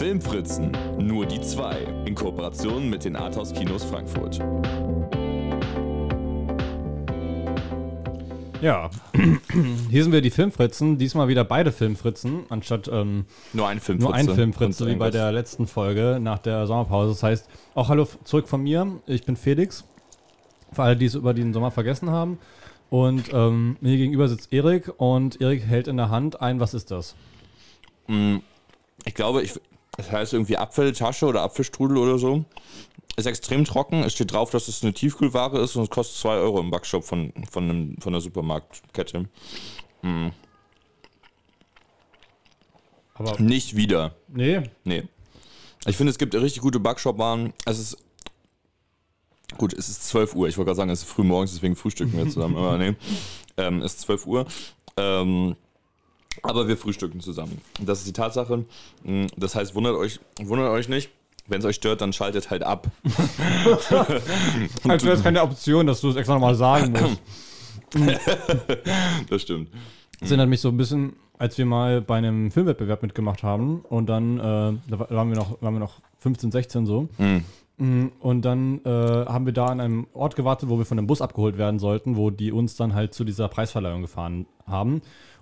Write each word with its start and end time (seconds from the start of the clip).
Filmfritzen, 0.00 0.72
nur 0.98 1.26
die 1.26 1.42
zwei, 1.42 1.76
in 2.06 2.14
Kooperation 2.14 2.88
mit 2.88 3.04
den 3.04 3.16
Arthouse 3.16 3.52
Kinos 3.52 3.84
Frankfurt. 3.84 4.38
Ja, 8.62 8.88
hier 9.90 10.02
sind 10.02 10.12
wir 10.12 10.22
die 10.22 10.30
Filmfritzen. 10.30 10.96
Diesmal 10.96 11.28
wieder 11.28 11.44
beide 11.44 11.70
Filmfritzen, 11.70 12.44
anstatt 12.48 12.88
ähm, 12.90 13.26
Nur 13.52 13.68
ein 13.68 13.78
Filmfritze. 13.78 14.10
nur 14.10 14.14
ein 14.14 14.34
Filmfritze, 14.34 14.86
wie 14.86 14.94
bei 14.94 15.10
der 15.10 15.32
letzten 15.32 15.66
Folge 15.66 16.16
nach 16.18 16.38
der 16.38 16.66
Sommerpause. 16.66 17.10
Das 17.10 17.22
heißt, 17.22 17.50
auch 17.74 17.90
hallo 17.90 18.08
zurück 18.24 18.48
von 18.48 18.62
mir. 18.62 18.90
Ich 19.06 19.26
bin 19.26 19.36
Felix. 19.36 19.84
Für 20.72 20.84
alle, 20.84 20.96
die 20.96 21.04
es 21.04 21.14
über 21.14 21.34
den 21.34 21.52
Sommer 21.52 21.72
vergessen 21.72 22.08
haben. 22.08 22.38
Und 22.88 23.34
ähm, 23.34 23.76
mir 23.82 23.98
gegenüber 23.98 24.28
sitzt 24.28 24.50
Erik 24.50 24.94
und 24.96 25.42
Erik 25.42 25.62
hält 25.62 25.88
in 25.88 25.98
der 25.98 26.08
Hand 26.08 26.40
ein, 26.40 26.58
was 26.58 26.72
ist 26.72 26.90
das? 26.90 27.14
Ich 29.04 29.14
glaube, 29.14 29.42
ich, 29.42 29.60
das 29.96 30.10
heißt 30.10 30.32
irgendwie 30.32 30.56
Apfeltasche 30.56 31.26
oder 31.26 31.42
Apfelstrudel 31.42 31.96
oder 31.96 32.18
so. 32.18 32.44
Ist 33.16 33.26
extrem 33.26 33.64
trocken. 33.64 34.02
Es 34.02 34.12
steht 34.12 34.32
drauf, 34.32 34.50
dass 34.50 34.68
es 34.68 34.82
eine 34.82 34.92
Tiefkühlware 34.92 35.58
ist 35.60 35.76
und 35.76 35.82
es 35.82 35.90
kostet 35.90 36.16
2 36.18 36.36
Euro 36.36 36.60
im 36.60 36.70
Backshop 36.70 37.04
von, 37.04 37.32
von, 37.50 37.64
einem, 37.64 37.96
von 38.00 38.12
der 38.12 38.22
Supermarktkette. 38.22 39.28
Aber 43.14 43.40
Nicht 43.40 43.76
wieder. 43.76 44.14
nee, 44.28 44.62
Nee. 44.84 45.04
Ich 45.86 45.96
finde, 45.96 46.10
es 46.10 46.18
gibt 46.18 46.34
richtig 46.34 46.62
gute 46.62 46.78
Backshop-Waren. 46.78 47.54
Es 47.64 47.78
ist. 47.78 47.96
Gut, 49.56 49.72
es 49.72 49.88
ist 49.88 50.06
12 50.08 50.34
Uhr. 50.34 50.48
Ich 50.48 50.56
wollte 50.58 50.68
gerade 50.68 50.76
sagen, 50.76 50.90
es 50.90 51.00
ist 51.00 51.08
früh 51.08 51.22
morgens, 51.22 51.52
deswegen 51.52 51.74
frühstücken 51.74 52.16
wir 52.16 52.28
zusammen. 52.28 52.56
Aber 52.56 52.78
nee. 52.78 52.94
Ähm, 53.56 53.82
es 53.82 53.94
ist 53.94 54.00
12 54.02 54.26
Uhr. 54.26 54.46
Ähm, 54.96 55.56
aber 56.42 56.68
wir 56.68 56.76
frühstücken 56.76 57.20
zusammen. 57.20 57.60
Das 57.80 57.98
ist 57.98 58.06
die 58.08 58.12
Tatsache. 58.12 58.64
Mm, 59.04 59.26
Das 59.36 59.54
heißt, 59.54 59.74
wundert 59.74 59.96
euch, 59.96 60.20
wundert 60.42 60.70
euch 60.70 60.88
nicht. 60.88 61.10
Wenn 61.48 61.58
es 61.60 61.64
euch 61.64 61.76
stört, 61.76 62.00
dann 62.00 62.12
schaltet 62.12 62.50
halt 62.50 62.62
ab. 62.62 62.86
also 64.88 65.06
das 65.06 65.18
ist 65.18 65.22
keine 65.24 65.42
Option, 65.42 65.86
dass 65.86 66.00
du 66.00 66.10
es 66.10 66.16
extra 66.16 66.34
nochmal 66.34 66.54
sagen 66.54 66.92
musst. 66.92 67.20
Das 69.28 69.42
stimmt. 69.42 69.68
Das 70.20 70.30
erinnert 70.30 70.48
mich 70.48 70.60
so 70.60 70.68
ein 70.68 70.76
bisschen, 70.76 71.14
als 71.38 71.58
wir 71.58 71.66
mal 71.66 72.00
bei 72.00 72.18
einem 72.18 72.50
Filmwettbewerb 72.52 73.02
mitgemacht 73.02 73.42
haben 73.42 73.80
und 73.88 74.06
dann, 74.06 74.38
äh, 74.38 74.42
da 74.42 74.98
wa- 75.00 75.06
waren 75.10 75.28
wir, 75.30 75.36
noch, 75.36 75.60
waren 75.62 75.74
wir 75.74 75.80
noch 75.80 75.94
15, 76.18 76.52
16 76.52 76.86
so. 76.86 77.08
Mm, 77.78 78.06
Und 78.20 78.42
dann 78.42 78.80
äh, 78.84 78.88
haben 78.90 79.46
wir 79.46 79.52
da 79.54 79.66
an 79.66 79.80
einem 79.80 80.06
Ort 80.12 80.36
gewartet, 80.36 80.68
wo 80.68 80.78
wir 80.78 80.84
von 80.84 80.98
einem 80.98 81.06
Bus 81.06 81.20
abgeholt 81.22 81.56
werden 81.58 81.78
sollten, 81.80 82.16
wo 82.16 82.30
die 82.30 82.52
uns 82.52 82.76
dann 82.76 82.94
halt 82.94 83.14
zu 83.14 83.24
dieser 83.24 83.48
Preisverleihung 83.48 84.02
gefahren 84.02 84.46
haben. 84.66 85.00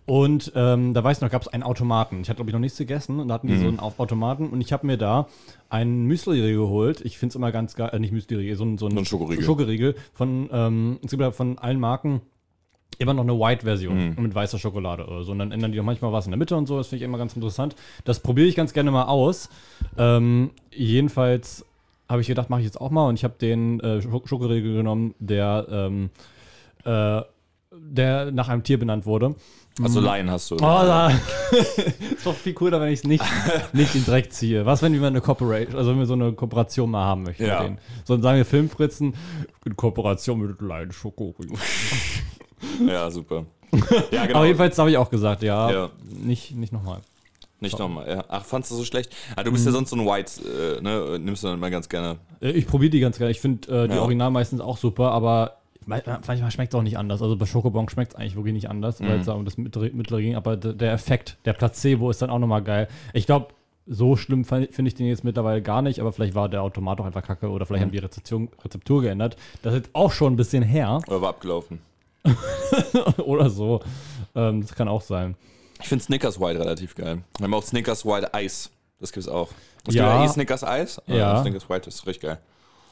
Und 0.09 0.53
ähm, 0.55 0.95
da 0.95 1.05
weiß 1.05 1.19
ich 1.19 1.20
noch, 1.20 1.31
gab 1.31 1.42
es 1.42 1.48
einen 1.48 1.62
Automaten. 1.62 2.23
Ich 2.23 2.31
hatte, 2.31 2.37
glaube 2.37 2.48
ich, 2.48 2.55
noch 2.55 2.61
nichts 2.61 2.78
gegessen 2.78 3.20
und 3.20 3.28
da 3.28 3.34
hatten 3.34 3.47
die 3.47 3.59
so 3.59 3.69
einen 3.69 3.78
Au- 3.78 3.92
Automaten 3.98 4.48
und 4.48 4.62
ich 4.62 4.73
habe 4.73 4.87
mir 4.87 4.97
da 4.97 5.28
einen 5.69 6.06
Müsli 6.06 6.41
geholt. 6.50 7.03
Ich 7.03 7.19
finde 7.19 7.33
es 7.33 7.37
immer 7.37 7.53
ganz 7.53 7.75
geil, 7.75 7.91
äh, 7.92 7.98
nicht 7.98 8.12
Müsli, 8.12 8.55
so 8.55 8.65
so 8.78 8.89
So 8.89 8.97
ein 8.97 9.05
Schokoriegel. 9.05 9.45
Schokoriegel 9.45 9.95
von, 10.15 10.48
ähm, 10.50 10.98
es 11.05 11.11
gibt 11.11 11.20
ja 11.20 11.31
von 11.31 11.59
allen 11.59 11.78
Marken 11.78 12.23
immer 12.98 13.12
noch 13.12 13.23
eine 13.23 13.39
White-Version 13.39 14.17
mit 14.19 14.34
weißer 14.34 14.59
Schokolade 14.59 15.06
oder 15.06 15.25
so. 15.25 15.33
Und 15.33 15.41
dann 15.41 15.53
ändern 15.53 15.73
die 15.73 15.78
auch 15.81 15.84
manchmal 15.84 16.11
was 16.11 16.25
in 16.25 16.31
der 16.33 16.39
Mitte 16.39 16.56
und 16.56 16.65
so. 16.67 16.78
Das 16.78 16.89
finde 16.89 17.05
ich 17.05 17.06
immer 17.06 17.19
ganz 17.19 17.34
interessant. 17.37 17.77
Das 18.06 18.20
probiere 18.20 18.48
ich 18.48 18.56
ganz 18.56 18.72
gerne 18.72 18.91
mal 18.91 19.05
aus. 19.05 19.50
Ähm, 19.98 20.53
jedenfalls 20.75 21.67
habe 22.09 22.22
ich 22.22 22.27
gedacht, 22.28 22.48
mache 22.48 22.61
ich 22.61 22.67
jetzt 22.67 22.81
auch 22.81 22.91
mal. 22.91 23.06
Und 23.09 23.17
ich 23.17 23.25
habe 23.25 23.34
den 23.39 23.78
äh, 23.81 24.00
Schok- 24.00 24.27
Schokoriegel 24.27 24.72
genommen, 24.75 25.15
der, 25.19 25.67
ähm, 25.70 26.09
äh, 26.87 27.20
der 27.72 28.31
nach 28.33 28.48
einem 28.48 28.62
Tier 28.62 28.78
benannt 28.78 29.05
wurde. 29.05 29.34
Also 29.83 30.01
Laien 30.01 30.31
hast 30.31 30.51
du. 30.51 30.57
Oh, 30.57 30.59
da. 30.59 31.11
ist 31.53 32.25
doch 32.27 32.34
viel 32.34 32.53
cooler, 32.55 32.81
wenn 32.81 32.89
ich 32.89 33.01
es 33.01 33.05
nicht, 33.05 33.25
nicht 33.73 33.95
in 33.95 34.05
Dreck 34.05 34.33
ziehe. 34.33 34.67
Was, 34.67 34.83
wenn 34.83 34.93
wir 34.98 35.07
eine 35.07 35.21
Kooperation, 35.21 35.77
also 35.77 35.91
wenn 35.91 35.98
wir 35.98 36.07
so 36.07 36.15
eine 36.15 36.33
Kooperation 36.33 36.91
mal 36.91 37.05
haben 37.05 37.23
möchten 37.23 37.45
Ja. 37.47 37.65
So, 38.05 38.15
dann 38.15 38.23
sagen 38.23 38.39
wir 38.39 38.45
Filmfritzen 38.45 39.15
in 39.65 39.77
Kooperation 39.77 40.41
mit 40.41 40.61
Lion 40.61 40.93
Schokoriegel. 40.93 41.56
Ja, 42.84 43.09
super. 43.09 43.47
Ja, 44.11 44.27
genau. 44.27 44.39
Aber 44.39 44.47
jedenfalls 44.47 44.77
habe 44.78 44.91
ich 44.91 44.97
auch 44.97 45.11
gesagt, 45.11 45.43
ja, 45.44 45.71
Ja. 45.71 45.91
nicht, 46.10 46.56
nicht 46.56 46.72
nochmal. 46.72 47.00
Nicht 47.60 47.78
nochmal. 47.78 48.09
Ja. 48.09 48.25
Ach, 48.28 48.45
fandst 48.45 48.71
du 48.71 48.75
so 48.77 48.84
schlecht? 48.84 49.15
Ah, 49.37 49.43
du 49.45 49.53
bist 49.53 49.65
ja 49.66 49.71
sonst 49.72 49.91
so 49.91 49.97
ein 49.97 50.05
White, 50.06 50.43
äh, 50.78 50.81
ne? 50.81 51.19
Nimmst 51.21 51.43
du 51.43 51.49
dann 51.49 51.56
immer 51.59 51.71
ganz 51.71 51.89
gerne. 51.89 52.16
Äh, 52.41 52.50
Ich 52.50 52.66
probiere 52.66 52.91
die 52.91 53.00
ganz 53.00 53.19
gerne. 53.19 53.31
Ich 53.31 53.41
finde 53.41 53.84
äh, 53.84 53.89
die 53.89 53.95
Ja. 53.95 54.00
Original 54.03 54.31
meistens 54.33 54.60
auch 54.60 54.77
super, 54.77 55.10
aber 55.12 55.58
manchmal 55.88 56.50
schmeckt 56.50 56.72
es 56.75 56.78
auch 56.78 56.82
nicht 56.82 56.99
anders. 56.99 57.22
Also 57.22 57.37
bei 57.37 57.47
Schokobon 57.47 57.88
schmeckt 57.88 58.12
es 58.12 58.16
eigentlich 58.19 58.37
wirklich 58.37 58.54
nicht 58.54 58.71
anders, 58.71 59.00
weil 59.00 59.19
es 59.21 59.26
da 59.26 59.32
um 59.32 59.44
das 59.44 59.56
mittlere, 59.56 59.91
mittlere 59.93 60.21
ging. 60.21 60.37
Aber 60.37 60.56
der 60.56 60.93
Effekt, 60.93 61.37
der 61.44 61.53
Placebo 61.54 62.10
ist 62.10 62.21
dann 62.22 62.31
auch 62.31 62.38
nochmal 62.38 62.62
geil. 62.62 62.88
Ich 63.12 63.26
glaube, 63.26 63.49
so 63.87 64.16
schlimm 64.16 64.44
fin- 64.44 64.69
finde 64.71 64.88
ich 64.91 64.94
den 64.94 65.06
jetzt 65.06 65.25
mittlerweile 65.25 65.62
gar 65.62 65.81
nicht, 65.81 65.98
aber 66.00 66.12
vielleicht 66.12 66.34
war 66.34 66.48
der 66.50 66.62
Automat 66.62 67.00
auch 67.00 67.06
einfach 67.06 67.22
kacke 67.22 67.48
oder 67.48 67.65
vielleicht 67.65 67.82
haben 67.84 67.91
die 67.91 67.98
Rezeption, 67.98 68.50
Rezeptur 68.62 69.00
geändert. 69.00 69.37
Das 69.62 69.72
ist 69.72 69.78
jetzt 69.87 69.91
auch 69.94 70.12
schon 70.12 70.34
ein 70.34 70.37
bisschen 70.37 70.62
her 70.62 71.00
Oder 71.09 71.22
war 71.22 71.31
abgelaufen? 71.31 71.81
oder 73.25 73.48
so. 73.50 73.81
Ähm, 74.34 74.60
das 74.60 74.75
kann 74.75 74.88
auch 74.88 75.00
sein. 75.00 75.37
Ich 75.81 75.88
finde 75.88 76.04
Snickers 76.04 76.38
White 76.41 76.59
relativ 76.60 76.94
geil. 76.94 77.22
Wir 77.38 77.44
haben 77.44 77.54
auch 77.54 77.62
Snickers 77.62 78.04
White 78.04 78.34
Eis. 78.34 78.71
Das 79.00 79.12
gibt's 79.12 79.28
auch. 79.28 79.48
Es 79.87 79.94
Ja. 79.94 80.04
gibt 80.10 80.19
ja 80.19 80.25
eh 80.25 80.28
Snickers 80.28 80.65
Eis. 80.65 81.00
Ja. 81.06 81.41
Snickers 81.41 81.69
White 81.71 81.88
ist 81.88 82.06
richtig 82.06 82.22
geil. 82.28 82.38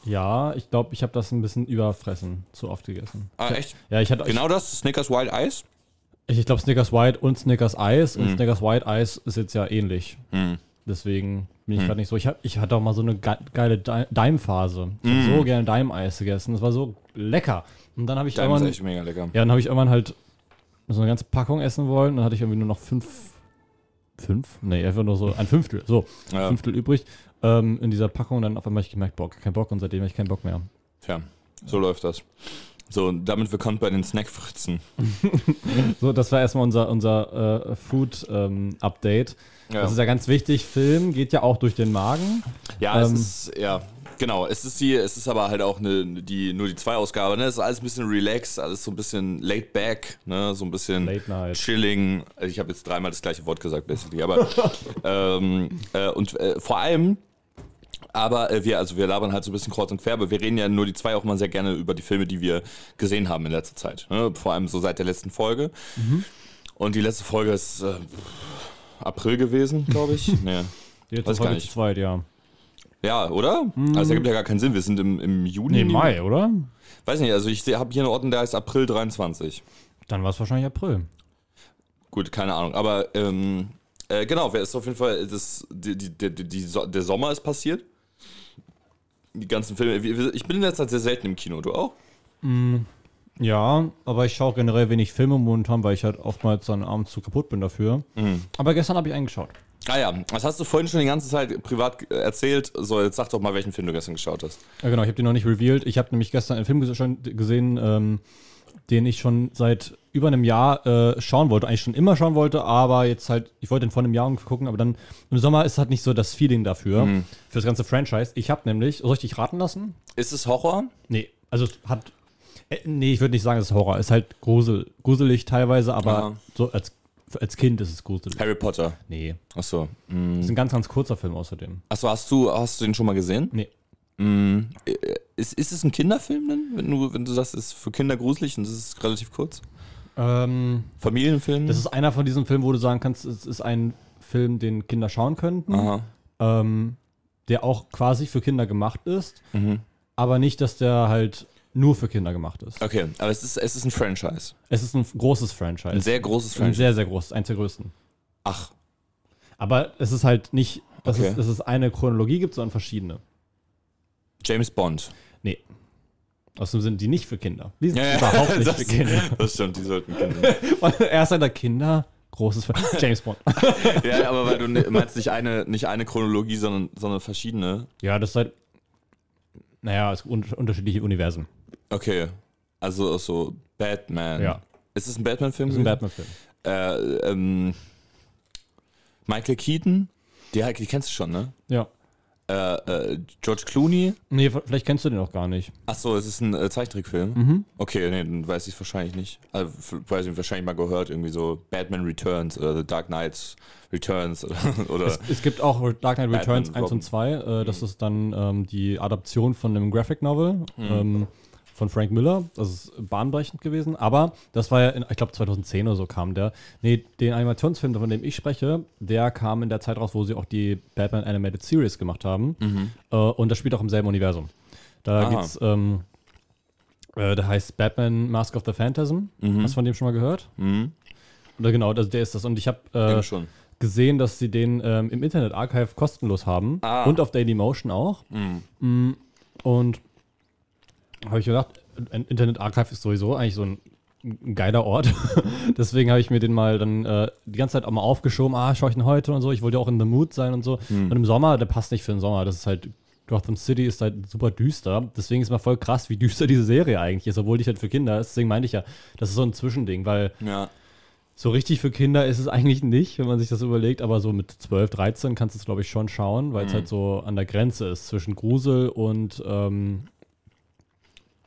Ja, 0.06 0.54
ich 0.54 0.70
glaube, 0.70 0.90
ich 0.94 1.02
habe 1.02 1.12
das 1.12 1.32
ein 1.32 1.42
bisschen 1.42 1.66
überfressen, 1.66 2.44
zu 2.52 2.70
oft 2.70 2.86
gegessen. 2.86 3.30
Ah, 3.36 3.50
echt? 3.50 3.74
Ja, 3.90 4.00
ich 4.00 4.10
hatte 4.10 4.24
Genau 4.24 4.48
das? 4.48 4.78
Snickers 4.78 5.10
White 5.10 5.32
Eis? 5.32 5.64
Ich, 6.28 6.38
ich 6.38 6.46
glaube 6.46 6.60
Snickers 6.62 6.92
White 6.92 7.18
und 7.20 7.38
Snickers 7.38 7.78
Eis 7.78 8.16
und 8.16 8.30
Snickers 8.36 8.60
White 8.62 8.86
Eis 8.86 9.16
ist 9.18 9.36
jetzt 9.36 9.54
ja 9.54 9.70
ähnlich. 9.70 10.16
Mhm. 10.32 10.58
Deswegen 10.86 11.48
bin 11.66 11.80
ich 11.80 11.86
gerade 11.86 11.98
nicht 12.00 12.08
so. 12.08 12.16
Ich, 12.16 12.26
hab, 12.26 12.38
ich 12.42 12.58
hatte 12.58 12.76
auch 12.76 12.80
mal 12.80 12.94
so 12.94 13.02
eine 13.02 13.16
ge 13.16 13.34
geile 13.54 13.78
Di- 13.78 14.04
Daim-Phase. 14.10 14.90
Ich 15.02 15.10
habe 15.10 15.36
so 15.38 15.44
gerne 15.44 15.64
Daim-Eis 15.64 16.18
gegessen. 16.18 16.52
Das 16.52 16.62
war 16.62 16.70
so 16.72 16.94
lecker. 17.14 17.64
Und 17.96 18.06
dann 18.06 18.18
habe 18.18 18.28
ich 18.28 18.34
Dein 18.36 18.44
ist 18.46 18.50
irgendwann, 18.52 18.68
echt 18.70 18.82
mega 18.82 19.02
lecker. 19.02 19.22
ja, 19.32 19.40
dann 19.42 19.50
habe 19.50 19.58
ich 19.60 19.66
irgendwann 19.66 19.90
halt 19.90 20.14
so 20.88 21.00
eine 21.00 21.08
ganze 21.08 21.24
Packung 21.24 21.60
essen 21.60 21.88
wollen. 21.88 22.16
Dann 22.16 22.24
hatte 22.24 22.34
ich 22.36 22.40
irgendwie 22.40 22.58
nur 22.58 22.68
noch 22.68 22.78
fünf, 22.78 23.06
fünf? 24.18 24.48
Nee, 24.62 24.84
einfach 24.84 25.02
nur 25.02 25.16
so 25.16 25.34
ein 25.36 25.46
Fünftel. 25.46 25.82
So, 25.86 26.04
Ja. 26.32 26.48
Fünftel 26.48 26.74
übrig 26.76 27.04
ähm, 27.46 27.78
in 27.80 27.90
dieser 27.90 28.08
Packung. 28.08 28.38
Und 28.38 28.42
dann 28.42 28.56
auf 28.56 28.66
einmal 28.66 28.82
habe 28.82 28.86
ich 28.86 28.92
gemerkt, 28.92 29.16
boah, 29.16 29.30
kein 29.30 29.52
Bock. 29.52 29.70
Und 29.70 29.80
seitdem 29.80 30.00
habe 30.00 30.08
ich 30.08 30.14
keinen 30.16 30.28
Bock 30.28 30.44
mehr. 30.44 30.60
Tja, 31.00 31.20
so 31.64 31.78
läuft 31.78 32.04
das. 32.04 32.22
So, 32.88 33.10
damit 33.10 33.50
willkommen 33.50 33.78
bei 33.78 33.90
den 33.90 34.04
Snackfritzen. 34.04 34.80
So, 36.00 36.12
das 36.12 36.30
war 36.30 36.40
erstmal 36.40 36.64
unser, 36.64 36.88
unser 36.88 37.70
äh, 37.70 37.76
Food-Update. 37.76 39.36
Ja, 39.72 39.82
Das 39.82 39.90
ist 39.92 39.98
ja 39.98 40.04
ganz 40.04 40.28
wichtig. 40.28 40.64
Film 40.64 41.12
geht 41.12 41.32
ja 41.32 41.42
auch 41.42 41.56
durch 41.56 41.74
den 41.74 41.90
Magen. 41.90 42.44
ja 42.78 43.00
es 43.00 43.08
ähm, 43.08 43.14
ist, 43.16 43.58
ja, 43.58 43.82
genau. 44.18 44.46
Es 44.46 44.64
ist 44.64 44.80
die, 44.80 44.94
es 44.94 45.16
ist 45.16 45.26
aber 45.26 45.48
halt 45.48 45.62
auch 45.62 45.78
eine, 45.78 46.04
die, 46.22 46.52
nur 46.52 46.68
die 46.68 46.76
zwei 46.76 46.94
Ausgabe, 46.94 47.36
ne? 47.36 47.44
Es 47.44 47.54
ist 47.54 47.60
alles 47.60 47.80
ein 47.80 47.84
bisschen 47.84 48.08
relaxed, 48.08 48.60
alles 48.60 48.84
so 48.84 48.92
ein 48.92 48.96
bisschen 48.96 49.40
laid 49.40 49.72
back, 49.72 50.18
ne? 50.24 50.54
So 50.54 50.64
ein 50.64 50.70
bisschen 50.70 51.08
chilling. 51.54 52.22
Also 52.36 52.50
ich 52.50 52.58
habe 52.60 52.68
jetzt 52.68 52.86
dreimal 52.86 53.10
das 53.10 53.22
gleiche 53.22 53.44
Wort 53.46 53.58
gesagt, 53.58 53.88
basically, 53.88 54.22
aber 54.22 54.46
ähm, 55.04 55.70
äh, 55.92 56.08
und 56.10 56.38
äh, 56.38 56.60
vor 56.60 56.78
allem 56.78 57.16
aber 58.16 58.50
äh, 58.50 58.64
wir, 58.64 58.78
also 58.78 58.96
wir 58.96 59.06
labern 59.06 59.32
halt 59.32 59.44
so 59.44 59.50
ein 59.50 59.52
bisschen 59.52 59.72
kreuz 59.72 59.90
und 59.90 60.00
quer, 60.00 60.14
aber 60.14 60.30
wir 60.30 60.40
reden 60.40 60.56
ja 60.56 60.68
nur 60.68 60.86
die 60.86 60.94
zwei 60.94 61.14
auch 61.14 61.24
mal 61.24 61.36
sehr 61.36 61.48
gerne 61.48 61.74
über 61.74 61.94
die 61.94 62.02
Filme, 62.02 62.26
die 62.26 62.40
wir 62.40 62.62
gesehen 62.96 63.28
haben 63.28 63.44
in 63.46 63.52
letzter 63.52 63.76
Zeit. 63.76 64.06
Ne? 64.10 64.32
Vor 64.34 64.52
allem 64.52 64.68
so 64.68 64.80
seit 64.80 64.98
der 64.98 65.06
letzten 65.06 65.30
Folge. 65.30 65.70
Mhm. 65.96 66.24
Und 66.74 66.94
die 66.94 67.00
letzte 67.00 67.24
Folge 67.24 67.52
ist 67.52 67.82
äh, 67.82 67.94
April 69.00 69.36
gewesen, 69.36 69.86
glaube 69.86 70.14
ich. 70.14 70.28
nee. 70.44 70.62
Jetzt 71.10 71.26
Weiß 71.26 71.38
ist 71.38 71.44
gar 71.44 71.52
nicht. 71.52 71.70
zweit, 71.70 71.98
ja. 71.98 72.24
Ja, 73.02 73.30
oder? 73.30 73.70
Also 73.94 74.12
ergibt 74.12 74.26
ja 74.26 74.32
gar 74.32 74.42
keinen 74.42 74.58
Sinn. 74.58 74.74
Wir 74.74 74.82
sind 74.82 74.98
im, 74.98 75.20
im 75.20 75.46
Juni. 75.46 75.84
Mhm. 75.84 75.86
Nee, 75.86 75.92
Mai, 75.92 76.22
oder? 76.22 76.50
Weiß 77.04 77.20
nicht, 77.20 77.32
also 77.32 77.48
ich 77.48 77.62
habe 77.74 77.92
hier 77.92 78.02
einen 78.02 78.10
Ort, 78.10 78.24
der 78.24 78.40
heißt 78.40 78.54
April 78.54 78.86
23. 78.86 79.62
Dann 80.08 80.22
war 80.22 80.30
es 80.30 80.40
wahrscheinlich 80.40 80.66
April. 80.66 81.02
Gut, 82.10 82.32
keine 82.32 82.54
Ahnung. 82.54 82.74
Aber 82.74 83.14
ähm, 83.14 83.68
äh, 84.08 84.24
genau, 84.24 84.52
wer 84.52 84.62
ist 84.62 84.74
auf 84.74 84.86
jeden 84.86 84.96
Fall, 84.96 85.26
das, 85.26 85.66
die, 85.70 85.96
die, 85.96 86.10
die, 86.10 86.48
die, 86.48 86.66
der 86.88 87.02
Sommer 87.02 87.30
ist 87.30 87.40
passiert. 87.40 87.84
Die 89.38 89.48
ganzen 89.48 89.76
Filme. 89.76 89.96
Ich 90.32 90.46
bin 90.46 90.56
in 90.56 90.62
letzter 90.62 90.84
Zeit 90.84 90.90
sehr 90.90 91.00
selten 91.00 91.26
im 91.26 91.36
Kino, 91.36 91.60
du 91.60 91.72
auch? 91.72 91.92
Ja, 93.38 93.90
aber 94.04 94.24
ich 94.24 94.34
schaue 94.34 94.54
generell 94.54 94.88
wenig 94.88 95.12
Filme 95.12 95.38
momentan, 95.38 95.84
weil 95.84 95.94
ich 95.94 96.04
halt 96.04 96.18
oftmals 96.18 96.66
dann 96.66 96.82
abends 96.82 97.10
zu 97.10 97.20
kaputt 97.20 97.48
bin 97.48 97.60
dafür. 97.60 98.02
Mhm. 98.14 98.42
Aber 98.56 98.72
gestern 98.72 98.96
habe 98.96 99.08
ich 99.08 99.14
eingeschaut. 99.14 99.50
Ah 99.88 99.98
ja, 99.98 100.12
das 100.12 100.42
hast 100.42 100.58
du 100.58 100.64
vorhin 100.64 100.88
schon 100.88 101.00
die 101.00 101.06
ganze 101.06 101.28
Zeit 101.28 101.62
privat 101.62 102.10
äh, 102.10 102.16
erzählt. 102.16 102.72
So, 102.74 103.02
jetzt 103.02 103.16
sag 103.16 103.28
doch 103.28 103.40
mal, 103.40 103.54
welchen 103.54 103.72
Film 103.72 103.86
du 103.86 103.92
gestern 103.92 104.14
geschaut 104.14 104.42
hast. 104.42 104.58
Ja, 104.82 104.90
genau, 104.90 105.02
ich 105.02 105.08
habe 105.08 105.16
den 105.16 105.26
noch 105.26 105.32
nicht 105.32 105.46
revealed. 105.46 105.86
Ich 105.86 105.98
habe 105.98 106.08
nämlich 106.10 106.32
gestern 106.32 106.56
einen 106.56 106.64
Film 106.64 106.80
gesehen, 106.80 107.78
ähm, 107.80 108.20
den 108.90 109.06
ich 109.06 109.18
schon 109.18 109.50
seit 109.52 109.96
über 110.12 110.28
einem 110.28 110.44
Jahr 110.44 110.86
äh, 110.86 111.20
schauen 111.20 111.50
wollte. 111.50 111.68
Eigentlich 111.68 111.82
schon 111.82 111.94
immer 111.94 112.16
schauen 112.16 112.34
wollte, 112.34 112.64
aber 112.64 113.04
jetzt 113.04 113.28
halt, 113.28 113.50
ich 113.60 113.70
wollte 113.70 113.86
den 113.86 113.90
vor 113.90 114.02
einem 114.02 114.14
Jahr 114.14 114.26
ungefähr 114.26 114.48
gucken, 114.48 114.66
aber 114.68 114.76
dann 114.78 114.96
im 115.30 115.38
Sommer 115.38 115.64
ist 115.64 115.76
halt 115.78 115.90
nicht 115.90 116.02
so 116.02 116.14
das 116.14 116.34
Feeling 116.34 116.64
dafür, 116.64 117.04
Mhm. 117.04 117.24
für 117.48 117.58
das 117.58 117.64
ganze 117.64 117.84
Franchise. 117.84 118.32
Ich 118.34 118.48
habe 118.50 118.62
nämlich, 118.64 118.98
soll 118.98 119.12
ich 119.14 119.20
dich 119.20 119.36
raten 119.38 119.58
lassen? 119.58 119.94
Ist 120.16 120.32
es 120.32 120.46
Horror? 120.46 120.84
Nee, 121.08 121.28
also 121.50 121.64
es 121.66 121.78
hat. 121.86 122.10
Äh, 122.70 122.78
nee, 122.84 123.12
ich 123.12 123.20
würde 123.20 123.32
nicht 123.32 123.42
sagen, 123.42 123.60
es 123.60 123.66
ist 123.66 123.74
Horror. 123.74 123.98
Es 123.98 124.06
ist 124.06 124.10
halt 124.10 124.40
grusel, 124.40 124.86
gruselig 125.02 125.44
teilweise, 125.44 125.94
aber 125.94 126.12
Ja. 126.12 126.32
so 126.54 126.72
als 126.72 126.92
als 127.40 127.56
Kind 127.56 127.80
ist 127.80 127.92
es 127.92 128.04
gruselig. 128.04 128.38
Harry 128.38 128.54
Potter. 128.54 128.92
Nee. 129.08 129.34
Achso. 129.56 129.88
Das 130.06 130.16
Mm. 130.16 130.40
ist 130.40 130.48
ein 130.48 130.54
ganz, 130.54 130.70
ganz 130.70 130.88
kurzer 130.88 131.16
Film 131.16 131.34
außerdem. 131.34 131.82
Achso, 131.88 132.08
hast 132.08 132.30
du, 132.30 132.50
hast 132.52 132.80
du 132.80 132.84
den 132.84 132.94
schon 132.94 133.04
mal 133.04 133.14
gesehen? 133.14 133.50
Nee. 133.52 133.68
Mm. 134.18 134.60
Ist, 135.36 135.52
ist 135.54 135.72
es 135.72 135.84
ein 135.84 135.92
Kinderfilm 135.92 136.48
denn? 136.48 136.64
Wenn 136.74 136.90
du, 136.90 137.12
wenn 137.12 137.24
du 137.24 137.32
sagst, 137.32 137.54
es 137.54 137.66
ist 137.66 137.72
für 137.74 137.90
Kinder 137.90 138.16
gruselig 138.16 138.56
und 138.56 138.64
es 138.64 138.70
ist 138.72 139.04
relativ 139.04 139.30
kurz? 139.30 139.60
Ähm, 140.16 140.84
Familienfilm? 140.98 141.66
das 141.66 141.76
ist 141.76 141.88
einer 141.88 142.10
von 142.12 142.24
diesen 142.24 142.46
Filmen, 142.46 142.64
wo 142.64 142.72
du 142.72 142.78
sagen 142.78 143.00
kannst, 143.00 143.26
es 143.26 143.44
ist 143.44 143.60
ein 143.60 143.92
Film, 144.20 144.58
den 144.58 144.86
Kinder 144.86 145.10
schauen 145.10 145.36
könnten, 145.36 146.00
ähm, 146.40 146.96
der 147.48 147.62
auch 147.64 147.90
quasi 147.90 148.26
für 148.26 148.40
Kinder 148.40 148.66
gemacht 148.66 149.00
ist, 149.04 149.42
Mhm. 149.52 149.80
aber 150.16 150.38
nicht, 150.38 150.62
dass 150.62 150.78
der 150.78 151.08
halt 151.08 151.46
nur 151.74 151.94
für 151.94 152.08
Kinder 152.08 152.32
gemacht 152.32 152.62
ist. 152.62 152.80
Okay, 152.82 153.04
aber 153.18 153.30
es 153.30 153.42
ist, 153.42 153.58
es 153.58 153.76
ist 153.76 153.84
ein 153.84 153.90
Franchise. 153.90 154.54
Es 154.70 154.82
ist 154.82 154.94
ein 154.96 155.04
großes 155.18 155.52
Franchise. 155.52 155.90
Ein 155.90 156.00
sehr 156.00 156.18
großes 156.20 156.54
Ein 156.54 156.58
Franchise. 156.58 156.76
sehr, 156.78 156.94
sehr 156.94 157.04
großes, 157.04 157.32
eins 157.32 157.48
der 157.48 157.56
größten. 157.56 157.92
Ach, 158.44 158.72
Aber 159.58 159.92
es 159.98 160.12
ist 160.12 160.24
halt 160.24 160.52
nicht, 160.54 160.80
dass, 161.04 161.18
Okay. 161.18 161.28
es, 161.28 161.36
dass 161.36 161.46
es 161.46 161.60
eine 161.60 161.90
Chronologie 161.90 162.38
gibt, 162.38 162.54
sondern 162.54 162.70
verschiedene. 162.70 163.20
James 164.46 164.70
Bond. 164.70 165.10
Nee. 165.42 165.58
Außerdem 166.58 166.80
sind 166.82 167.00
die 167.00 167.08
nicht 167.08 167.26
für 167.26 167.36
Kinder. 167.38 167.72
Die 167.80 167.90
sind 167.90 167.98
Ja, 167.98 168.04
ja, 168.12 168.16
überhaupt 168.18 168.56
nicht 168.56 168.66
das- 168.68 168.76
für 168.76 168.84
Kinder. 168.84 169.22
Das 169.38 169.54
stimmt, 169.54 169.76
die 169.76 169.82
sollten 169.82 170.16
Kinder. 170.16 170.56
er 171.10 171.22
ist 171.22 171.32
einer 171.32 171.50
Kinder, 171.50 172.06
großes 172.30 172.64
Fan. 172.64 172.76
James 172.98 173.20
Bond. 173.20 173.38
ja, 174.04 174.28
aber 174.28 174.46
weil 174.46 174.58
du 174.58 174.66
ne- 174.68 174.86
meinst 174.88 175.16
nicht 175.16 175.30
eine, 175.30 175.64
nicht 175.66 175.86
eine 175.86 176.04
Chronologie, 176.04 176.56
sondern, 176.56 176.88
sondern 176.98 177.20
verschiedene. 177.20 177.86
Ja, 178.02 178.18
das 178.18 178.30
ist 178.30 178.36
halt. 178.36 178.52
Naja, 179.82 180.12
es 180.12 180.24
un 180.24 180.44
unterschiedliche 180.56 181.02
Universen. 181.02 181.46
Okay. 181.90 182.28
Also 182.80 183.18
so 183.18 183.54
Batman. 183.78 184.42
Ja. 184.42 184.60
Ist 184.94 185.06
es 185.08 185.18
ein 185.18 185.24
Batman-Film? 185.24 185.68
Das 185.68 185.74
ist 185.76 185.80
ein? 185.80 185.84
Batman-Film. 185.84 186.28
Äh, 186.64 187.30
ähm, 187.30 187.74
Michael 189.26 189.56
Keaton, 189.56 190.08
die, 190.54 190.62
die 190.74 190.86
kennst 190.86 191.08
du 191.10 191.12
schon, 191.12 191.30
ne? 191.30 191.52
Ja. 191.68 191.86
Äh, 192.48 192.74
äh, 193.12 193.18
George 193.40 193.62
Clooney. 193.66 194.14
Nee, 194.30 194.50
vielleicht 194.50 194.86
kennst 194.86 195.04
du 195.04 195.10
den 195.10 195.18
auch 195.18 195.32
gar 195.32 195.48
nicht. 195.48 195.72
Achso, 195.86 196.14
es 196.16 196.26
ist 196.26 196.40
ein 196.40 196.54
äh, 196.54 196.70
Zeichentrickfilm. 196.70 197.32
Mhm. 197.34 197.64
Okay, 197.76 198.08
nee, 198.08 198.22
dann 198.22 198.46
weiß 198.46 198.68
ich 198.68 198.74
es 198.74 198.80
wahrscheinlich 198.80 199.16
nicht. 199.16 199.40
Also, 199.50 199.70
weiß 200.08 200.26
ich 200.26 200.36
wahrscheinlich 200.36 200.64
mal 200.64 200.74
gehört, 200.76 201.10
irgendwie 201.10 201.30
so 201.30 201.60
Batman 201.70 202.04
Returns 202.04 202.56
oder 202.56 202.76
The 202.76 202.86
Dark 202.86 203.06
Knight 203.08 203.56
Returns 203.92 204.44
oder. 204.44 204.56
oder 204.88 205.06
Es, 205.06 205.18
es 205.28 205.42
gibt 205.42 205.60
auch 205.60 205.80
Dark 205.94 206.16
Knight 206.18 206.30
Returns 206.30 206.68
Batman, 206.68 206.84
1 206.84 206.92
und 206.92 207.02
2. 207.02 207.30
Äh, 207.32 207.36
Mhm. 207.62 207.64
das 207.66 207.82
ist 207.82 208.00
dann 208.00 208.32
ähm, 208.32 208.66
die 208.66 209.00
Adaption 209.00 209.54
von 209.54 209.76
einem 209.76 209.90
Graphic 209.90 210.22
Novel 210.22 210.66
ähm, 210.78 211.26
von 211.76 211.88
Frank 211.88 212.10
Miller. 212.10 212.44
Das 212.56 212.68
ist 212.70 212.92
bahnbrechend 212.98 213.60
gewesen. 213.60 213.94
Aber 213.96 214.32
das 214.52 214.70
war 214.70 214.80
ja, 214.82 214.88
in, 214.90 215.04
ich 215.10 215.16
glaube 215.16 215.32
2010 215.32 215.86
oder 215.86 215.96
so 215.96 216.06
kam 216.06 216.34
der. 216.34 216.52
Nee, 216.82 217.04
den 217.20 217.32
Animationsfilm, 217.34 217.94
von 217.94 218.08
dem 218.10 218.24
ich 218.24 218.34
spreche, 218.34 218.84
der 218.98 219.30
kam 219.30 219.62
in 219.62 219.68
der 219.68 219.80
Zeit 219.80 219.98
raus, 219.98 220.14
wo 220.14 220.24
sie 220.24 220.34
auch 220.34 220.44
die 220.46 220.76
Batman 220.94 221.24
Animated 221.24 221.62
Series 221.62 221.98
gemacht 221.98 222.24
haben. 222.24 222.56
Äh, 223.10 223.16
und 223.16 223.50
das 223.50 223.58
spielt 223.58 223.74
auch 223.74 223.80
im 223.80 223.88
selben 223.88 224.08
Universum. 224.08 224.48
Da 225.02 225.26
Ah. 225.26 225.30
gibt's, 225.30 225.58
ähm, 225.62 226.00
äh, 227.14 227.34
der 227.36 227.46
heißt 227.46 227.76
Batman 227.76 228.30
Mask 228.30 228.56
of 228.56 228.62
the 228.66 228.72
Phantasm. 228.72 229.28
Hast 229.42 229.72
du 229.72 229.74
von 229.74 229.84
dem 229.84 229.94
schon 229.94 230.06
mal 230.06 230.12
gehört? 230.12 230.48
Mhm. 230.56 230.92
Oder 231.58 231.72
genau, 231.72 231.92
das, 231.92 232.08
der 232.10 232.22
ist 232.22 232.34
das. 232.34 232.44
Und 232.44 232.58
ich 232.58 232.68
habe 232.68 232.80
äh, 232.92 233.22
schon. 233.22 233.46
gesehen, 233.78 234.18
dass 234.18 234.38
sie 234.38 234.50
den 234.50 234.80
ähm, 234.84 235.10
im 235.10 235.22
Internet 235.22 235.52
Archive 235.52 235.88
kostenlos 235.94 236.46
haben 236.46 236.78
Ah. 236.82 237.04
und 237.04 237.20
auf 237.20 237.30
Dailymotion 237.30 237.90
auch. 237.92 238.24
Mhm. 238.30 238.62
Mm, 238.80 239.16
Und 239.62 240.00
habe 241.30 241.40
ich 241.40 241.46
gedacht, 241.46 241.68
Internet 242.12 242.60
Archive 242.60 242.88
ist 242.92 243.02
sowieso 243.02 243.34
eigentlich 243.36 243.54
so 243.54 243.62
ein, 243.62 243.78
ein 244.24 244.54
geiler 244.54 244.84
Ort. 244.84 245.12
Deswegen 245.78 246.10
habe 246.10 246.20
ich 246.20 246.30
mir 246.30 246.40
den 246.40 246.52
mal 246.52 246.78
dann 246.78 247.04
äh, 247.04 247.28
die 247.46 247.58
ganze 247.58 247.74
Zeit 247.74 247.84
auch 247.84 247.90
mal 247.90 248.00
aufgeschoben. 248.00 248.54
Ah, 248.56 248.74
schaue 248.74 248.90
ich 248.90 248.96
den 248.96 249.04
heute 249.04 249.32
und 249.32 249.40
so. 249.42 249.52
Ich 249.52 249.62
wollte 249.62 249.76
ja 249.76 249.80
auch 249.82 249.88
in 249.88 249.98
the 249.98 250.04
mood 250.06 250.32
sein 250.34 250.52
und 250.52 250.62
so. 250.64 250.78
Und 250.90 251.12
im 251.12 251.24
Sommer, 251.24 251.58
der 251.58 251.66
passt 251.66 251.92
nicht 251.92 252.02
für 252.02 252.12
den 252.12 252.20
Sommer. 252.20 252.44
Das 252.44 252.56
ist 252.56 252.66
halt 252.66 252.90
Gotham 253.28 253.56
City 253.56 253.84
ist 253.86 254.00
halt 254.00 254.28
super 254.28 254.50
düster. 254.50 255.08
Deswegen 255.16 255.42
ist 255.42 255.50
mal 255.50 255.58
voll 255.58 255.76
krass, 255.76 256.08
wie 256.10 256.16
düster 256.16 256.46
diese 256.46 256.62
Serie 256.64 257.00
eigentlich 257.00 257.26
ist, 257.26 257.38
obwohl 257.38 257.58
die 257.58 257.64
halt 257.64 257.78
für 257.78 257.88
Kinder 257.88 258.20
ist. 258.20 258.30
Deswegen 258.30 258.48
meinte 258.48 258.66
ich 258.66 258.72
ja, 258.72 258.84
das 259.18 259.30
ist 259.30 259.34
so 259.34 259.42
ein 259.42 259.52
Zwischending, 259.52 260.04
weil 260.06 260.32
Ja. 260.40 260.70
so 261.34 261.50
richtig 261.50 261.80
für 261.80 261.90
Kinder 261.90 262.24
ist 262.26 262.38
es 262.38 262.46
eigentlich 262.46 262.84
nicht, 262.84 263.18
wenn 263.18 263.26
man 263.26 263.38
sich 263.40 263.48
das 263.48 263.62
überlegt, 263.62 264.00
aber 264.00 264.20
so 264.20 264.32
mit 264.32 264.50
12, 264.52 264.90
13 264.90 265.34
kannst 265.34 265.54
du 265.54 265.58
es, 265.58 265.64
glaube 265.64 265.80
ich, 265.80 265.90
schon 265.90 266.08
schauen, 266.08 266.52
weil 266.54 266.66
es 266.66 266.74
halt 266.74 266.86
so 266.88 267.20
an 267.26 267.34
der 267.36 267.46
Grenze 267.46 267.88
ist 267.88 268.06
zwischen 268.06 268.36
Grusel 268.36 268.88
und, 268.90 269.42
ähm, 269.46 270.04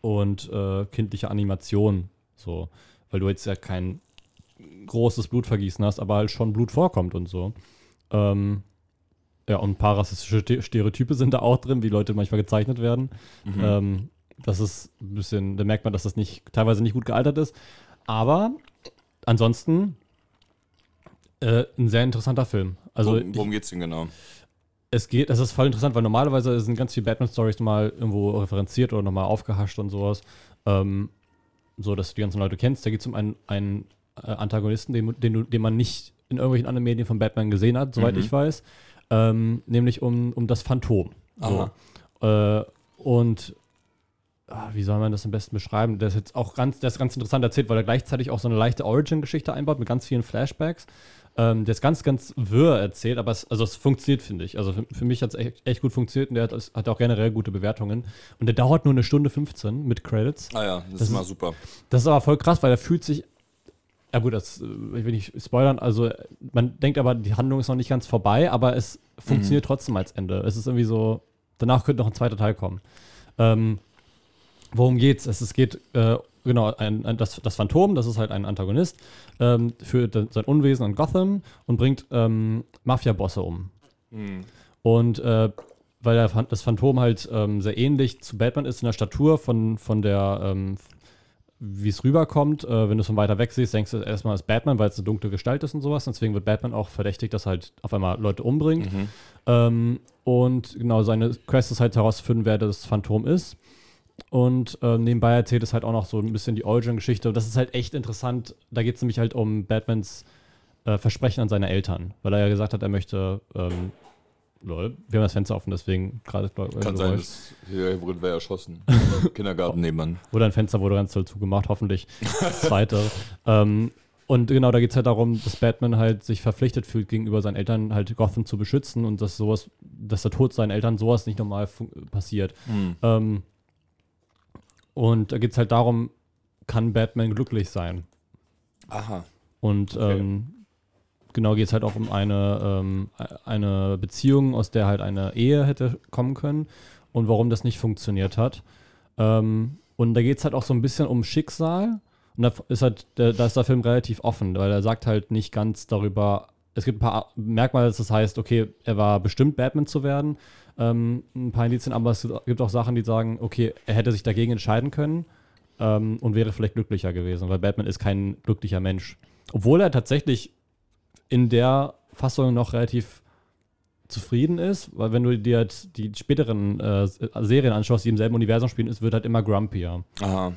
und 0.01 0.49
äh, 0.51 0.85
kindlicher 0.85 1.31
Animation. 1.31 2.09
So. 2.35 2.69
Weil 3.09 3.19
du 3.19 3.27
jetzt 3.29 3.45
ja 3.45 3.55
kein 3.55 4.01
großes 4.85 5.29
Blutvergießen 5.29 5.83
hast, 5.85 5.99
aber 5.99 6.15
halt 6.15 6.31
schon 6.31 6.53
Blut 6.53 6.71
vorkommt 6.71 7.15
und 7.15 7.27
so. 7.29 7.53
Ähm, 8.11 8.63
ja, 9.47 9.57
und 9.57 9.71
ein 9.71 9.75
paar 9.77 9.97
rassistische 9.97 10.41
Ste- 10.41 10.61
Stereotype 10.61 11.13
sind 11.15 11.33
da 11.33 11.39
auch 11.39 11.57
drin, 11.57 11.81
wie 11.81 11.89
Leute 11.89 12.13
manchmal 12.13 12.41
gezeichnet 12.41 12.79
werden. 12.81 13.09
Mhm. 13.45 13.61
Ähm, 13.63 14.09
das 14.43 14.59
ist 14.59 14.91
ein 15.01 15.15
bisschen, 15.15 15.57
da 15.57 15.63
merkt 15.63 15.83
man, 15.83 15.93
dass 15.93 16.03
das 16.03 16.15
nicht, 16.15 16.43
teilweise 16.51 16.83
nicht 16.83 16.93
gut 16.93 17.05
gealtert 17.05 17.37
ist. 17.37 17.55
Aber 18.05 18.51
ansonsten 19.25 19.95
äh, 21.39 21.65
ein 21.77 21.89
sehr 21.89 22.03
interessanter 22.03 22.45
Film. 22.45 22.77
Also 22.93 23.13
worum, 23.13 23.35
worum 23.35 23.51
geht's 23.51 23.69
denn 23.69 23.79
genau? 23.79 24.07
Es 24.91 25.07
geht, 25.07 25.29
es 25.29 25.39
ist 25.39 25.51
voll 25.51 25.67
interessant, 25.67 25.93
weil 25.95 26.01
normalerweise 26.01 26.59
sind 26.59 26.75
ganz 26.75 26.93
viele 26.93 27.05
Batman-Stories 27.05 27.59
nochmal 27.59 27.89
irgendwo 27.89 28.31
referenziert 28.31 28.91
oder 28.91 29.03
nochmal 29.03 29.25
aufgehascht 29.25 29.77
und 29.79 29.89
sowas. 29.89 30.21
Ähm, 30.65 31.09
so, 31.77 31.95
dass 31.95 32.09
du 32.09 32.15
die 32.15 32.21
ganzen 32.21 32.39
Leute 32.39 32.57
kennst. 32.57 32.85
Da 32.85 32.89
geht 32.89 33.01
es 33.01 33.07
um 33.07 33.15
einen, 33.15 33.35
einen 33.47 33.85
äh, 34.21 34.31
Antagonisten, 34.31 34.93
den, 34.93 35.15
den, 35.19 35.49
den 35.49 35.61
man 35.61 35.77
nicht 35.77 36.13
in 36.27 36.37
irgendwelchen 36.37 36.67
anderen 36.67 36.83
Medien 36.83 37.05
von 37.05 37.19
Batman 37.19 37.51
gesehen 37.51 37.77
hat, 37.77 37.95
soweit 37.95 38.15
Mhm. 38.15 38.19
ich 38.21 38.31
weiß. 38.31 38.63
Ähm, 39.11 39.63
nämlich 39.65 40.01
um, 40.01 40.33
um 40.33 40.47
das 40.47 40.61
Phantom. 40.61 41.11
So. 41.39 41.69
Äh, 42.21 42.63
und 42.97 43.55
ah, 44.47 44.69
wie 44.73 44.83
soll 44.83 44.99
man 44.99 45.11
das 45.11 45.25
am 45.25 45.31
besten 45.31 45.55
beschreiben? 45.55 45.99
Der 45.99 46.09
ist 46.09 46.15
jetzt 46.15 46.35
auch 46.35 46.53
ganz, 46.55 46.79
der 46.79 46.89
ist 46.89 46.99
ganz 46.99 47.15
interessant 47.15 47.43
erzählt, 47.43 47.69
weil 47.69 47.77
er 47.77 47.83
gleichzeitig 47.83 48.29
auch 48.29 48.39
so 48.39 48.47
eine 48.47 48.57
leichte 48.57 48.85
Origin-Geschichte 48.85 49.53
einbaut 49.53 49.79
mit 49.79 49.87
ganz 49.87 50.05
vielen 50.05 50.23
Flashbacks. 50.23 50.85
Ähm, 51.39 51.63
der 51.63 51.71
ist 51.71 51.79
ganz, 51.79 52.03
ganz 52.03 52.33
wirr 52.35 52.77
erzählt, 52.79 53.17
aber 53.17 53.31
es, 53.31 53.49
also 53.49 53.63
es 53.63 53.77
funktioniert, 53.77 54.21
finde 54.21 54.43
ich. 54.43 54.57
Also 54.57 54.73
für, 54.73 54.85
für 54.91 55.05
mich 55.05 55.21
hat 55.21 55.33
es 55.33 55.39
echt, 55.39 55.65
echt 55.65 55.81
gut 55.81 55.93
funktioniert 55.93 56.31
und 56.31 56.35
der 56.35 56.43
hat, 56.43 56.51
es 56.51 56.73
hat 56.73 56.89
auch 56.89 56.97
generell 56.97 57.31
gute 57.31 57.49
Bewertungen. 57.49 58.03
Und 58.41 58.47
der 58.47 58.53
dauert 58.53 58.83
nur 58.83 58.93
eine 58.93 59.03
Stunde 59.03 59.29
15 59.29 59.87
mit 59.87 60.03
Credits. 60.03 60.49
Ah 60.53 60.65
ja, 60.65 60.83
das, 60.91 60.99
Das 60.99 61.01
ist 61.03 61.11
mal 61.11 61.23
super. 61.23 61.53
Das 61.89 62.01
ist 62.01 62.07
aber 62.07 62.19
voll 62.19 62.35
krass, 62.35 62.61
weil 62.61 62.71
er 62.71 62.77
fühlt 62.77 63.05
sich. 63.05 63.23
Ja, 64.13 64.19
gut, 64.19 64.33
das 64.33 64.59
äh, 64.59 64.65
ich 64.97 65.05
will 65.05 65.13
nicht 65.13 65.41
spoilern. 65.41 65.79
Also, 65.79 66.07
äh, 66.07 66.25
man 66.51 66.77
denkt 66.79 66.97
aber, 66.97 67.15
die 67.15 67.33
Handlung 67.33 67.61
ist 67.61 67.69
noch 67.69 67.75
nicht 67.75 67.89
ganz 67.89 68.05
vorbei, 68.05 68.51
aber 68.51 68.75
es 68.75 68.99
funktioniert 69.17 69.63
trotzdem 69.63 69.95
als 69.95 70.11
Ende. 70.11 70.39
Es 70.39 70.57
ist 70.57 70.67
irgendwie 70.67 70.83
so. 70.83 71.21
Danach 71.57 71.85
könnte 71.85 72.01
noch 72.01 72.07
ein 72.07 72.15
zweiter 72.15 72.35
Teil 72.35 72.53
kommen. 72.53 72.81
Ähm, 73.37 73.79
worum 74.73 74.97
geht's? 74.97 75.25
Es, 75.25 75.39
es 75.39 75.53
geht, 75.53 75.79
äh, 75.93 76.17
genau, 76.43 76.73
ein, 76.75 77.05
ein, 77.05 77.17
das, 77.17 77.41
das 77.41 77.55
Phantom, 77.55 77.95
das 77.95 78.05
ist 78.05 78.17
halt 78.17 78.31
ein 78.31 78.45
Antagonist, 78.45 78.97
ähm, 79.39 79.73
führt 79.81 80.13
sein 80.33 80.45
Unwesen 80.45 80.85
an 80.85 80.95
Gotham 80.95 81.41
und 81.65 81.77
bringt 81.77 82.05
ähm, 82.11 82.63
Mafia-Bosse 82.83 83.41
um. 83.41 83.71
Mhm. 84.11 84.41
Und 84.81 85.19
äh, 85.19 85.49
weil 86.01 86.15
der, 86.15 86.27
das 86.43 86.61
Phantom 86.61 86.99
halt 86.99 87.27
ähm, 87.31 87.61
sehr 87.61 87.77
ähnlich 87.77 88.21
zu 88.21 88.37
Batman 88.37 88.65
ist 88.65 88.81
in 88.81 88.85
der 88.85 88.93
Statur 88.93 89.37
von, 89.37 89.77
von 89.77 90.01
der, 90.01 90.39
ähm, 90.43 90.77
wie 91.59 91.89
es 91.89 92.03
rüberkommt. 92.03 92.63
Äh, 92.63 92.89
wenn 92.89 92.97
du 92.97 93.01
es 93.01 93.07
von 93.07 93.17
weiter 93.17 93.37
weg 93.37 93.51
siehst, 93.51 93.73
denkst 93.73 93.91
du 93.91 93.97
erstmal, 93.97 94.35
es 94.35 94.41
ist 94.41 94.47
Batman, 94.47 94.79
weil 94.79 94.89
es 94.89 94.97
eine 94.97 95.03
dunkle 95.03 95.29
Gestalt 95.29 95.63
ist 95.63 95.73
und 95.73 95.81
sowas. 95.81 96.05
Deswegen 96.05 96.33
wird 96.33 96.45
Batman 96.45 96.73
auch 96.73 96.87
verdächtigt, 96.87 97.33
dass 97.33 97.45
halt 97.45 97.73
auf 97.81 97.93
einmal 97.93 98.19
Leute 98.19 98.43
umbringt. 98.43 98.91
Mhm. 98.91 99.09
Ähm, 99.45 99.99
und 100.23 100.77
genau, 100.79 101.03
seine 101.03 101.31
Quest 101.47 101.71
ist 101.71 101.81
halt 101.81 101.95
herauszufinden, 101.95 102.45
wer 102.45 102.57
das 102.57 102.85
Phantom 102.85 103.27
ist. 103.27 103.57
Und 104.29 104.77
äh, 104.81 104.97
nebenbei 104.97 105.33
erzählt 105.33 105.63
es 105.63 105.73
halt 105.73 105.83
auch 105.83 105.91
noch 105.91 106.05
so 106.05 106.19
ein 106.19 106.31
bisschen 106.31 106.55
die 106.55 106.65
Origin-Geschichte. 106.65 107.29
Und 107.29 107.37
das 107.37 107.47
ist 107.47 107.57
halt 107.57 107.73
echt 107.73 107.93
interessant. 107.93 108.55
Da 108.71 108.83
geht 108.83 108.95
es 108.95 109.01
nämlich 109.01 109.19
halt 109.19 109.33
um 109.33 109.65
Batmans 109.65 110.25
äh, 110.85 110.97
Versprechen 110.97 111.41
an 111.41 111.49
seine 111.49 111.69
Eltern. 111.69 112.13
Weil 112.21 112.33
er 112.33 112.39
ja 112.39 112.49
gesagt 112.49 112.73
hat, 112.73 112.81
er 112.81 112.89
möchte. 112.89 113.41
Ähm, 113.55 113.91
lol, 114.61 114.97
wir 115.07 115.19
haben 115.19 115.25
das 115.25 115.33
Fenster 115.33 115.55
offen, 115.55 115.71
deswegen 115.71 116.21
gerade. 116.23 116.47
äh, 116.47 116.79
Kann 116.79 116.97
sein, 116.97 117.17
dass 117.17 117.53
hier 117.69 118.01
wurde 118.01 118.21
wer 118.21 118.33
erschossen. 118.33 118.81
Kindergarten 119.33 119.81
nebenan. 119.81 120.19
Oder 120.31 120.45
ein 120.45 120.51
Fenster 120.51 120.79
wurde 120.79 120.95
ganz 120.95 121.13
toll 121.13 121.25
zugemacht, 121.25 121.69
hoffentlich. 121.69 122.07
Das 122.41 122.61
zweite. 122.61 122.99
ähm, 123.45 123.91
und 124.27 124.45
genau, 124.45 124.69
da 124.69 124.79
geht 124.79 124.91
es 124.91 124.95
halt 124.95 125.07
darum, 125.07 125.41
dass 125.43 125.55
Batman 125.55 125.97
halt 125.97 126.23
sich 126.23 126.41
verpflichtet 126.41 126.85
fühlt, 126.85 127.09
gegenüber 127.09 127.41
seinen 127.41 127.55
Eltern 127.55 127.95
halt 127.95 128.15
Gotham 128.15 128.45
zu 128.45 128.59
beschützen 128.59 129.03
und 129.03 129.21
dass 129.21 129.37
sowas, 129.37 129.71
dass 129.81 130.21
der 130.21 130.29
Tod 130.29 130.53
seinen 130.53 130.69
Eltern 130.69 130.99
sowas 130.99 131.25
nicht 131.25 131.39
normal 131.39 131.67
passiert. 132.11 132.53
Mhm. 132.67 132.95
Ähm, 133.01 133.43
und 134.99 135.31
da 135.31 135.37
geht 135.37 135.51
es 135.53 135.57
halt 135.57 135.71
darum, 135.71 136.09
kann 136.67 136.91
Batman 136.91 137.33
glücklich 137.33 137.69
sein? 137.69 138.03
Aha. 138.89 139.23
Und 139.61 139.95
Okay. 139.95 140.19
ähm, 140.19 140.65
genau 141.31 141.55
geht 141.55 141.67
es 141.67 141.73
halt 141.73 141.85
auch 141.85 141.95
um 141.95 142.11
eine, 142.11 142.59
ähm, 142.61 143.09
eine 143.45 143.97
Beziehung, 143.97 144.53
aus 144.53 144.71
der 144.71 144.87
halt 144.87 144.99
eine 144.99 145.35
Ehe 145.35 145.63
hätte 145.65 145.99
kommen 146.11 146.33
können 146.33 146.67
und 147.13 147.29
warum 147.29 147.49
das 147.49 147.63
nicht 147.63 147.79
funktioniert 147.79 148.37
hat. 148.37 148.61
Ähm, 149.17 149.77
und 149.95 150.15
da 150.15 150.21
geht 150.21 150.39
es 150.39 150.43
halt 150.43 150.53
auch 150.53 150.63
so 150.63 150.73
ein 150.73 150.81
bisschen 150.81 151.07
um 151.07 151.23
Schicksal. 151.23 152.01
Und 152.35 152.43
da 152.43 152.53
ist 152.67 152.81
halt, 152.81 153.07
da 153.15 153.29
ist 153.45 153.55
der 153.55 153.63
Film 153.63 153.79
relativ 153.81 154.19
offen, 154.23 154.53
weil 154.57 154.69
er 154.71 154.81
sagt 154.81 155.07
halt 155.07 155.31
nicht 155.31 155.53
ganz 155.53 155.87
darüber, 155.87 156.47
es 156.75 156.83
gibt 156.85 156.97
ein 156.97 156.99
paar 156.99 157.31
Merkmale, 157.35 157.87
dass 157.87 157.97
das 157.97 158.11
heißt, 158.11 158.37
okay, 158.37 158.67
er 158.83 158.97
war 158.97 159.19
bestimmt 159.21 159.55
Batman 159.55 159.87
zu 159.87 160.03
werden, 160.03 160.37
ähm, 160.79 161.23
ein 161.35 161.51
paar 161.51 161.65
Indizien, 161.65 161.93
aber 161.93 162.11
es 162.11 162.27
gibt 162.45 162.61
auch 162.61 162.69
Sachen, 162.69 162.95
die 162.95 163.03
sagen, 163.03 163.37
okay, 163.41 163.73
er 163.85 163.93
hätte 163.93 164.11
sich 164.11 164.23
dagegen 164.23 164.53
entscheiden 164.53 164.89
können 164.89 165.25
ähm, 165.79 166.17
und 166.21 166.35
wäre 166.35 166.53
vielleicht 166.53 166.73
glücklicher 166.73 167.13
gewesen, 167.13 167.49
weil 167.49 167.59
Batman 167.59 167.85
ist 167.85 167.99
kein 167.99 168.37
glücklicher 168.43 168.79
Mensch. 168.79 169.17
Obwohl 169.51 169.81
er 169.81 169.91
tatsächlich 169.91 170.53
in 171.27 171.49
der 171.49 171.95
Fassung 172.13 172.53
noch 172.53 172.73
relativ 172.73 173.21
zufrieden 174.07 174.57
ist, 174.57 174.89
weil 174.97 175.11
wenn 175.11 175.23
du 175.23 175.37
dir 175.37 175.67
die 175.95 176.11
späteren 176.15 176.79
äh, 176.79 177.07
Serien 177.41 177.73
anschaust, 177.73 178.05
die 178.05 178.09
im 178.09 178.17
selben 178.17 178.35
Universum 178.35 178.69
spielen, 178.69 178.87
es 178.87 179.01
wird 179.01 179.13
halt 179.13 179.25
immer 179.25 179.43
grumpier. 179.43 180.03
Aha. 180.21 180.53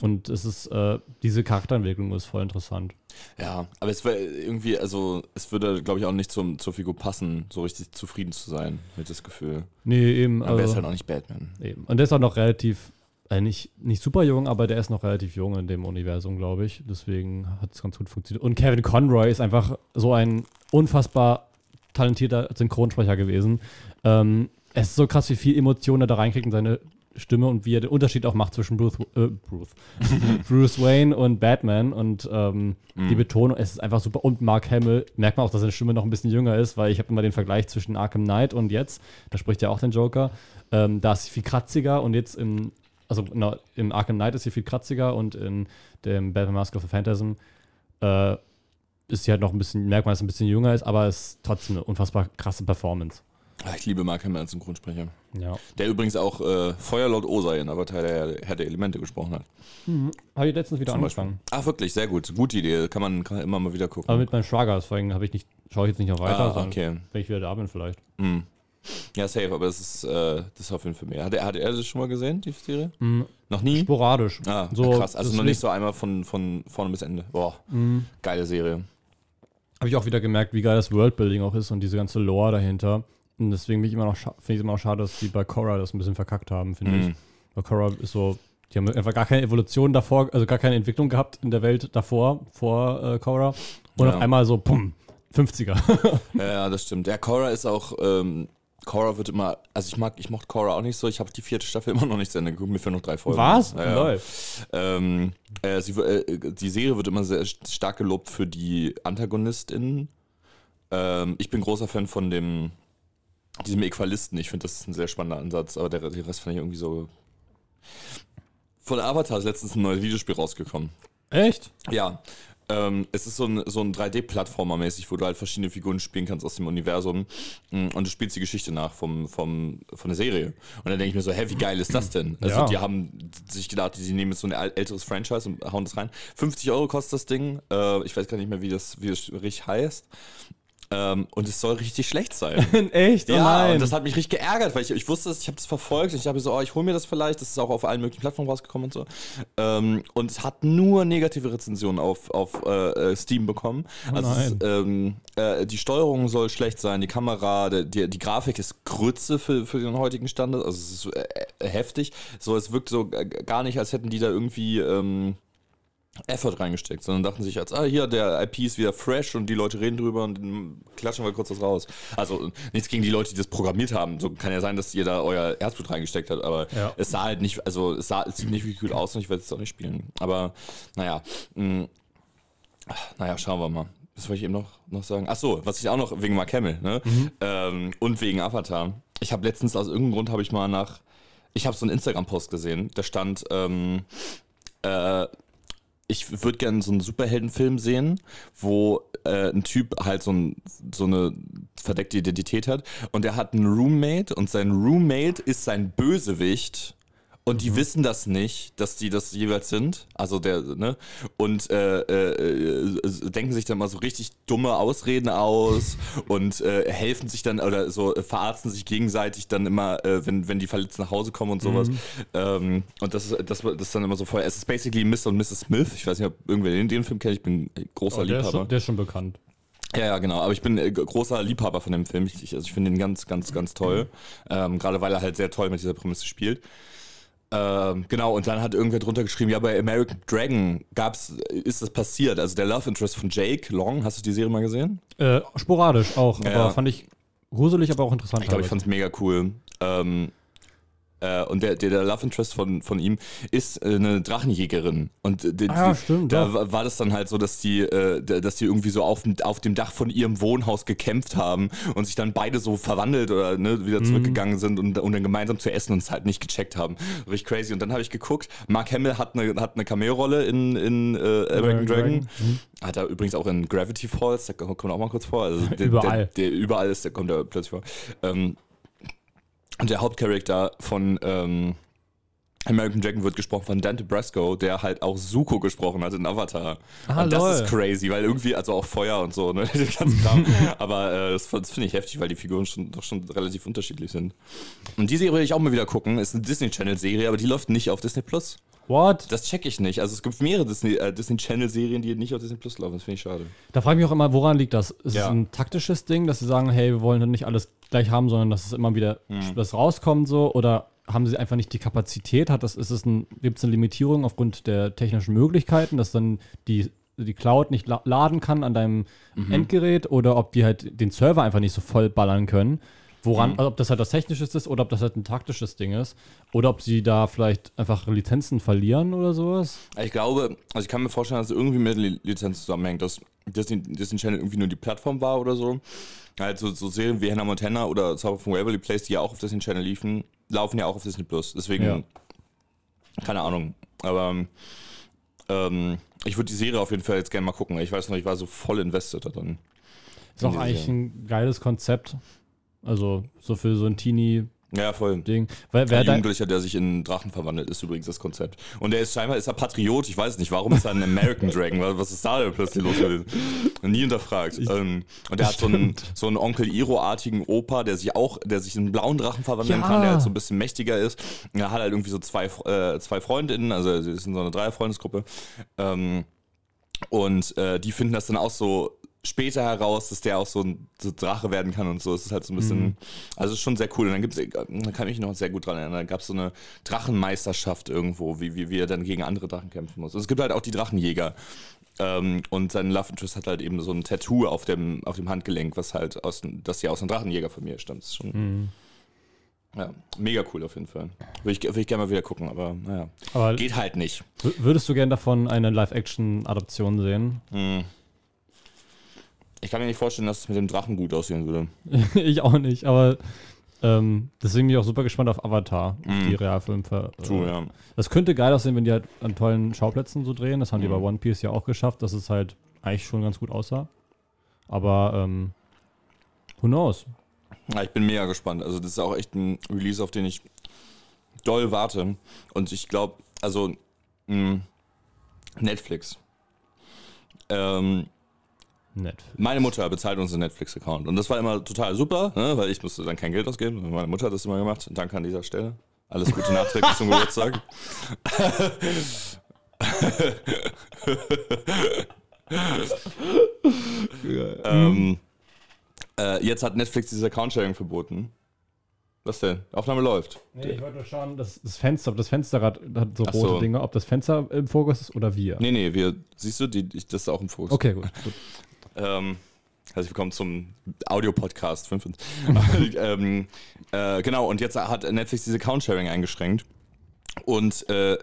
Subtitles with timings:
[0.00, 2.94] Und es ist, äh, diese Charakterentwicklung ist voll interessant.
[3.38, 6.96] Ja, aber es wäre irgendwie, also es würde, glaube ich, auch nicht zum, zur Figur
[6.96, 9.64] passen, so richtig zufrieden zu sein, mit das Gefühl.
[9.84, 10.42] Nee, eben.
[10.42, 11.50] Aber er ist halt auch nicht Batman.
[11.60, 11.84] Eben.
[11.84, 12.92] Und der ist auch noch relativ,
[13.30, 16.64] äh, nicht, nicht super jung, aber der ist noch relativ jung in dem Universum, glaube
[16.64, 16.82] ich.
[16.88, 18.42] Deswegen hat es ganz gut funktioniert.
[18.42, 21.48] Und Kevin Conroy ist einfach so ein unfassbar
[21.92, 23.60] talentierter Synchronsprecher gewesen.
[24.02, 26.80] Ähm, es ist so krass, wie viel Emotionen er da reinkriegt in seine
[27.16, 29.70] Stimme und wie er den Unterschied auch macht zwischen Bruce, äh, Bruce,
[30.48, 33.08] Bruce Wayne und Batman und ähm, Mhm.
[33.08, 34.22] die Betonung, es ist einfach super.
[34.22, 36.92] Und Mark Hamill, merkt man auch, dass seine Stimme noch ein bisschen jünger ist, weil
[36.92, 39.00] ich habe immer den Vergleich zwischen Arkham Knight und jetzt,
[39.30, 40.30] da spricht ja auch den Joker,
[40.72, 42.70] ähm, da ist sie viel kratziger und jetzt im,
[43.08, 45.68] also na, im Arkham Knight ist sie viel kratziger und in
[46.04, 47.32] dem Batman Mask of the Phantasm
[48.02, 48.36] äh,
[49.08, 51.06] ist sie halt noch ein bisschen, merkt man, dass sie ein bisschen jünger ist, aber
[51.06, 53.22] es ist trotzdem eine unfassbar krasse Performance.
[53.64, 55.08] Ah, Ich liebe Mark Hamill als Synchronsprecher.
[55.38, 55.56] Ja.
[55.78, 59.44] Der übrigens auch äh, Feuerlord Osa in Avatar der Herr der Elemente gesprochen hat.
[60.36, 61.40] Habe ich letztens wieder Zum angefangen.
[61.50, 62.34] Ach, wirklich, sehr gut.
[62.34, 62.88] Gute Idee.
[62.88, 64.08] Kann man, kann immer mal wieder gucken.
[64.08, 66.62] Aber mit meinem Schwager, deswegen habe ich nicht, schaue ich jetzt nicht noch weiter, ah,
[66.66, 66.98] okay.
[67.12, 67.98] wenn ich wieder da bin vielleicht.
[68.18, 68.44] Hm.
[69.16, 71.24] Ja, safe, aber das ist, äh, das ist auf jeden Fall mehr.
[71.24, 72.90] Hat er, hat er das schon mal gesehen, die Serie?
[72.98, 73.26] Mhm.
[73.48, 73.80] Noch nie?
[73.82, 74.40] Sporadisch.
[74.46, 75.14] Ah, So, krass.
[75.14, 77.24] Also noch nicht so einmal von, von vorne bis Ende.
[77.30, 78.06] Boah, Mhm.
[78.22, 78.82] geile Serie.
[79.78, 82.52] Habe ich auch wieder gemerkt, wie geil das Worldbuilding auch ist und diese ganze Lore
[82.52, 83.04] dahinter.
[83.38, 85.28] Und deswegen bin ich immer noch scha- finde ich es immer noch schade, dass die
[85.28, 87.06] bei Korra das ein bisschen verkackt haben, finde ich.
[87.08, 87.14] Mhm.
[87.54, 88.38] Weil Korra ist so,
[88.72, 91.90] die haben einfach gar keine Evolution davor, also gar keine Entwicklung gehabt in der Welt
[91.94, 93.54] davor, vor äh, Korra.
[93.98, 94.14] Und Ja.
[94.14, 94.92] auf einmal so, pum,
[95.34, 95.76] 50er.
[96.34, 97.06] Ja, ja, das stimmt.
[97.06, 98.48] Der Cora ist auch, ähm,
[98.84, 101.06] Cora wird immer, also ich mag, ich mochte Cora auch nicht so.
[101.08, 102.70] Ich habe die vierte Staffel immer noch nicht zu Ende geguckt.
[102.70, 103.38] Mir fehlen noch drei Folgen.
[103.38, 103.72] Was?
[103.74, 103.94] Ja, ja.
[103.94, 104.20] Lol.
[104.72, 110.08] Ähm, äh, sie, äh, die Serie wird immer sehr stark gelobt für die AntagonistInnen.
[110.90, 112.70] Ähm, ich bin großer Fan von dem,
[113.66, 114.38] diesem Equalisten.
[114.38, 116.76] Ich finde, das ist ein sehr spannender Ansatz, aber der, der Rest fand ich irgendwie
[116.78, 117.08] so.
[118.80, 120.90] Von Avatar ist letztens ein neues Videospiel rausgekommen.
[121.30, 121.70] Echt?
[121.90, 122.22] Ja.
[122.68, 126.26] Ähm, es ist so ein, so ein 3D-Plattformer mäßig, wo du halt verschiedene Figuren spielen
[126.26, 127.26] kannst aus dem Universum
[127.70, 130.46] Mm, und du spielst die Geschichte nach vom, vom, von der Serie.
[130.78, 132.36] Und dann denke ich mir so, hä, wie geil ist das denn?
[132.40, 132.64] Also Ja.
[132.66, 135.96] die haben sich gedacht, die nehmen jetzt so ein äl- älteres Franchise und hauen das
[135.96, 136.10] rein.
[136.36, 137.60] 50 Euro kostet das Ding.
[137.70, 140.06] Äh, ich weiß gar nicht mehr, wie das, wie das richtig heißt.
[140.92, 142.58] Ähm, und es soll richtig schlecht sein.
[142.92, 143.30] Echt?
[143.30, 143.74] Oh Ja, nein.
[143.74, 146.18] und das hat mich richtig geärgert, weil ich, ich wusste ich habe das verfolgt und
[146.20, 148.20] ich habe so, oh, ich hole mir das vielleicht, das ist auch auf allen möglichen
[148.20, 149.06] Plattformen rausgekommen und so.
[149.56, 153.86] Ähm, und es hat nur negative Rezensionen auf, auf äh, äh, Steam bekommen.
[154.12, 158.58] Oh also es, ähm, äh, die Steuerung soll schlecht sein, die Kamera, die, die Grafik
[158.58, 161.24] ist Grütze für, für den heutigen Standard, also es ist äh,
[161.58, 162.12] äh, heftig.
[162.38, 165.36] So, es wirkt so äh, gar nicht, als hätten die da irgendwie ähm,
[166.26, 169.54] Effort reingesteckt, sondern dachten sich als, ah, hier, der IP ist wieder fresh und die
[169.54, 171.86] Leute reden drüber und dann klatschen wir kurz das raus.
[172.16, 174.20] Also nichts gegen die Leute, die das programmiert haben.
[174.20, 176.92] So kann ja sein, dass ihr da euer Herzblut reingesteckt habt, aber Ja.
[176.98, 179.50] es sah halt nicht, also es sah, nicht wirklich gut aus und ich werde es
[179.52, 180.04] auch nicht spielen.
[180.20, 180.52] Aber
[180.96, 181.22] naja,
[181.54, 181.88] mh,
[183.18, 183.86] naja, schauen wir mal.
[184.14, 185.24] Was wollte ich eben noch, noch sagen?
[185.28, 187.00] Ach so, was ich auch noch wegen Mark Hamill, ne?
[187.40, 189.00] Ähm, und wegen Avatar.
[189.20, 191.00] Ich habe letztens aus irgendeinem Grund habe ich mal nach,
[191.54, 194.02] ich habe so einen Instagram-Post gesehen, da stand, ähm,
[194.82, 195.26] äh,
[196.08, 198.20] ich würde gerne so einen Superheldenfilm sehen,
[198.54, 200.56] wo äh, ein Typ halt so, ein,
[200.94, 201.32] so eine
[201.80, 206.96] verdeckte Identität hat und er hat einen Roommate und sein Roommate ist sein Bösewicht
[207.44, 210.06] und die wissen das nicht, dass die das jeweils sind.
[210.14, 210.96] Also der, ne?
[211.36, 215.96] Und äh, äh, äh, denken sich dann mal so richtig dumme Ausreden aus
[216.28, 220.46] und äh, helfen sich dann oder so äh, verarzten sich gegenseitig dann immer, äh, wenn,
[220.46, 221.88] wenn die verletzt nach Hause kommen und sowas.
[222.32, 224.42] Ähm, und das ist, das, das ist dann immer so voll.
[224.42, 225.26] Es ist basically Mr.
[225.26, 225.60] und Mrs.
[225.60, 225.88] Smith.
[225.96, 227.34] Ich weiß nicht, ob irgendwer den, den Film kennt.
[227.34, 228.58] Ich bin großer Oh, der, ist Liebhaber.
[228.60, 229.38] schon, der ist schon bekannt.
[229.96, 230.40] Ja, ja, genau.
[230.40, 232.24] Aber ich bin äh, großer Liebhaber von dem Film.
[232.26, 234.08] Ich, ich- also ich finde ihn ganz, ganz, ganz toll.
[234.48, 236.62] Ähm, Gerade weil er halt sehr toll mit dieser Prämisse spielt.
[237.52, 241.90] Ähm, genau, und dann hat irgendwer drunter geschrieben, ja, bei American Dragon gab's, ist das
[241.90, 242.38] passiert.
[242.38, 245.00] Also der Love Interest von Jake Long, hast du die Serie mal gesehen?
[245.18, 246.70] Äh, sporadisch auch, aber Ja.
[246.70, 247.06] fand ich
[247.54, 248.42] gruselig, aber auch interessant.
[248.42, 248.84] Ich glaube, ich teilweise.
[248.84, 249.52] fand's mega cool.
[249.80, 250.32] Ähm,
[251.22, 253.16] Äh, und der, der, der Love Interest von, von ihm
[253.50, 255.10] ist äh, eine Drachenjägerin.
[255.22, 256.72] Und äh, die, Ah, ja, stimmt, da doch.
[256.72, 257.86] war- das dann halt so, dass die,
[258.24, 262.06] dass die irgendwie so auf, dem- auf dem Dach von ihrem Wohnhaus gekämpft haben und
[262.06, 264.04] sich dann beide so verwandelt oder ne, wieder Mhm.
[264.04, 266.96] zurückgegangen sind und, und dann gemeinsam zu essen und es halt nicht gecheckt haben.
[267.30, 267.72] Richtig crazy.
[267.72, 271.86] Und dann habe ich geguckt, Mark Hamill hat eine, hat eine Cameo-Rolle in, in American
[271.86, 271.86] Dragon.
[271.86, 272.28] Dragon.
[272.40, 272.58] Mhm.
[272.84, 275.44] Hat er übrigens auch in Gravity Falls, da kommt er auch mal kurz vor.
[275.44, 276.28] Also der, Überall.
[276.36, 277.82] Der, der überall ist, der kommt da plötzlich vor.
[278.24, 278.56] Ähm,
[279.88, 281.74] der Hauptcharakter von ähm,
[282.64, 286.78] American Dragon wird gesprochen von Dante Brasco, der halt auch Zuko gesprochen hat in Avatar.
[287.08, 287.50] Ah, und das lol.
[287.52, 289.68] ist crazy, weil irgendwie, also auch Feuer und so, ne.
[290.78, 294.12] Aber äh, das, das finde ich heftig, weil die Figuren schon, doch schon relativ unterschiedlich
[294.12, 294.34] sind.
[294.96, 296.18] Und die Serie will ich auch mal wieder gucken.
[296.18, 298.56] Ist eine Disney Channel Serie, aber die läuft nicht auf Disney Plus.
[298.88, 299.26] What?
[299.30, 300.00] Das check ich nicht.
[300.00, 302.94] Also es gibt mehrere Disney, äh, Disney Channel Serien, die nicht auf Disney Plus laufen.
[302.94, 303.46] Das finde ich schade.
[303.72, 304.90] Da frage ich mich auch immer, woran liegt das?
[304.90, 305.26] Ist Ja.
[305.26, 308.28] es ein taktisches Ding, dass sie sagen, hey, wir wollen dann nicht alles gleich haben,
[308.28, 309.54] sondern dass es immer wieder Mhm.
[309.54, 310.52] das rauskommt so?
[310.52, 312.50] Oder haben sie einfach nicht die Kapazität?
[312.50, 316.38] Hat das, ist es ein, gibt es eine Limitierung aufgrund der technischen Möglichkeiten, dass dann
[316.68, 319.04] die, die Cloud nicht la laden kann an deinem
[319.34, 319.52] Mhm.
[319.52, 322.80] Endgerät oder ob die halt den Server einfach nicht so voll ballern können?
[323.24, 323.58] Woran, Mhm.
[323.60, 326.16] also ob das halt was Technisches ist oder ob das halt ein taktisches Ding ist.
[326.52, 329.78] Oder ob sie da vielleicht einfach Lizenzen verlieren oder sowas.
[330.02, 333.20] Ich glaube, also ich kann mir vorstellen, dass es irgendwie mit Li- Lizenz zusammenhängt, dass
[333.46, 335.80] Disney, Disney Channel irgendwie nur die Plattform war oder so.
[336.40, 339.32] Halt so, so Serien wie Hannah Montana oder Zauber von Waverly Place, die ja auch
[339.32, 341.52] auf Disney Channel liefen, laufen ja auch auf Disney Plus.
[341.54, 342.02] Deswegen, Ja.
[343.24, 343.74] keine Ahnung.
[344.02, 344.44] Aber
[345.48, 347.78] ähm, ich würde die Serie auf jeden Fall jetzt gerne mal gucken.
[347.80, 349.58] Ich weiß noch, ich war so voll invested da drin.
[350.36, 350.94] Ist auch eigentlich Serie.
[350.94, 352.16] ein geiles Konzept.
[352.82, 354.50] Also so für so ein Teenie-Ding.
[354.74, 355.22] Ja, voll.
[355.70, 358.58] Weil, wer Ein Jugendlicher, der sich in einen Drachen verwandelt, ist übrigens das Konzept.
[358.80, 361.50] Und der ist scheinbar ist er Patriot, ich weiß nicht, warum ist er ein American
[361.50, 361.80] Dragon?
[361.80, 363.26] Was- Was ist da denn plötzlich los gewesen?
[363.82, 364.58] Nie hinterfragt.
[364.58, 368.60] Ähm, und der hat so einen, so einen Onkel Iro-artigen Opa, der sich auch, der
[368.60, 369.86] sich in einen blauen Drachen verwandeln Ja.
[369.86, 371.22] kann, der halt so ein bisschen mächtiger ist.
[371.52, 374.50] Und Er hat halt irgendwie so zwei, äh, zwei Freundinnen, also sie sind so eine
[374.50, 375.24] Dreierfreundesgruppe.
[375.76, 376.24] Ähm,
[377.10, 380.88] und äh, die finden das dann auch so später heraus, dass der auch so ein
[381.00, 382.14] so Drache werden kann und so.
[382.14, 382.96] Es ist halt so ein bisschen,
[383.36, 384.06] also es ist schon sehr cool.
[384.06, 386.26] Und dann gibt's, da kann ich mich noch sehr gut dran erinnern, da gab es
[386.26, 386.52] so eine
[386.84, 390.14] Drachenmeisterschaft irgendwo, wie, wie, wie er dann gegen andere Drachen kämpfen muss.
[390.14, 391.34] Und es gibt halt auch die Drachenjäger.
[391.98, 395.28] Ähm, und sein Love Interest hat halt eben so ein Tattoo auf dem, auf dem
[395.28, 398.02] Handgelenk, was halt aus, das ja aus einem Drachenjäger von mir stammt.
[398.02, 398.70] Das ist schon,
[399.76, 401.10] ja, mega cool auf jeden Fall.
[401.44, 403.08] Würde ich, würde ich gerne mal wieder gucken, aber naja.
[403.34, 404.24] aber Geht halt nicht.
[404.58, 407.40] würdest du gern davon eine Live-Action-Adaption sehen?
[409.62, 411.68] Ich kann mir nicht vorstellen, dass es mit dem Drachen gut aussehen würde.
[412.14, 413.16] ich auch nicht, aber
[413.82, 416.82] ähm, deswegen bin ich auch super gespannt auf Avatar, auf die Realfilm.
[416.82, 417.66] True, ja.
[417.96, 420.60] Das könnte geil aussehen, wenn die halt an tollen Schauplätzen so drehen.
[420.60, 420.92] Das haben die Mhm.
[420.92, 423.88] bei One Piece ja auch geschafft, dass es halt eigentlich schon ganz gut aussah.
[424.68, 425.52] Aber ähm,
[426.60, 427.06] who knows?
[427.72, 428.62] Ja, ich bin mega gespannt.
[428.62, 430.42] Also, das ist auch echt ein Release, auf den ich
[431.44, 432.16] doll warte.
[432.54, 433.74] Und ich glaube, also,
[434.26, 434.60] mh,
[435.60, 436.18] Netflix.
[437.48, 438.06] Ähm,
[438.94, 439.22] Nett.
[439.36, 441.08] meine Mutter bezahlt unseren Netflix-Account.
[441.08, 443.90] Und das war immer total super, ne, weil ich musste dann kein Geld ausgeben.
[443.90, 444.88] Meine Mutter hat das immer gemacht.
[444.90, 445.74] Danke an dieser Stelle.
[446.08, 447.62] Alles Gute nachträglich zum Geburtstag.
[454.64, 455.18] ähm,
[456.18, 458.30] äh, jetzt hat Netflix dieses Account-Sharing verboten.
[459.24, 459.60] Was denn?
[459.70, 460.40] Aufnahme läuft.
[460.52, 463.48] Nee, ich wollte nur schauen, dass das Fenster, ob das Fensterrad hat so Ach rote
[463.48, 463.60] so.
[463.60, 465.58] Dinge, ob das Fenster im Fokus ist oder wir.
[465.60, 467.70] Nee, nee, wir, siehst du, die, ich, das ist auch im Fokus.
[467.70, 468.10] Okay, gut.
[468.24, 468.32] gut.
[468.96, 469.36] Ähm,
[469.94, 470.74] herzlich willkommen zum
[471.06, 472.04] Audio-Podcast 5.
[472.96, 473.46] ähm,
[473.90, 476.66] äh, genau, und jetzt hat Netflix diese Account-Sharing eingeschränkt.
[477.44, 478.14] Und äh,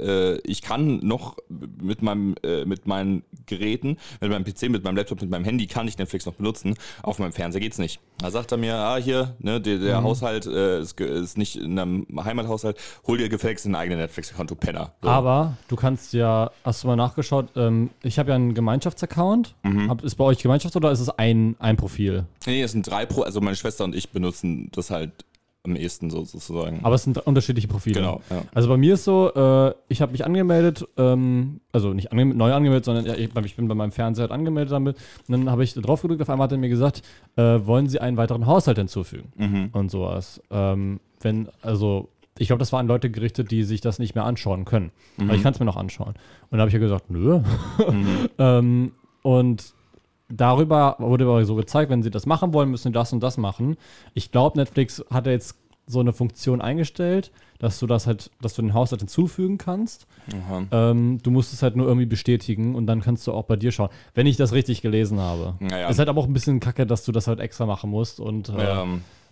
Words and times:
äh, 0.00 0.40
ich 0.44 0.60
kann 0.60 0.98
noch 0.98 1.36
mit 1.80 2.02
meinem 2.02 2.34
äh, 2.42 2.64
mit 2.64 2.86
meinen 2.86 3.22
Geräten, 3.46 3.96
mit 4.20 4.30
meinem 4.30 4.44
PC, 4.44 4.68
mit 4.68 4.82
meinem 4.82 4.96
Laptop, 4.96 5.20
mit 5.20 5.30
meinem 5.30 5.44
Handy 5.44 5.66
kann 5.66 5.86
ich 5.86 5.96
Netflix 5.98 6.26
noch 6.26 6.34
benutzen. 6.34 6.74
Auf 7.02 7.18
meinem 7.18 7.32
Fernseher 7.32 7.60
geht's 7.60 7.78
nicht. 7.78 8.00
Da 8.18 8.30
sagt 8.30 8.50
er 8.50 8.58
mir, 8.58 8.74
ah 8.74 8.96
hier, 8.96 9.36
ne, 9.38 9.60
der, 9.60 9.78
der 9.78 10.02
Haushalt 10.02 10.46
äh, 10.46 10.80
ist, 10.80 11.00
ist 11.00 11.38
nicht 11.38 11.56
in 11.56 11.78
einem 11.78 12.06
Heimathaushalt, 12.24 12.76
hol 13.06 13.18
dir 13.18 13.28
gefälligst 13.28 13.66
einen 13.66 13.76
eigenen 13.76 14.00
Netflix-Account, 14.00 14.50
du 14.50 14.54
Penner. 14.56 14.94
So. 15.00 15.08
Aber 15.08 15.56
du 15.68 15.76
kannst 15.76 16.12
ja, 16.12 16.50
hast 16.64 16.82
du 16.82 16.88
mal 16.88 16.96
nachgeschaut, 16.96 17.50
ähm, 17.56 17.90
ich 18.02 18.18
habe 18.18 18.30
ja 18.30 18.34
einen 18.34 18.54
Gemeinschaftsaccount. 18.54 19.54
Mhm. 19.62 19.90
Hab, 19.90 20.02
ist 20.02 20.16
bei 20.16 20.24
euch 20.24 20.38
Gemeinschafts- 20.38 20.76
oder 20.76 20.90
ist 20.90 21.00
es 21.00 21.10
ein, 21.10 21.56
ein 21.58 21.76
Profil? 21.76 22.24
Nee, 22.46 22.62
es 22.62 22.72
sind 22.72 22.88
drei 22.90 23.06
Pro, 23.06 23.22
also 23.22 23.40
meine 23.40 23.56
Schwester 23.56 23.84
und 23.84 23.94
ich 23.94 24.10
benutzen 24.10 24.70
das 24.72 24.90
halt 24.90 25.12
am 25.66 25.76
ehesten 25.76 26.10
so 26.10 26.24
sozusagen. 26.24 26.80
Aber 26.82 26.94
es 26.94 27.04
sind 27.04 27.18
unterschiedliche 27.18 27.68
Profile. 27.68 27.94
Genau, 27.94 28.20
ja. 28.30 28.42
Also 28.54 28.68
bei 28.68 28.76
mir 28.76 28.94
ist 28.94 29.04
so, 29.04 29.32
äh, 29.34 29.74
ich 29.88 30.00
habe 30.00 30.12
mich 30.12 30.24
angemeldet, 30.24 30.86
ähm, 30.96 31.60
also 31.72 31.92
nicht 31.92 32.12
ange 32.12 32.26
neu 32.26 32.52
angemeldet, 32.52 32.84
sondern 32.84 33.06
ja, 33.06 33.14
ich, 33.14 33.30
ich 33.34 33.56
bin 33.56 33.68
bei 33.68 33.74
meinem 33.74 33.92
Fernseher 33.92 34.22
halt 34.22 34.32
angemeldet 34.32 34.72
damit. 34.72 34.96
Und 35.28 35.32
dann 35.32 35.50
habe 35.50 35.64
ich 35.64 35.74
da 35.74 35.80
drauf 35.80 36.02
gedrückt, 36.02 36.22
auf 36.22 36.30
einmal 36.30 36.44
hat 36.44 36.52
er 36.52 36.58
mir 36.58 36.68
gesagt, 36.68 37.02
äh, 37.36 37.42
wollen 37.42 37.88
Sie 37.88 38.00
einen 38.00 38.16
weiteren 38.16 38.46
Haushalt 38.46 38.78
hinzufügen? 38.78 39.32
Mhm. 39.36 39.68
Und 39.72 39.90
sowas. 39.90 40.40
Ähm, 40.50 41.00
wenn, 41.20 41.48
also, 41.62 42.08
ich 42.38 42.48
glaube, 42.48 42.60
das 42.60 42.72
war 42.72 42.80
an 42.80 42.86
Leute 42.86 43.10
gerichtet, 43.10 43.50
die 43.50 43.62
sich 43.62 43.80
das 43.80 43.98
nicht 43.98 44.14
mehr 44.14 44.24
anschauen 44.24 44.64
können. 44.64 44.90
Aber 45.18 45.34
ich 45.34 45.42
kann 45.42 45.54
es 45.54 45.60
mir 45.60 45.66
noch 45.66 45.76
anschauen. 45.76 46.10
Und 46.10 46.52
dann 46.52 46.60
habe 46.60 46.68
ich 46.68 46.74
ja 46.74 46.80
gesagt, 46.80 47.10
nö. 47.10 47.40
ähm, 48.38 48.92
und 49.22 49.74
darüber 50.28 50.96
wurde 50.98 51.24
aber 51.24 51.44
so 51.44 51.54
gezeigt, 51.54 51.90
wenn 51.90 52.02
sie 52.02 52.10
das 52.10 52.26
machen 52.26 52.52
wollen, 52.52 52.70
müssen 52.70 52.88
sie 52.88 52.92
das 52.92 53.12
und 53.12 53.22
das 53.22 53.36
machen. 53.36 53.76
Ich 54.14 54.32
glaube, 54.32 54.58
Netflix 54.58 55.04
hat 55.10 55.26
jetzt 55.26 55.56
so 55.88 56.00
eine 56.00 56.12
Funktion 56.12 56.60
eingestellt, 56.60 57.30
dass 57.60 57.78
du 57.78 57.86
das 57.86 58.08
halt, 58.08 58.30
dass 58.40 58.54
du 58.54 58.62
den 58.62 58.74
Haushalt 58.74 59.02
hinzufügen 59.02 59.56
kannst. 59.56 60.06
Ähm, 60.72 61.18
du 61.22 61.30
musst 61.30 61.52
es 61.52 61.62
halt 61.62 61.76
nur 61.76 61.86
irgendwie 61.86 62.06
bestätigen 62.06 62.74
und 62.74 62.86
dann 62.86 63.00
kannst 63.02 63.24
du 63.26 63.32
auch 63.32 63.44
bei 63.44 63.54
dir 63.56 63.70
schauen, 63.70 63.90
wenn 64.14 64.26
ich 64.26 64.36
das 64.36 64.52
richtig 64.52 64.82
gelesen 64.82 65.20
habe. 65.20 65.54
Naja. 65.60 65.88
Ist 65.88 65.98
halt 66.00 66.08
aber 66.08 66.20
auch 66.20 66.26
ein 66.26 66.32
bisschen 66.32 66.58
kacke, 66.58 66.86
dass 66.86 67.04
du 67.04 67.12
das 67.12 67.28
halt 67.28 67.38
extra 67.38 67.66
machen 67.66 67.90
musst 67.90 68.18
und 68.18 68.48
äh, 68.48 68.64
Ja, 68.64 68.86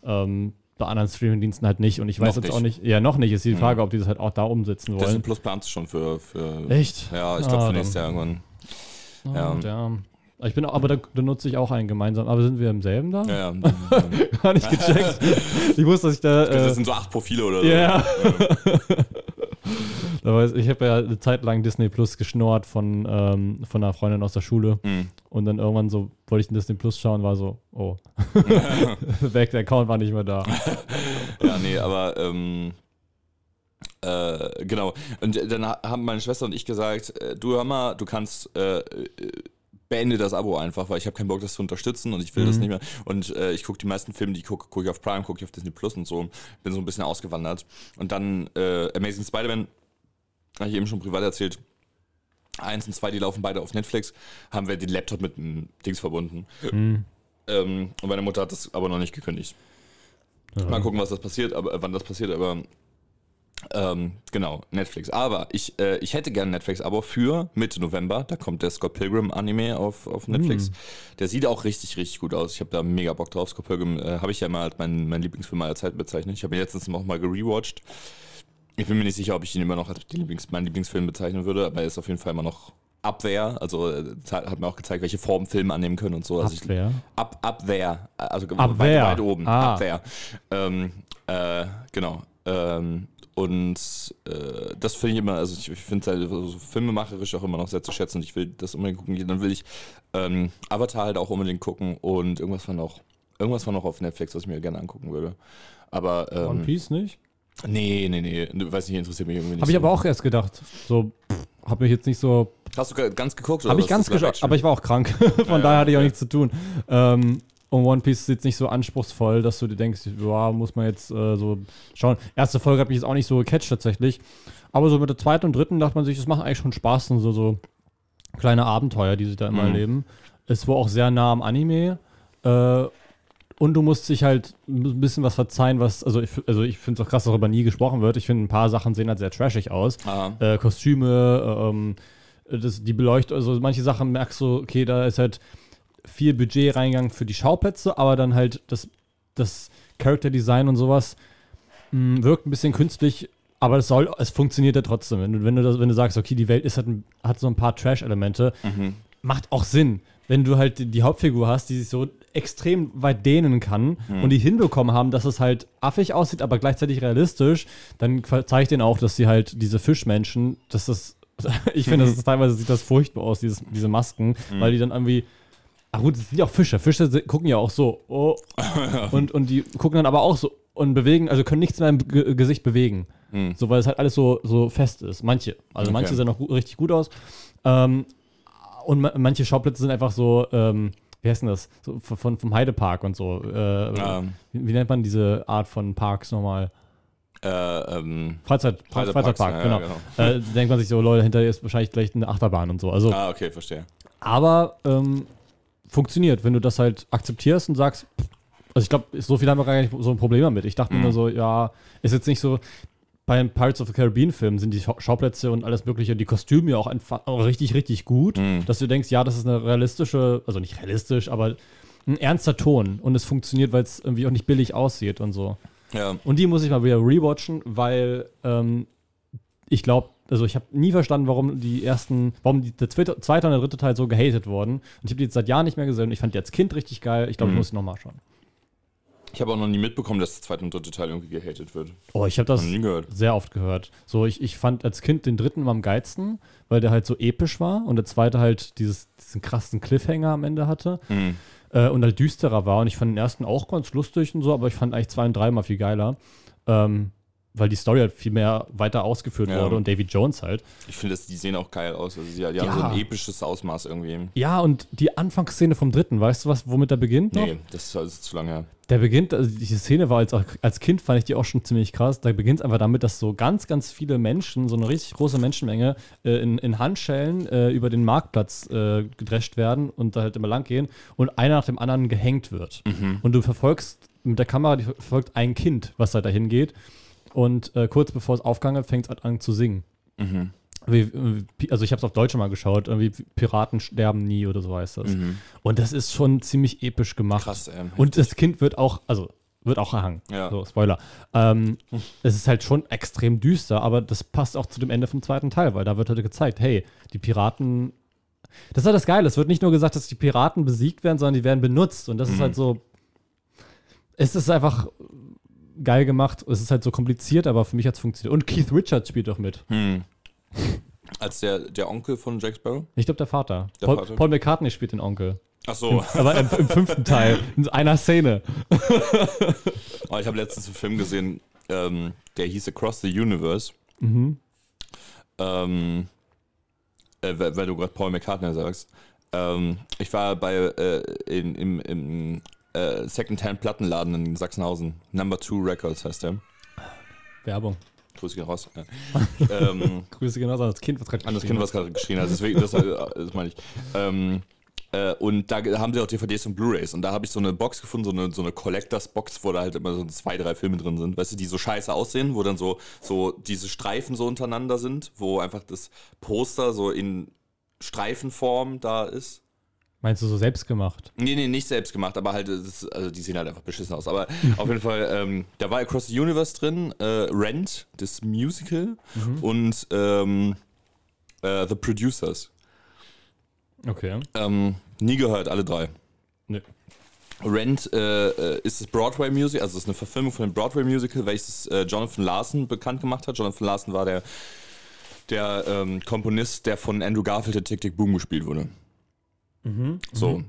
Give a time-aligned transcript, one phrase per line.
[0.04, 2.00] ähm, bei anderen Streaming-Diensten halt nicht.
[2.00, 2.82] Und ich weiß Noch jetzt auch nicht.
[2.82, 5.06] nicht, ja, noch nicht, ist die Frage, ob die das halt auch da umsetzen Disney
[5.12, 5.22] wollen.
[5.22, 6.68] Plus plant es schon für, für.
[6.70, 7.10] Echt?
[7.12, 8.40] Ja, ich glaube Ah, für nächstes Jahr irgendwann.
[9.24, 9.34] Ja.
[9.34, 9.60] Ja.
[9.60, 9.98] ja.
[10.42, 12.26] Ich bin, aber da, da nutze ich auch einen gemeinsam.
[12.28, 13.22] Aber sind wir im selben da?
[13.22, 13.52] Ja, ja.
[14.42, 15.18] Gar nicht gecheckt.
[15.76, 16.44] ich wusste, dass ich da.
[16.46, 17.66] das Äh, sind so acht Profile oder so.
[17.66, 18.04] ja.
[20.22, 23.92] da weiß, ich habe ja eine Zeit lang Disney Plus geschnorrt von, ähm, von einer
[23.92, 24.78] Freundin aus der Schule.
[24.82, 25.08] Mhm.
[25.30, 27.96] Und dann irgendwann so wollte ich den Disney Plus schauen, war so, oh.
[29.20, 30.42] Weg, der Account war nicht mehr da.
[31.42, 32.72] Ja, nee, aber ähm,
[34.00, 34.94] äh, genau.
[35.20, 38.54] Und dann ha- haben meine Schwester und ich gesagt, äh, du hör mal, du kannst
[38.56, 38.82] äh,
[39.94, 42.44] beende das Abo einfach, weil ich habe keinen Bock, das zu unterstützen und ich will
[42.46, 42.60] das Mhm.
[42.62, 42.80] nicht mehr.
[43.04, 45.38] Und äh, ich gucke die meisten Filme, die ich gucke, gucke ich auf Prime, gucke
[45.38, 46.28] ich auf Disney Plus und so.
[46.64, 47.64] Bin so ein bisschen ausgewandert.
[47.96, 49.68] Und dann äh, Amazing Spider-Man,
[50.58, 51.60] habe ich eben schon privat erzählt.
[52.58, 54.12] Eins und zwei, die laufen beide auf Netflix,
[54.50, 56.46] haben wir den Laptop mit dem Dings verbunden.
[56.62, 57.04] Hm.
[57.46, 59.54] Ähm, und meine Mutter hat das aber noch nicht gekündigt.
[60.56, 62.62] Mal gucken, was das passiert, aber wann das passiert, aber
[63.72, 65.10] ähm, genau, Netflix.
[65.10, 68.24] Aber ich, äh, ich hätte gerne Netflix-Abo für Mitte November.
[68.24, 70.70] Da kommt der Scott Pilgrim Anime auf, auf Netflix.
[71.18, 72.54] Der sieht auch richtig, richtig gut aus.
[72.54, 73.48] Ich habe da mega Bock drauf.
[73.50, 76.36] Scott Pilgrim äh, habe ich ja mal als meinen mein Lieblingsfilm aller Zeiten bezeichnet.
[76.36, 77.82] Ich habe ihn letztens auch mal gerewatcht.
[78.76, 81.44] Ich bin mir nicht sicher, ob ich ihn immer noch als Lieblings meinen Lieblingsfilm bezeichnen
[81.44, 82.72] würde, aber er ist auf jeden Fall immer noch
[83.02, 83.56] Abwehr.
[83.60, 86.40] Also äh, hat mir auch gezeigt, welche Formen Filme annehmen können und so.
[86.40, 86.90] Also ich- Abwehr.
[87.16, 89.02] Ab, Abwehr, also Abwehr.
[89.02, 89.74] Weit, weit oben, Ah.
[89.74, 90.00] Abwehr.
[90.50, 90.90] Ähm,
[91.26, 92.22] äh, genau.
[92.46, 97.42] Ähm, und äh, das finde ich immer, also ich, ich finde halt so filmemacherisch auch
[97.42, 99.26] immer noch sehr zu schätzen und ich will das unbedingt gucken.
[99.26, 99.64] Dann will ich
[100.12, 103.00] ähm, Avatar halt auch unbedingt gucken und irgendwas war noch,
[103.38, 105.34] irgendwas war noch auf Netflix, was ich mir gerne angucken würde.
[105.90, 107.18] Aber ähm, One Piece nicht?
[107.66, 109.62] nee, nee, nee, weiß nicht, interessiert mich irgendwie nicht.
[109.62, 109.80] Habe ich so.
[109.80, 110.60] aber auch erst gedacht.
[110.86, 111.10] So,
[111.64, 112.52] habe mich jetzt nicht so.
[112.76, 113.64] Hast du ganz geguckt?
[113.64, 115.08] Habe ich ganz geschaut, aber ich war auch krank.
[115.46, 116.04] Von Ja, daher hatte ich auch okay.
[116.06, 116.50] nichts zu tun.
[116.88, 117.38] Ähm,
[117.74, 120.86] und One Piece ist jetzt nicht so anspruchsvoll, dass du dir denkst, ja, muss man
[120.86, 121.58] jetzt äh, so
[121.94, 122.16] schauen.
[122.36, 124.20] Erste Folge hat mich jetzt auch nicht so gecatcht tatsächlich.
[124.72, 127.10] Aber so mit der zweiten und dritten dachte man sich, das macht eigentlich schon Spaß
[127.10, 127.58] und so, so
[128.38, 129.68] kleine Abenteuer, die sie da immer Mhm.
[129.68, 130.04] erleben.
[130.46, 131.98] Es war auch sehr nah am Anime.
[132.42, 132.84] Äh,
[133.58, 137.00] und du musst dich halt ein bisschen was verzeihen, was, also ich, also ich finde
[137.00, 138.16] es auch krass, dass darüber nie gesprochen wird.
[138.16, 141.96] Ich finde, ein paar Sachen sehen halt sehr trashig aus Ah, äh, Kostüme, ähm,
[142.50, 145.38] das, die Beleuchtung, also manche Sachen merkst du, okay, da ist halt
[146.06, 148.88] viel Budget reingegangen für die Schauplätze, aber dann halt das,
[149.34, 151.16] das Character Design und sowas
[151.92, 153.28] mh, wirkt ein bisschen künstlich,
[153.60, 155.20] aber es soll, es funktioniert ja trotzdem.
[155.20, 156.86] Wenn du, wenn du, das, wenn du sagst, okay, die Welt ist halt,
[157.22, 158.94] hat so ein paar Trash-Elemente, mhm.
[159.22, 160.00] macht auch Sinn.
[160.28, 164.30] Wenn du halt die- die Hauptfigur hast, die sich so extrem weit dehnen kann und
[164.30, 167.66] die hinbekommen haben, dass es halt affig aussieht, aber gleichzeitig realistisch,
[167.98, 171.16] dann zeigt denen auch, dass sie halt diese Fischmenschen, dass das,
[171.74, 175.24] ich finde, das teilweise sieht das furchtbar aus, dieses, diese Masken, weil die dann irgendwie,
[175.96, 178.36] ach gut, es sind ja auch Fische, Fische gucken ja auch so, oh,
[179.10, 181.98] und, und die gucken dann aber auch so und bewegen, also können nichts mehr im
[181.98, 183.06] Ge Gesicht bewegen.
[183.30, 183.54] Hm.
[183.56, 185.22] So, weil es halt alles so, so fest ist.
[185.22, 185.56] Manche.
[185.72, 185.92] Also Okay.
[185.92, 187.10] manche sehen gu richtig gut aus.
[187.64, 188.06] Ähm,
[188.86, 190.90] und ma manche Schauplätze sind einfach so, ähm,
[191.22, 191.68] wie heißt denn das?
[191.82, 193.42] So von, vom Heidepark und so.
[193.44, 196.70] Äh, Ähm, wie, wie nennt man diese Art von Parks nochmal?
[197.42, 199.80] äh, ähm, Freizeit, Freizeitparks, Freizeitpark, ja, genau.
[200.16, 202.80] ja, Äh, denkt man sich so, Leute, hinter ihr ist wahrscheinlich gleich eine Achterbahn und
[202.80, 202.90] so.
[202.90, 203.84] Also, Ah, okay, verstehe.
[204.20, 205.26] aber ähm,
[205.94, 208.06] funktioniert, wenn du das halt akzeptierst und sagst,
[208.74, 210.64] also ich glaube, so viel haben wir gar nicht so ein Problem damit.
[210.64, 211.02] Ich dachte Mhm.
[211.02, 211.70] nur so, ja,
[212.02, 212.58] ist jetzt nicht so,
[213.26, 216.26] bei den Pirates of the Caribbean Filmen sind die Schau- Schauplätze und alles mögliche, die
[216.26, 218.66] Kostüme ja auch einfach auch richtig, richtig gut, Mhm.
[218.66, 221.56] dass du denkst, ja, das ist eine realistische, also nicht realistisch, aber
[222.06, 225.56] ein ernster Ton und es funktioniert, weil es irgendwie auch nicht billig aussieht und so.
[225.94, 226.16] Ja.
[226.24, 228.86] Und die muss ich mal wieder rewatchen, weil ähm,
[229.70, 233.46] ich glaube, also ich habe nie verstanden, warum die ersten, warum die, der zweite, zweite
[233.46, 234.74] und der dritte Teil so gehatet wurden.
[234.76, 236.04] Und ich habe die jetzt seit Jahren nicht mehr gesehen.
[236.06, 237.28] Und ich fand die als Kind richtig geil.
[237.30, 237.58] Ich glaube, ich Mhm.
[237.58, 238.14] muss sie nochmal schauen.
[239.32, 241.90] Ich habe auch noch nie mitbekommen, dass der zweite und dritte Teil irgendwie gehatet wird.
[242.12, 242.64] Oh, ich habe das
[243.08, 243.90] sehr oft gehört.
[244.06, 247.58] So, ich, ich fand als Kind den dritten am geilsten, weil der halt so episch
[247.58, 251.34] war und der zweite halt dieses, diesen krassen Cliffhanger am Ende hatte Mhm.
[251.70, 252.80] äh, und halt düsterer war.
[252.80, 255.26] Und ich fand den ersten auch ganz lustig und so, aber ich fand eigentlich zwei
[255.26, 256.16] und drei mal viel geiler.
[256.68, 257.10] Ähm,
[257.56, 259.62] weil die Story halt viel mehr weiter ausgeführt Ja.
[259.62, 260.62] wurde und David Jones halt.
[260.88, 262.18] Ich finde, die sehen auch geil aus.
[262.18, 262.66] Also die, die Ja.
[262.66, 264.28] haben so ein episches Ausmaß irgendwie.
[264.34, 267.34] Ja, und die Anfangsszene vom dritten, weißt du was, womit der beginnt?
[267.34, 267.46] Noch?
[267.46, 268.64] Nee, das ist, ist zu lange her.
[268.90, 271.92] Der beginnt, also diese Szene war als, als Kind, fand ich die auch schon ziemlich
[271.92, 272.20] krass.
[272.20, 275.38] Da beginnt es einfach damit, dass so ganz, ganz viele Menschen, so eine richtig große
[275.38, 280.36] Menschenmenge, äh, in, in Handschellen äh, über den Marktplatz äh, gedrescht werden und da halt
[280.36, 282.82] immer lang gehen und einer nach dem anderen gehängt wird.
[283.22, 286.74] Und du verfolgst mit der Kamera, die verfolgt ein Kind, was da dahin geht.
[287.34, 289.82] Und äh, kurz bevor es aufgegangen hat, fängt es an zu singen.
[290.16, 290.50] Mhm.
[290.86, 291.10] Wie,
[291.70, 294.98] also ich habe es auf Deutsch mal geschaut, irgendwie Piraten sterben nie oder so heißt
[294.98, 295.14] das.
[295.14, 295.38] Mhm.
[295.62, 297.44] Und das ist schon ziemlich episch gemacht.
[297.44, 297.86] Krass, ey.
[297.96, 299.30] Und das Kind wird auch, also
[299.62, 300.22] wird auch erhangen.
[300.30, 300.48] Ja.
[300.50, 300.98] So, Spoiler.
[301.32, 301.78] Ähm,
[302.22, 305.50] es ist halt schon extrem düster, aber das passt auch zu dem Ende vom zweiten
[305.50, 307.92] Teil, weil da wird halt gezeigt, hey, die Piraten.
[308.72, 309.26] Das ist halt das Geile.
[309.26, 312.08] Es wird nicht nur gesagt, dass die Piraten besiegt werden, sondern die werden benutzt.
[312.08, 312.82] Und das ist halt so.
[314.16, 314.86] Es ist einfach
[315.82, 316.44] geil gemacht.
[316.48, 318.32] Es ist halt so kompliziert, aber für mich hat es funktioniert.
[318.32, 319.64] Und Keith Richards spielt doch mit.
[319.68, 320.04] Hm.
[321.18, 322.84] Als der, der Onkel von Jack Sparrow?
[322.96, 323.68] Ich glaube, der Vater.
[323.80, 324.14] Der Paul, Vater.
[324.14, 325.40] Paul McCartney spielt den Onkel.
[325.66, 326.04] Ach so.
[326.14, 328.42] Aber im, im fünften Teil, in einer Szene.
[330.10, 333.72] Oh, ich habe letztens einen Film gesehen, ähm, der hieß Across the Universe.
[334.00, 334.36] Mhm.
[335.38, 336.08] Ähm,
[337.22, 338.90] äh, weil, weil du gerade Paul McCartney sagst.
[339.32, 342.42] Ähm, ich war bei äh, in, im, im
[342.74, 344.94] äh, Secondhand-Plattenladen in Sachsenhausen.
[345.12, 346.36] Number Two Records heißt der.
[347.44, 347.76] Werbung.
[348.16, 348.68] Grüße gehen raus.
[348.76, 348.84] Ja.
[349.70, 352.20] ähm, Grüße genauso an das Kind, was gerade an das geschrien Kind, was gerade geschrien
[352.20, 352.30] hat.
[352.30, 353.56] Deswegen, das, äh, das meine ich.
[353.94, 354.42] Ähm,
[354.92, 356.94] äh, und da haben sie auch DVDs und Blu-Rays.
[356.94, 359.60] Und da habe ich so eine Box gefunden, so eine, so eine Collectors-Box, wo da
[359.60, 361.16] halt immer so zwei, drei Filme drin sind.
[361.16, 365.10] Weißt du, die so scheiße aussehen, wo dann so, so diese Streifen so untereinander sind,
[365.16, 367.32] wo einfach das Poster so in
[367.80, 369.42] Streifenform da ist.
[370.04, 371.14] Meinst du so selbst gemacht?
[371.16, 374.06] Nee, nee, nicht selbst gemacht, aber halt, ist, also die sehen halt einfach beschissen aus.
[374.06, 374.26] Aber
[374.58, 378.98] auf jeden Fall, ähm, da war Across the Universe drin, äh, Rent, das Musical
[379.40, 380.56] und ähm,
[381.40, 382.50] äh, The Producers.
[383.86, 384.20] Okay.
[384.34, 385.88] Ähm, nie gehört, alle drei.
[386.48, 386.60] Nö.
[387.42, 391.66] Rent äh, äh, ist das Broadway-Musical, also es ist eine Verfilmung von dem Broadway-Musical, welches
[391.68, 393.38] äh, Jonathan Larson bekannt gemacht hat.
[393.38, 394.22] Jonathan Larson war der,
[395.30, 398.68] der ähm, Komponist, der von Andrew Garfield der Tick Tick Boom gespielt wurde.
[400.12, 400.42] So.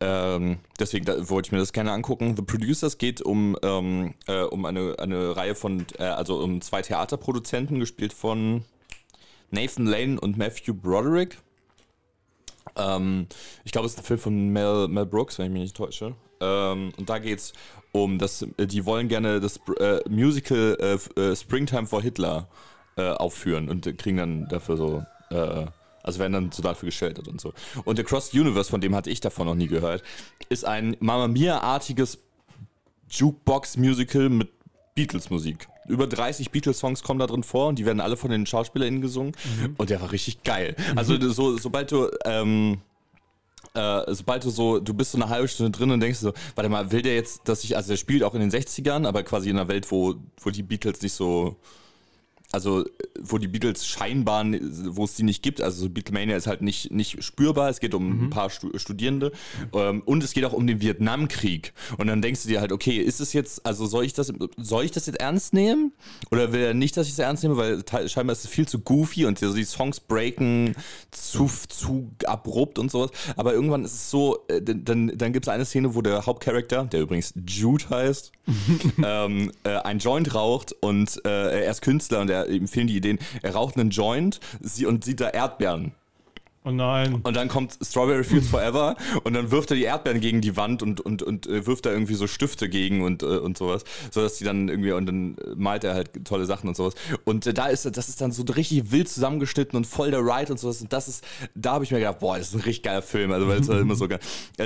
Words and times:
Ähm, 0.00 0.58
deswegen 0.80 1.04
da, 1.04 1.28
wollte 1.28 1.48
ich 1.48 1.52
mir 1.52 1.58
das 1.58 1.72
gerne 1.72 1.92
angucken. 1.92 2.34
The 2.36 2.42
Producers 2.42 2.98
geht 2.98 3.22
um, 3.22 3.56
ähm, 3.62 4.14
äh, 4.26 4.42
um 4.42 4.64
eine, 4.64 4.96
eine 4.98 5.36
Reihe 5.36 5.54
von, 5.54 5.86
äh, 5.98 6.04
also 6.04 6.42
um 6.42 6.60
zwei 6.60 6.82
Theaterproduzenten, 6.82 7.78
gespielt 7.78 8.12
von 8.12 8.64
Nathan 9.50 9.86
Lane 9.86 10.18
und 10.18 10.36
Matthew 10.36 10.74
Broderick. 10.74 11.38
Ähm, 12.76 13.28
ich 13.64 13.70
glaube, 13.70 13.86
es 13.86 13.92
ist 13.92 14.00
ein 14.00 14.04
Film 14.04 14.18
von 14.18 14.48
Mel, 14.48 14.88
Mel 14.88 15.06
Brooks, 15.06 15.38
wenn 15.38 15.46
ich 15.46 15.52
mich 15.52 15.62
nicht 15.62 15.76
täusche. 15.76 16.16
Ähm, 16.40 16.92
und 16.96 17.08
da 17.08 17.18
geht 17.20 17.38
es 17.38 17.52
um 17.92 18.18
das, 18.18 18.42
äh, 18.56 18.66
die 18.66 18.84
wollen 18.84 19.06
gerne 19.06 19.38
das 19.38 19.60
äh, 19.78 20.00
Musical 20.08 20.76
äh, 20.80 21.20
äh, 21.20 21.36
Springtime 21.36 21.86
for 21.86 22.02
Hitler 22.02 22.48
aufführen 22.94 23.70
und 23.70 23.96
kriegen 23.96 24.18
dann 24.18 24.48
dafür 24.50 24.76
so, 24.76 25.02
also 26.02 26.18
werden 26.18 26.32
dann 26.32 26.52
so 26.52 26.62
dafür 26.62 26.86
gesheltert 26.86 27.28
und 27.28 27.40
so. 27.40 27.52
Und 27.84 27.98
Across 27.98 28.30
the 28.30 28.40
Universe, 28.40 28.70
von 28.70 28.80
dem 28.80 28.94
hatte 28.94 29.10
ich 29.10 29.20
davon 29.20 29.46
noch 29.46 29.54
nie 29.54 29.68
gehört, 29.68 30.02
ist 30.48 30.64
ein 30.64 30.96
Mamma 31.00 31.28
Mia-artiges 31.28 32.18
Jukebox-Musical 33.10 34.28
mit 34.28 34.48
Beatles-Musik. 34.94 35.68
Über 35.88 36.06
30 36.06 36.50
Beatles-Songs 36.50 37.02
kommen 37.02 37.20
da 37.20 37.26
drin 37.26 37.42
vor 37.42 37.68
und 37.68 37.78
die 37.78 37.86
werden 37.86 38.00
alle 38.00 38.16
von 38.16 38.30
den 38.30 38.46
SchauspielerInnen 38.46 39.00
gesungen. 39.00 39.32
Und 39.76 39.90
der 39.90 40.00
war 40.00 40.12
richtig 40.12 40.42
geil. 40.42 40.76
Also 40.96 41.18
so, 41.30 41.56
sobald 41.58 41.90
du, 41.90 42.08
ähm, 42.24 42.78
äh, 43.74 44.14
sobald 44.14 44.44
du 44.44 44.50
so, 44.50 44.78
du 44.80 44.94
bist 44.94 45.12
so 45.12 45.18
eine 45.18 45.28
halbe 45.28 45.48
Stunde 45.48 45.76
drin 45.76 45.90
und 45.90 46.00
denkst 46.00 46.18
so, 46.18 46.32
warte 46.54 46.68
mal, 46.68 46.92
will 46.92 47.02
der 47.02 47.14
jetzt, 47.14 47.48
dass 47.48 47.64
ich, 47.64 47.76
also 47.76 47.88
der 47.88 47.96
spielt 47.96 48.22
auch 48.22 48.34
in 48.34 48.40
den 48.40 48.50
60ern, 48.50 49.06
aber 49.06 49.22
quasi 49.22 49.50
in 49.50 49.58
einer 49.58 49.68
Welt, 49.68 49.90
wo, 49.90 50.14
wo 50.40 50.50
die 50.50 50.62
Beatles 50.62 51.02
nicht 51.02 51.14
so, 51.14 51.56
also 52.52 52.84
wo 53.20 53.38
die 53.38 53.48
Beatles 53.48 53.86
scheinbar, 53.86 54.44
wo 54.44 55.04
es 55.04 55.14
die 55.14 55.22
nicht 55.22 55.42
gibt, 55.42 55.60
also 55.60 55.82
so 55.82 55.88
Beatlemania 55.88 56.36
ist 56.36 56.46
halt 56.46 56.62
nicht, 56.62 56.90
nicht 56.90 57.22
spürbar, 57.22 57.68
es 57.68 57.80
geht 57.80 57.94
um 57.94 58.26
ein 58.26 58.30
paar 58.30 58.50
Stu 58.50 58.76
Studierende. 58.78 59.32
Ähm, 59.72 60.02
und 60.04 60.24
es 60.24 60.32
geht 60.32 60.44
auch 60.44 60.52
um 60.52 60.66
den 60.66 60.80
Vietnamkrieg. 60.80 61.72
Und 61.98 62.06
dann 62.06 62.22
denkst 62.22 62.42
du 62.42 62.48
dir 62.48 62.60
halt, 62.60 62.72
okay, 62.72 62.96
ist 62.96 63.20
es 63.20 63.32
jetzt, 63.32 63.64
also 63.66 63.86
soll 63.86 64.04
ich 64.04 64.12
das, 64.12 64.32
soll 64.56 64.84
ich 64.84 64.90
das 64.90 65.06
jetzt 65.06 65.20
ernst 65.20 65.52
nehmen? 65.52 65.92
Oder 66.30 66.52
will 66.52 66.60
er 66.60 66.74
nicht, 66.74 66.96
dass 66.96 67.06
ich 67.06 67.12
es 67.12 67.18
ernst 67.18 67.42
nehme, 67.42 67.56
weil 67.56 67.82
scheinbar 68.08 68.32
ist 68.32 68.44
es 68.44 68.50
viel 68.50 68.66
zu 68.66 68.80
goofy 68.80 69.26
und 69.26 69.38
so 69.38 69.54
die 69.54 69.64
Songs 69.64 70.00
breaken 70.00 70.74
zu, 71.10 71.50
zu 71.68 72.10
abrupt 72.24 72.78
und 72.78 72.90
sowas, 72.90 73.10
aber 73.36 73.52
irgendwann 73.52 73.84
ist 73.84 73.94
es 73.94 74.10
so, 74.10 74.44
äh, 74.48 74.60
dann, 74.62 75.12
dann 75.16 75.32
gibt 75.32 75.46
es 75.46 75.48
eine 75.48 75.64
Szene, 75.64 75.94
wo 75.94 76.02
der 76.02 76.26
Hauptcharakter, 76.26 76.84
der 76.84 77.00
übrigens 77.00 77.34
Jude 77.46 77.90
heißt, 77.90 78.32
ähm, 79.04 79.52
äh, 79.64 79.76
ein 79.76 79.98
Joint 79.98 80.34
raucht 80.34 80.74
und 80.80 81.20
äh, 81.24 81.62
er 81.64 81.70
ist 81.70 81.82
Künstler 81.82 82.20
und 82.20 82.30
er, 82.30 82.41
ihm 82.48 82.68
fehlen 82.68 82.86
die 82.86 82.96
Ideen. 82.96 83.18
Er 83.42 83.54
raucht 83.54 83.76
einen 83.76 83.90
Joint 83.90 84.40
sie, 84.60 84.86
und 84.86 85.04
sieht 85.04 85.20
da 85.20 85.28
Erdbeeren. 85.28 85.92
Oh 86.64 86.70
nein. 86.70 87.20
Und 87.24 87.34
dann 87.34 87.48
kommt 87.48 87.76
Strawberry 87.82 88.22
Fields 88.22 88.48
Forever 88.48 88.94
und 89.24 89.34
dann 89.34 89.50
wirft 89.50 89.70
er 89.72 89.76
die 89.76 89.82
Erdbeeren 89.82 90.20
gegen 90.20 90.40
die 90.40 90.56
Wand 90.56 90.80
und, 90.82 91.00
und, 91.00 91.20
und 91.20 91.48
äh, 91.48 91.66
wirft 91.66 91.86
da 91.86 91.90
irgendwie 91.90 92.14
so 92.14 92.28
Stifte 92.28 92.68
gegen 92.68 93.02
und, 93.02 93.24
äh, 93.24 93.26
und 93.26 93.58
sowas, 93.58 93.82
sodass 94.12 94.36
die 94.36 94.44
dann 94.44 94.68
irgendwie, 94.68 94.92
und 94.92 95.06
dann 95.06 95.36
malt 95.56 95.82
er 95.82 95.94
halt 95.94 96.24
tolle 96.24 96.46
Sachen 96.46 96.68
und 96.68 96.76
sowas. 96.76 96.94
Und 97.24 97.48
äh, 97.48 97.52
da 97.52 97.66
ist, 97.66 97.84
das 97.96 98.08
ist 98.08 98.20
dann 98.20 98.30
so 98.30 98.44
richtig 98.44 98.92
wild 98.92 99.08
zusammengeschnitten 99.08 99.76
und 99.76 99.88
voll 99.88 100.12
der 100.12 100.20
Ride 100.20 100.52
und 100.52 100.58
sowas. 100.60 100.80
Und 100.80 100.92
das 100.92 101.08
ist, 101.08 101.24
da 101.56 101.72
habe 101.72 101.84
ich 101.84 101.90
mir 101.90 101.98
gedacht, 101.98 102.20
boah, 102.20 102.38
das 102.38 102.50
ist 102.50 102.54
ein 102.54 102.60
richtig 102.60 102.84
geiler 102.84 103.02
Film, 103.02 103.32
also 103.32 103.48
weil 103.48 103.60
es 103.60 103.68
halt 103.68 103.80
immer 103.80 103.96
so 103.96 104.06
geil. 104.06 104.20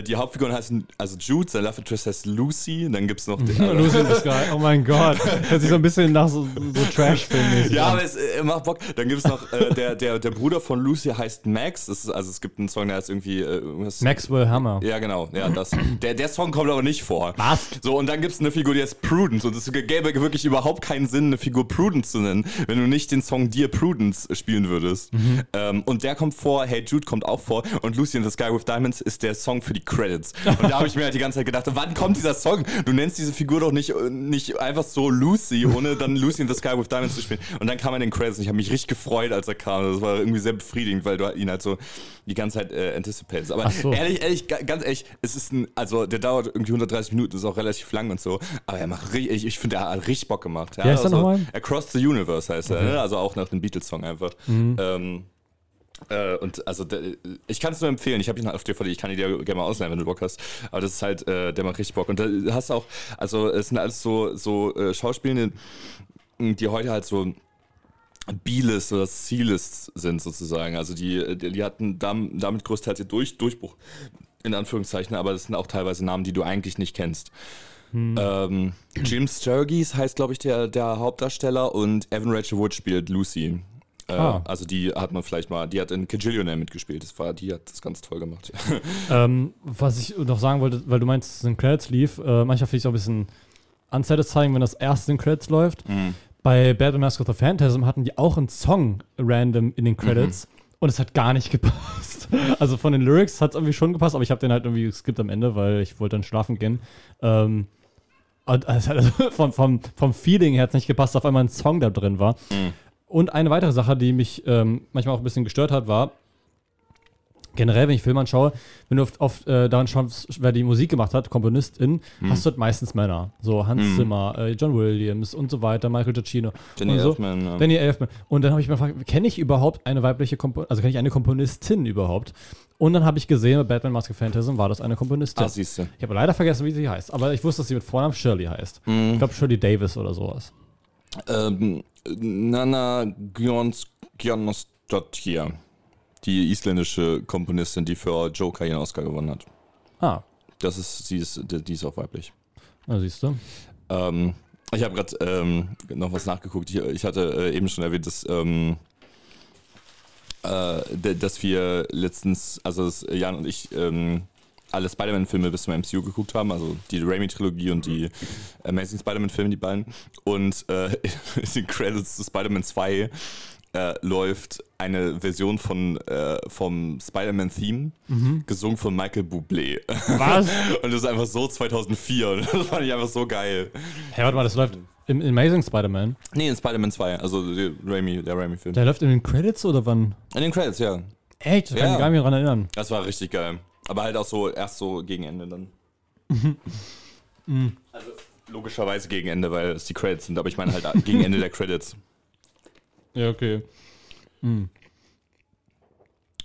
Die 0.07 0.17
Hauptfiguren 0.17 0.53
heißen, 0.53 0.87
also 0.99 1.17
Jude, 1.19 1.51
sein 1.51 1.65
Love 1.65 1.79
Interest 1.79 2.07
heißt 2.07 2.27
Lucy, 2.27 2.85
und 2.85 2.93
dann 2.93 3.09
gibt's 3.09 3.27
noch 3.27 3.41
den, 3.41 3.57
Lucy 3.79 4.05
the 4.07 4.21
Sky. 4.21 4.51
Oh 4.55 4.59
mein 4.59 4.85
Gott. 4.85 5.17
Hört 5.49 5.63
sich 5.63 5.71
so 5.71 5.77
ein 5.77 5.83
bisschen 5.83 6.13
nach 6.13 6.29
so, 6.29 6.47
so 6.75 6.85
Trash-Film 6.95 7.73
Ja, 7.73 7.87
an. 7.87 7.93
aber 7.93 8.03
es 8.05 8.19
macht 8.43 8.65
Bock. 8.65 8.81
Dann 8.97 9.09
gibt 9.09 9.25
es 9.25 9.31
noch, 9.31 9.51
äh, 9.55 9.73
der, 9.73 9.95
der, 9.95 10.19
der 10.19 10.31
Bruder 10.31 10.61
von 10.61 10.79
Lucy 10.79 11.09
heißt 11.09 11.47
Max. 11.47 11.86
Das 11.89 12.05
ist, 12.05 12.11
also 12.11 12.31
es 12.31 12.41
gibt 12.41 12.59
einen 12.59 12.69
Song, 12.69 12.89
der 12.89 12.97
heißt 12.97 13.11
irgendwie 13.11 13.41
äh. 13.41 13.63
Maxwell 14.01 14.49
Hammer. 14.49 14.81
Ja, 14.83 14.99
genau. 14.99 15.29
Ja, 15.33 15.49
das. 15.49 15.71
Der, 16.03 16.15
der 16.15 16.29
Song 16.29 16.51
kommt 16.51 16.71
aber 16.71 16.83
nicht 16.83 17.03
vor. 17.03 17.35
Was? 17.37 17.69
So, 17.83 17.99
und 17.99 18.07
dann 18.07 18.21
gibt 18.21 18.33
es 18.33 18.41
eine 18.41 18.51
Figur, 18.51 18.75
die 18.75 18.83
heißt 18.83 19.03
Prudence. 19.03 19.45
Und 19.45 19.57
es 19.57 19.71
gäbe 19.71 20.15
wirklich 20.21 20.45
überhaupt 20.45 20.83
keinen 20.83 21.07
Sinn, 21.07 21.27
eine 21.27 21.39
Figur 21.39 21.67
Prudence 21.69 22.11
zu 22.11 22.19
nennen, 22.19 22.47
wenn 22.67 22.79
du 22.79 22.87
nicht 22.87 23.13
den 23.13 23.23
Song 23.23 23.51
Dear 23.51 23.69
Prudence 23.69 24.29
spielen 24.33 24.69
würdest. 24.69 25.13
Ähm, 25.53 25.83
und 25.87 26.03
der 26.03 26.15
kommt 26.15 26.35
vor, 26.35 26.67
Hey 26.67 26.85
Jude 26.87 27.05
kommt 27.05 27.25
auch 27.25 27.41
vor. 27.41 27.63
Und 27.83 27.97
Lucy 27.97 28.19
in 28.19 28.25
the 28.25 28.31
Sky 28.31 28.53
with 28.53 28.65
Diamonds 28.65 29.01
ist 29.01 29.23
der 29.23 29.35
Song 29.35 29.63
für 29.63 29.73
die 29.73 29.85
Credits. 29.85 30.33
Und 30.45 30.63
da 30.63 30.79
habe 30.79 30.87
ich 30.87 30.97
mir 30.97 31.05
halt 31.05 31.15
die 31.15 31.19
ganze 31.19 31.39
Zeit 31.39 31.47
gedacht, 31.47 31.67
wann 31.75 31.95
kommt 31.95 32.17
dieser 32.17 32.35
Song? 32.35 32.65
Du 32.85 32.93
nennst 32.93 33.19
diese 33.19 33.33
Figur 33.33 33.61
doch 33.61 33.73
nicht, 33.73 33.91
äh, 33.91 34.11
nicht 34.11 34.59
einfach 34.61 34.85
so 34.85 35.11
Lucy, 35.11 35.67
ohne 35.67 35.97
dann 35.97 36.17
Lucy 36.17 36.43
in 36.43 36.49
the 36.49 36.55
Sky 36.55 36.77
with 36.77 36.89
Diamonds 36.89 37.15
zu 37.15 37.23
spielen. 37.23 37.41
Und 37.61 37.67
dann 37.67 37.79
kam 37.79 37.93
er 37.93 37.97
in 37.97 38.03
den 38.03 38.11
Credits 38.11 38.39
und 38.39 38.43
ich 38.43 38.49
habe 38.49 38.57
mich 38.57 38.71
richtig 38.71 38.89
gefreut, 38.89 39.33
als 39.33 39.49
er 39.49 39.55
kam. 39.55 39.93
Das 39.93 40.01
war 40.01 40.17
irgendwie 40.17 40.41
sehr 40.41 40.53
befriedigend, 40.53 41.05
weil 41.05 41.17
du 41.17 41.31
ihn 41.35 41.51
halt 41.51 41.63
so 41.63 41.76
die 42.27 42.35
ganze 42.35 42.59
Zeit 42.59 42.73
äh, 42.73 42.95
anticipatest. 42.97 43.53
Aber 43.53 43.71
so. 43.71 43.93
ehrlich, 43.93 44.23
ehrlich, 44.23 44.49
ga- 44.49 44.63
ganz 44.63 44.83
ehrlich, 44.85 45.05
es 45.23 45.37
ist 45.37 45.53
ein, 45.53 45.69
also 45.75 46.07
der 46.07 46.19
dauert 46.19 46.47
irgendwie 46.47 46.73
130 46.73 47.13
Minuten, 47.13 47.37
ist 47.37 47.45
auch 47.45 47.57
relativ 47.57 47.91
lang 47.93 48.11
und 48.11 48.21
so. 48.21 48.41
Aber 48.67 48.79
er 48.79 48.87
macht 48.87 49.13
richtig, 49.13 49.37
ich, 49.37 49.47
ich 49.47 49.59
finde, 49.59 49.77
er 49.77 49.91
hat 49.91 50.07
richtig 50.07 50.29
Bock 50.29 50.43
gemacht. 50.43 50.77
Ja, 50.77 50.85
Wie 50.85 50.89
heißt 50.91 51.05
also, 51.05 51.17
nochmal? 51.17 51.41
Across 51.53 51.93
the 51.93 52.07
Universe 52.07 52.53
heißt 52.53 52.71
er, 52.71 52.83
ne? 52.83 53.01
also 53.01 53.17
auch 53.17 53.37
nach 53.37 53.49
dem 53.49 53.61
Beatles-Song 53.61 54.05
einfach. 54.05 54.33
Mhm. 54.47 54.77
Ähm, 54.79 55.25
äh, 56.11 56.37
und 56.37 56.67
also 56.69 56.85
ich 57.47 57.59
kann 57.59 57.73
es 57.73 57.81
nur 57.81 57.89
empfehlen. 57.89 58.21
Ich 58.21 58.29
habe 58.29 58.39
ihn 58.39 58.47
auf 58.49 58.65
DVD. 58.65 58.91
Ich 58.91 58.99
kann 58.99 59.11
ihn 59.11 59.17
dir 59.17 59.39
gerne 59.45 59.61
mal 59.61 59.67
ausleihen, 59.67 59.91
wenn 59.93 59.99
du 59.99 60.05
Bock 60.05 60.21
hast. 60.21 60.39
Aber 60.71 60.83
das 60.83 60.93
ist 60.93 61.03
halt, 61.03 61.27
äh, 61.27 61.53
der 61.55 61.65
macht 61.65 61.79
richtig 61.79 61.95
Bock. 61.95 62.09
Und 62.11 62.21
da 62.21 62.27
hast 62.53 62.69
du 62.69 62.75
auch, 62.75 62.85
also 63.17 63.49
es 63.49 63.69
sind 63.69 63.79
alles 63.79 64.03
so 64.03 64.37
so 64.37 64.75
äh, 64.75 64.93
Schauspielende, 64.93 65.53
die 66.39 66.69
heute 66.69 66.91
halt 66.91 67.07
so 67.07 67.33
B-List 68.45 68.93
oder 68.93 69.07
C-List 69.07 69.93
sind 69.95 70.21
sozusagen. 70.21 70.77
Also 70.77 70.95
die, 70.95 71.37
die, 71.37 71.65
hatten 71.65 71.99
dam, 71.99 72.39
damit 72.39 72.65
größtenteils 72.65 73.01
ihr 73.01 73.07
Durch, 73.07 73.39
Durchbruch 73.39 73.77
in 74.43 74.55
Anführungszeichen, 74.55 75.17
aber 75.17 75.33
das 75.33 75.45
sind 75.45 75.55
auch 75.55 75.67
teilweise 75.67 76.05
Namen, 76.05 76.25
die 76.25 76.33
du 76.33 76.43
eigentlich 76.43 76.79
nicht 76.79 76.95
kennst. 76.95 77.31
Ähm, 77.95 78.73
Jim 79.05 79.27
Sturgis 79.27 79.95
heißt, 79.95 80.17
glaube 80.17 80.33
ich, 80.33 80.39
der, 80.39 80.69
der 80.69 80.99
Hauptdarsteller 80.99 81.75
und 81.75 82.13
Evan 82.13 82.31
Rachel 82.31 82.59
Wood 82.59 82.75
spielt 82.75 83.09
Lucy. 83.09 83.61
Äh, 84.09 84.13
Ah. 84.13 84.43
Also 84.45 84.65
die 84.65 84.91
hat 84.91 85.13
man 85.13 85.23
vielleicht 85.23 85.51
mal, 85.51 85.67
die 85.67 85.81
hat 85.81 85.91
in 85.91 86.07
Kajillionaire 86.07 86.57
mitgespielt. 86.57 87.03
Das 87.03 87.19
war, 87.19 87.33
die 87.33 87.53
hat 87.53 87.63
das 87.71 87.83
ganz 87.83 88.01
toll 88.01 88.21
gemacht. 88.21 88.53
Ähm, 89.11 89.55
was 89.63 89.99
ich 89.99 90.17
noch 90.19 90.39
sagen 90.39 90.61
wollte, 90.61 90.83
weil 90.87 91.01
du 91.01 91.07
meinst, 91.07 91.31
es 91.31 91.41
sind 91.41 91.57
Credits 91.57 91.91
lief, 91.91 92.19
äh, 92.19 92.45
manchmal 92.45 92.67
finde 92.67 92.77
ich 92.77 92.83
es 92.83 92.87
auch 92.87 92.91
ein 92.91 92.95
bisschen 92.95 93.27
unsatisfying, 93.91 94.53
wenn 94.53 94.61
das 94.61 94.75
erst 94.75 95.09
in 95.09 95.17
Credits 95.17 95.49
läuft. 95.49 95.89
Mhm. 95.89 96.15
Bei 96.47 96.75
Batman 96.75 97.01
Mask 97.01 97.21
of 97.21 97.27
the 97.27 97.33
Phantasm 97.33 97.85
hatten 97.87 98.05
die 98.05 98.17
auch 98.17 98.37
einen 98.37 98.49
Song 98.49 99.03
random 99.19 99.73
in 99.75 99.85
den 99.85 99.97
Credits. 99.97 100.47
Und 100.79 100.89
es 100.89 101.01
hat 101.01 101.13
gar 101.13 101.33
nicht 101.33 101.51
gepasst. 101.51 102.29
Also 102.61 102.77
von 102.77 102.93
den 102.93 103.03
Lyrics 103.03 103.41
hat 103.41 103.51
es 103.51 103.55
irgendwie 103.57 103.73
schon 103.73 103.93
gepasst, 103.93 104.15
aber 104.15 104.23
ich 104.23 104.31
habe 104.31 104.39
den 104.39 104.53
halt 104.53 104.65
irgendwie 104.65 104.85
geskippt 104.85 105.19
am 105.19 105.29
Ende, 105.29 105.57
weil 105.57 105.81
ich 105.81 105.99
wollte 105.99 106.15
dann 106.15 106.23
schlafen 106.23 106.57
gehen. 106.57 106.79
Ähm, 107.21 107.67
und 108.45 108.69
also 108.69 109.03
vom, 109.33 109.53
vom, 109.53 109.81
vom 109.97 110.15
Feeling 110.15 110.55
her 110.55 110.63
hat 110.63 110.71
es 110.71 110.75
nicht 110.75 110.87
gepasst, 110.87 111.17
dass 111.17 111.23
auf 111.23 111.27
einmal 111.27 111.43
ein 111.43 111.49
Song 111.49 111.81
da 111.81 111.91
drin 111.91 112.21
war. 112.21 112.37
Mhm. 112.51 112.75
Und 113.09 113.35
eine 113.35 113.51
weitere 113.51 113.73
Sache, 113.73 113.97
die 113.97 114.13
mich 114.13 114.45
ähm, 114.47 114.83
manchmal 114.93 115.17
auch 115.17 115.21
ein 115.21 115.25
bisschen 115.25 115.43
gestört 115.43 115.73
hat, 115.73 115.89
war, 115.89 116.13
generell, 117.57 117.89
wenn 117.89 117.95
ich 117.95 118.03
Filme 118.03 118.21
anschaue, 118.21 118.53
wenn 118.89 118.97
du 118.99 119.03
oft, 119.03 119.21
oft 119.21 119.47
äh, 119.49 119.69
daran 119.69 119.87
schaust, 119.87 120.29
wer 120.41 120.53
die 120.53 120.63
Musik 120.63 120.91
gemacht 120.91 121.15
hat, 121.15 121.31
Komponistin, 121.31 122.01
hast 122.29 122.47
du 122.47 122.51
halt 122.51 122.59
meistens 122.59 122.95
Männer. 122.95 123.31
So 123.41 123.67
Hans 123.67 123.83
Mhm. 123.83 123.97
Zimmer, 123.97 124.35
äh, 124.39 124.51
John 124.53 124.77
Williams 124.77 125.35
und 125.35 125.51
so 125.51 125.63
weiter, 125.63 125.89
Michael 125.89 126.13
Giacchino. 126.13 126.53
Danny 126.79 126.93
und 126.93 126.99
so. 127.01 127.09
Elfman, 127.11 127.45
ja. 127.45 127.57
Danny 127.59 127.75
Elfman. 127.77 128.09
Und 128.29 128.43
dann 128.43 128.53
habe 128.53 128.61
ich 128.61 128.69
mir 128.69 128.75
gefragt, 128.75 129.07
kenne 129.07 129.27
ich 129.27 129.39
überhaupt 129.39 129.87
eine 129.87 130.03
weibliche 130.03 130.37
Komponistin, 130.37 130.71
also 130.71 130.81
kenne 130.83 130.91
ich 130.91 130.99
eine 130.99 131.11
Komponistin 131.11 131.87
überhaupt? 131.87 132.33
Und 132.79 132.93
dann 132.93 133.05
habe 133.05 133.17
ich 133.17 133.27
gesehen, 133.27 133.57
bei 133.59 133.65
Batman 133.65 133.93
Mask 133.95 134.11
of 134.11 134.17
Phantasm 134.19 134.59
war 134.59 134.69
das 134.69 134.83
eine 134.83 134.97
Komponistin. 134.97 135.45
Ah, 135.45 135.49
siehst 135.49 135.79
du. 135.79 135.89
ich 135.97 136.03
habe 136.03 136.13
leider 136.13 136.35
vergessen, 136.35 136.67
wie 136.67 136.73
sie 136.73 136.87
heißt, 136.89 137.13
aber 137.15 137.33
ich 137.33 137.43
wusste, 137.43 137.63
dass 137.63 137.69
sie 137.69 137.75
mit 137.75 137.83
Vornamen 137.85 138.13
Shirley 138.13 138.45
heißt. 138.45 138.83
Mhm. 138.87 139.13
Ich 139.13 139.19
glaube 139.19 139.33
Shirley 139.33 139.59
Davis 139.59 139.97
oder 139.97 140.13
sowas. 140.13 140.53
Ähm, 141.27 141.83
Nana 142.07 143.07
Gjonosdottir, 144.19 145.53
die 146.27 146.51
isländische 146.51 147.23
Komponistin, 147.23 147.85
die 147.85 147.95
für 147.95 148.29
Joker 148.29 148.67
ihren 148.67 148.79
Oscar 148.79 149.03
gewonnen 149.03 149.31
hat. 149.31 149.47
Ah, 150.01 150.23
Das 150.59 150.77
ist, 150.77 151.07
sie 151.07 151.19
ist, 151.19 151.41
die 151.45 151.73
ist 151.73 151.85
auch 151.85 151.97
weiblich. 151.97 152.33
na 152.87 152.99
siehst 153.01 153.23
du. 153.23 153.37
Ähm, 153.89 154.35
ich 154.75 154.83
habe 154.83 154.95
gerade 154.95 155.17
ähm, 155.21 155.69
noch 155.95 156.13
was 156.13 156.27
nachgeguckt. 156.27 156.69
Ich, 156.71 156.77
ich 156.77 157.05
hatte 157.05 157.33
äh, 157.51 157.57
eben 157.57 157.69
schon 157.69 157.85
erwähnt, 157.85 158.07
dass, 158.07 158.27
ähm, 158.29 158.77
äh, 160.43 161.15
dass 161.15 161.43
wir 161.43 161.87
letztens, 161.91 162.61
also 162.65 162.85
dass 162.85 163.07
Jan 163.11 163.37
und 163.37 163.47
ich, 163.47 163.71
ähm, 163.73 164.23
alle 164.73 164.89
Spider-Man-Filme 164.89 165.51
bis 165.53 165.63
zum 165.63 165.75
MCU 165.75 166.03
geguckt 166.03 166.35
haben, 166.35 166.51
also 166.51 166.77
die 166.91 167.01
Raimi-Trilogie 167.01 167.71
und 167.71 167.87
die 167.87 168.09
Amazing 168.65 168.99
Spider-Man-Filme, 168.99 169.51
die 169.51 169.57
beiden. 169.57 169.87
Und 170.25 170.65
äh, 170.69 170.87
in 171.37 171.53
den 171.55 171.67
Credits 171.69 172.17
zu 172.17 172.25
Spider-Man 172.25 172.65
2 172.65 173.09
äh, 173.77 173.95
läuft 174.03 174.65
eine 174.79 175.21
Version 175.21 175.59
von, 175.59 175.97
äh, 176.07 176.39
vom 176.49 176.99
Spider-Man-Theme, 177.01 177.93
gesungen 178.47 178.77
von 178.77 178.97
Michael 178.97 179.23
Bublé. 179.25 179.81
Was? 180.19 180.47
und 180.83 180.93
das 180.93 181.03
ist 181.03 181.07
einfach 181.07 181.27
so 181.27 181.47
2004 181.47 182.29
und 182.31 182.41
das 182.53 182.67
fand 182.67 182.83
ich 182.87 182.93
einfach 182.93 183.09
so 183.09 183.27
geil. 183.27 183.71
Hey, 184.13 184.25
warte 184.25 184.37
mal, 184.37 184.45
das 184.45 184.55
läuft 184.55 184.79
im 185.07 185.23
Amazing 185.23 185.63
Spider-Man. 185.63 186.17
Nee, 186.35 186.49
in 186.49 186.57
Spider-Man 186.57 186.91
2, 186.91 187.17
also 187.21 187.55
die 187.55 187.75
Raimi, 187.87 188.23
der 188.23 188.37
Raimi-Film. 188.37 188.75
Der 188.75 188.85
läuft 188.85 189.03
in 189.03 189.09
den 189.11 189.23
Credits 189.23 189.65
oder 189.65 189.85
wann? 189.87 190.15
In 190.35 190.41
den 190.43 190.51
Credits, 190.51 190.79
ja. 190.79 191.01
Echt? 191.39 191.71
Da 191.71 191.77
kann 191.77 191.79
ich 191.79 191.83
Ja. 191.85 191.89
mich 191.91 191.99
gar 191.99 192.07
nicht 192.11 192.13
mehr 192.15 192.23
dran 192.23 192.33
erinnern. 192.33 192.69
Das 192.75 192.91
war 192.91 193.05
richtig 193.07 193.31
geil. 193.31 193.59
Aber 193.89 194.03
halt 194.03 194.17
auch 194.17 194.25
so, 194.25 194.51
erst 194.51 194.79
so 194.79 195.03
gegen 195.05 195.25
Ende 195.25 195.47
dann. 195.47 195.69
Also 197.93 198.11
logischerweise 198.49 199.07
gegen 199.09 199.29
Ende, 199.29 199.51
weil 199.53 199.71
es 199.71 199.85
die 199.85 199.95
Credits 199.95 200.27
sind, 200.27 200.37
aber 200.39 200.49
ich 200.49 200.57
meine 200.57 200.73
halt 200.73 201.05
gegen 201.05 201.23
Ende 201.23 201.39
der 201.39 201.51
Credits. 201.51 201.95
Ja, 203.17 203.31
okay. 203.31 203.63
Hm. 204.43 204.69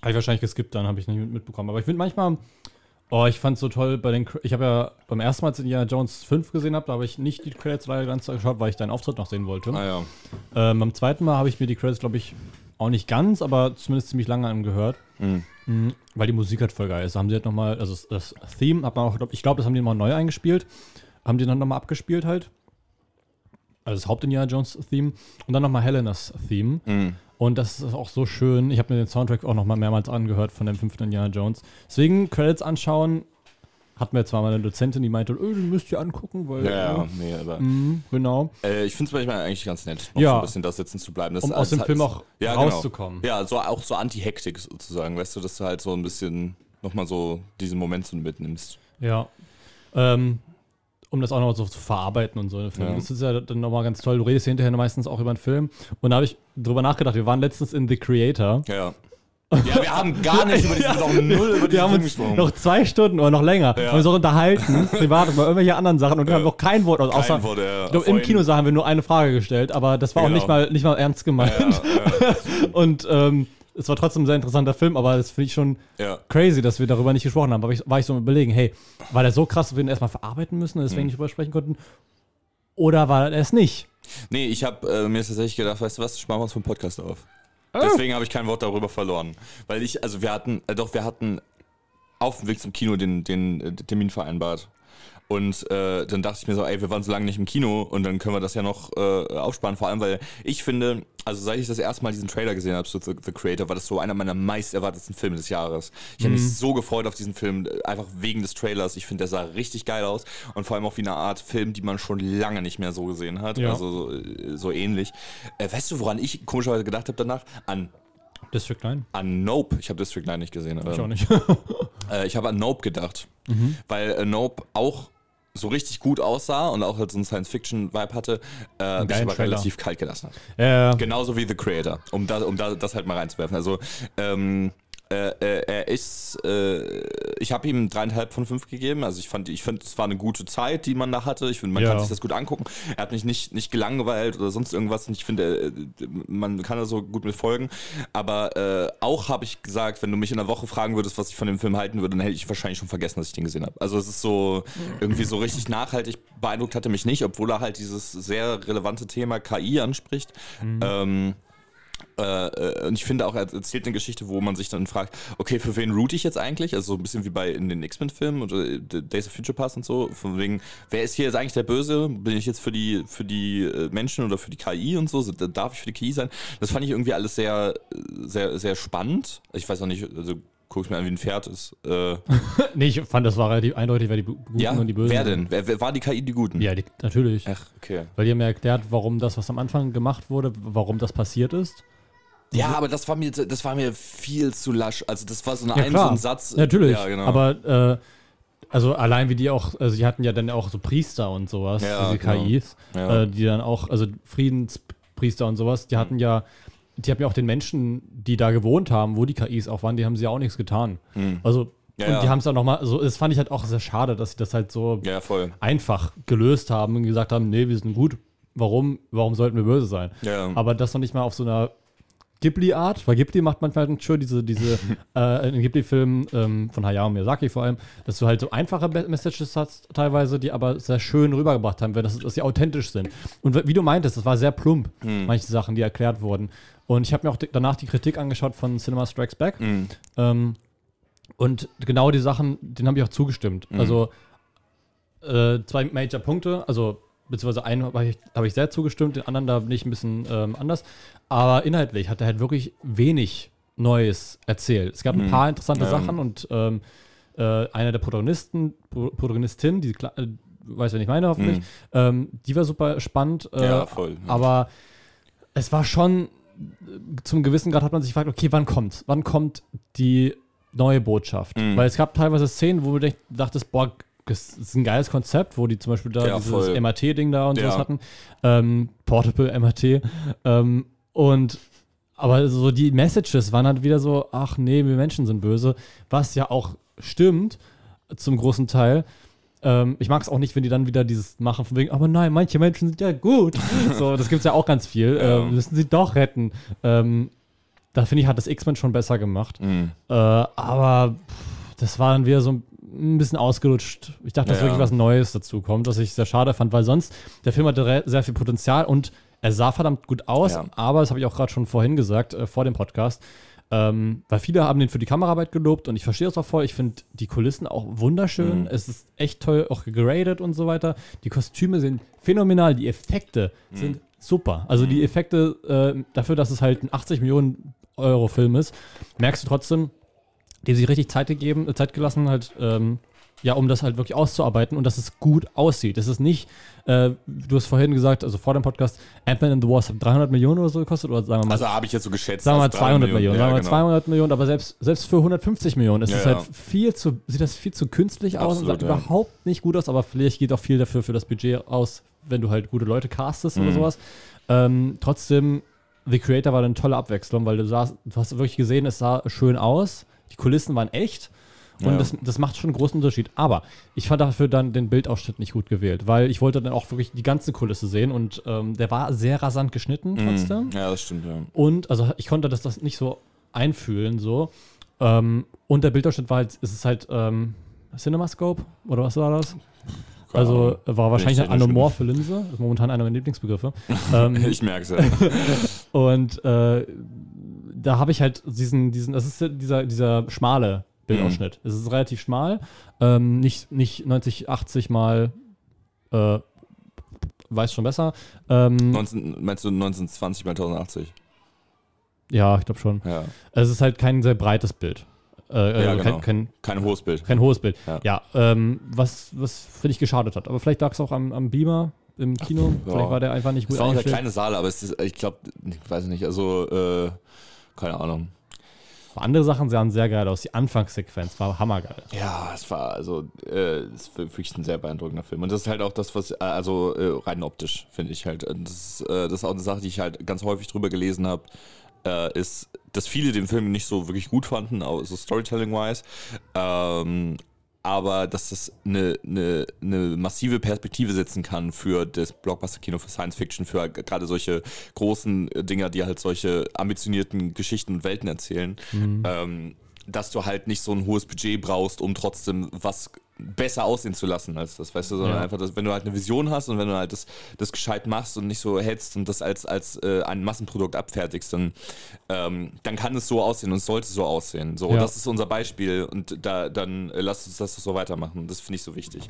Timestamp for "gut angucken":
142.21-142.63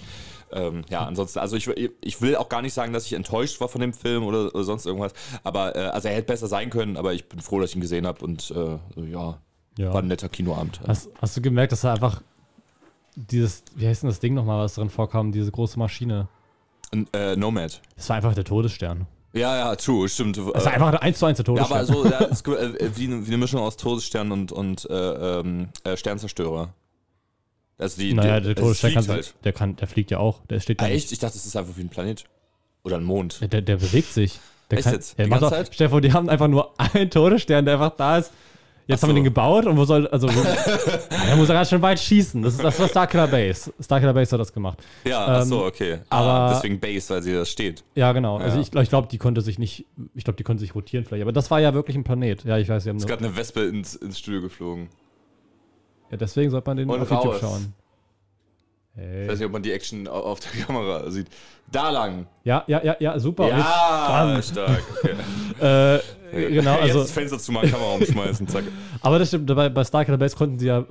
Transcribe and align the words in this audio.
Ähm, 0.52 0.84
ja, 0.90 1.06
ansonsten, 1.06 1.40
also 1.40 1.56
ich, 1.56 1.70
ich 2.02 2.22
will 2.22 2.36
auch 2.36 2.50
gar 2.50 2.62
nicht 2.62 2.74
sagen, 2.74 2.94
dass 2.94 3.06
ich 3.06 3.14
enttäuscht 3.14 3.60
war 3.62 3.70
von 3.70 3.82
dem 3.82 3.94
Film 3.94 4.24
oder, 4.26 4.54
oder 4.54 4.64
sonst 4.64 4.86
irgendwas, 4.86 5.14
aber 5.44 5.76
äh, 5.76 5.80
also 5.80 6.08
er 6.10 6.16
hätte 6.16 6.28
besser 6.28 6.48
sein 6.48 6.70
können, 6.70 6.98
aber 6.98 7.14
ich 7.14 7.28
bin 7.30 7.40
froh, 7.40 7.60
dass 7.60 7.70
ich 7.72 7.76
ihn 7.78 7.82
gesehen 7.82 8.06
habe 8.06 8.24
und 8.26 8.52
äh, 8.52 8.54
so, 8.54 9.04
ja, 9.10 9.38
Ja. 9.78 9.94
War 9.94 10.02
ein 10.02 10.08
netter 10.08 10.28
Kinoabend. 10.28 10.82
Hast, 10.86 11.10
hast 11.22 11.38
du 11.38 11.42
gemerkt, 11.42 11.72
dass 11.72 11.82
da 11.82 11.94
einfach 11.94 12.22
dieses, 13.16 13.64
wie 13.76 13.88
heißt 13.88 14.04
denn 14.04 14.10
das 14.10 14.20
Ding 14.20 14.34
nochmal, 14.34 14.64
was 14.64 14.76
drin 14.76 14.90
vorkam, 14.90 15.32
diese 15.32 15.52
große 15.52 15.78
Maschine? 15.80 16.28
N- 16.92 17.08
Äh, 17.14 17.36
Nomad. 17.36 17.82
Das 17.96 18.10
war 18.10 18.18
einfach 18.18 18.34
der 18.36 18.44
Todesstern. 18.44 19.08
Ja, 19.34 19.56
ja, 19.58 19.76
true, 19.78 20.10
stimmt. 20.10 20.36
Das 20.38 20.66
war 20.66 20.74
einfach 20.74 20.94
eins 21.02 21.20
zu 21.20 21.26
eins 21.26 21.38
der 21.38 21.46
ja, 21.56 21.64
Todesstern. 21.64 21.78
aber 21.78 21.86
so 21.86 22.06
ja, 22.06 22.20
gibt, 22.66 22.82
äh, 22.82 22.98
wie, 22.98 23.06
eine, 23.08 23.24
wie 23.26 23.28
eine 23.30 23.38
Mischung 23.38 23.62
aus 23.62 23.78
Todesstern 23.78 24.32
und, 24.32 24.52
und 24.52 24.90
äh, 24.90 25.40
ähm, 25.40 25.70
äh, 25.86 25.96
Sternzerstörer. 25.96 26.74
Also 27.78 28.02
die, 28.02 28.14
naja, 28.14 28.40
die, 28.42 28.54
der 28.54 28.58
es 28.58 28.62
Todesstern 28.62 28.94
kann, 28.94 29.08
halt. 29.08 29.34
der 29.44 29.54
kann, 29.54 29.76
der 29.78 29.88
fliegt 29.88 30.12
ja 30.12 30.20
auch. 30.20 30.46
Der 30.48 30.60
steht 30.60 30.82
Ah, 30.82 30.88
ja 30.88 30.94
echt? 30.96 31.12
Ich 31.14 31.20
dachte, 31.20 31.38
es 31.38 31.46
ist 31.46 31.56
einfach 31.56 31.78
wie 31.78 31.82
ein 31.82 31.90
Planet. 31.90 32.26
Oder 32.84 32.98
ein 32.98 33.04
Mond. 33.04 33.40
Der, 33.54 33.62
der, 33.62 33.78
bewegt 33.78 34.12
sich. 34.12 34.40
Der 34.70 34.80
Echt 34.80 34.86
kann, 34.86 34.94
jetzt? 34.96 35.18
Die 35.18 35.26
macht 35.28 35.42
ganze 35.42 35.72
Zeit? 35.72 35.90
Vor, 35.92 36.02
die 36.02 36.12
haben 36.14 36.30
einfach 36.30 36.48
nur 36.48 36.74
einen 36.78 37.10
Todesstern, 37.10 37.64
der 37.66 37.76
einfach 37.76 37.96
da 37.96 38.18
ist. 38.18 38.32
Jetzt 38.88 39.00
Ach 39.04 39.08
haben 39.08 39.10
wir 39.10 39.14
so. 39.14 39.16
den 39.20 39.24
gebaut 39.26 39.66
und 39.68 39.78
wo 39.78 39.86
soll, 39.86 40.08
also, 40.08 40.28
wo, 40.28 40.42
der 41.28 41.36
muss 41.38 41.48
ja 41.48 41.54
ganz 41.54 41.70
schön 41.70 41.82
weit 41.82 42.00
schießen. 42.00 42.42
Das 42.42 42.54
ist 42.56 42.64
das 42.64 42.80
war 42.80 42.88
Starkiller 42.90 43.28
Base. 43.28 43.72
Starkiller 43.80 44.14
Base 44.14 44.32
hat 44.32 44.40
das 44.40 44.52
gemacht. 44.52 44.80
Ja, 45.06 45.26
ach 45.26 45.44
so, 45.44 45.62
Ähm, 45.62 45.68
okay. 45.68 46.00
aber- 46.10 46.28
ah, 46.30 46.54
deswegen 46.54 46.80
Base, 46.80 47.14
weil 47.14 47.22
sie 47.22 47.34
da 47.34 47.46
steht. 47.46 47.84
Ja, 47.96 48.12
genau. 48.12 48.38
Also 48.38 48.58
Ja. 48.58 48.62
ich, 48.64 48.74
ich 48.76 48.90
glaube, 48.90 49.08
die 49.10 49.18
konnte 49.18 49.42
sich 49.42 49.60
nicht, 49.60 49.86
ich 50.16 50.24
glaube, 50.24 50.38
die 50.38 50.44
konnte 50.44 50.60
sich 50.62 50.74
rotieren 50.76 51.06
vielleicht. 51.06 51.22
Aber 51.22 51.32
das 51.32 51.50
war 51.52 51.60
ja 51.62 51.74
wirklich 51.74 51.96
ein 51.96 52.04
Planet. 52.04 52.44
Ja, 52.44 52.58
ich 52.58 52.68
weiß, 52.70 52.84
sie 52.84 52.90
haben 52.90 52.98
Ist 52.98 53.04
nur, 53.04 53.10
gerade 53.18 53.26
eine 53.26 53.38
Wespe 53.38 53.62
ins, 53.62 53.96
ins 53.96 54.20
Studio 54.20 54.42
geflogen. 54.42 54.90
ja, 56.10 56.18
deswegen 56.18 56.50
sollte 56.50 56.70
man 56.70 56.78
den 56.78 56.90
Und 56.90 57.02
auf 57.02 57.10
YouTube 57.12 57.42
raus. 57.44 57.68
Ich 58.96 59.28
weiß 59.30 59.40
nicht, 59.40 59.46
ob 59.46 59.54
man 59.54 59.64
die 59.64 59.72
Action 59.72 60.08
au- 60.08 60.12
auf 60.24 60.40
der 60.42 60.52
Kamera 60.66 61.10
sieht. 61.10 61.28
Da 61.72 61.90
lang. 61.90 62.28
Ja, 62.44 62.64
ja, 62.68 62.84
ja, 62.84 62.96
ja, 63.00 63.18
super. 63.20 63.48
Ja, 63.48 64.06
Bam. 64.08 64.42
stark. 64.44 64.84
Okay. 65.04 65.16
Äh, 65.62 66.00
genau, 66.50 66.72
Jetzt 66.76 66.82
also, 66.84 67.00
das 67.02 67.12
Fenster 67.12 67.38
zu 67.38 67.52
meiner 67.52 67.70
Kamera 67.70 67.94
umschmeißen, 67.96 68.48
zack. 68.48 68.64
aber 69.02 69.20
das 69.20 69.28
stimmt, 69.28 69.54
bei, 69.54 69.70
bei 69.70 69.84
Starkiller 69.84 70.18
Base 70.18 70.36
konnten 70.36 70.58
sie 70.58 70.68
ja 70.68 70.86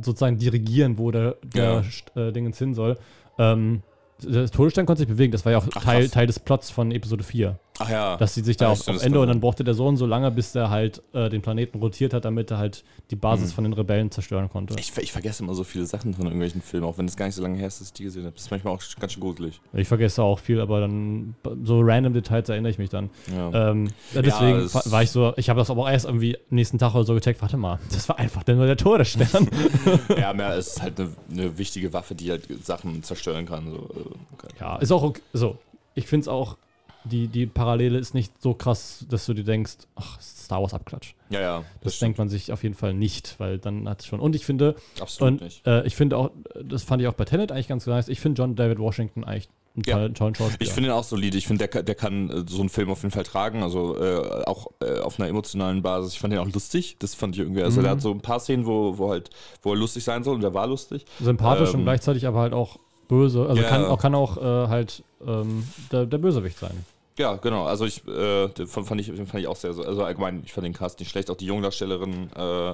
sozusagen 0.00 0.38
dirigieren, 0.38 0.96
wo 0.96 1.10
der, 1.10 1.36
Ja. 1.54 1.82
der 2.14 2.28
äh, 2.28 2.32
Dingens 2.32 2.56
hin 2.58 2.72
soll. 2.74 2.96
Ähm, 3.38 3.82
der 4.22 4.48
Todesstern 4.48 4.86
konnte 4.86 5.00
sich 5.00 5.08
bewegen, 5.08 5.32
das 5.32 5.44
war 5.44 5.52
ja 5.52 5.58
auch 5.58 5.66
Ach, 5.74 5.82
Teil. 5.84 6.08
Teil 6.08 6.26
des 6.26 6.38
Plots 6.40 6.70
von 6.70 6.90
Episode 6.92 7.22
4. 7.24 7.58
Ach 7.80 7.90
ja. 7.90 8.16
Dass 8.16 8.34
sie 8.34 8.42
sich 8.42 8.56
da 8.56 8.66
Ja, 8.66 8.70
auf, 8.72 8.86
auf 8.86 9.02
Ende 9.02 9.18
und 9.18 9.26
dann 9.26 9.40
brauchte 9.40 9.64
der 9.64 9.74
so 9.74 9.86
und 9.86 9.96
so 9.96 10.06
lange, 10.06 10.30
bis 10.30 10.52
der 10.52 10.70
halt 10.70 11.02
äh, 11.12 11.28
den 11.28 11.42
Planeten 11.42 11.78
rotiert 11.80 12.14
hat, 12.14 12.24
damit 12.24 12.50
er 12.52 12.58
halt 12.58 12.84
die 13.10 13.16
Basis 13.16 13.50
Mhm. 13.50 13.54
von 13.54 13.64
den 13.64 13.72
Rebellen 13.72 14.10
zerstören 14.12 14.48
konnte. 14.48 14.76
ich, 14.78 14.96
ich 14.96 15.10
vergesse 15.10 15.42
immer 15.42 15.54
so 15.54 15.64
viele 15.64 15.84
Sachen 15.84 16.14
von 16.14 16.24
irgendwelchen 16.26 16.62
Filmen, 16.62 16.86
auch 16.86 16.98
wenn 16.98 17.06
es 17.06 17.16
gar 17.16 17.26
nicht 17.26 17.34
so 17.34 17.42
lange 17.42 17.58
her 17.58 17.66
ist, 17.66 17.80
dass 17.80 17.88
ich 17.88 17.92
die 17.94 18.04
gesehen 18.04 18.24
habe. 18.26 18.34
Das 18.34 18.44
ist 18.44 18.50
manchmal 18.52 18.74
auch 18.74 18.82
ganz 19.00 19.12
schön 19.12 19.20
gruselig. 19.22 19.60
Ich 19.72 19.88
vergesse 19.88 20.22
auch 20.22 20.38
viel, 20.38 20.60
aber 20.60 20.80
dann 20.80 21.34
so 21.64 21.80
random 21.80 22.12
Details 22.14 22.48
erinnere 22.48 22.70
ich 22.70 22.78
mich 22.78 22.90
dann. 22.90 23.10
Ja. 23.36 23.70
Ähm, 23.70 23.90
ja, 24.14 24.22
deswegen 24.22 24.68
fa- 24.68 24.82
war 24.86 25.02
ich 25.02 25.10
so, 25.10 25.32
ich 25.36 25.48
habe 25.50 25.58
das 25.58 25.68
aber 25.68 25.82
auch 25.82 25.90
erst 25.90 26.04
irgendwie 26.06 26.36
am 26.36 26.42
nächsten 26.54 26.78
Tag 26.78 26.94
oder 26.94 27.04
so 27.04 27.14
gecheckt, 27.14 27.42
warte 27.42 27.56
mal, 27.56 27.80
das 27.92 28.08
war 28.08 28.20
einfach 28.20 28.46
nur 28.46 28.66
der 28.66 28.76
Todesstern. 28.76 29.48
ja, 30.16 30.32
mehr, 30.32 30.54
ist 30.54 30.80
halt 30.80 31.00
eine, 31.00 31.10
eine 31.30 31.58
wichtige 31.58 31.92
Waffe, 31.92 32.14
die 32.14 32.30
halt 32.30 32.46
Sachen 32.64 33.02
zerstören 33.02 33.46
kann. 33.46 33.68
So. 33.70 33.76
äh, 33.78 34.34
okay. 34.34 34.48
ja, 34.60 34.76
ist 34.76 34.92
auch 34.92 35.02
okay. 35.02 35.20
So, 35.32 35.58
ich 35.96 36.06
finde 36.06 36.22
es 36.22 36.28
auch, 36.28 36.56
die, 37.04 37.28
die 37.28 37.46
Parallele 37.46 37.98
ist 37.98 38.14
nicht 38.14 38.32
so 38.42 38.54
krass, 38.54 39.04
dass 39.08 39.26
du 39.26 39.34
dir 39.34 39.44
denkst, 39.44 39.74
ach, 39.96 40.20
Star 40.20 40.62
Wars 40.62 40.72
Abklatsch. 40.74 41.14
Ja, 41.30 41.40
ja. 41.40 41.64
Das, 41.82 41.94
stimmt. 41.96 42.06
denkt 42.08 42.18
man 42.18 42.28
sich 42.28 42.52
auf 42.52 42.62
jeden 42.62 42.74
Fall 42.74 42.94
nicht, 42.94 43.34
weil 43.38 43.58
dann 43.58 43.88
hat 43.88 44.00
es 44.00 44.06
schon. 44.06 44.20
Und 44.20 44.34
ich 44.36 44.44
finde, 44.46 44.74
absolut 45.00 45.32
und 45.34 45.42
nicht. 45.42 45.66
äh, 45.66 45.86
ich 45.86 45.96
finde 45.96 46.16
auch, 46.16 46.30
das 46.62 46.82
fand 46.84 47.02
ich 47.02 47.08
auch 47.08 47.12
bei 47.14 47.24
Tenet 47.24 47.52
eigentlich 47.52 47.68
ganz 47.68 47.86
nice. 47.86 48.08
Ich 48.08 48.20
finde 48.20 48.40
John 48.42 48.56
David 48.56 48.78
Washington 48.78 49.24
eigentlich 49.24 49.48
einen 49.76 49.82
Ja. 49.86 49.94
tollen, 49.96 50.14
tollen 50.14 50.34
Schauspieler. 50.36 50.62
Ich 50.62 50.72
finde 50.72 50.90
ihn 50.90 50.92
auch 50.92 51.02
solide. 51.04 51.36
Ich 51.36 51.46
finde, 51.46 51.58
der, 51.58 51.68
kann- 51.68 51.84
der 51.84 51.94
kann 51.96 52.30
äh, 52.30 52.44
so 52.48 52.60
einen 52.60 52.68
Film 52.68 52.90
auf 52.90 53.02
jeden 53.02 53.10
Fall 53.10 53.24
tragen. 53.24 53.62
Also 53.62 53.96
äh, 54.00 54.44
auch 54.46 54.68
äh, 54.80 55.00
auf 55.00 55.18
einer 55.18 55.28
emotionalen 55.28 55.82
Basis. 55.82 56.12
Ich 56.14 56.20
fand 56.20 56.32
ihn 56.32 56.38
auch 56.38 56.48
lustig. 56.52 56.96
Das 57.00 57.14
fand 57.14 57.34
ich 57.34 57.40
irgendwie. 57.42 57.62
Also 57.62 57.80
Mhm. 57.80 57.84
der 57.84 57.92
hat 57.92 58.00
so 58.00 58.12
ein 58.12 58.20
paar 58.20 58.38
Szenen, 58.40 58.66
wo, 58.66 58.96
wo 58.98 59.10
halt, 59.10 59.30
wo 59.62 59.72
er 59.72 59.76
lustig 59.76 60.04
sein 60.04 60.22
soll 60.24 60.36
und 60.36 60.42
der 60.42 60.54
war 60.54 60.66
lustig. 60.68 61.04
sympathisch 61.20 61.70
und 61.74 61.80
ähm, 61.80 61.84
gleichzeitig 61.84 62.26
aber 62.26 62.38
halt 62.40 62.52
auch 62.52 62.78
böse. 63.08 63.46
Also 63.48 63.60
Ja. 63.62 63.68
kann 63.68 63.84
auch, 63.84 64.00
kann 64.00 64.14
auch 64.14 64.36
äh, 64.38 64.68
halt 64.68 65.02
ähm, 65.26 65.66
der, 65.90 66.06
der 66.06 66.18
Bösewicht 66.18 66.58
sein. 66.58 66.86
Ja, 67.16 67.36
genau. 67.36 67.64
Also 67.66 67.84
ich, 67.84 68.06
äh, 68.08 68.48
den 68.48 68.66
fand 68.66 69.00
ich, 69.00 69.06
den 69.06 69.26
fand 69.26 69.40
ich 69.40 69.46
auch 69.46 69.56
sehr, 69.56 69.72
so- 69.72 69.84
also 69.84 70.02
allgemein, 70.04 70.42
ich 70.44 70.52
fand 70.52 70.64
den 70.66 70.72
Cast 70.72 70.98
nicht 70.98 71.10
schlecht. 71.10 71.30
Auch 71.30 71.36
die 71.36 71.46
Jungdarstellerin 71.46 72.30
äh, 72.36 72.70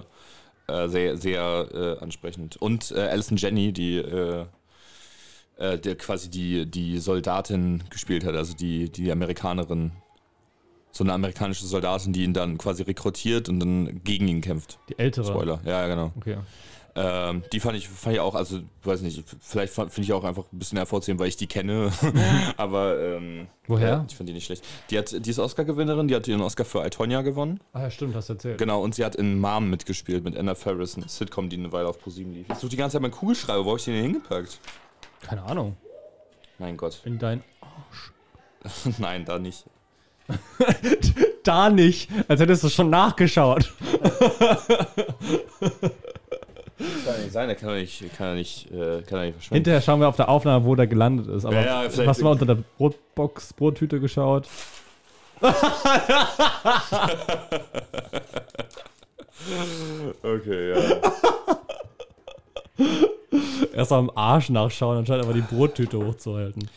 äh, 0.68 0.88
sehr, 0.88 1.16
sehr 1.18 1.68
äh, 1.74 2.02
ansprechend. 2.02 2.56
Und 2.56 2.90
äh, 2.92 3.00
Alison 3.00 3.36
Jenny, 3.36 3.72
die, 3.72 3.96
äh, 3.98 4.46
der 5.58 5.94
quasi 5.96 6.30
die, 6.30 6.64
die 6.64 6.98
Soldatin 6.98 7.84
gespielt 7.90 8.24
hat, 8.24 8.34
also 8.34 8.54
die, 8.56 8.88
die 8.90 9.12
Amerikanerin. 9.12 9.92
So 10.92 11.04
eine 11.04 11.12
amerikanische 11.12 11.66
Soldatin, 11.66 12.12
die 12.14 12.24
ihn 12.24 12.32
dann 12.32 12.56
quasi 12.58 12.82
rekrutiert 12.82 13.48
und 13.48 13.60
dann 13.60 14.00
gegen 14.02 14.26
ihn 14.26 14.40
kämpft. 14.40 14.78
Die 14.88 14.98
ältere. 14.98 15.26
Spoiler. 15.26 15.60
Ja, 15.64 15.82
ja, 15.82 15.86
genau. 15.86 16.12
Okay. 16.16 16.38
Ähm, 17.02 17.44
die 17.50 17.60
fand 17.60 17.78
ich, 17.78 17.88
fand 17.88 18.14
ich 18.14 18.20
auch, 18.20 18.34
also 18.34 18.60
weiß 18.84 19.00
nicht, 19.00 19.24
vielleicht 19.40 19.72
finde 19.72 20.02
ich 20.02 20.12
auch 20.12 20.22
einfach 20.22 20.44
ein 20.52 20.58
bisschen 20.58 20.76
hervorzuheben, 20.76 21.18
weil 21.18 21.28
ich 21.28 21.36
die 21.36 21.46
kenne. 21.46 21.90
Aber 22.58 23.00
ähm, 23.00 23.46
Woher? 23.66 23.88
ja, 23.88 24.04
ich 24.06 24.16
finde 24.16 24.32
die 24.32 24.34
nicht 24.34 24.44
schlecht. 24.44 24.64
Die, 24.90 24.98
hat, 24.98 25.24
die 25.24 25.30
ist 25.30 25.38
Oscar-Gewinnerin, 25.38 26.08
die 26.08 26.14
hat 26.14 26.26
den 26.26 26.42
Oscar 26.42 26.66
für 26.66 26.82
Altonia 26.82 27.22
gewonnen. 27.22 27.60
Ah 27.72 27.82
ja, 27.82 27.90
stimmt, 27.90 28.14
hast 28.14 28.28
du 28.28 28.34
erzählt. 28.34 28.58
Genau, 28.58 28.82
und 28.82 28.94
sie 28.94 29.04
hat 29.04 29.16
in 29.16 29.38
Mom 29.40 29.70
mitgespielt 29.70 30.24
mit 30.24 30.36
Anna 30.36 30.54
Faris, 30.54 30.96
eine 30.96 31.08
Sitcom, 31.08 31.48
die 31.48 31.56
eine 31.56 31.72
Weile 31.72 31.88
auf 31.88 31.98
ProSieben 31.98 32.34
lief. 32.34 32.46
Ich 32.50 32.56
suche 32.56 32.70
die 32.70 32.76
ganze 32.76 32.94
Zeit 32.94 33.02
meinen 33.02 33.12
Kugelschreiber, 33.12 33.64
wo 33.64 33.70
habe 33.70 33.78
ich 33.78 33.84
den 33.86 33.94
denn 33.94 34.02
hingepackt? 34.02 34.60
Keine 35.22 35.42
Ahnung. 35.44 35.76
Mein 36.58 36.76
Gott. 36.76 37.00
In 37.04 37.18
dein. 37.18 37.42
Nein, 38.98 39.24
da 39.24 39.38
nicht. 39.38 39.64
Da 41.42 41.70
nicht, 41.70 42.10
als 42.28 42.38
hättest 42.38 42.64
du 42.64 42.68
schon 42.68 42.90
nachgeschaut. 42.90 43.72
Kann 47.04 47.14
ja 47.14 47.22
nicht 47.22 47.32
sein, 47.32 47.48
der 47.48 47.56
kann 47.56 47.68
doch 47.68 47.74
nicht, 47.74 48.04
kann 48.16 48.34
nicht, 48.36 48.70
äh, 48.72 49.02
kann 49.02 49.20
nicht 49.26 49.34
verschwinden. 49.34 49.54
Hinterher 49.54 49.80
schauen 49.82 50.00
wir 50.00 50.08
auf 50.08 50.16
der 50.16 50.28
Aufnahme, 50.28 50.64
wo 50.64 50.74
der 50.74 50.86
gelandet 50.86 51.26
ist. 51.28 51.44
Aber 51.44 51.54
Ja, 51.56 51.82
ja, 51.84 51.90
vielleicht- 51.90 52.08
hast 52.08 52.20
du 52.20 52.24
mal 52.24 52.30
unter 52.32 52.46
der 52.46 52.58
Brotbox, 52.78 53.52
Brottüte 53.52 54.00
geschaut? 54.00 54.48
Okay, 60.22 60.70
ja. 60.70 61.00
Erst 63.74 63.92
am 63.92 64.10
Arsch 64.14 64.50
nachschauen, 64.50 64.98
anstatt 64.98 65.22
aber 65.22 65.32
die 65.32 65.40
Brottüte 65.42 65.98
hochzuhalten. 66.04 66.68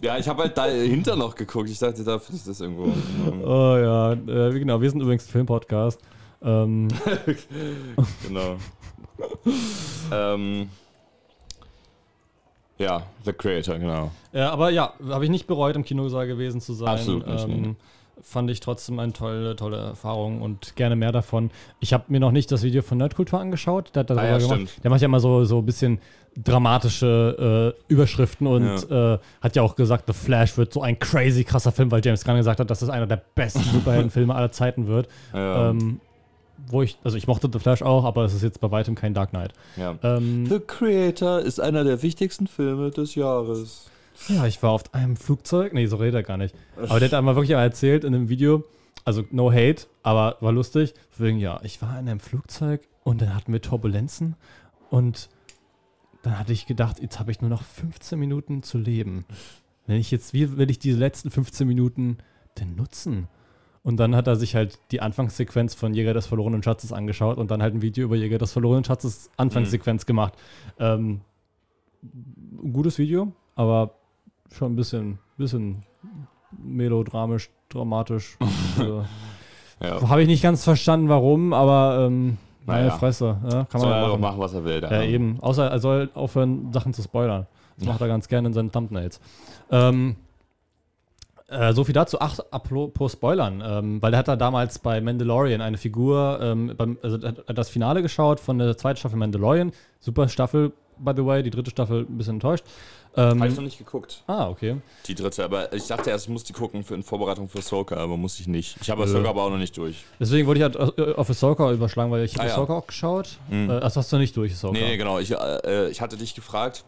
Ja, 0.00 0.18
ich 0.18 0.28
habe 0.28 0.42
halt 0.44 0.56
dahinter 0.58 1.16
noch 1.16 1.34
geguckt. 1.34 1.68
Ich 1.70 1.78
dachte, 1.78 2.02
da 2.04 2.18
finde 2.18 2.38
ich 2.40 2.44
das 2.46 2.60
irgendwo. 2.60 2.92
Oh 3.44 3.76
ja, 3.76 4.12
äh, 4.12 4.54
wie 4.54 4.58
genau, 4.60 4.80
wir 4.80 4.90
sind 4.90 5.00
übrigens 5.00 5.26
ein 5.26 5.30
Filmpodcast. 5.30 6.00
Ähm, 6.46 6.88
Genau. 8.26 8.56
ähm, 10.12 10.68
ja, 12.78 13.02
The 13.24 13.32
Creator, 13.32 13.78
genau. 13.78 14.10
ja, 14.32 14.50
aber 14.50 14.70
ja, 14.70 14.92
habe 15.08 15.24
ich 15.24 15.30
nicht 15.30 15.46
bereut, 15.46 15.76
im 15.76 15.84
Kinosaal 15.84 16.26
gewesen 16.26 16.60
zu 16.60 16.74
sein. 16.74 16.88
Absolut 16.88 17.26
nicht, 17.26 17.44
ähm, 17.48 17.60
nee. 17.62 17.74
Fand 18.22 18.50
ich 18.50 18.60
trotzdem 18.60 18.98
eine 18.98 19.12
tolle, 19.12 19.56
tolle 19.56 19.76
Erfahrung 19.76 20.40
und 20.40 20.74
gerne 20.76 20.96
mehr 20.96 21.12
davon. 21.12 21.50
Ich 21.80 21.92
habe 21.92 22.04
mir 22.08 22.18
noch 22.20 22.32
nicht 22.32 22.50
das 22.50 22.62
Video 22.62 22.80
von 22.82 22.96
Nerdkultur 22.98 23.38
angeschaut. 23.38 23.90
Der 23.94 24.00
hat 24.00 24.10
das 24.10 24.16
Ah 24.18 24.24
ja, 24.24 24.38
gemacht. 24.38 24.52
stimmt. 24.54 24.84
Der 24.84 24.90
macht 24.90 25.02
ja 25.02 25.06
immer 25.06 25.20
so, 25.20 25.44
so 25.44 25.58
ein 25.58 25.66
bisschen 25.66 26.00
dramatische 26.36 27.74
äh, 27.88 27.92
Überschriften 27.92 28.46
und 28.46 28.90
äh, 28.90 29.18
hat 29.42 29.56
ja 29.56 29.62
auch 29.62 29.76
gesagt, 29.76 30.04
The 30.06 30.12
Flash 30.14 30.56
wird 30.56 30.72
so 30.72 30.80
ein 30.82 30.98
crazy 30.98 31.44
krasser 31.44 31.72
Film, 31.72 31.90
weil 31.90 32.00
James 32.04 32.24
Gunn 32.24 32.36
gesagt 32.36 32.58
hat, 32.60 32.70
dass 32.70 32.80
es 32.82 32.88
einer 32.88 33.06
der 33.06 33.22
besten 33.34 33.60
Superheldenfilme 33.72 34.34
aller 34.34 34.50
Zeiten 34.50 34.86
wird. 34.86 35.08
Ja, 35.34 35.70
Ähm, 35.70 36.00
wo 36.68 36.82
ich, 36.82 36.98
also 37.04 37.16
ich 37.16 37.26
mochte 37.26 37.48
The 37.52 37.58
Flash 37.58 37.82
auch, 37.82 38.04
aber 38.04 38.24
es 38.24 38.34
ist 38.34 38.42
jetzt 38.42 38.60
bei 38.60 38.70
weitem 38.70 38.94
kein 38.94 39.14
Dark 39.14 39.30
Knight. 39.30 39.52
ja. 39.76 39.96
Ähm, 40.02 40.46
The 40.46 40.60
Creator 40.60 41.40
ist 41.40 41.60
einer 41.60 41.84
der 41.84 42.02
wichtigsten 42.02 42.46
Filme 42.46 42.90
des 42.90 43.14
Jahres. 43.14 43.90
ja, 44.28 44.46
ich 44.46 44.62
war 44.62 44.70
auf 44.70 44.94
einem 44.94 45.16
Flugzeug. 45.16 45.72
Nee, 45.72 45.86
so 45.86 45.96
redet 45.96 46.14
er 46.14 46.22
gar 46.22 46.36
nicht. 46.36 46.54
Aber 46.76 46.98
der 46.98 47.08
hat 47.08 47.14
einmal 47.14 47.36
wirklich 47.36 47.56
erzählt 47.56 48.04
in 48.04 48.14
einem 48.14 48.28
Video, 48.28 48.64
also 49.04 49.22
no 49.30 49.52
hate, 49.52 49.86
aber 50.02 50.36
war 50.40 50.52
lustig. 50.52 50.94
Wegen, 51.18 51.38
ja, 51.38 51.60
ich 51.62 51.80
war 51.82 51.98
in 51.98 52.08
einem 52.08 52.20
Flugzeug 52.20 52.82
und 53.04 53.20
dann 53.22 53.34
hatten 53.34 53.52
wir 53.52 53.60
Turbulenzen 53.62 54.36
und 54.90 55.28
dann 56.22 56.38
hatte 56.38 56.52
ich 56.52 56.66
gedacht, 56.66 56.98
jetzt 57.00 57.20
habe 57.20 57.30
ich 57.30 57.40
nur 57.40 57.50
noch 57.50 57.62
15 57.62 58.18
Minuten 58.18 58.62
zu 58.64 58.78
leben. 58.78 59.24
Wenn 59.86 60.00
ich 60.00 60.10
jetzt, 60.10 60.32
wie 60.32 60.56
will 60.56 60.70
ich 60.70 60.80
diese 60.80 60.98
letzten 60.98 61.30
15 61.30 61.68
Minuten 61.68 62.18
denn 62.58 62.74
nutzen? 62.74 63.28
Und 63.86 63.98
dann 63.98 64.16
hat 64.16 64.26
er 64.26 64.34
sich 64.34 64.56
halt 64.56 64.80
die 64.90 65.00
Anfangssequenz 65.00 65.76
von 65.76 65.94
Jäger 65.94 66.12
des 66.12 66.26
verlorenen 66.26 66.60
Schatzes 66.60 66.92
angeschaut 66.92 67.38
und 67.38 67.52
dann 67.52 67.62
halt 67.62 67.72
ein 67.72 67.82
Video 67.82 68.06
über 68.06 68.16
Jäger 68.16 68.36
des 68.36 68.50
verlorenen 68.52 68.82
Schatzes 68.82 69.30
Anfangssequenz 69.36 70.06
gemacht. 70.06 70.32
Ähm, 70.80 71.20
ein 72.02 72.72
gutes 72.72 72.98
Video, 72.98 73.30
aber 73.54 73.92
schon 74.52 74.72
ein 74.72 74.76
bisschen, 74.76 75.20
bisschen 75.36 75.84
melodramisch, 76.50 77.48
dramatisch. 77.68 78.36
also, 78.78 79.04
Ja. 79.80 80.08
Habe 80.08 80.22
ich 80.22 80.26
nicht 80.28 80.42
ganz 80.42 80.64
verstanden, 80.64 81.08
warum, 81.08 81.52
aber 81.52 82.06
ähm, 82.06 82.38
meine 82.64 82.88
Naja. 82.88 82.98
Fresse. 82.98 83.36
Ja, 83.44 83.64
kann 83.66 83.80
Soll 83.80 83.90
man 83.90 84.02
ja 84.02 84.08
machen. 84.08 84.20
machen, 84.20 84.38
was 84.40 84.52
er 84.54 84.64
will. 84.64 84.82
Ja, 84.82 84.88
da. 84.88 85.02
eben. 85.04 85.38
Außer 85.40 85.70
er 85.70 85.78
soll 85.78 86.10
aufhören, 86.14 86.72
Sachen 86.72 86.92
zu 86.92 87.02
spoilern. 87.02 87.46
Das 87.78 87.86
macht 87.86 88.00
er 88.00 88.08
ganz 88.08 88.26
gerne 88.26 88.48
in 88.48 88.54
seinen 88.54 88.72
Thumbnails. 88.72 89.20
Ähm, 89.70 90.16
Äh, 91.48 91.72
so 91.72 91.84
viel 91.84 91.94
dazu. 91.94 92.18
Ach, 92.20 92.38
apropos 92.50 93.12
Spoilern, 93.12 93.62
ähm, 93.64 94.02
weil 94.02 94.12
er 94.12 94.18
hat 94.18 94.28
da 94.28 94.34
damals 94.36 94.80
bei 94.80 95.00
Mandalorian 95.00 95.60
eine 95.60 95.78
Figur, 95.78 96.40
ähm, 96.42 96.74
beim, 96.76 96.98
also 97.02 97.18
er 97.18 97.36
hat 97.46 97.56
das 97.58 97.68
Finale 97.68 98.02
geschaut 98.02 98.40
von 98.40 98.58
der 98.58 98.76
zweiten 98.76 98.98
Staffel 98.98 99.16
Mandalorian. 99.16 99.70
Super 100.00 100.28
Staffel, 100.28 100.72
by 100.98 101.12
the 101.14 101.24
way. 101.24 101.44
Die 101.44 101.50
dritte 101.50 101.70
Staffel 101.70 102.00
ein 102.08 102.18
bisschen 102.18 102.34
enttäuscht. 102.34 102.64
Ähm, 103.18 103.40
Habe 103.40 103.48
ich 103.48 103.56
noch 103.56 103.62
nicht 103.62 103.78
geguckt. 103.78 104.24
ah, 104.26 104.48
okay. 104.50 104.76
Die 105.06 105.14
dritte, 105.14 105.42
aber 105.44 105.72
ich 105.72 105.86
dachte 105.86 106.10
erst, 106.10 106.26
ich 106.26 106.30
muss 106.32 106.42
die 106.44 106.52
gucken 106.52 106.82
für, 106.82 106.94
in 106.96 107.02
Vorbereitung 107.02 107.48
für 107.48 107.62
Soka, 107.62 107.96
aber 107.96 108.16
muss 108.18 108.38
ich 108.40 108.46
nicht. 108.48 108.76
Ich 108.82 108.90
habe 108.90 109.02
Nö. 109.06 109.08
Soka 109.08 109.30
aber 109.30 109.44
auch 109.44 109.50
noch 109.50 109.56
nicht 109.56 109.74
durch. 109.78 110.04
Deswegen 110.20 110.46
wollte 110.46 110.58
ich 110.58 110.64
halt 110.64 110.98
äh, 110.98 111.14
auf 111.14 111.30
Ahsoka 111.30 111.70
überschlagen, 111.72 112.10
weil 112.10 112.24
ich 112.24 112.34
habe 112.34 112.42
Ah, 112.42 112.46
ja. 112.48 112.52
Ahsoka 112.54 112.74
auch 112.74 112.86
geschaut. 112.86 113.38
Mhm. 113.48 113.70
Äh, 113.70 113.72
also 113.74 114.00
hast 114.00 114.12
du 114.12 114.18
nicht 114.18 114.36
durch, 114.36 114.52
Ahsoka. 114.52 114.74
Nee, 114.74 114.80
nee, 114.84 114.96
genau. 114.98 115.18
Ich, 115.20 115.30
äh, 115.30 115.88
ich 115.90 116.00
hatte 116.02 116.16
dich 116.18 116.34
gefragt, 116.34 116.84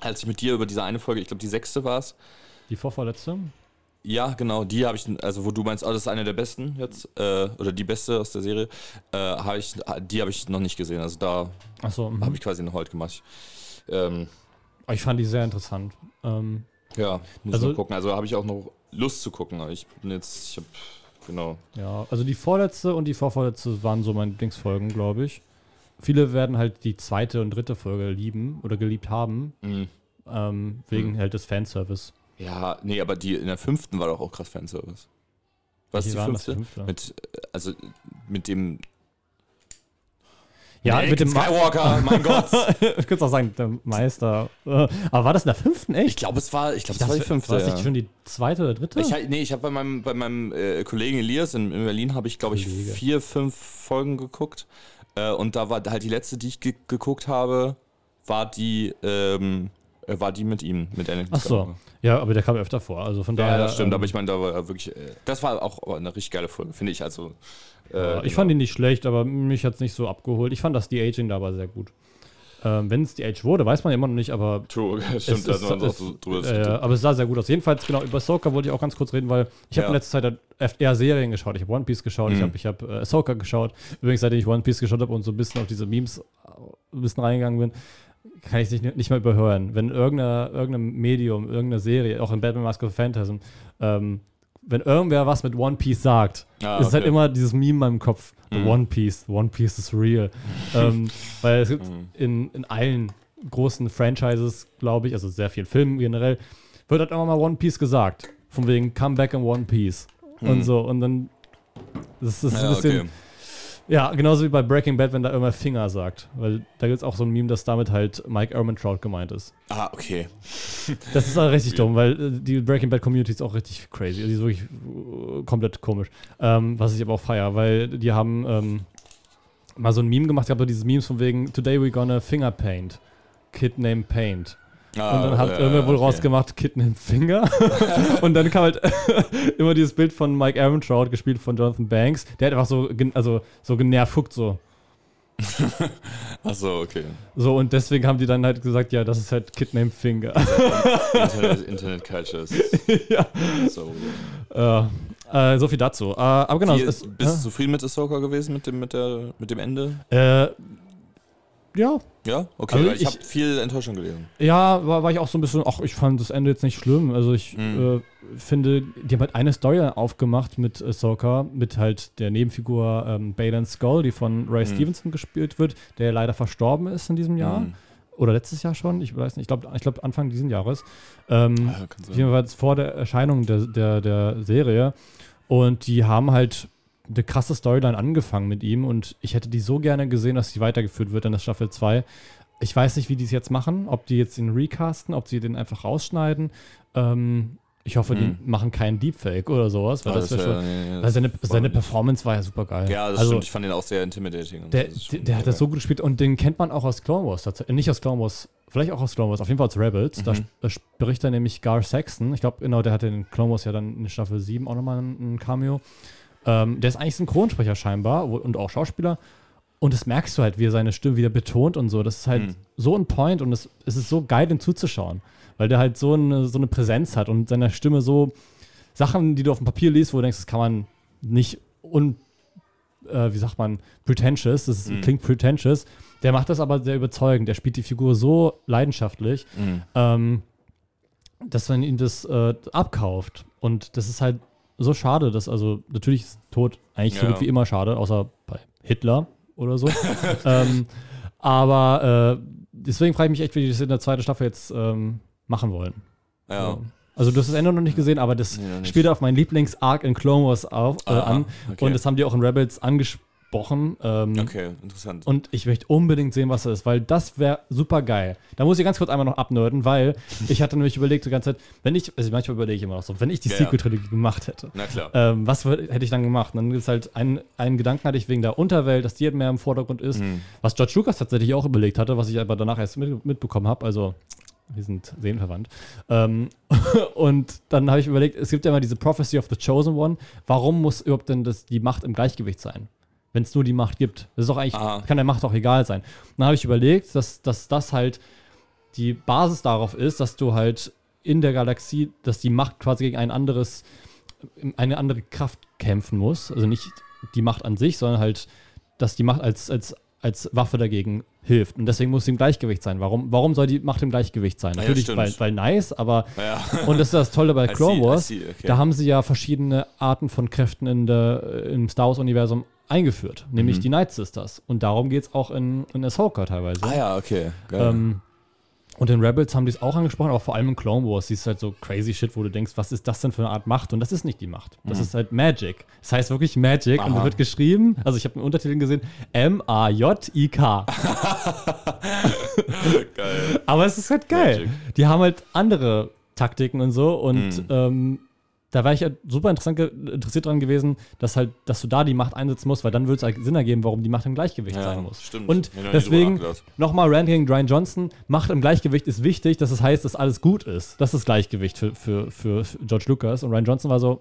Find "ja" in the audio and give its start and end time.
4.08-4.34, 16.96-17.20, 21.74-22.06, 32.38-32.78, 40.82-40.94, 47.68-47.74, 62.02-62.18, 63.36-63.46, 67.98-68.16, 79.84-79.88, 112.62-112.68, 113.88-114.12, 148.92-149.04, 153.10-153.26, 161.76-161.98, 162.26-162.48, 164.38-164.84, 202.34-202.42, 202.90-203.10, 213.64-213.70, 247.26-247.32, 256.48-256.72, 273.48-273.54, 273.54-273.58, 288.64-288.70, 314.76-314.80, 316.38-316.64, 319.06-319.20, 326.96-327.16, 354.76-354.82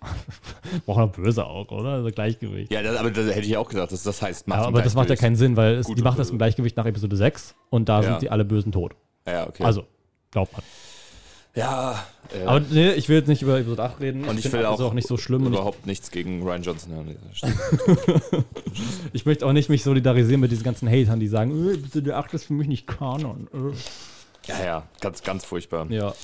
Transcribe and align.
braucht 0.86 0.98
noch 0.98 1.12
böse 1.12 1.44
auch, 1.46 1.70
oder? 1.70 1.90
Also 1.90 2.10
Gleichgewicht. 2.10 2.72
Ja, 2.72 2.82
das, 2.82 2.96
aber 2.96 3.10
das 3.10 3.26
hätte 3.34 3.46
ich 3.46 3.56
auch 3.56 3.68
gedacht, 3.68 3.92
dass 3.92 4.02
das 4.02 4.20
heißt, 4.20 4.46
Ja, 4.48 4.56
Macht 4.56 4.62
im 4.62 4.66
aber 4.74 4.82
das 4.82 4.94
macht 4.94 5.10
ja 5.10 5.16
keinen 5.16 5.36
Sinn, 5.36 5.56
weil 5.56 5.74
es, 5.76 5.86
die 5.86 6.02
Macht 6.02 6.18
ist 6.18 6.30
im. 6.30 6.38
Gleichgewicht 6.38 6.76
nach 6.76 6.86
Episode 6.86 7.16
6 7.16 7.54
und 7.70 7.88
da 7.88 8.00
Ja. 8.02 8.10
sind 8.10 8.22
die 8.22 8.30
alle 8.30 8.44
Bösen 8.44 8.72
tot. 8.72 8.96
Ja, 9.26 9.46
okay. 9.46 9.62
Also, 9.62 9.84
glaubt 10.30 10.52
man. 10.52 10.62
Ja, 11.54 12.04
äh, 12.32 12.44
Aber 12.44 12.60
nee, 12.60 12.92
ich 12.92 13.08
will 13.08 13.16
jetzt 13.16 13.28
nicht 13.28 13.42
über 13.42 13.58
Episode 13.58 13.82
8 13.82 14.00
reden. 14.00 14.24
und 14.24 14.36
ich 14.36 14.42
find 14.42 14.54
will 14.54 14.62
das 14.62 14.80
auch, 14.80 14.86
auch 14.86 14.94
nicht 14.94 15.06
so 15.06 15.16
schlimm. 15.16 15.42
Und 15.42 15.52
ich, 15.52 15.58
überhaupt 15.58 15.86
nichts 15.86 16.10
gegen 16.10 16.42
Ryan 16.42 16.62
Johnson 16.62 16.92
hören. 16.92 17.16
ich 19.12 19.26
möchte 19.26 19.46
auch 19.46 19.52
nicht 19.52 19.68
mich 19.68 19.82
solidarisieren 19.82 20.40
mit 20.40 20.50
diesen 20.50 20.64
ganzen 20.64 20.88
Hatern, 20.88 21.20
die 21.20 21.28
sagen, 21.28 21.68
äh, 21.68 21.74
Episode 21.74 22.16
8 22.16 22.34
ist 22.34 22.44
für 22.46 22.54
mich 22.54 22.68
nicht 22.68 22.86
Kanon. 22.86 23.48
Äh. 23.52 24.48
ja, 24.48 24.64
ja, 24.64 24.82
ganz, 25.00 25.22
ganz 25.22 25.44
furchtbar. 25.44 25.86
Ja. 25.90 26.14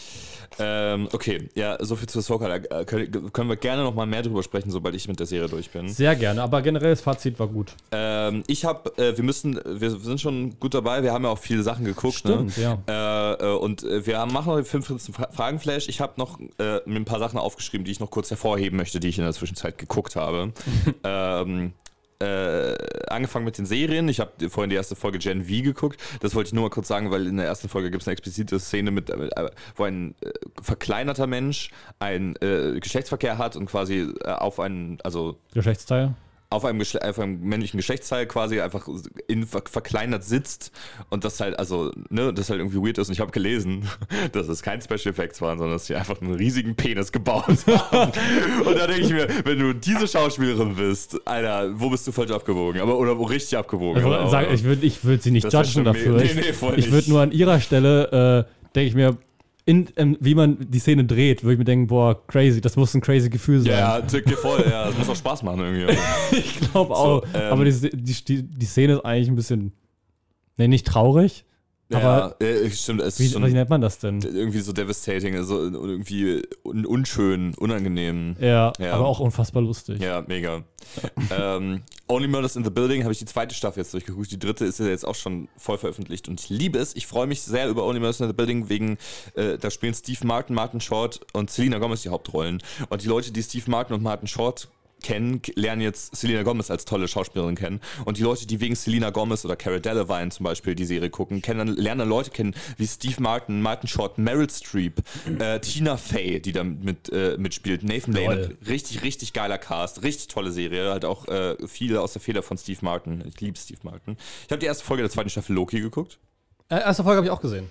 Ähm, 0.58 1.08
okay, 1.12 1.48
ja, 1.54 1.82
soviel 1.82 2.08
zu 2.08 2.18
Ahsoka. 2.18 2.48
Da 2.58 2.80
äh, 2.80 2.84
können 2.84 3.48
wir 3.48 3.56
gerne 3.56 3.82
noch 3.84 3.94
mal 3.94 4.06
mehr 4.06 4.22
drüber 4.22 4.42
sprechen, 4.42 4.70
sobald 4.70 4.94
ich 4.94 5.06
mit 5.08 5.18
der 5.18 5.26
Serie 5.26 5.48
durch 5.48 5.70
bin. 5.70 5.88
Sehr 5.88 6.16
gerne, 6.16 6.42
aber 6.42 6.60
generell 6.62 6.90
das 6.90 7.00
Fazit 7.00 7.38
war 7.38 7.46
gut. 7.46 7.72
Ähm, 7.92 8.42
ich 8.46 8.64
habe, 8.64 8.92
äh, 8.98 9.16
wir 9.16 9.24
müssen, 9.24 9.60
wir 9.64 9.90
sind 9.90 10.20
schon 10.20 10.58
gut 10.58 10.74
dabei. 10.74 11.02
Wir 11.02 11.12
haben 11.12 11.24
ja 11.24 11.30
auch 11.30 11.38
viele 11.38 11.62
Sachen 11.62 11.84
geguckt. 11.84 12.16
Stimmt, 12.16 12.56
ne? 12.58 12.78
ja. 12.86 13.34
Äh, 13.38 13.44
äh, 13.52 13.56
und 13.56 13.84
äh, 13.84 14.06
wir 14.06 14.18
haben- 14.18 14.32
machen 14.32 14.46
noch 14.48 14.56
den 14.56 14.64
15. 14.64 15.14
Fra- 15.14 15.28
Fragenflash. 15.32 15.88
Ich 15.88 16.00
habe 16.00 16.14
noch 16.16 16.38
äh, 16.58 16.80
mir 16.84 16.96
ein 16.96 17.04
paar 17.04 17.18
Sachen 17.20 17.38
aufgeschrieben, 17.38 17.84
die 17.84 17.92
ich 17.92 18.00
noch 18.00 18.10
kurz 18.10 18.30
hervorheben 18.30 18.76
möchte, 18.76 19.00
die 19.00 19.08
ich 19.08 19.18
in 19.18 19.24
der 19.24 19.32
Zwischenzeit 19.32 19.78
geguckt 19.78 20.16
habe. 20.16 20.52
ähm, 21.04 21.72
äh, 22.20 22.74
angefangen 23.08 23.44
mit 23.44 23.58
den 23.58 23.66
Serien. 23.66 24.08
Ich 24.08 24.20
habe 24.20 24.50
vorhin 24.50 24.70
die 24.70 24.76
erste 24.76 24.96
Folge 24.96 25.18
Gen 25.18 25.44
V 25.44 25.62
geguckt. 25.62 26.00
Das 26.20 26.34
wollte 26.34 26.48
ich 26.48 26.54
nur 26.54 26.64
mal 26.64 26.70
kurz 26.70 26.88
sagen, 26.88 27.10
weil 27.10 27.26
in 27.26 27.36
der 27.36 27.46
ersten 27.46 27.68
Folge 27.68 27.90
gibt 27.90 28.02
es 28.02 28.08
eine 28.08 28.12
explizite 28.12 28.58
Szene, 28.60 28.90
mit, 28.90 29.10
äh, 29.10 29.50
wo 29.76 29.84
ein 29.84 30.14
äh, 30.20 30.30
verkleinerter 30.62 31.26
Mensch 31.26 31.70
einen 31.98 32.36
äh, 32.36 32.78
Geschlechtsverkehr 32.80 33.38
hat 33.38 33.56
und 33.56 33.66
quasi 33.66 34.12
äh, 34.24 34.30
auf 34.30 34.60
einen, 34.60 34.98
also 35.02 35.36
Geschlechtsteil. 35.54 36.14
Auf 36.52 36.64
einem, 36.64 36.80
Geschle 36.80 37.00
auf 37.08 37.18
einem 37.20 37.40
männlichen 37.40 37.78
Geschlechtsteil 37.78 38.26
quasi 38.26 38.60
einfach 38.60 38.88
in, 39.28 39.46
ver 39.46 39.62
verkleinert 39.70 40.24
sitzt 40.24 40.72
und 41.08 41.22
das 41.22 41.38
halt, 41.38 41.56
also, 41.56 41.92
ne, 42.08 42.34
das 42.34 42.50
halt 42.50 42.58
irgendwie 42.58 42.84
weird 42.84 42.98
ist. 42.98 43.08
Und 43.08 43.14
ich 43.14 43.20
habe 43.20 43.30
gelesen, 43.30 43.88
dass 44.32 44.48
es 44.48 44.60
kein 44.60 44.82
Special 44.82 45.12
Effects 45.12 45.40
waren, 45.40 45.58
sondern 45.58 45.76
dass 45.76 45.86
sie 45.86 45.94
einfach 45.94 46.20
einen 46.20 46.34
riesigen 46.34 46.74
Penis 46.74 47.12
gebaut 47.12 47.44
haben. 47.66 48.12
und 48.66 48.76
da 48.76 48.88
denke 48.88 49.02
ich 49.02 49.10
mir, 49.10 49.28
wenn 49.44 49.60
du 49.60 49.72
diese 49.72 50.08
Schauspielerin 50.08 50.74
bist, 50.74 51.24
Alter, 51.24 51.70
wo 51.78 51.88
bist 51.88 52.06
du 52.08 52.12
falsch 52.12 52.32
abgewogen? 52.32 52.80
Aber, 52.80 52.98
oder 52.98 53.16
wo 53.16 53.22
richtig 53.24 53.56
abgewogen? 53.56 54.00
Ich, 54.00 54.04
wollte 54.04 54.30
sagen, 54.30 54.52
ich 54.52 54.64
würde 54.64 54.84
ich 54.84 55.04
würd 55.04 55.22
sie 55.22 55.30
nicht 55.30 55.44
Das 55.44 55.52
judgen 55.52 55.84
dafür. 55.84 56.20
ich 56.20 56.34
nee, 56.34 56.40
nee, 56.46 56.52
voll 56.52 56.76
ich 56.76 56.90
würde 56.90 57.10
nur 57.10 57.20
an 57.20 57.30
ihrer 57.30 57.60
Stelle, 57.60 58.46
äh, 58.48 58.70
denke 58.74 58.88
ich 58.88 58.94
mir, 58.96 59.16
in, 59.70 59.88
ähm, 59.94 60.16
wie 60.18 60.34
man 60.34 60.58
die 60.68 60.80
Szene 60.80 61.04
dreht, 61.04 61.44
würde 61.44 61.52
ich 61.52 61.58
mir 61.60 61.64
denken, 61.64 61.86
boah, 61.86 62.26
crazy, 62.26 62.60
das 62.60 62.74
muss 62.74 62.92
ein 62.92 63.00
crazy 63.00 63.30
Gefühl 63.30 63.60
sein. 63.60 63.70
ja, 63.70 63.98
ja, 64.00 64.00
dir 64.00 64.36
voll, 64.36 64.64
ja, 64.68 64.86
das 64.86 64.98
muss 64.98 65.08
auch 65.08 65.14
Spaß 65.16 65.44
machen 65.44 65.60
irgendwie. 65.60 65.96
Ich 66.32 66.58
glaube 66.58 66.94
auch. 66.94 67.22
ähm, 67.32 67.52
aber 67.52 67.64
die, 67.64 67.90
die, 67.92 68.42
die, 68.42 68.64
Szene 68.66 68.94
ist 68.94 69.04
eigentlich 69.04 69.28
ein 69.28 69.36
bisschen, 69.36 69.72
nee, 70.56 70.66
nicht 70.66 70.88
traurig, 70.88 71.44
aber 71.92 72.36
ja, 72.40 72.46
äh, 72.46 72.70
stimmt, 72.70 73.00
es 73.02 73.18
wie, 73.18 73.26
ist 73.26 73.32
schon 73.32 73.46
wie 73.46 73.52
nennt 73.52 73.70
man 73.70 73.80
das 73.80 73.98
denn? 73.98 74.20
irgendwie 74.22 74.60
so 74.60 74.72
devastating, 74.72 75.36
also 75.36 75.58
irgendwie 75.62 76.42
un 76.62 76.86
unschön, 76.86 77.54
unangenehm. 77.54 78.36
Ja, 78.40 78.72
Ja. 78.78 78.92
aber 78.94 79.06
auch 79.06 79.20
unfassbar 79.20 79.62
lustig. 79.62 80.00
Ja, 80.00 80.22
mega. 80.26 80.62
ähm, 81.30 81.82
Only 82.08 82.26
Murders 82.28 82.56
in 82.56 82.64
the 82.64 82.70
Building 82.70 83.02
habe 83.02 83.12
ich 83.12 83.18
die 83.18 83.24
zweite 83.24 83.54
Staffel 83.54 83.80
jetzt 83.80 83.92
durchgeguckt. 83.94 84.30
Die 84.32 84.38
dritte 84.38 84.64
ist 84.64 84.80
ja 84.80 84.86
jetzt 84.86 85.06
auch 85.06 85.14
schon 85.14 85.48
voll 85.56 85.78
veröffentlicht 85.78 86.28
und 86.28 86.40
ich 86.40 86.48
liebe 86.48 86.78
es. 86.78 86.96
Ich 86.96 87.06
freue 87.06 87.26
mich 87.26 87.42
sehr 87.42 87.68
über 87.68 87.84
Only 87.84 88.00
Murders 88.00 88.20
in 88.20 88.26
the 88.26 88.32
Building 88.32 88.68
wegen, 88.68 88.98
äh, 89.34 89.58
da 89.58 89.70
spielen 89.70 89.94
Steve 89.94 90.26
Martin, 90.26 90.54
Martin 90.56 90.80
Short 90.80 91.20
und 91.32 91.50
Selena 91.50 91.78
Gomez 91.78 92.02
die 92.02 92.08
Hauptrollen. 92.08 92.62
Und 92.88 93.02
die 93.02 93.08
Leute, 93.08 93.30
die 93.32 93.42
Steve 93.42 93.70
Martin 93.70 93.94
und 93.94 94.02
Martin 94.02 94.26
Short 94.26 94.68
kennen, 95.00 95.40
lernen 95.54 95.82
jetzt 95.82 96.16
Selena 96.16 96.42
Gomez 96.42 96.70
als 96.70 96.84
tolle 96.84 97.08
Schauspielerin 97.08 97.54
kennen. 97.54 97.80
Und 98.04 98.18
die 98.18 98.22
Leute, 98.22 98.46
die 98.46 98.60
wegen 98.60 98.74
Selena 98.74 99.10
Gomez 99.10 99.44
oder 99.44 99.56
Cara 99.56 99.78
Delevingne 99.78 100.30
zum 100.30 100.44
Beispiel 100.44 100.74
die 100.74 100.84
Serie 100.84 101.10
gucken, 101.10 101.42
kennen, 101.42 101.68
lernen 101.76 102.00
dann 102.00 102.08
Leute 102.08 102.30
kennen 102.30 102.54
wie 102.76 102.86
Steve 102.86 103.20
Martin, 103.20 103.62
Martin 103.62 103.88
Short, 103.88 104.18
Meryl 104.18 104.50
Streep, 104.50 105.02
äh, 105.38 105.60
Tina 105.60 105.96
Fey, 105.96 106.40
die 106.40 106.52
da 106.52 106.64
mit, 106.64 107.10
äh, 107.12 107.36
mitspielt, 107.38 107.82
Nathan 107.82 108.14
Lane. 108.14 108.56
Richtig, 108.66 109.02
richtig 109.02 109.32
geiler 109.32 109.58
Cast, 109.58 110.02
richtig 110.02 110.28
tolle 110.28 110.50
Serie. 110.50 110.90
Halt 110.90 111.04
auch 111.04 111.28
äh, 111.28 111.56
viele 111.66 112.00
aus 112.00 112.12
der 112.12 112.22
Feder 112.22 112.42
von 112.42 112.58
Steve 112.58 112.78
Martin. 112.82 113.22
Ich 113.26 113.40
liebe 113.40 113.58
Steve 113.58 113.80
Martin. 113.82 114.16
Ich 114.46 114.50
habe 114.50 114.60
die 114.60 114.66
erste 114.66 114.84
Folge 114.84 115.02
der 115.02 115.10
zweiten 115.10 115.30
Staffel 115.30 115.54
Loki 115.54 115.80
geguckt. 115.80 116.18
Äh, 116.68 116.80
erste 116.80 117.02
Folge 117.02 117.18
habe 117.18 117.26
ich 117.26 117.32
auch 117.32 117.40
gesehen. 117.40 117.70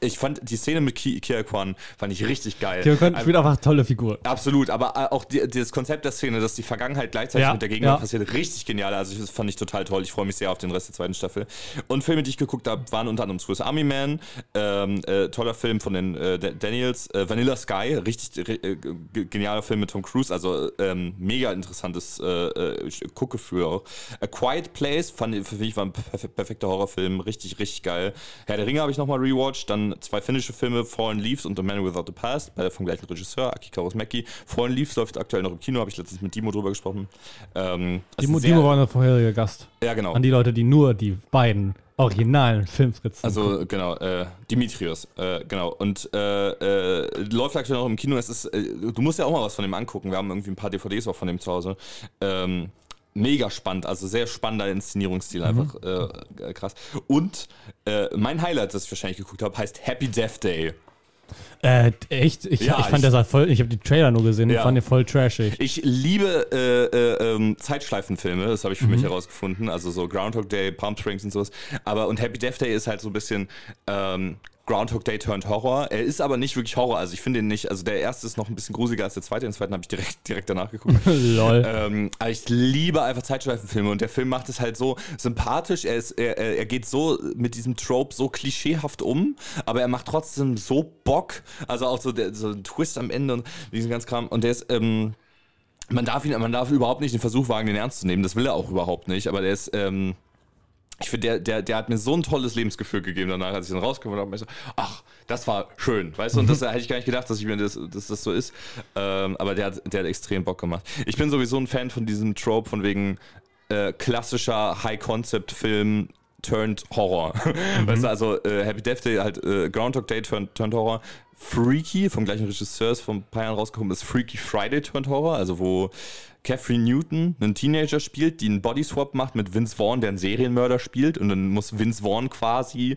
Ich 0.00 0.18
fand 0.18 0.40
die 0.48 0.56
Szene 0.56 0.80
mit 0.80 0.94
Ki 0.94 1.20
Kia 1.20 1.42
Kwan 1.42 1.76
fand 1.96 2.12
ich 2.12 2.26
richtig 2.26 2.60
geil. 2.60 2.82
Kevin 2.82 2.98
Conn 2.98 3.14
Ähm, 3.14 3.20
spielt 3.20 3.36
einfach 3.36 3.50
eine 3.50 3.60
tolle 3.60 3.84
Figur. 3.84 4.18
Absolut, 4.24 4.70
aber 4.70 4.94
äh, 4.96 5.14
auch 5.14 5.24
die, 5.24 5.46
das 5.48 5.72
Konzept 5.72 6.04
der 6.04 6.12
Szene, 6.12 6.40
dass 6.40 6.54
die 6.54 6.62
Vergangenheit 6.62 7.12
gleichzeitig 7.12 7.46
Ja, 7.46 7.52
mit 7.52 7.62
der 7.62 7.68
Gegenwart 7.68 7.96
ja. 7.96 8.00
passiert, 8.00 8.32
richtig 8.32 8.66
genial. 8.66 8.92
Also 8.94 9.18
das 9.18 9.30
fand 9.30 9.48
ich 9.50 9.56
total 9.56 9.84
toll. 9.84 10.02
Ich 10.02 10.12
freue 10.12 10.26
mich 10.26 10.36
sehr 10.36 10.50
auf 10.50 10.58
den 10.58 10.70
Rest 10.70 10.88
der 10.88 10.94
zweiten 10.94 11.14
Staffel. 11.14 11.46
Und 11.88 12.04
Filme, 12.04 12.22
die 12.22 12.30
ich 12.30 12.36
geguckt 12.36 12.66
habe, 12.68 12.84
waren 12.92 13.08
unter 13.08 13.22
anderem 13.24 13.38
Swiss 13.38 13.60
Army 13.60 13.84
Man, 13.84 14.20
ähm, 14.54 15.00
äh, 15.06 15.28
toller 15.28 15.54
Film 15.54 15.80
von 15.80 15.94
den 15.94 16.14
äh, 16.16 16.38
Da- 16.38 16.50
Daniels, 16.50 17.08
äh, 17.14 17.28
Vanilla 17.28 17.56
Sky, 17.56 17.94
richtig 17.94 18.48
äh, 18.48 18.76
genialer 19.30 19.62
Film 19.62 19.80
mit 19.80 19.90
Tom 19.90 20.02
Cruise, 20.02 20.32
also 20.32 20.70
ähm, 20.78 21.14
mega 21.18 21.52
interessantes 21.52 22.18
äh, 22.20 22.74
Guckgefühl 23.14 23.64
auch. 23.64 23.84
A 24.20 24.26
Quiet 24.26 24.72
Place 24.72 25.10
fand 25.10 25.34
ich- 25.34 25.46
für 25.46 25.56
mich 25.56 25.76
war 25.76 25.84
ein 25.86 25.92
perf 25.92 26.34
perfekter 26.34 26.68
Horrorfilm, 26.68 27.20
richtig, 27.20 27.58
richtig 27.58 27.82
geil. 27.82 28.12
Herr 28.46 28.56
der 28.56 28.66
Ringe 28.66 28.80
habe 28.80 28.90
ich 28.90 28.98
nochmal 28.98 29.18
rewatcht, 29.18 29.70
dann 29.70 29.93
zwei 30.00 30.20
finnische 30.20 30.52
Filme, 30.52 30.84
Fallen 30.84 31.18
Leaves 31.18 31.46
und 31.46 31.56
The 31.56 31.62
Man 31.62 31.84
Without 31.84 32.04
the 32.06 32.12
Past, 32.12 32.54
beide 32.54 32.70
vom 32.70 32.86
gleichen 32.86 33.06
Regisseur, 33.06 33.52
Aki 33.54 33.70
Kaurismäki. 33.70 34.24
Fallen 34.46 34.72
Leaves 34.72 34.96
läuft 34.96 35.18
aktuell 35.18 35.42
noch 35.42 35.52
im 35.52 35.60
Kino, 35.60 35.80
habe 35.80 35.90
ich 35.90 35.96
letztens 35.96 36.20
mit 36.20 36.34
Dimo 36.34 36.50
drüber 36.50 36.70
gesprochen. 36.70 37.08
Ähm, 37.54 38.00
Dimo, 38.20 38.40
Dimo 38.40 38.64
war 38.64 38.78
ein 38.78 38.88
vorheriger 38.88 39.32
Gast. 39.32 39.68
Ja, 39.82 39.94
genau. 39.94 40.12
An 40.12 40.22
die 40.22 40.30
Leute, 40.30 40.52
die 40.52 40.64
nur 40.64 40.94
die 40.94 41.16
beiden 41.30 41.74
originalen 41.96 42.66
Filmskizzen 42.66 43.24
Also 43.24 43.64
genau, 43.66 43.94
äh, 43.96 44.26
Dimitrios, 44.50 45.06
äh, 45.16 45.44
genau. 45.46 45.68
Und 45.68 46.08
äh, 46.12 46.50
äh, 46.50 47.22
läuft 47.30 47.56
aktuell 47.56 47.78
noch 47.78 47.86
im 47.86 47.96
Kino. 47.96 48.16
Es 48.16 48.28
ist, 48.28 48.46
äh, 48.46 48.62
du 48.92 49.02
musst 49.02 49.18
ja 49.18 49.26
auch 49.26 49.32
mal 49.32 49.42
was 49.42 49.54
von 49.54 49.62
dem 49.62 49.74
angucken. 49.74 50.10
Wir 50.10 50.18
haben 50.18 50.28
irgendwie 50.28 50.50
ein 50.50 50.56
paar 50.56 50.70
DVDs 50.70 51.06
auch 51.06 51.16
von 51.16 51.28
dem 51.28 51.38
zu 51.38 51.52
Hause. 51.52 51.76
Ähm, 52.20 52.70
mega 53.14 53.48
spannend, 53.50 53.86
also 53.86 54.06
sehr 54.06 54.26
spannender 54.26 54.68
Inszenierungsstil, 54.68 55.42
einfach 55.44 55.74
äh, 55.82 56.52
krass. 56.52 56.74
Und 57.06 57.48
äh, 57.86 58.08
mein 58.16 58.42
Highlight, 58.42 58.74
das 58.74 58.84
ich 58.84 58.90
wahrscheinlich 58.90 59.18
geguckt 59.18 59.42
habe, 59.42 59.56
heißt 59.56 59.86
Happy 59.86 60.08
Death 60.08 60.42
Day. 60.42 60.72
Äh, 61.62 61.92
echt? 62.10 62.44
Ich, 62.44 62.60
Ja, 62.60 62.76
ich 62.78 62.84
fand 62.84 62.96
ich- 62.96 63.00
der 63.02 63.10
sah 63.10 63.24
voll, 63.24 63.50
ich 63.50 63.58
habe 63.60 63.68
die 63.70 63.78
Trailer 63.78 64.10
nur 64.10 64.22
gesehen, 64.22 64.50
Ja. 64.50 64.62
fand 64.62 64.76
den 64.76 64.82
voll 64.82 65.04
trashig. 65.06 65.54
Ich 65.58 65.80
liebe 65.82 66.46
äh, 66.52 66.84
äh, 67.24 67.34
ähm, 67.34 67.56
Zeitschleifenfilme, 67.58 68.44
das 68.46 68.64
habe 68.64 68.74
ich 68.74 68.80
für 68.80 68.86
mich 68.88 69.02
herausgefunden. 69.02 69.70
Also 69.70 69.90
so 69.90 70.06
Groundhog 70.06 70.48
Day, 70.50 70.70
Palm 70.70 70.96
Springs 70.96 71.24
und 71.24 71.32
sowas. 71.32 71.50
Aber 71.84 72.08
und 72.08 72.20
Happy 72.20 72.38
Death 72.38 72.60
Day 72.60 72.74
ist 72.74 72.86
halt 72.86 73.00
so 73.00 73.08
ein 73.08 73.12
bisschen 73.14 73.48
ähm, 73.86 74.36
Groundhog 74.66 75.04
Day 75.04 75.18
turned 75.18 75.46
Horror. 75.46 75.88
Er 75.90 76.02
ist 76.02 76.20
aber 76.20 76.36
nicht 76.36 76.56
wirklich 76.56 76.76
Horror. 76.76 76.98
Also 76.98 77.12
ich 77.12 77.20
finde 77.20 77.40
ihn 77.40 77.46
nicht. 77.46 77.70
Also 77.70 77.84
der 77.84 78.00
erste 78.00 78.26
ist 78.26 78.38
noch 78.38 78.48
ein 78.48 78.54
bisschen 78.54 78.74
gruseliger 78.74 79.04
als 79.04 79.14
der 79.14 79.22
zweite. 79.22 79.44
Den 79.44 79.52
zweiten 79.52 79.72
habe 79.72 79.82
ich 79.82 79.88
direkt, 79.88 80.18
direkt 80.28 80.48
danach 80.48 80.70
geguckt. 80.70 80.96
Lol. 81.04 81.64
Ähm, 81.66 82.10
aber 82.18 82.30
ich 82.30 82.48
liebe 82.48 83.02
einfach 83.02 83.22
Zeitschleifenfilme 83.22 83.90
und 83.90 84.00
der 84.00 84.08
Film 84.08 84.28
macht 84.28 84.48
es 84.48 84.60
halt 84.60 84.76
so 84.76 84.96
sympathisch. 85.18 85.84
Er, 85.84 85.96
ist, 85.96 86.12
er, 86.12 86.38
er 86.38 86.66
geht 86.66 86.86
so 86.86 87.18
mit 87.34 87.54
diesem 87.54 87.76
Trope 87.76 88.14
so 88.14 88.28
klischeehaft 88.28 89.02
um, 89.02 89.36
aber 89.66 89.82
er 89.82 89.88
macht 89.88 90.06
trotzdem 90.06 90.56
so 90.56 90.94
Bock. 91.04 91.42
Also 91.68 91.86
auch 91.86 92.00
so, 92.00 92.12
der, 92.12 92.34
so 92.34 92.48
ein 92.48 92.64
Twist 92.64 92.96
am 92.96 93.10
Ende 93.10 93.34
und 93.34 93.46
diesen 93.70 93.90
ganzen 93.90 94.08
Kram. 94.08 94.28
Und 94.28 94.44
der 94.44 94.52
ist, 94.52 94.66
ähm, 94.70 95.14
man 95.90 96.06
darf 96.06 96.24
ihn, 96.24 96.38
man 96.40 96.52
darf 96.52 96.70
überhaupt 96.70 97.02
nicht 97.02 97.12
den 97.12 97.20
Versuch 97.20 97.48
wagen, 97.50 97.66
den 97.66 97.76
ernst 97.76 98.00
zu 98.00 98.06
nehmen. 98.06 98.22
Das 98.22 98.34
will 98.34 98.46
er 98.46 98.54
auch 98.54 98.70
überhaupt 98.70 99.08
nicht. 99.08 99.28
Aber 99.28 99.42
der 99.42 99.52
ist, 99.52 99.70
ähm, 99.74 100.14
ich 101.00 101.10
finde, 101.10 101.26
der, 101.26 101.40
der, 101.40 101.62
der 101.62 101.76
hat 101.76 101.88
mir 101.88 101.98
so 101.98 102.16
ein 102.16 102.22
tolles 102.22 102.54
Lebensgefühl 102.54 103.02
gegeben 103.02 103.30
danach, 103.30 103.52
als 103.52 103.66
ich 103.66 103.72
dann 103.72 103.82
rausgekommen 103.82 104.18
habe. 104.18 104.34
Ich 104.34 104.40
so, 104.40 104.46
ach, 104.76 105.02
das 105.26 105.46
war 105.48 105.68
schön, 105.76 106.16
weißt 106.16 106.36
du? 106.36 106.40
Und 106.40 106.48
das 106.48 106.60
hätte 106.62 106.78
ich 106.78 106.88
gar 106.88 106.96
nicht 106.96 107.06
gedacht, 107.06 107.28
dass 107.28 107.38
ich 107.38 107.46
mir 107.46 107.56
das, 107.56 107.78
dass 107.90 108.06
das 108.06 108.22
so 108.22 108.32
ist. 108.32 108.52
Ähm, 108.94 109.36
aber 109.38 109.54
der 109.54 109.66
hat, 109.66 109.92
der 109.92 110.00
hat 110.00 110.06
extrem 110.06 110.44
Bock 110.44 110.60
gemacht. 110.60 110.86
Ich 111.06 111.16
bin 111.16 111.30
sowieso 111.30 111.58
ein 111.58 111.66
Fan 111.66 111.90
von 111.90 112.06
diesem 112.06 112.34
Trope 112.34 112.70
von 112.70 112.82
wegen 112.82 113.18
äh, 113.68 113.92
klassischer 113.92 114.84
High-Concept-Film 114.84 116.08
turned 116.44 116.84
Horror. 116.94 117.34
Weißt 117.86 118.04
du, 118.04 118.08
also 118.08 118.42
äh, 118.44 118.64
Happy 118.64 118.82
Death 118.82 119.04
Day, 119.04 119.16
halt 119.16 119.42
äh, 119.44 119.70
Groundhog 119.70 120.06
Day 120.06 120.22
turned, 120.22 120.54
turned 120.54 120.74
Horror. 120.74 121.00
Freaky, 121.36 122.08
vom 122.08 122.24
gleichen 122.24 122.46
Regisseur, 122.46 122.92
ist 122.92 123.00
vor 123.00 123.14
ein 123.14 123.24
paar 123.24 123.44
Jahren 123.44 123.56
rausgekommen, 123.56 123.90
ist 123.90 124.04
Freaky 124.04 124.36
Friday 124.36 124.80
turned 124.80 125.08
Horror, 125.08 125.36
also 125.36 125.58
wo 125.58 125.90
Catherine 126.44 126.84
Newton 126.84 127.36
einen 127.40 127.54
Teenager 127.54 128.00
spielt, 128.00 128.40
die 128.40 128.46
einen 128.46 128.62
Bodyswap 128.62 129.14
macht 129.14 129.34
mit 129.34 129.54
Vince 129.54 129.74
Vaughn, 129.76 130.00
der 130.00 130.08
einen 130.08 130.18
Serienmörder 130.18 130.78
spielt 130.78 131.18
und 131.18 131.30
dann 131.30 131.48
muss 131.48 131.78
Vince 131.78 132.02
Vaughn 132.02 132.30
quasi 132.30 132.96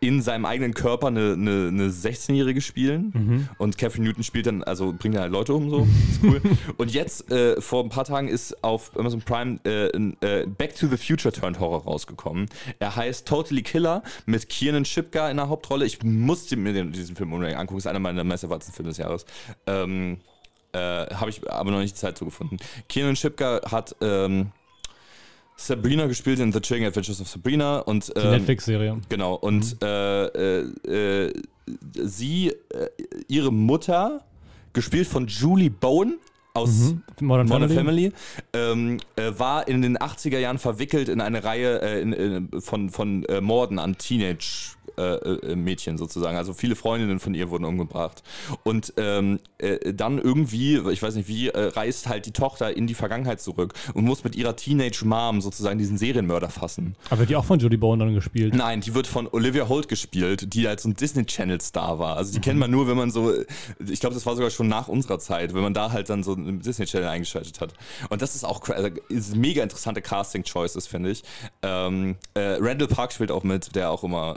in 0.00 0.20
seinem 0.20 0.44
eigenen 0.44 0.74
Körper 0.74 1.06
eine, 1.06 1.32
eine, 1.32 1.68
eine 1.68 1.88
16-Jährige 1.88 2.60
spielen 2.60 3.48
und 3.58 3.78
Catherine 3.78 4.06
Newton 4.06 4.22
spielt 4.22 4.46
dann, 4.46 4.62
also 4.62 4.92
bringt 4.92 5.14
dann 5.14 5.22
halt 5.22 5.32
Leute 5.32 5.54
um, 5.54 5.70
so, 5.70 5.86
ist 6.10 6.22
cool. 6.22 6.40
und 6.76 6.92
jetzt, 6.92 7.30
äh, 7.30 7.60
vor 7.60 7.82
ein 7.82 7.88
paar 7.88 8.04
Tagen 8.04 8.28
ist 8.28 8.62
auf 8.62 8.96
Amazon 8.98 9.22
Prime 9.22 9.58
äh, 9.64 9.94
ein, 9.96 10.16
äh, 10.20 10.46
Back 10.46 10.76
to 10.76 10.88
the 10.88 10.96
Future 10.96 11.32
Turned 11.32 11.58
Horror 11.58 11.84
rausgekommen. 11.84 12.46
Er 12.78 12.96
heißt 12.96 13.26
Totally 13.26 13.62
Killer 13.62 14.02
mit 14.26 14.48
Kiernan 14.48 14.84
Shipka 14.84 15.30
in 15.30 15.38
der 15.38 15.48
Hauptrolle. 15.48 15.86
Ich 15.86 16.02
musste 16.02 16.56
mir 16.56 16.72
den, 16.72 16.92
diesen 16.92 17.16
Film 17.16 17.32
unbedingt 17.32 17.58
angucken, 17.58 17.78
ist 17.78 17.86
einer 17.86 17.98
meiner 17.98 18.24
meist 18.24 18.44
erwarteten 18.44 18.72
Filme 18.72 18.90
des 18.90 18.98
Jahres. 18.98 19.24
Ähm, 19.66 20.18
äh, 20.72 20.78
Habe 20.78 21.30
ich 21.30 21.50
aber 21.50 21.70
noch 21.70 21.78
nicht 21.78 21.94
die 21.94 22.00
Zeit 22.00 22.18
zu 22.18 22.24
gefunden. 22.24 22.58
Kiernan 22.88 23.16
Shipka 23.16 23.60
hat 23.70 23.96
ähm, 24.00 24.50
Sabrina 25.56 26.06
gespielt 26.06 26.40
in 26.40 26.52
The 26.52 26.60
Chilling 26.60 26.84
Adventures 26.84 27.20
of 27.20 27.28
Sabrina 27.28 27.78
und 27.78 28.08
Die 28.08 28.20
ähm, 28.20 28.30
Netflix-Serie. 28.32 29.00
Genau, 29.08 29.34
und 29.34 29.76
äh, 29.82 30.26
äh, 30.26 30.72
äh, 30.86 31.32
sie, 31.94 32.48
äh, 32.48 32.88
ihre 33.28 33.52
Mutter, 33.52 34.24
gespielt 34.72 35.06
von 35.06 35.26
Julie 35.28 35.70
Bowen 35.70 36.18
aus 36.54 36.70
Mhm. 36.92 37.02
Modern, 37.20 37.48
Modern 37.48 37.70
Family. 37.70 38.10
Family, 38.52 38.92
ähm, 38.92 39.00
äh, 39.16 39.32
war 39.38 39.66
in 39.68 39.82
den 39.82 39.96
80er 39.98 40.38
Jahren 40.38 40.58
verwickelt 40.58 41.08
in 41.08 41.20
eine 41.20 41.44
Reihe 41.44 41.76
in, 42.00 42.12
in, 42.12 42.60
von, 42.60 42.90
von 42.90 43.26
Morden 43.40 43.78
an 43.78 43.96
Teenage-Mädchen 44.96 45.98
sozusagen. 45.98 46.36
Also 46.36 46.52
viele 46.52 46.76
Freundinnen 46.76 47.20
von 47.20 47.34
ihr 47.34 47.50
wurden 47.50 47.64
umgebracht. 47.64 48.22
Und 48.62 48.92
ähm, 48.96 49.40
äh, 49.58 49.92
dann 49.92 50.18
irgendwie, 50.18 50.78
ich 50.90 51.02
weiß 51.02 51.14
nicht 51.14 51.28
wie, 51.28 51.48
äh, 51.48 51.68
reist 51.68 52.08
halt 52.08 52.26
die 52.26 52.32
Tochter 52.32 52.76
in 52.76 52.86
die 52.86 52.94
Vergangenheit 52.94 53.40
zurück 53.40 53.74
und 53.94 54.04
muss 54.04 54.24
mit 54.24 54.36
ihrer 54.36 54.56
Teenage-Mom 54.56 55.40
sozusagen 55.40 55.78
diesen 55.78 55.98
Serienmörder 55.98 56.48
fassen. 56.48 56.96
Aber 57.10 57.20
wird 57.20 57.30
die 57.30 57.36
auch 57.36 57.44
von 57.44 57.58
Jodie 57.58 57.76
Bowen 57.76 57.98
dann 57.98 58.14
gespielt? 58.14 58.54
Nein, 58.54 58.80
die 58.80 58.94
wird 58.94 59.06
von 59.06 59.28
Olivia 59.28 59.68
Holt 59.68 59.88
gespielt, 59.88 60.52
die 60.54 60.68
als 60.68 60.82
so 60.82 60.88
ein 60.88 60.94
Disney 60.94 61.24
Channel 61.24 61.60
Star 61.60 61.98
war. 61.98 62.16
Also 62.16 62.32
die 62.32 62.40
kennt 62.40 62.58
man 62.58 62.70
nur, 62.70 62.88
wenn 62.88 62.96
man 62.96 63.10
so, 63.10 63.32
ich 63.88 64.00
glaube, 64.00 64.14
das 64.14 64.26
war 64.26 64.34
sogar 64.34 64.50
schon 64.50 64.68
nach 64.68 64.88
unserer 64.88 65.18
Zeit, 65.18 65.54
wenn 65.54 65.62
man 65.62 65.74
da 65.74 65.92
halt 65.92 66.08
dann 66.10 66.22
so 66.22 66.34
einen 66.34 66.60
Disney 66.60 66.86
Channel 66.86 67.08
eingeschaltet 67.08 67.60
hat. 67.60 67.74
Und 68.10 68.22
das 68.22 68.34
ist 68.34 68.44
auch 68.44 68.68
also, 68.68 68.88
ist 69.08 69.36
mega 69.36 69.62
interessante 69.62 70.02
Casting 70.02 70.44
Choices, 70.44 70.86
finde 70.86 71.10
ich. 71.10 71.22
Ähm, 71.62 72.16
äh, 72.34 72.56
Randall 72.60 72.88
Park 72.88 73.12
spielt 73.12 73.30
auch 73.30 73.42
mit, 73.42 73.74
der 73.74 73.90
auch 73.90 74.04
immer 74.04 74.36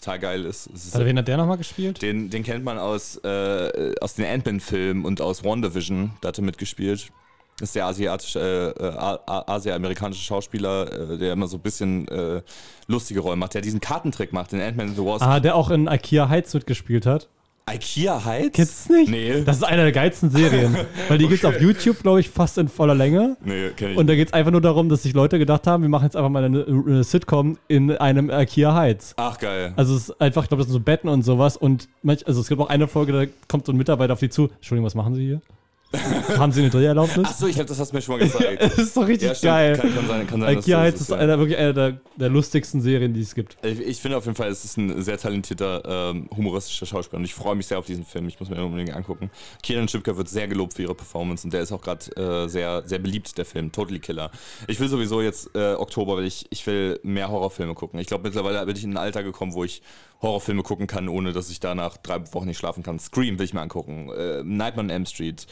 total 0.00 0.18
geil 0.18 0.44
ist. 0.44 0.66
Ist 0.66 0.94
Also, 0.94 1.06
wen 1.06 1.18
hat 1.18 1.28
der 1.28 1.36
nochmal 1.36 1.58
gespielt? 1.58 2.02
den, 2.02 2.30
den 2.30 2.42
kennt 2.42 2.64
man 2.64 2.78
aus, 2.78 3.16
äh, 3.24 3.94
aus 4.00 4.14
den 4.14 4.24
Ant-Man-Filmen 4.26 5.04
und 5.04 5.20
aus 5.20 5.44
WandaVision. 5.44 6.12
Da 6.20 6.28
hat 6.28 6.38
er 6.38 6.44
mitgespielt. 6.44 7.10
Das 7.58 7.68
ist 7.68 7.76
der 7.76 7.86
asiatische, 7.86 8.74
äh, 8.80 8.84
äh, 8.84 9.18
asiamerikanische 9.46 10.22
Schauspieler, 10.24 11.12
äh, 11.12 11.18
der 11.18 11.32
immer 11.34 11.46
so 11.46 11.56
ein 11.58 11.60
bisschen 11.62 12.08
äh, 12.08 12.42
lustige 12.88 13.20
Rollen 13.20 13.38
macht, 13.38 13.54
der 13.54 13.62
diesen 13.62 13.78
Kartentrick 13.80 14.32
macht, 14.32 14.52
in 14.52 14.60
Ant-Man 14.60 14.88
and 14.88 14.96
the 14.96 15.04
Wasp. 15.04 15.22
Ah, 15.24 15.38
der 15.38 15.54
auch 15.54 15.70
in 15.70 15.86
Ikea 15.86 16.28
Heights 16.28 16.52
mitgespielt 16.52 17.06
hat. 17.06 17.28
Ikea 17.70 18.24
Heights? 18.24 18.52
Kennst 18.52 18.90
du 18.90 18.94
es 18.94 19.00
nicht? 19.00 19.10
Nee. 19.10 19.42
Das 19.42 19.56
ist 19.56 19.62
eine 19.62 19.82
der 19.82 19.92
geilsten 19.92 20.30
Serien. 20.30 20.76
Weil 21.08 21.18
die 21.18 21.28
gibt's 21.28 21.44
auf 21.44 21.58
YouTube, 21.60 22.02
glaube 22.02 22.20
ich, 22.20 22.28
fast 22.28 22.58
in 22.58 22.68
voller 22.68 22.94
Länge. 22.94 23.36
nee, 23.42 23.70
kenn 23.70 23.92
ich 23.92 23.96
Und 23.96 24.06
da 24.06 24.14
geht 24.14 24.28
es 24.28 24.34
einfach 24.34 24.50
nur 24.52 24.60
darum, 24.60 24.88
dass 24.88 25.02
sich 25.02 25.14
Leute 25.14 25.38
gedacht 25.38 25.66
haben, 25.66 25.82
wir 25.82 25.88
machen 25.88 26.04
jetzt 26.04 26.16
einfach 26.16 26.28
mal 26.28 26.44
eine, 26.44 26.64
eine 26.66 27.04
Sitcom 27.04 27.56
in 27.68 27.90
einem 27.92 28.30
Ikea 28.30 28.74
Heights. 28.74 29.14
Ach, 29.16 29.38
geil. 29.38 29.72
Also 29.76 29.96
es 29.96 30.10
ist 30.10 30.20
einfach, 30.20 30.42
ich 30.42 30.48
glaube, 30.48 30.62
das 30.62 30.66
sind 30.68 30.74
so 30.74 30.80
Betten 30.80 31.08
und 31.08 31.22
sowas. 31.22 31.56
Und 31.56 31.88
manch, 32.02 32.26
also 32.26 32.42
es 32.42 32.48
gibt 32.48 32.60
auch 32.60 32.68
eine 32.68 32.86
Folge, 32.86 33.12
da 33.12 33.24
kommt 33.48 33.64
so 33.64 33.72
ein 33.72 33.78
Mitarbeiter 33.78 34.12
auf 34.12 34.20
die 34.20 34.28
zu. 34.28 34.50
Entschuldigung, 34.56 34.84
was 34.84 34.94
machen 34.94 35.14
Sie 35.14 35.24
hier? 35.24 35.40
Haben 36.38 36.52
Sie 36.52 36.60
eine 36.60 36.70
Dreherlaubnis? 36.70 37.26
Ach 37.28 37.34
so, 37.34 37.46
ich 37.46 37.54
glaube, 37.54 37.68
das 37.68 37.78
hast 37.78 37.92
du 37.92 37.96
mir 37.96 38.02
schon 38.02 38.18
mal 38.18 38.24
gezeigt. 38.24 38.62
Das 38.74 38.78
ist 38.78 38.96
doch 38.96 39.06
richtig 39.06 39.40
ja, 39.42 39.50
geil. 39.50 39.76
Kann, 39.76 39.94
kann 39.94 40.06
sein, 40.08 40.26
kann 40.26 40.40
sein. 40.40 40.56
das 40.56 40.66
Heights 40.66 41.00
ist 41.00 41.10
ja. 41.10 41.16
einer, 41.16 41.38
wirklich 41.38 41.58
eine 41.58 41.74
der, 41.74 42.00
der 42.16 42.28
lustigsten 42.28 42.80
Serien, 42.80 43.14
die 43.14 43.20
es 43.20 43.34
gibt. 43.34 43.56
Ich, 43.62 43.80
ich 43.80 44.00
finde 44.00 44.16
auf 44.16 44.24
jeden 44.24 44.36
Fall, 44.36 44.48
es 44.48 44.64
ist 44.64 44.76
ein 44.76 45.02
sehr 45.02 45.18
talentierter, 45.18 46.10
ähm, 46.10 46.28
humoristischer 46.34 46.86
Schauspieler 46.86 47.18
und 47.18 47.24
ich 47.24 47.34
freue 47.34 47.54
mich 47.54 47.66
sehr 47.66 47.78
auf 47.78 47.86
diesen 47.86 48.04
Film. 48.04 48.26
Ich 48.28 48.40
muss 48.40 48.48
mir 48.48 48.56
den 48.56 48.64
unbedingt 48.64 48.94
angucken. 48.94 49.30
Kieran 49.62 49.88
Schipka 49.88 50.16
wird 50.16 50.28
sehr 50.28 50.48
gelobt 50.48 50.74
für 50.74 50.82
ihre 50.82 50.94
Performance 50.94 51.46
und 51.46 51.52
der 51.52 51.60
ist 51.60 51.72
auch 51.72 51.82
gerade 51.82 52.04
äh, 52.16 52.48
sehr, 52.48 52.82
sehr 52.86 52.98
beliebt, 52.98 53.36
der 53.38 53.44
Film. 53.44 53.70
Totally 53.72 54.00
Killer. 54.00 54.30
Ich 54.66 54.80
will 54.80 54.88
sowieso 54.88 55.20
jetzt 55.20 55.50
äh, 55.54 55.74
Oktober, 55.74 56.16
weil 56.16 56.24
ich, 56.24 56.46
ich 56.50 56.66
will 56.66 57.00
mehr 57.02 57.28
Horrorfilme 57.28 57.74
gucken. 57.74 58.00
Ich 58.00 58.06
glaube, 58.06 58.24
mittlerweile 58.24 58.64
bin 58.66 58.76
ich 58.76 58.84
in 58.84 58.92
ein 58.92 58.96
Alter 58.98 59.22
gekommen, 59.22 59.54
wo 59.54 59.64
ich 59.64 59.82
Horrorfilme 60.24 60.62
gucken 60.62 60.86
kann, 60.86 61.08
ohne 61.08 61.32
dass 61.32 61.50
ich 61.50 61.60
danach 61.60 61.96
drei 61.98 62.20
Wochen 62.32 62.46
nicht 62.46 62.58
schlafen 62.58 62.82
kann. 62.82 62.98
Scream 62.98 63.38
will 63.38 63.44
ich 63.44 63.54
mir 63.54 63.60
angucken. 63.60 64.10
Äh, 64.10 64.42
Nightmare 64.42 64.86
on 64.86 64.90
Elm 64.90 65.06
Street. 65.06 65.46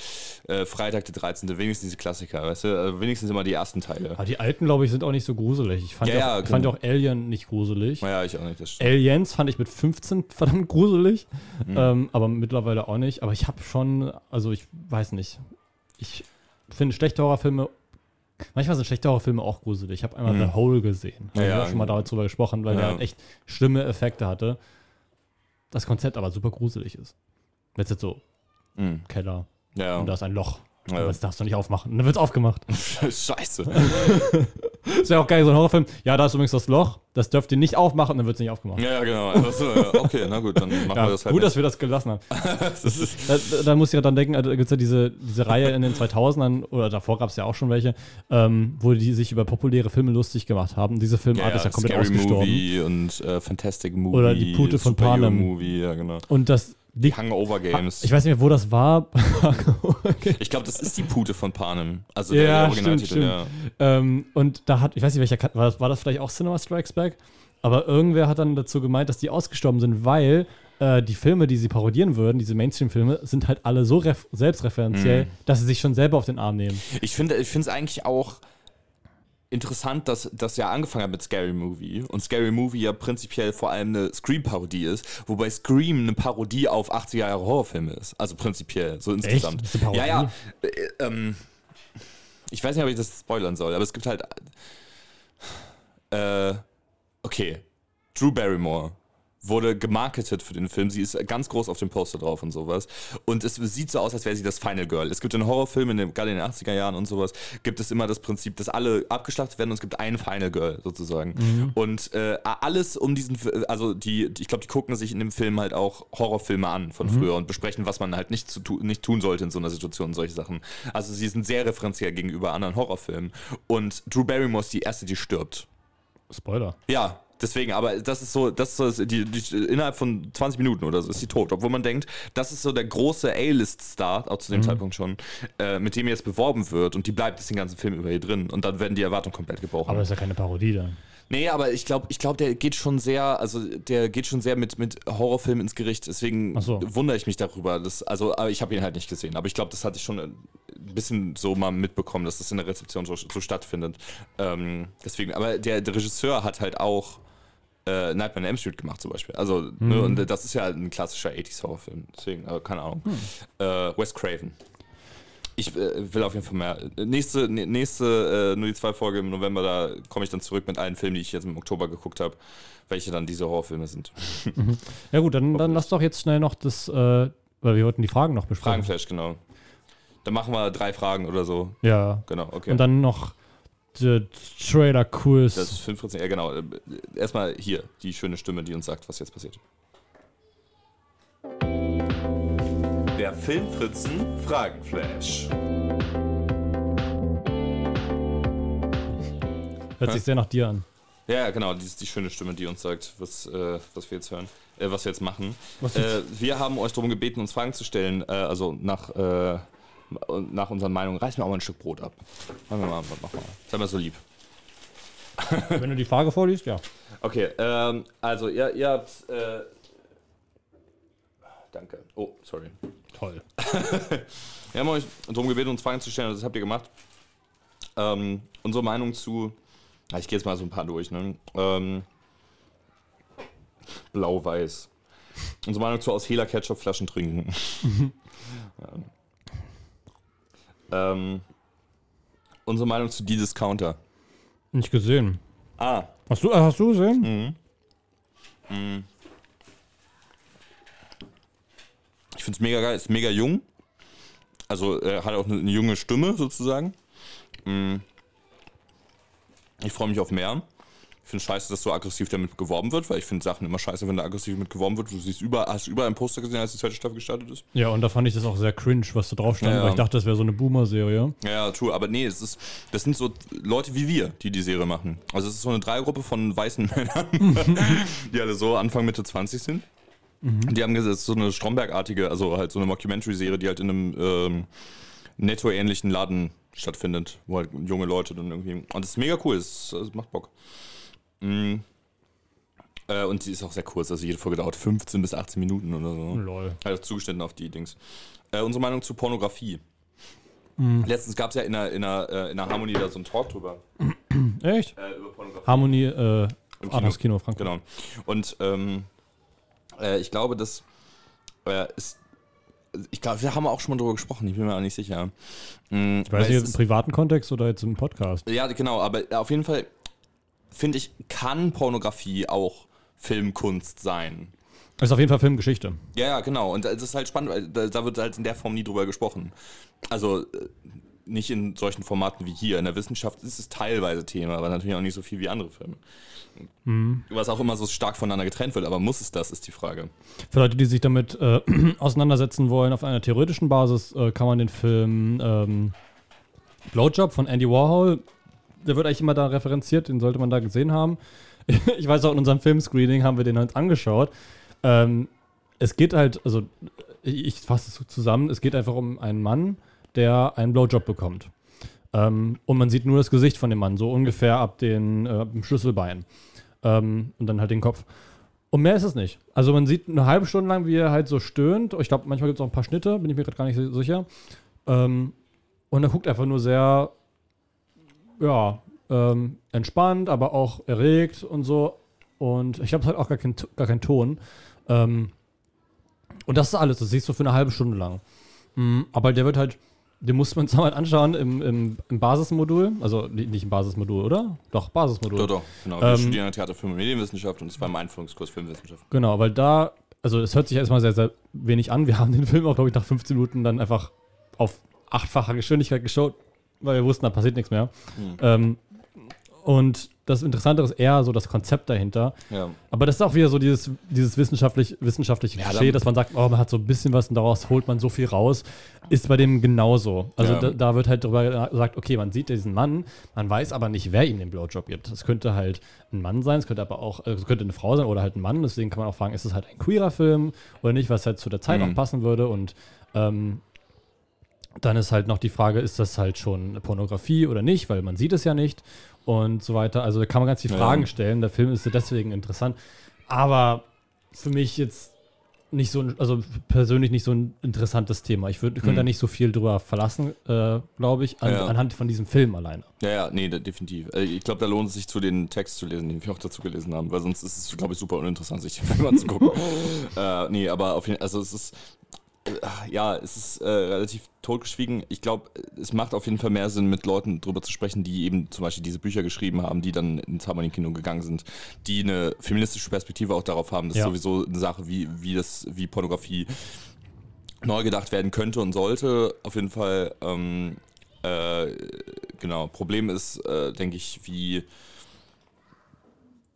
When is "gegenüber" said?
122.12-122.53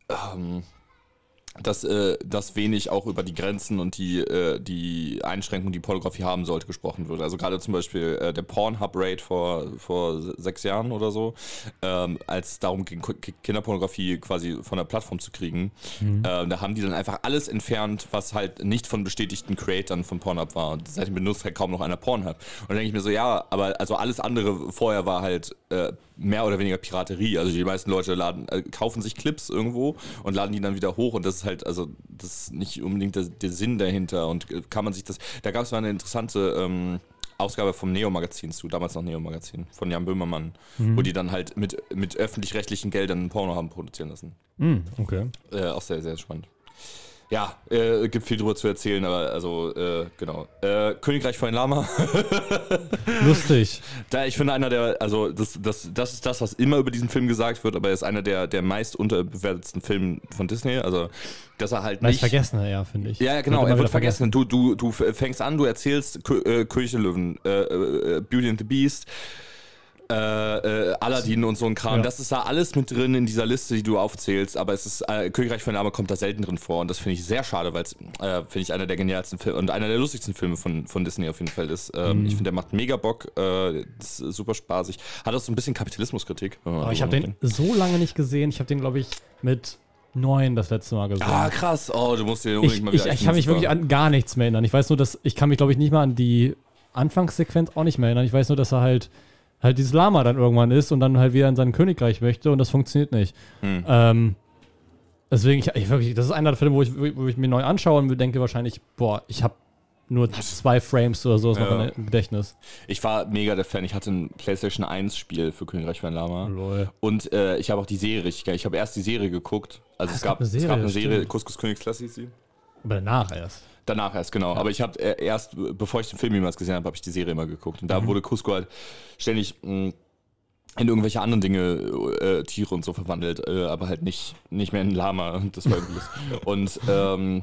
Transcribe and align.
ähm, 0.09 0.65
dass, 1.63 1.85
äh, 1.85 2.17
dass 2.25 2.57
wenig 2.57 2.91
auch 2.91 3.07
über 3.07 3.23
die 3.23 3.35
Grenzen 3.35 3.81
und 3.81 3.97
die, 3.99 4.19
äh, 4.21 4.61
die 4.61 5.21
Einschränkungen, 5.25 5.73
die 5.73 5.81
Pornografie 5.81 6.25
haben 6.25 6.45
sollte, 6.45 6.67
gesprochen 6.67 7.09
wird. 7.09 7.21
Also 7.23 7.37
gerade 7.37 7.59
zum 7.61 7.73
Beispiel 7.73 8.19
äh, 8.21 8.33
der 8.33 8.43
Pornhub-Raid 8.43 9.21
vor, 9.21 9.67
vor 9.79 10.21
se- 10.21 10.35
sechs 10.39 10.63
Jahren 10.63 10.93
oder 10.93 11.11
so, 11.11 11.35
ähm, 11.83 12.19
als 12.27 12.53
es 12.53 12.59
darum 12.59 12.85
ging, 12.85 13.03
Ki- 13.03 13.35
Kinderpornografie 13.43 14.19
quasi 14.19 14.59
von 14.63 14.79
der 14.79 14.85
Plattform 14.85 15.19
zu 15.19 15.31
kriegen, 15.31 15.71
äh, 16.01 16.47
da 16.47 16.61
haben 16.61 16.75
die 16.75 16.83
dann 16.83 16.93
einfach 16.93 17.21
alles 17.23 17.49
entfernt, 17.49 18.07
was 18.11 18.35
halt 18.35 18.65
nicht 18.65 18.87
von 18.87 19.05
bestätigten 19.05 19.57
Creatern 19.57 20.05
von 20.05 20.21
Pornhub 20.21 20.55
war. 20.55 20.73
Und 20.73 20.89
seitdem 20.89 21.15
benutzt 21.15 21.45
halt 21.45 21.55
kaum 21.55 21.71
noch 21.71 21.81
einer 21.81 21.97
Pornhub. 21.97 22.37
Und 22.63 22.69
dann 22.71 22.77
denke 22.77 22.89
ich 22.89 22.93
mir 22.93 23.01
so, 23.01 23.11
ja, 23.11 23.45
aber 23.51 23.81
also 23.81 23.97
alles 23.97 24.21
andere 24.21 24.73
vorher 24.73 25.07
war 25.07 25.23
halt 25.23 25.55
äh, 25.71 25.93
mehr 26.17 26.47
oder 26.47 26.59
weniger 26.59 26.79
Piraterie. 26.79 27.39
Also 27.39 27.53
die 27.53 27.65
meisten 27.65 27.91
Leute 27.91 28.15
laden, 28.15 28.49
äh, 28.49 28.63
kaufen 28.63 29.03
sich 29.03 29.15
Clips 29.15 29.51
irgendwo 29.51 29.97
und 30.23 30.35
laden 30.35 30.53
die 30.53 30.61
dann 30.61 30.75
wieder 30.75 30.97
hoch 30.97 31.15
und 31.15 31.25
das 31.25 31.37
ist 31.37 31.45
halt, 31.45 31.67
also 31.67 31.89
das 32.09 32.43
ist 32.43 32.53
nicht 32.53 32.83
unbedingt 32.83 33.17
der, 33.17 33.25
der 33.25 33.51
Sinn 33.51 33.79
dahinter 33.79 34.29
und 34.29 34.51
äh, 34.51 34.63
kann 34.69 34.85
man 34.85 34.95
sich 34.95 35.05
das, 35.05 35.19
da 35.43 35.51
gab 35.51 35.63
es 35.65 35.73
mal 35.73 35.79
eine 35.79 35.91
interessante 35.91 36.57
ähm, 36.59 37.01
Ausgabe 37.39 37.75
vom 37.75 37.93
Neo-Magazin 37.93 38.51
zu, 38.51 38.67
damals 38.69 38.95
noch 38.95 39.03
Neo-Magazin, 39.03 39.67
von 39.71 39.91
Jan 39.91 40.07
Böhmermann, 40.07 40.53
wo 40.79 41.03
die 41.03 41.13
dann 41.13 41.33
halt 41.33 41.55
mit, 41.55 41.77
mit 41.95 42.17
öffentlich-rechtlichen 42.17 42.91
Geldern 42.91 43.25
ein 43.25 43.29
Porno 43.29 43.55
haben 43.55 43.69
produzieren 43.69 44.09
lassen. 44.09 44.33
Hm, 44.59 44.85
okay. 44.97 45.27
Äh, 45.53 45.67
auch 45.67 45.83
sehr, 45.83 46.01
sehr 46.01 46.17
spannend. 46.17 46.49
Ja, 47.29 47.55
äh, 47.71 48.09
gibt 48.09 48.25
viel 48.25 48.37
drüber 48.37 48.55
zu 48.55 48.69
erzählen, 48.69 49.05
aber 49.05 49.33
also, 49.33 49.75
äh, 49.75 50.07
genau. 50.17 50.47
Äh, 50.61 50.95
Königreich 50.95 51.37
von 51.37 51.53
Lama. 51.53 51.89
Lustig. 53.25 53.83
Da, 54.11 54.27
ich 54.27 54.37
finde 54.37 54.53
einer 54.53 54.69
der, 54.69 54.97
also 55.01 55.31
das, 55.31 55.59
das, 55.61 55.91
das 55.93 56.13
ist 56.13 56.25
das, 56.25 56.41
was 56.41 56.53
immer 56.53 56.77
über 56.77 56.93
diesen 56.93 57.09
Film 57.09 57.27
gesagt 57.27 57.65
wird, 57.65 57.75
aber 57.75 57.89
er 57.89 57.95
ist 57.95 58.05
einer 58.05 58.23
der, 58.23 58.47
der 58.47 58.63
meist 58.63 58.95
unterbewertetsten 58.95 59.83
Filme 59.83 60.21
von 60.37 60.47
Disney. 60.47 60.77
Also, 60.77 61.09
dass 61.59 61.73
er 61.73 61.83
halt 61.83 62.01
Meist 62.01 62.13
nicht. 62.13 62.21
vergessen, 62.21 62.65
ja, 62.65 62.85
finde 62.85 63.11
ich. 63.11 63.19
Ja, 63.19 63.41
genau, 63.41 63.63
immer 63.63 63.71
er 63.71 63.79
wird 63.79 63.91
vergessen. 63.91 64.31
Du, 64.31 64.45
du, 64.45 64.77
du 64.77 64.93
fängst 64.93 65.43
an, 65.43 65.57
du 65.57 65.65
erzählst 65.65 66.23
Kö 66.23 66.39
äh, 66.43 66.65
König 66.65 66.93
der 66.93 67.01
Löwen, 67.01 67.39
äh, 67.45 67.63
äh, 67.63 68.21
Beauty 68.21 68.51
and 68.51 68.59
the 68.61 68.65
Beast, 68.65 69.07
äh, 70.11 70.91
äh, 70.91 70.95
Aladdin 71.01 71.45
und 71.45 71.57
so 71.57 71.67
ein 71.67 71.75
Kram. 71.75 71.97
Ja. 71.99 72.03
Das 72.03 72.21
ist 72.21 72.33
da 72.33 72.43
alles 72.43 72.75
mit 72.75 72.91
drin 72.91 73.15
in 73.15 73.27
dieser 73.27 73.47
Liste, 73.47 73.75
die 73.75 73.83
du 73.83 73.99
aufzählst, 73.99 74.57
aber 74.57 74.73
es 74.73 74.87
ist, 74.87 75.03
äh, 75.03 75.31
Königreich 75.31 75.63
von 75.63 75.75
Name 75.75 75.91
kommt 75.91 76.11
da 76.11 76.17
selten 76.17 76.43
drin 76.43 76.59
vor 76.59 76.81
und 76.81 76.89
das 76.89 76.99
finde 76.99 77.13
ich 77.15 77.25
sehr 77.25 77.45
schade, 77.45 77.75
weil 77.75 77.83
es, 77.83 77.93
äh, 78.21 78.43
finde 78.49 78.61
ich, 78.61 78.73
einer 78.73 78.87
der 78.87 78.97
genialsten 78.97 79.39
Filme 79.39 79.59
und 79.59 79.71
einer 79.71 79.89
der 79.89 79.99
lustigsten 79.99 80.35
Filme 80.35 80.57
von, 80.57 80.87
von 80.87 81.05
Disney 81.05 81.29
auf 81.29 81.41
jeden 81.41 81.53
Fall 81.53 81.71
ist. 81.71 81.93
Ähm, 81.95 82.17
Mhm. 82.17 82.27
Ich 82.27 82.33
finde, 82.33 82.45
der 82.45 82.53
macht 82.53 82.73
mega 82.73 82.97
Bock, 82.97 83.31
äh, 83.37 83.81
ist 84.01 84.19
super 84.19 84.55
spaßig. 84.55 84.99
Hat 85.25 85.35
auch 85.35 85.41
so 85.41 85.53
ein 85.53 85.55
bisschen 85.55 85.75
Kapitalismuskritik. 85.75 86.59
Aber 86.65 86.93
ich 86.93 87.03
habe 87.03 87.21
den 87.21 87.35
so 87.41 87.75
lange 87.75 87.99
nicht 87.99 88.15
gesehen. 88.15 88.51
Ich 88.51 88.59
habe 88.59 88.69
den, 88.69 88.81
glaube 88.81 88.99
ich, 89.01 89.09
mit 89.43 89.79
neun 90.15 90.57
das 90.57 90.71
letzte 90.71 90.95
Mal 90.95 91.09
gesehen. 91.09 91.27
Ah, 91.29 91.51
krass. 91.51 91.93
Oh, 91.95 92.17
du 92.17 92.25
musst 92.25 92.45
dir 92.45 92.57
unbedingt 92.57 92.79
ich, 92.79 92.83
mal 92.83 92.95
ich, 92.95 93.05
wieder 93.05 93.13
ich 93.13 93.25
kann 93.25 93.35
mich 93.35 93.47
wirklich 93.47 93.69
an 93.69 93.89
gar 93.89 94.09
nichts 94.09 94.37
mehr 94.37 94.45
erinnern. 94.47 94.65
Ich 94.65 94.73
weiß 94.73 94.89
nur, 94.89 94.97
dass 94.97 95.19
ich 95.23 95.35
kann 95.35 95.49
mich, 95.51 95.59
glaube 95.59 95.73
ich, 95.73 95.79
nicht 95.79 95.93
mal 95.93 96.03
an 96.03 96.15
die 96.15 96.57
Anfangssequenz 96.93 97.71
auch 97.75 97.85
nicht 97.85 97.99
mehr 97.99 98.09
erinnern. 98.09 98.25
Ich 98.25 98.33
weiß 98.33 98.49
nur, 98.49 98.57
dass 98.57 98.73
er 98.73 98.81
halt 98.81 99.11
halt 99.63 99.79
dieses 99.79 99.93
Lama 99.93 100.23
dann 100.25 100.37
irgendwann 100.37 100.71
ist 100.71 100.93
und 100.93 101.01
dann 101.01 101.19
halt 101.19 101.33
wieder 101.33 101.49
in 101.49 101.57
sein 101.57 101.73
Königreich 101.73 102.21
möchte 102.21 102.51
und 102.53 102.59
das 102.59 102.71
funktioniert 102.71 103.13
nicht. 103.13 103.35
Hm. 103.61 103.85
Ähm, 103.89 104.35
deswegen, 105.31 105.61
ich, 105.61 105.69
ich 105.75 105.89
wirklich, 105.89 106.15
das 106.15 106.27
ist 106.27 106.33
einer 106.33 106.51
der 106.51 106.57
Filme, 106.59 106.77
wo 106.77 106.83
ich, 106.83 106.95
wo 107.17 107.27
ich 107.27 107.37
mir 107.37 107.49
neu 107.49 107.63
anschaue 107.65 107.99
und 107.99 108.07
mir 108.07 108.17
denke 108.17 108.41
wahrscheinlich, 108.41 108.81
boah, 108.97 109.23
ich 109.29 109.43
habe 109.43 109.55
nur 110.09 110.31
zwei 110.31 110.81
Frames 110.81 111.27
oder 111.27 111.39
so 111.39 111.51
noch 111.53 111.59
Ja. 111.59 111.85
im 111.87 112.05
Gedächtnis. 112.07 112.57
Ich 112.87 113.03
war 113.03 113.27
mega 113.27 113.57
der 113.57 113.65
Fan. 113.65 113.83
Ich 113.83 113.93
hatte 113.93 114.13
ein 114.13 114.31
PlayStation 114.39 114.85
1 114.87 115.17
Spiel 115.17 115.51
für 115.51 115.67
Königreich 115.67 116.01
von 116.01 116.15
Lama. 116.15 116.47
Lol. 116.47 116.91
Und 117.01 117.33
äh, 117.33 117.57
ich 117.57 117.71
habe 117.73 117.81
auch 117.81 117.87
die 117.87 117.97
Serie 117.97 118.25
richtig 118.25 118.45
geil. 118.45 118.55
Ich 118.55 118.65
habe 118.67 118.77
erst 118.77 118.95
die 118.95 119.01
Serie 119.03 119.31
geguckt. 119.31 119.81
Also 119.99 120.13
Ah, 120.13 120.17
es, 120.17 120.23
gab, 120.23 120.39
eine 120.39 120.47
es 120.47 120.53
gab 120.53 120.61
Serie, 120.61 120.75
eine 120.79 120.89
Serie. 120.91 121.27
Couscous 121.27 121.59
Königsklasse 121.59 122.05
hieß 122.05 122.15
sie. 122.15 122.29
Aber 122.85 122.95
danach 122.97 123.35
erst. 123.35 123.65
Danach 123.87 124.15
erst, 124.15 124.33
genau. 124.33 124.55
Aber 124.55 124.71
ich 124.71 124.81
habe 124.81 124.99
äh, 124.99 125.25
erst, 125.25 125.55
äh, 125.55 125.73
bevor 125.73 126.01
ich 126.01 126.09
den 126.11 126.19
Film 126.19 126.35
jemals 126.35 126.57
gesehen 126.57 126.75
habe, 126.75 126.87
habe 126.87 126.97
ich 126.97 127.03
die 127.03 127.11
Serie 127.11 127.33
immer 127.33 127.47
geguckt. 127.47 127.81
Und 127.83 127.89
da 127.89 128.01
Mhm. 128.01 128.07
wurde 128.09 128.21
Cusco 128.21 128.53
halt 128.53 128.69
ständig 129.17 129.55
mh, 129.63 129.93
in 130.79 130.89
irgendwelche 130.89 131.21
anderen 131.21 131.41
Dinge, 131.41 131.61
äh, 132.21 132.43
Tiere 132.43 132.75
und 132.75 132.85
so 132.85 132.93
verwandelt, 132.93 133.47
äh, 133.49 133.65
aber 133.65 133.89
halt 133.89 134.03
nicht, 134.03 134.35
nicht 134.51 134.73
mehr 134.73 134.83
in 134.83 134.91
Lama. 134.91 135.37
Und 135.37 135.57
das 135.57 135.71
war 135.71 135.77
irgendwie 135.79 135.95
lustig. 135.95 136.21
Und 136.47 136.81
ähm, 136.89 137.43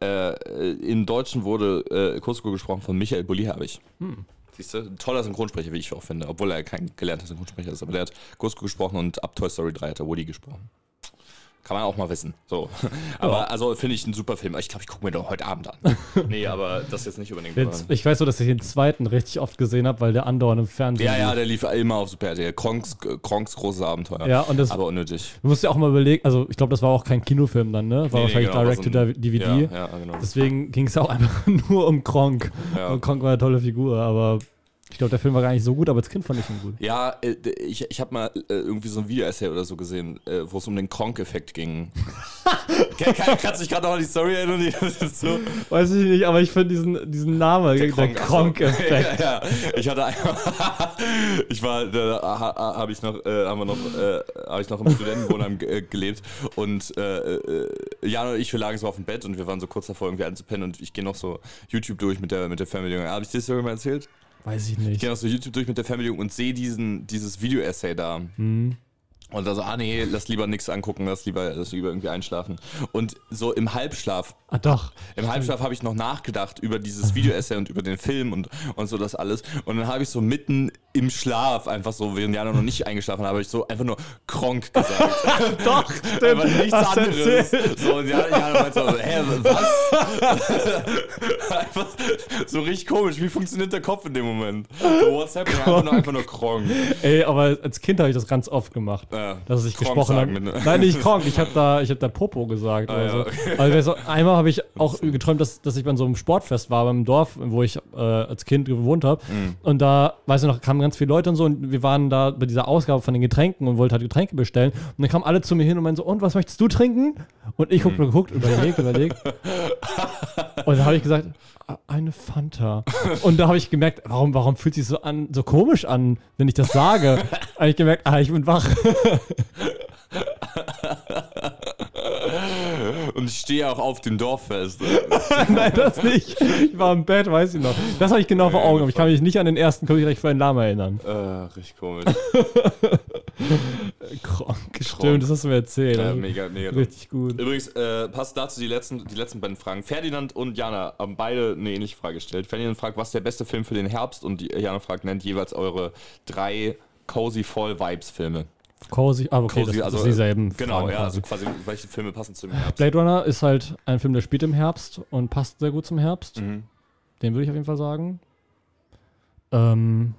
äh, 0.00 0.70
im 0.72 1.04
Deutschen 1.04 1.42
wurde 1.44 1.84
äh, 2.16 2.20
Cusco 2.20 2.50
gesprochen 2.52 2.80
von 2.82 2.96
Michael 2.96 3.24
Bulli-Herbig. 3.24 3.80
Hm. 3.98 4.24
Siehst 4.56 4.72
du? 4.74 4.82
Toller 4.96 5.22
Synchronsprecher, 5.24 5.72
wie 5.72 5.78
ich 5.78 5.92
auch 5.92 6.02
finde. 6.02 6.28
Obwohl 6.28 6.50
er 6.52 6.62
kein 6.62 6.90
gelernter 6.96 7.26
Synchronsprecher 7.26 7.72
ist. 7.72 7.82
Aber 7.82 7.92
der 7.92 8.02
hat 8.02 8.12
Cusco 8.38 8.62
gesprochen 8.62 8.96
und 8.96 9.22
ab 9.22 9.34
Toy 9.36 9.50
Story 9.50 9.72
3 9.72 9.90
hat 9.90 10.00
er 10.00 10.06
Woody 10.06 10.24
gesprochen. 10.24 10.70
Kann 11.64 11.76
man 11.76 11.84
auch 11.84 11.96
mal 11.96 12.08
wissen. 12.08 12.34
So. 12.46 12.68
Aber 13.18 13.50
also 13.50 13.74
finde 13.74 13.94
ich 13.94 14.04
einen 14.04 14.14
super 14.14 14.36
Film. 14.36 14.56
Ich 14.58 14.68
glaube, 14.68 14.82
ich 14.82 14.88
gucke 14.88 15.04
mir 15.04 15.10
doch 15.10 15.30
heute 15.30 15.44
Abend 15.44 15.68
an. 15.68 15.96
nee, 16.28 16.46
aber 16.46 16.82
das 16.90 17.04
jetzt 17.04 17.18
nicht 17.18 17.32
unbedingt. 17.32 17.56
Jetzt, 17.56 17.86
ich 17.90 18.04
weiß 18.04 18.18
so, 18.18 18.24
dass 18.24 18.40
ich 18.40 18.46
den 18.46 18.60
zweiten 18.60 19.06
richtig 19.06 19.40
oft 19.40 19.58
gesehen 19.58 19.86
habe, 19.86 20.00
weil 20.00 20.12
der 20.12 20.26
andauernd 20.26 20.60
im 20.60 20.66
Fernsehen 20.66 21.06
ja, 21.06 21.16
ja, 21.16 21.26
lief. 21.28 21.34
der 21.60 21.72
lief 21.72 21.80
immer 21.80 21.96
auf 21.96 22.08
Super 22.08 22.28
RTL. 22.28 22.52
Kronks, 22.52 22.96
Kronks 23.22 23.54
großes 23.56 23.82
Abenteuer. 23.82 24.26
Ja, 24.26 24.40
und 24.42 24.58
das 24.58 24.70
aber 24.70 24.86
unnötig. 24.86 25.34
Du 25.42 25.48
musst 25.48 25.62
ja 25.62 25.70
auch 25.70 25.76
mal 25.76 25.90
überlegen, 25.90 26.24
also 26.24 26.46
ich 26.48 26.56
glaube, 26.56 26.70
das 26.70 26.82
war 26.82 26.90
auch 26.90 27.04
kein 27.04 27.24
Kinofilm 27.24 27.72
dann, 27.72 27.88
ne? 27.88 27.96
War 27.96 28.02
Nee, 28.02 28.08
nee, 28.08 28.22
wahrscheinlich 28.22 28.50
genau, 28.50 28.64
war 28.66 28.74
so 28.74 28.82
ein- 28.82 28.90
Direct-to-DVD. 28.92 29.44
Ja, 29.44 29.86
ja, 29.86 29.98
genau. 29.98 30.14
Deswegen 30.20 30.72
ging 30.72 30.86
es 30.86 30.96
auch 30.96 31.08
einfach 31.10 31.46
nur 31.46 31.86
um 31.86 32.02
Kronk. 32.02 32.50
Ja. 32.76 32.88
Und 32.88 33.00
Kronk 33.00 33.22
war 33.22 33.30
eine 33.30 33.38
tolle 33.38 33.60
Figur, 33.60 33.98
aber 33.98 34.38
ich 34.90 34.98
glaube, 34.98 35.10
der 35.10 35.18
Film 35.18 35.34
war 35.34 35.42
gar 35.42 35.52
nicht 35.52 35.64
so 35.64 35.74
gut, 35.74 35.88
aber 35.88 35.98
als 35.98 36.08
Kind 36.08 36.24
fand 36.24 36.40
ich 36.40 36.48
ihn 36.50 36.60
gut. 36.62 36.74
Ja, 36.80 37.14
äh, 37.22 37.36
ich, 37.66 37.86
ich 37.90 38.00
habe 38.00 38.12
mal 38.14 38.26
äh, 38.34 38.40
irgendwie 38.54 38.88
so 38.88 39.00
ein 39.00 39.08
Video-Essay 39.08 39.48
oder 39.48 39.64
so 39.64 39.76
gesehen, 39.76 40.18
äh, 40.26 40.40
wo 40.44 40.58
es 40.58 40.66
um 40.66 40.76
den 40.76 40.88
Kronk-Effekt 40.88 41.54
ging. 41.54 41.90
Kann- 42.98 43.14
kann- 43.14 43.38
Kannst 43.38 43.60
du 43.60 43.64
dich 43.64 43.68
gerade 43.70 43.86
noch 43.86 43.94
an 43.94 43.98
die 44.00 44.04
Story 44.04 44.34
erinnern? 44.34 44.60
Die- 44.60 44.70
so, 45.08 45.38
Weiß 45.70 45.90
ich 45.92 46.04
nicht, 46.04 46.24
aber 46.26 46.40
ich 46.40 46.50
finde 46.50 46.68
diesen, 46.68 47.10
diesen 47.10 47.38
Namen, 47.38 47.76
der, 47.76 47.90
Kronk- 47.90 48.16
Kronk-Effekt. 48.16 49.20
ja, 49.20 49.40
ja. 49.42 49.42
Ich 49.76 49.88
hatte 49.88 50.04
einmal, 50.04 50.36
ich 51.48 51.62
war, 51.62 51.86
da 51.86 52.20
ha- 52.22 52.76
habe 52.76 52.92
ich 52.92 53.00
noch, 53.02 53.24
äh, 53.24 53.46
haben 53.46 53.58
wir 53.60 53.64
noch, 53.64 53.76
äh, 53.76 54.20
habe 54.48 54.62
ich 54.62 54.68
noch 54.68 54.80
im 54.80 54.90
Studentenwohnheim 54.90 55.58
ge- 55.58 55.82
gelebt 55.88 56.22
und 56.56 56.96
äh, 56.96 57.38
Jan 58.02 58.28
und 58.34 58.40
ich, 58.40 58.52
wir 58.52 58.60
lagen 58.60 58.76
so 58.78 58.86
auf 58.88 58.96
dem 58.96 59.04
Bett 59.04 59.24
und 59.24 59.38
wir 59.38 59.46
waren 59.46 59.60
so 59.60 59.66
kurz 59.66 59.86
davor 59.86 60.08
irgendwie 60.08 60.24
anzupennen 60.24 60.64
und 60.64 60.80
ich 60.80 60.92
gehe 60.92 61.04
noch 61.04 61.14
so 61.14 61.38
YouTube 61.68 61.98
durch 61.98 62.20
mit 62.20 62.30
der 62.32 62.48
mit 62.48 62.60
der 62.60 62.66
Fernbedienung. 62.66 63.06
Habe 63.06 63.24
ich 63.24 63.30
dir 63.30 63.38
das 63.38 63.44
Story 63.44 63.62
mal 63.62 63.70
erzählt? 63.70 64.08
Weiß 64.44 64.66
ich 64.68 64.72
Ich 64.72 64.78
nicht. 64.78 65.00
gehe 65.00 65.10
noch 65.10 65.16
so 65.16 65.26
YouTube 65.26 65.52
durch 65.52 65.66
mit 65.68 65.76
der 65.78 65.84
Fernbedienung 65.84 66.18
und 66.18 66.32
sehe 66.32 66.54
diesen 66.54 67.06
dieses 67.06 67.40
Video-Essay 67.42 67.94
da. 67.94 68.20
Hm. 68.36 68.76
Und 69.32 69.46
da 69.46 69.54
so, 69.54 69.62
ah 69.62 69.76
nee, 69.76 70.02
lass 70.10 70.26
lieber 70.26 70.48
nichts 70.48 70.68
angucken, 70.68 71.06
lass 71.06 71.24
lieber, 71.24 71.54
lass 71.54 71.70
lieber 71.70 71.86
irgendwie 71.86 72.08
einschlafen. 72.08 72.56
Und 72.90 73.14
so 73.30 73.52
im 73.52 73.74
Halbschlaf 73.74 74.34
Ah, 74.48 74.58
doch. 74.58 74.92
im 75.14 75.28
Halbschlaf 75.28 75.60
habe 75.60 75.72
ich 75.72 75.84
noch 75.84 75.94
nachgedacht 75.94 76.58
über 76.58 76.80
dieses 76.80 77.14
Video-Essay 77.14 77.54
und 77.56 77.68
über 77.68 77.82
den 77.82 77.96
Film 77.96 78.32
und, 78.32 78.48
und 78.74 78.88
so 78.88 78.98
das 78.98 79.14
alles. 79.14 79.42
Und 79.66 79.76
dann 79.76 79.86
habe 79.86 80.02
ich 80.02 80.08
so 80.08 80.20
mitten 80.20 80.72
im 80.92 81.10
Schlaf, 81.10 81.68
einfach 81.68 81.92
so, 81.92 82.16
während 82.16 82.34
Jana 82.34 82.52
noch 82.52 82.62
nicht 82.62 82.86
eingeschlafen 82.86 83.24
habe, 83.24 83.40
ich 83.40 83.48
so 83.48 83.66
einfach 83.68 83.84
nur 83.84 83.96
Kronk 84.26 84.72
gesagt. 84.72 85.14
Doch, 85.64 85.84
einfach 86.22 86.44
nichts 86.44 86.72
Hast 86.72 86.98
anderes. 86.98 87.50
So, 87.76 87.94
und 87.96 88.08
Jana, 88.08 88.28
Jana 88.28 88.62
meinte 88.62 88.80
so, 88.80 88.98
hä, 88.98 89.20
was? 89.42 91.50
einfach 91.50 91.86
so 92.46 92.60
richtig 92.60 92.86
komisch. 92.86 93.20
Wie 93.20 93.28
funktioniert 93.28 93.72
der 93.72 93.80
Kopf 93.80 94.06
in 94.06 94.14
dem 94.14 94.24
Moment? 94.24 94.66
So, 94.80 95.12
what's 95.12 95.36
happening? 95.36 95.58
Einfach 95.60 95.84
nur, 95.84 95.92
einfach 95.92 96.12
nur 96.12 96.26
Kronk. 96.26 96.66
Ey, 97.02 97.24
aber 97.24 97.56
als 97.62 97.80
Kind 97.80 98.00
habe 98.00 98.08
ich 98.08 98.14
das 98.14 98.26
ganz 98.26 98.48
oft 98.48 98.72
gemacht. 98.72 99.08
Ja, 99.12 99.36
Dass 99.46 99.64
ich 99.64 99.74
Kronk 99.76 99.94
gesprochen 99.94 100.16
habe. 100.16 100.40
mit- 100.40 100.64
Nein, 100.64 100.80
nicht 100.80 101.00
Kronk, 101.00 101.24
ich 101.26 101.38
habe 101.38 101.50
da, 101.54 101.80
ich 101.80 101.90
hab 101.90 101.98
da 102.00 102.08
Popo 102.08 102.46
gesagt 102.46 102.90
Ah, 102.90 102.94
oder 102.94 103.04
ja, 103.04 103.10
so. 103.12 103.20
okay. 103.20 103.54
Aber 103.58 103.92
auch, 103.92 104.08
einmal 104.08 104.36
habe 104.36 104.50
ich 104.50 104.62
auch 104.78 105.00
geträumt, 105.00 105.40
dass, 105.40 105.60
dass 105.60 105.76
ich 105.76 105.84
bei 105.84 105.94
so 105.96 106.04
einem 106.04 106.16
Sportfest 106.16 106.70
war, 106.70 106.84
beim 106.84 107.04
Dorf, 107.04 107.30
wo 107.36 107.62
ich 107.62 107.76
äh, 107.94 107.98
als 108.00 108.44
Kind 108.44 108.66
gewohnt 108.68 109.04
habe. 109.04 109.22
Mhm. 109.28 109.56
Und 109.62 109.78
da, 109.80 110.14
weiß 110.26 110.42
ich 110.42 110.48
noch, 110.48 110.60
kamen 110.80 110.90
ganz 110.90 110.96
viele 110.96 111.08
Leute 111.08 111.30
und 111.30 111.36
so 111.36 111.44
und 111.44 111.70
wir 111.70 111.82
waren 111.82 112.08
da 112.10 112.30
bei 112.30 112.46
dieser 112.46 112.66
Ausgabe 112.66 113.02
von 113.02 113.12
den 113.14 113.20
Getränken 113.20 113.68
und 113.68 113.76
wollten 113.76 113.92
halt 113.92 114.02
Getränke 114.02 114.34
bestellen. 114.34 114.72
Und 114.72 115.02
dann 115.02 115.08
kamen 115.10 115.24
alle 115.24 115.40
zu 115.42 115.54
mir 115.54 115.64
hin 115.64 115.76
und 115.76 115.84
meinten 115.84 115.96
so, 115.98 116.04
und 116.04 116.22
was 116.22 116.34
möchtest 116.34 116.60
du 116.60 116.68
trinken? 116.68 117.14
Und 117.56 117.70
ich 117.72 117.82
guck 117.82 117.92
Mhm. 117.98 118.06
geguckt, 118.06 118.30
überlegt, 118.30 118.78
überlegt. 118.78 119.16
Und 120.66 120.76
dann 120.76 120.84
habe 120.84 120.96
ich 120.96 121.02
gesagt, 121.02 121.26
"Ah, 121.66 121.78
eine 121.86 122.12
Fanta. 122.12 122.84
Und 123.22 123.38
da 123.40 123.46
habe 123.48 123.56
ich 123.56 123.70
gemerkt, 123.70 124.02
warum, 124.04 124.34
warum 124.34 124.56
fühlt 124.56 124.74
sich 124.74 124.86
so 124.86 125.00
an, 125.02 125.28
so 125.32 125.42
komisch 125.42 125.84
an, 125.86 126.18
wenn 126.36 126.48
ich 126.48 126.54
das 126.54 126.68
sage. 126.68 127.18
habe 127.58 127.70
ich 127.70 127.76
gemerkt, 127.76 128.06
ah, 128.06 128.20
ich 128.20 128.30
bin 128.30 128.46
wach. 128.46 128.68
Und 133.14 133.28
ich 133.28 133.38
stehe 133.38 133.68
auch 133.68 133.78
auf 133.78 134.00
dem 134.00 134.18
Dorffest. 134.18 134.80
Nein, 135.48 135.72
das 135.74 136.02
nicht. 136.02 136.40
Ich 136.40 136.78
war 136.78 136.92
im 136.92 137.04
Bett, 137.04 137.30
weiß 137.30 137.54
ich 137.54 137.62
noch. 137.62 137.74
Das 137.98 138.10
habe 138.10 138.20
ich 138.20 138.26
genau 138.26 138.50
vor 138.50 138.64
Augen, 138.64 138.80
aber 138.80 138.88
ich 138.88 138.94
kann 138.94 139.10
mich 139.10 139.20
nicht 139.20 139.38
an 139.38 139.46
den 139.46 139.56
ersten 139.56 139.86
Königreich 139.86 140.18
für 140.18 140.28
einen 140.28 140.38
Lama 140.38 140.64
erinnern. 140.64 141.00
Äh, 141.04 141.10
richtig 141.56 141.76
komisch. 141.76 142.04
Kronk, 144.22 144.56
stimmt, 144.80 145.22
das 145.22 145.30
hast 145.30 145.44
du 145.44 145.48
mir 145.48 145.54
erzählt. 145.56 145.98
Ja, 145.98 146.14
mega, 146.14 146.48
mega. 146.48 146.70
Richtig 146.70 147.08
gut. 147.08 147.40
Übrigens, 147.40 147.68
äh, 147.68 148.08
passt 148.08 148.36
dazu 148.36 148.60
die 148.60 148.66
letzten, 148.66 149.04
die 149.06 149.14
letzten 149.14 149.40
beiden 149.40 149.56
Fragen. 149.56 149.82
Ferdinand 149.82 150.34
und 150.34 150.56
Jana 150.56 150.94
haben 150.98 151.16
beide 151.16 151.52
eine 151.58 151.70
ähnliche 151.70 151.96
Frage 151.96 152.14
gestellt. 152.14 152.46
Ferdinand 152.46 152.76
fragt, 152.76 152.96
was 152.96 153.08
ist 153.08 153.14
der 153.14 153.20
beste 153.20 153.44
Film 153.44 153.64
für 153.64 153.74
den 153.74 153.86
Herbst? 153.86 154.24
Und 154.24 154.42
Jana 154.42 154.80
fragt, 154.80 155.04
nennt 155.04 155.24
jeweils 155.24 155.52
eure 155.52 155.92
drei 156.26 156.76
Cozy 157.06 157.42
Fall 157.42 157.78
Vibes 157.78 158.10
Filme. 158.10 158.46
Cozy, 158.88 159.28
aber 159.30 159.44
okay, 159.44 159.64
Cozy, 159.64 159.78
das 159.78 159.84
also, 159.84 159.98
ist 159.98 160.04
dieselben 160.04 160.56
Genau, 160.56 160.80
Fragen 160.80 160.92
ja, 160.92 161.04
also 161.04 161.20
quasi. 161.20 161.44
quasi, 161.44 161.56
welche 161.66 161.88
Filme 161.88 162.12
passen 162.12 162.34
zum 162.34 162.50
Herbst? 162.50 162.76
Blade 162.76 162.98
Runner 162.98 163.24
ist 163.24 163.42
halt 163.42 163.76
ein 163.84 164.00
Film, 164.00 164.14
der 164.14 164.22
spielt 164.22 164.42
im 164.42 164.54
Herbst 164.54 165.00
und 165.10 165.28
passt 165.28 165.60
sehr 165.60 165.70
gut 165.70 165.86
zum 165.86 165.98
Herbst. 165.98 166.40
Mhm. 166.40 166.64
Den 167.22 167.34
würde 167.34 167.44
ich 167.44 167.50
auf 167.50 167.54
jeden 167.54 167.66
Fall 167.66 167.76
sagen. 167.76 168.20
Ähm, 169.52 170.14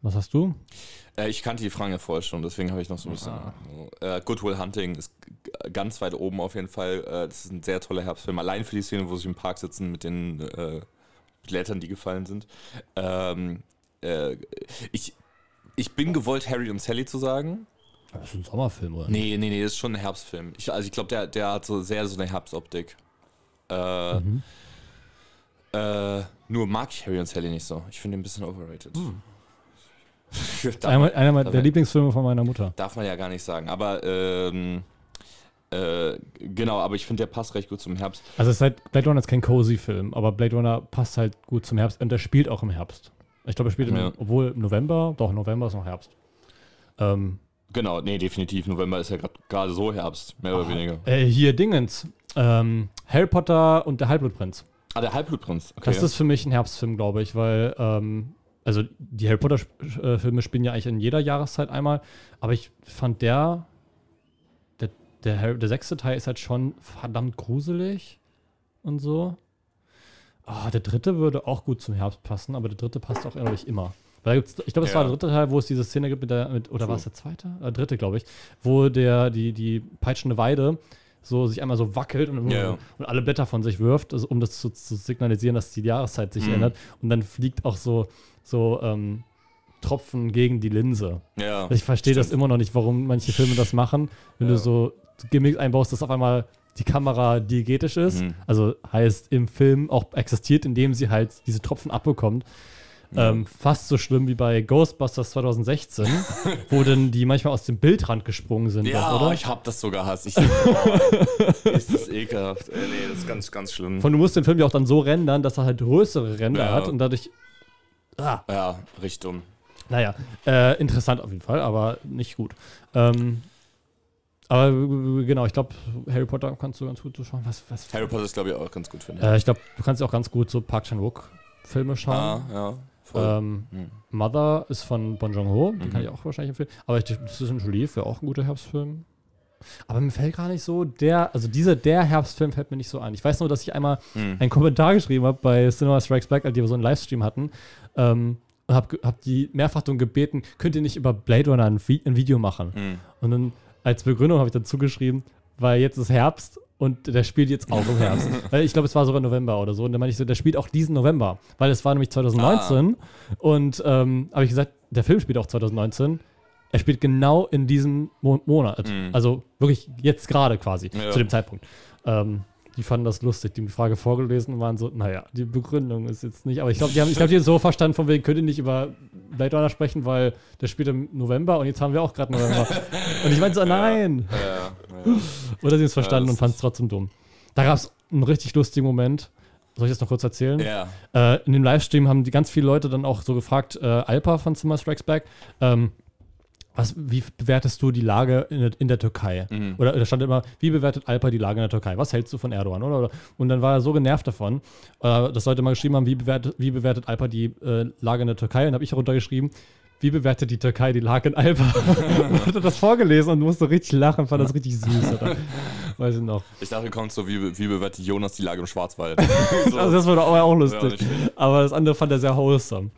was 0.00 0.14
hast 0.14 0.32
du? 0.34 0.54
Äh, 1.16 1.28
ich 1.28 1.42
kannte 1.42 1.62
die 1.62 1.70
Fragen 1.70 1.92
ja 1.92 1.98
vorher 1.98 2.22
schon, 2.22 2.42
deswegen 2.42 2.70
habe 2.70 2.80
ich 2.80 2.88
noch 2.88 2.98
so 2.98 3.08
ein 3.08 3.12
bisschen. 3.12 3.34
Äh, 4.00 4.20
Good 4.24 4.42
Will 4.42 4.58
Hunting 4.58 4.94
ist 4.94 5.12
ganz 5.72 6.00
weit 6.00 6.14
oben 6.14 6.40
auf 6.40 6.54
jeden 6.54 6.68
Fall. 6.68 7.04
Äh, 7.06 7.28
das 7.28 7.44
ist 7.44 7.52
ein 7.52 7.62
sehr 7.62 7.80
toller 7.80 8.02
Herbstfilm. 8.02 8.38
Allein 8.38 8.64
für 8.64 8.76
die 8.76 8.82
Szene, 8.82 9.08
wo 9.08 9.16
sie 9.16 9.28
im 9.28 9.34
Park 9.34 9.58
sitzen 9.58 9.90
mit 9.92 10.04
den 10.04 10.40
äh, 10.40 10.80
Blättern, 11.46 11.80
die 11.80 11.88
gefallen 11.88 12.26
sind. 12.26 12.46
Ähm, 12.96 13.62
äh, 14.00 14.36
ich, 14.90 15.14
ich 15.76 15.92
bin 15.92 16.12
gewollt, 16.12 16.48
Harry 16.48 16.70
und 16.70 16.80
Sally 16.80 17.04
zu 17.04 17.18
sagen. 17.18 17.66
Das 18.12 18.24
ist 18.24 18.34
ein 18.34 18.44
Sommerfilm, 18.44 18.94
oder? 18.94 19.08
Nee, 19.08 19.36
nee, 19.38 19.48
nee, 19.48 19.62
das 19.62 19.72
ist 19.72 19.78
schon 19.78 19.94
ein 19.94 20.00
Herbstfilm. 20.00 20.52
Ich, 20.58 20.70
also 20.72 20.84
ich 20.86 20.92
glaube, 20.92 21.08
der, 21.08 21.26
der 21.26 21.52
hat 21.52 21.64
so 21.64 21.80
sehr 21.82 22.06
so 22.06 22.20
eine 22.20 22.30
Herbstoptik. 22.30 22.96
Äh, 23.70 24.20
Mhm. 24.20 24.42
äh, 25.72 26.20
nur 26.48 26.66
mag 26.66 26.90
ich 26.90 27.06
Harry 27.06 27.18
und 27.18 27.26
Sally 27.26 27.48
nicht 27.48 27.64
so. 27.64 27.82
Ich 27.90 28.00
finde 28.00 28.16
ihn 28.16 28.20
ein 28.20 28.22
bisschen 28.22 28.44
overrated. 28.44 28.92
Darf, 30.80 30.84
Einer, 30.84 31.14
einer 31.14 31.32
meiner- 31.32 31.44
darf 31.44 31.52
der 31.52 31.58
man- 31.60 31.64
Lieblingsfilme 31.64 32.10
von 32.12 32.24
meiner 32.24 32.44
Mutter. 32.44 32.72
darf 32.76 32.96
man 32.96 33.04
ja 33.04 33.16
gar 33.16 33.28
nicht 33.28 33.42
sagen. 33.42 33.68
Aber 33.68 34.02
ähm, 34.02 34.82
äh, 35.70 36.18
genau, 36.38 36.78
aber 36.78 36.94
ich 36.94 37.04
finde, 37.06 37.22
der 37.22 37.26
passt 37.32 37.54
recht 37.54 37.68
gut 37.68 37.80
zum 37.80 37.96
Herbst. 37.96 38.22
Also 38.38 38.50
es 38.50 38.56
ist 38.58 38.60
halt, 38.62 38.92
Blade 38.92 39.08
Runner 39.08 39.18
ist 39.20 39.26
kein 39.28 39.40
Cozy-Film, 39.42 40.14
aber 40.14 40.32
Blade 40.32 40.56
Runner 40.56 40.80
passt 40.80 41.18
halt 41.18 41.36
gut 41.46 41.66
zum 41.66 41.76
Herbst 41.78 42.00
und 42.00 42.10
der 42.10 42.18
spielt 42.18 42.48
auch 42.48 42.62
im 42.62 42.70
Herbst. 42.70 43.10
Ich 43.44 43.56
glaube, 43.56 43.68
er 43.70 43.72
spielt, 43.72 43.88
im, 43.88 43.96
Ja. 43.96 44.12
obwohl 44.18 44.52
im 44.54 44.60
November, 44.60 45.14
doch, 45.16 45.32
November 45.32 45.66
ist 45.66 45.74
noch 45.74 45.84
Herbst. 45.84 46.10
Ähm, 46.98 47.38
Genau, 47.72 48.00
nee, 48.00 48.18
definitiv. 48.18 48.66
November 48.66 48.98
ist 48.98 49.10
ja 49.10 49.18
gerade 49.48 49.72
so 49.72 49.92
Herbst, 49.92 50.40
mehr 50.42 50.54
oder 50.56 50.68
weniger. 50.68 50.98
äh, 51.06 51.24
hier 51.24 51.54
Dingens, 51.54 52.06
ähm, 52.36 52.88
Harry 53.06 53.26
Potter 53.26 53.86
und 53.86 54.00
der 54.00 54.08
Halbblutprinz. 54.08 54.64
Ah, 54.94 55.00
der 55.00 55.12
Halbblutprinz. 55.14 55.72
Okay. 55.76 55.84
Das 55.86 56.02
ist 56.02 56.14
für 56.14 56.24
mich 56.24 56.44
ein 56.44 56.52
Herbstfilm, 56.52 56.96
glaube 56.96 57.22
ich, 57.22 57.34
weil, 57.34 57.74
ähm, 57.78 58.34
also 58.64 58.82
die 58.98 59.26
Harry 59.26 59.38
Potter-Filme 59.38 60.42
spielen 60.42 60.64
ja 60.64 60.72
eigentlich 60.72 60.86
in 60.86 61.00
jeder 61.00 61.18
Jahreszeit 61.18 61.70
einmal, 61.70 62.02
aber 62.40 62.52
ich 62.52 62.70
fand 62.84 63.22
der, 63.22 63.66
der, 64.80 64.90
der, 65.24 65.40
Harry, 65.40 65.58
der 65.58 65.68
sechste 65.68 65.96
Teil 65.96 66.16
ist 66.16 66.26
halt 66.26 66.38
schon 66.38 66.74
verdammt 66.80 67.36
gruselig 67.36 68.20
und 68.82 68.98
so. 68.98 69.36
Ah, 70.44 70.70
der 70.70 70.80
dritte 70.80 71.16
würde 71.16 71.46
auch 71.46 71.64
gut 71.64 71.80
zum 71.80 71.94
Herbst 71.94 72.22
passen, 72.22 72.54
aber 72.54 72.68
der 72.68 72.76
dritte 72.76 73.00
passt 73.00 73.24
auch 73.26 73.36
eigentlich 73.36 73.66
immer. 73.66 73.94
Weil 74.24 74.36
da 74.36 74.40
gibt's, 74.40 74.56
ich 74.66 74.72
glaube, 74.72 74.86
es 74.88 74.94
war 74.94 75.02
Ja. 75.02 75.08
der 75.08 75.16
dritte 75.16 75.32
Teil, 75.32 75.50
wo 75.50 75.58
es 75.58 75.66
diese 75.66 75.82
Szene 75.84 76.08
gibt 76.08 76.20
mit 76.22 76.30
der, 76.30 76.48
mit, 76.48 76.70
oder 76.70 76.86
war 76.88 76.96
es 76.96 77.02
der 77.04 77.12
zweite? 77.12 77.48
Äh, 77.62 77.72
dritte, 77.72 77.96
glaube 77.96 78.18
ich, 78.18 78.24
wo 78.62 78.88
der, 78.88 79.30
die, 79.30 79.52
die 79.52 79.80
peitschende 79.80 80.36
Weide 80.36 80.78
so 81.24 81.46
sich 81.46 81.62
einmal 81.62 81.76
so 81.76 81.94
wackelt 81.94 82.28
und, 82.28 82.50
Ja, 82.50 82.76
und 82.98 83.04
alle 83.06 83.22
Blätter 83.22 83.46
von 83.46 83.62
sich 83.62 83.78
wirft, 83.78 84.12
also 84.12 84.26
um 84.28 84.40
das 84.40 84.60
zu, 84.60 84.70
zu 84.70 84.96
signalisieren, 84.96 85.54
dass 85.54 85.70
die 85.72 85.82
Jahreszeit 85.82 86.32
sich 86.32 86.46
Mhm. 86.46 86.54
ändert. 86.54 86.76
Und 87.00 87.10
dann 87.10 87.22
fliegt 87.22 87.64
auch 87.64 87.76
so, 87.76 88.06
so 88.42 88.80
ähm, 88.82 89.22
Tropfen 89.80 90.30
gegen 90.32 90.60
die 90.60 90.68
Linse. 90.68 91.20
ja. 91.36 91.68
Ich 91.70 91.82
verstehe 91.84 92.14
das 92.14 92.30
immer 92.30 92.46
noch 92.48 92.56
nicht, 92.56 92.74
warum 92.74 93.06
manche 93.06 93.32
Filme 93.32 93.54
das 93.56 93.72
machen, 93.72 94.08
wenn 94.38 94.48
Ja. 94.48 94.54
du 94.54 94.58
so 94.58 94.92
Gimmicks 95.30 95.56
einbaust, 95.58 95.92
dass 95.92 96.02
auf 96.02 96.10
einmal 96.10 96.46
die 96.78 96.84
Kamera 96.84 97.38
diegetisch 97.40 97.96
ist. 97.96 98.22
Mhm. 98.22 98.34
Also 98.46 98.74
heißt 98.92 99.30
im 99.32 99.46
Film 99.48 99.90
auch 99.90 100.06
existiert, 100.14 100.64
indem 100.64 100.94
sie 100.94 101.08
halt 101.08 101.30
diese 101.46 101.60
Tropfen 101.60 101.90
abbekommt. 101.90 102.44
Ja. 103.14 103.28
Ähm, 103.30 103.44
fast 103.46 103.88
so 103.88 103.98
schlimm 103.98 104.26
wie 104.26 104.34
bei 104.34 104.62
Ghostbusters 104.62 105.30
2016, 105.32 106.06
wo 106.70 106.82
dann 106.82 107.10
die 107.10 107.26
manchmal 107.26 107.52
aus 107.52 107.64
dem 107.64 107.76
Bildrand 107.76 108.24
gesprungen 108.24 108.70
sind, 108.70 108.86
Ja, 108.86 109.10
doch, 109.10 109.22
oder? 109.22 109.32
ich 109.34 109.46
hab 109.46 109.64
das 109.64 109.80
sogar 109.80 110.06
Hass. 110.06 110.24
Ich, 110.24 110.36
oh, 110.38 110.40
ist 111.68 111.92
das 111.92 112.08
ekelhaft. 112.08 112.68
Äh, 112.70 112.76
nee, 112.78 113.08
das 113.10 113.18
ist 113.18 113.28
ganz, 113.28 113.50
ganz 113.50 113.72
schlimm. 113.72 114.00
Von 114.00 114.12
du 114.12 114.18
musst 114.18 114.34
den 114.36 114.44
Film 114.44 114.58
ja 114.58 114.64
auch 114.66 114.70
dann 114.70 114.86
so 114.86 115.00
rendern, 115.00 115.42
dass 115.42 115.58
er 115.58 115.64
halt 115.64 115.78
größere 115.80 116.38
Ränder 116.38 116.64
Ja. 116.66 116.72
hat 116.72 116.88
und 116.88 116.98
dadurch. 116.98 117.30
Ah, 118.16 118.40
ja, 118.48 118.78
richtig 119.02 119.20
dumm. 119.20 119.42
naja, 119.88 120.14
äh, 120.46 120.78
interessant 120.80 121.20
auf 121.20 121.30
jeden 121.30 121.42
Fall, 121.42 121.60
aber 121.60 121.98
nicht 122.04 122.36
gut. 122.36 122.52
Ähm, 122.94 123.42
aber 124.48 124.68
äh, 124.68 125.24
genau, 125.24 125.44
ich 125.46 125.52
glaube, 125.52 125.74
Harry 126.10 126.26
Potter 126.26 126.56
kannst 126.58 126.80
du 126.80 126.86
ganz 126.86 127.02
gut 127.02 127.16
so 127.16 127.24
schauen. 127.24 127.42
Was, 127.44 127.62
was, 127.68 127.92
Harry 127.92 128.06
Potter 128.06 128.24
ist, 128.24 128.34
glaube 128.34 128.50
ich, 128.50 128.54
auch 128.54 128.70
ganz 128.70 128.88
gut 128.90 129.02
für 129.02 129.12
den. 129.12 129.22
äh, 129.22 129.36
ich 129.36 129.44
glaube, 129.44 129.60
du 129.76 129.82
kannst 129.82 130.02
auch 130.02 130.10
ganz 130.10 130.30
gut 130.30 130.50
so 130.50 130.60
Park 130.60 130.84
Chan-wook-Filme 130.84 131.96
schauen. 131.96 132.14
ah, 132.16 132.40
ja. 132.52 132.74
Ähm, 133.14 133.66
Hm. 133.70 133.90
Mother 134.10 134.66
ist 134.68 134.82
von 134.82 135.18
Bon 135.18 135.32
Joon-ho, 135.32 135.72
den 135.72 135.88
Mhm. 135.88 135.90
kann 135.92 136.02
ich 136.02 136.08
auch 136.08 136.24
wahrscheinlich 136.24 136.50
empfehlen. 136.58 136.68
Aber 136.86 136.98
ich, 136.98 137.04
Citizen 137.06 137.58
Jolie 137.58 137.88
wäre 137.94 138.06
auch 138.06 138.22
ein 138.22 138.26
guter 138.26 138.44
Herbstfilm. 138.44 139.04
Aber 139.86 140.00
mir 140.00 140.10
fällt 140.10 140.36
gar 140.36 140.48
nicht 140.48 140.62
so 140.62 140.84
der, 140.84 141.32
also 141.34 141.46
dieser, 141.46 141.76
der 141.76 142.02
Herbstfilm 142.02 142.50
fällt 142.52 142.70
mir 142.70 142.76
nicht 142.76 142.88
so 142.88 142.98
ein. 142.98 143.14
Ich 143.14 143.24
weiß 143.24 143.38
nur, 143.40 143.48
dass 143.48 143.62
ich 143.62 143.74
einmal 143.74 143.98
Hm. 144.14 144.36
einen 144.40 144.50
Kommentar 144.50 144.94
geschrieben 144.94 145.24
habe 145.24 145.38
bei 145.40 145.68
Cinema 145.70 146.00
Strikes 146.00 146.26
Back, 146.26 146.44
als 146.44 146.54
die 146.54 146.66
so 146.66 146.74
einen 146.74 146.82
Livestream 146.82 147.22
hatten. 147.22 147.50
Ähm, 147.96 148.38
und 148.66 148.74
habe 148.74 148.98
hab 149.02 149.20
die 149.20 149.50
mehrfach 149.52 149.82
darum 149.82 149.98
gebeten, 149.98 150.42
könnt 150.58 150.74
ihr 150.76 150.82
nicht 150.82 150.96
über 150.96 151.12
Blade 151.12 151.50
Runner 151.50 151.64
ein, 151.64 151.80
Vi 151.86 152.00
ein 152.04 152.16
Video 152.16 152.38
machen? 152.38 152.72
Hm. 152.74 152.98
Und 153.20 153.30
dann 153.30 153.52
als 153.84 154.04
Begründung 154.04 154.38
habe 154.38 154.48
ich 154.48 154.52
dazu 154.52 154.78
geschrieben, 154.78 155.24
weil 155.58 155.80
jetzt 155.80 155.96
ist 155.98 156.10
Herbst 156.10 156.58
und 156.82 157.06
der 157.06 157.22
spielt 157.22 157.48
jetzt 157.48 157.70
auch 157.70 157.86
im 157.88 157.96
Herbst. 157.98 158.28
Ich 158.54 158.72
glaube, 158.72 158.86
es 158.86 158.94
war 158.96 159.06
sogar 159.06 159.20
November 159.20 159.60
oder 159.60 159.72
so. 159.72 159.84
Und 159.84 159.92
dann 159.92 160.00
meinte 160.00 160.10
ich 160.10 160.16
so, 160.16 160.24
der 160.24 160.34
spielt 160.34 160.56
auch 160.56 160.68
diesen 160.68 160.96
November, 160.96 161.38
weil 161.58 161.70
es 161.70 161.84
war 161.84 161.94
nämlich 161.94 162.10
2019. 162.10 162.96
Und 163.38 163.80
ähm, 163.86 164.30
habe 164.32 164.42
ich 164.42 164.50
gesagt, 164.50 164.72
der 164.90 165.04
Film 165.04 165.20
spielt 165.20 165.38
auch 165.38 165.46
2019. 165.46 166.18
Er 166.72 166.78
spielt 166.80 167.00
genau 167.00 167.46
in 167.46 167.68
diesem 167.68 168.10
Mo 168.20 168.40
Monat. 168.46 168.92
Also 169.12 169.44
wirklich 169.60 169.88
jetzt 170.02 170.26
gerade 170.26 170.58
quasi, 170.58 170.90
Ja. 170.92 171.12
zu 171.12 171.20
dem 171.20 171.28
Zeitpunkt. 171.28 171.64
Ähm, 172.04 172.40
die 172.76 172.82
fanden 172.82 173.04
das 173.04 173.22
lustig, 173.22 173.54
die 173.54 173.60
haben 173.60 173.66
die 173.66 173.72
Frage 173.72 173.94
vorgelesen 173.96 174.54
und 174.54 174.60
waren 174.60 174.76
so, 174.78 174.90
naja, 174.92 175.26
die 175.32 175.44
Begründung 175.44 176.08
ist 176.08 176.22
jetzt 176.22 176.46
nicht, 176.46 176.60
aber 176.60 176.70
ich 176.70 176.78
glaube, 176.78 176.92
die 176.92 177.00
haben, 177.02 177.10
ich 177.10 177.16
glaube, 177.16 177.28
die 177.28 177.36
haben 177.36 177.42
so 177.44 177.58
verstanden, 177.58 177.94
von 177.94 178.08
wegen, 178.08 178.22
könnt 178.24 178.38
ihr 178.38 178.42
nicht 178.42 178.58
über 178.58 178.88
Blade 179.36 179.54
Runner 179.54 179.68
sprechen, 179.68 180.04
weil 180.06 180.32
der 180.60 180.68
spielt 180.68 180.88
im 180.88 181.08
November 181.12 181.58
und 181.58 181.66
jetzt 181.66 181.80
haben 181.82 181.92
wir 181.92 182.00
auch 182.02 182.14
gerade 182.14 182.32
November. 182.32 182.66
und 183.24 183.30
ich 183.32 183.38
meinte 183.38 183.60
so, 183.60 183.64
nein. 183.66 184.26
Ja. 184.30 184.72
Oder 185.62 185.76
sie 185.76 185.82
haben 185.82 185.82
es 185.84 185.92
verstanden 185.94 186.30
und 186.30 186.36
fanden 186.36 186.54
es 186.54 186.60
trotzdem 186.60 186.88
dumm. 186.88 187.10
Da 187.54 187.64
gab 187.64 187.76
es 187.76 187.92
einen 188.10 188.22
richtig 188.22 188.54
lustigen 188.54 188.86
Moment. 188.86 189.30
Soll 189.76 189.86
ich 189.86 189.92
das 189.92 190.00
noch 190.00 190.08
kurz 190.08 190.22
erzählen? 190.22 190.58
ja. 190.60 190.88
Äh, 191.14 191.40
in 191.46 191.52
dem 191.54 191.64
Livestream 191.64 192.06
haben 192.08 192.24
die 192.24 192.30
ganz 192.30 192.50
viele 192.50 192.66
Leute 192.66 192.88
dann 192.90 193.04
auch 193.06 193.22
so 193.22 193.34
gefragt, 193.34 193.78
äh, 193.80 193.86
Alpa 193.86 194.36
von 194.38 194.54
Zimmer 194.54 194.76
Strikes 194.76 195.02
Back, 195.02 195.24
ähm, 195.62 195.92
was, 196.74 196.94
wie 196.96 197.22
bewertest 197.36 197.82
du 197.82 197.90
die 197.90 198.00
Lage 198.00 198.46
in, 198.50 198.60
der- 198.60 198.70
in 198.78 198.88
der 198.88 198.98
Türkei? 198.98 199.46
Mhm. 199.50 199.74
Oder 199.78 199.92
da 199.92 200.04
stand 200.06 200.22
immer, 200.22 200.42
wie 200.58 200.70
bewertet 200.70 201.04
Alpa 201.06 201.30
die 201.30 201.36
Lage 201.38 201.58
in 201.60 201.62
der 201.64 201.68
Türkei? 201.70 201.96
Was 201.98 202.12
hältst 202.14 202.32
du 202.32 202.38
von 202.38 202.50
Erdogan? 202.52 202.82
Oder? 202.82 203.10
Und 203.38 203.48
dann 203.50 203.60
war 203.62 203.74
er 203.74 203.80
so 203.82 203.92
genervt 203.92 204.26
davon, 204.26 204.62
äh, 205.00 205.32
dass 205.32 205.44
Leute 205.46 205.60
mal 205.62 205.70
geschrieben 205.70 205.96
haben, 205.96 206.06
wie 206.06 206.14
bewertet, 206.14 206.54
wie 206.58 206.70
bewertet 206.70 207.08
Alpa 207.08 207.28
die 207.28 207.46
äh, 207.62 207.90
Lage 208.00 208.22
in 208.22 208.26
der 208.28 208.36
Türkei? 208.36 208.66
Und 208.68 208.74
habe 208.74 208.84
ich 208.84 208.90
darunter 208.90 209.12
geschrieben, 209.14 209.50
wie 210.02 210.10
bewertet 210.10 210.50
die 210.50 210.58
Türkei 210.58 210.92
die 210.92 211.00
Lage 211.00 211.28
in 211.28 211.34
und 211.34 212.46
hat 212.54 212.64
das 212.64 212.76
vorgelesen 212.76 213.32
und 213.32 213.40
musste 213.40 213.70
richtig 213.70 213.92
lachen, 213.92 214.26
fand 214.26 214.42
das 214.42 214.52
richtig 214.54 214.78
süß. 214.80 215.12
Oder? 215.14 215.36
Weiß 215.96 216.16
ich 216.16 216.20
noch. 216.20 216.42
Ich 216.60 216.68
dachte, 216.68 216.90
kommt 216.90 217.12
so, 217.12 217.26
wie, 217.28 217.56
wie 217.58 217.66
bewertet 217.68 218.04
Jonas 218.04 218.32
die 218.32 218.42
Lage 218.42 218.60
im 218.60 218.66
Schwarzwald? 218.66 219.20
so. 219.70 219.78
Also 219.78 219.96
das 219.96 220.06
war 220.06 220.16
doch 220.16 220.26
auch 220.26 220.34
Ja, 220.36 220.52
lustig. 220.52 220.80
schlecht. 220.98 221.04
Aber 221.36 221.62
das 221.62 221.72
andere 221.72 221.94
fand 221.94 222.10
er 222.12 222.18
sehr 222.18 222.36
wholesome. 222.36 222.90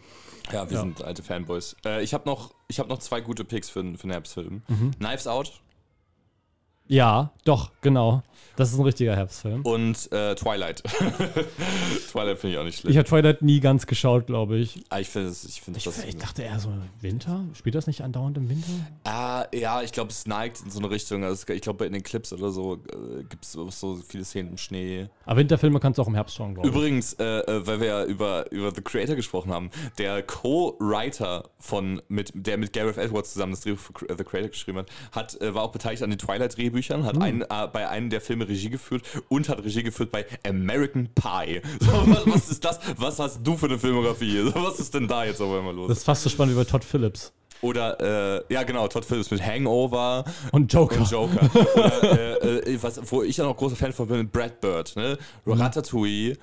Ja, 0.52 0.68
wir 0.68 0.78
sind 0.78 1.02
alte 1.02 1.22
Fanboys. 1.22 1.76
Äh, 1.84 2.02
ich 2.02 2.12
habe 2.14 2.28
noch, 2.28 2.52
ich 2.68 2.78
hab 2.80 2.88
noch 2.88 2.98
zwei 2.98 3.20
gute 3.20 3.44
Picks 3.44 3.68
für, 3.70 3.80
für 3.80 4.02
einen 4.04 4.12
Herbstfilm. 4.12 4.62
Knives 4.98 5.26
Out 5.26 5.60
Ja, 6.86 7.32
doch, 7.44 7.70
genau. 7.80 8.22
Das 8.56 8.72
ist 8.72 8.78
ein 8.78 8.84
richtiger 8.84 9.16
Herbstfilm. 9.16 9.62
und 9.62 10.10
äh, 10.12 10.34
Twilight. 10.34 10.82
Twilight 12.10 12.38
finde 12.38 12.54
ich 12.54 12.58
auch 12.58 12.64
nicht 12.64 12.74
Ich 12.76 12.80
schlecht. 12.80 12.98
habe 12.98 13.08
Twilight 13.08 13.42
nie 13.42 13.60
ganz 13.60 13.86
geschaut, 13.86 14.26
glaube 14.26 14.56
ich. 14.58 14.84
Ah, 14.90 15.00
ich 15.00 15.08
finde 15.08 15.30
ich 15.30 15.60
finde 15.60 15.78
Ich, 15.78 15.84
das. 15.84 16.04
ich 16.04 16.16
dachte 16.16 16.42
eher 16.42 16.58
so 16.58 16.70
Winter. 17.00 17.44
Spielt 17.54 17.74
das 17.74 17.86
nicht 17.86 18.02
andauernd 18.02 18.36
im 18.38 18.48
Winter? 18.48 18.68
Ah, 19.04 19.46
ja, 19.54 19.82
ich 19.82 19.92
glaube, 19.92 20.10
es 20.10 20.26
neigt 20.26 20.60
in 20.64 20.70
so 20.70 20.78
eine 20.78 20.90
Richtung. 20.90 21.24
Also, 21.24 21.52
ich 21.52 21.60
glaube, 21.62 21.84
in 21.86 21.92
den 21.92 22.02
Clips 22.02 22.32
oder 22.32 22.50
so 22.50 22.74
äh, 22.74 23.24
gibt 23.28 23.44
es 23.44 23.52
so, 23.52 23.96
viele 24.06 24.24
Szenen 24.24 24.50
im 24.52 24.58
Schnee. 24.58 25.08
Aber 25.24 25.38
Winterfilme 25.40 25.80
kannst 25.80 25.98
du 25.98 26.02
auch 26.02 26.08
im 26.08 26.14
Herbst 26.14 26.36
schauen, 26.36 26.54
glaube 26.54 26.68
ich. 26.68 26.74
Übrigens, 26.74 27.14
äh, 27.14 27.24
äh, 27.40 27.66
weil 27.66 27.80
wir 27.80 27.86
ja 27.88 28.04
über, 28.04 28.50
über 28.52 28.72
The 28.74 28.82
Creator 28.82 29.16
gesprochen 29.16 29.52
haben, 29.52 29.70
der 29.98 30.22
Co-Writer 30.22 31.50
von, 31.58 32.00
mit, 32.08 32.30
der 32.34 32.58
mit 32.58 32.72
Gareth 32.72 32.98
Edwards 32.98 33.32
zusammen 33.32 33.52
das 33.52 33.60
Drehbuch 33.62 33.80
für 33.80 34.16
The 34.16 34.24
Creator 34.24 34.48
geschrieben 34.50 34.78
hat, 34.78 34.90
hat 35.12 35.40
äh, 35.40 35.54
war 35.54 35.62
auch 35.64 35.72
beteiligt 35.72 36.02
an 36.02 36.10
den 36.10 36.18
Twilight-Drehbüchern, 36.18 37.04
hat 37.04 37.20
einen, 37.20 37.42
äh, 37.42 37.46
bei 37.72 37.88
einem 37.88 38.10
der 38.10 38.20
Filme 38.20 38.43
Regie 38.48 38.70
geführt 38.70 39.02
und 39.28 39.48
hat 39.48 39.64
Regie 39.64 39.82
geführt 39.82 40.10
bei 40.12 40.26
American 40.46 41.08
Pie. 41.14 41.60
So, 41.80 41.92
was, 41.92 42.26
was 42.26 42.50
ist 42.50 42.64
das? 42.64 42.78
Was 42.96 43.18
hast 43.18 43.40
du 43.42 43.56
für 43.56 43.66
eine 43.66 43.78
Filmografie? 43.78 44.38
So, 44.42 44.54
was 44.54 44.78
ist 44.80 44.94
denn 44.94 45.06
da 45.08 45.24
jetzt 45.24 45.40
auf 45.40 45.52
einmal 45.56 45.74
los? 45.74 45.88
Das 45.88 45.98
ist 45.98 46.04
fast 46.04 46.22
so 46.22 46.30
spannend 46.30 46.54
wie 46.54 46.58
bei 46.60 46.64
Todd 46.64 46.84
Phillips. 46.84 47.32
Oder, 47.60 48.36
äh, 48.48 48.52
ja 48.52 48.62
genau, 48.62 48.86
Todd 48.88 49.04
Phillips 49.06 49.30
mit 49.30 49.42
Hangover 49.44 50.24
Und 50.52 50.70
Joker. 50.72 50.98
und 50.98 51.10
Joker. 51.10 51.48
Oder, 51.74 52.42
äh, 52.42 52.74
äh, 52.74 52.82
was, 52.82 53.00
wo 53.10 53.22
ich 53.22 53.36
ja 53.38 53.44
noch 53.44 53.56
großer 53.56 53.76
Fan 53.76 53.92
von 53.92 54.06
bin, 54.06 54.28
Brad 54.28 54.60
Bird, 54.60 54.94
ne? 54.96 55.16
Ratatouille, 55.46 56.36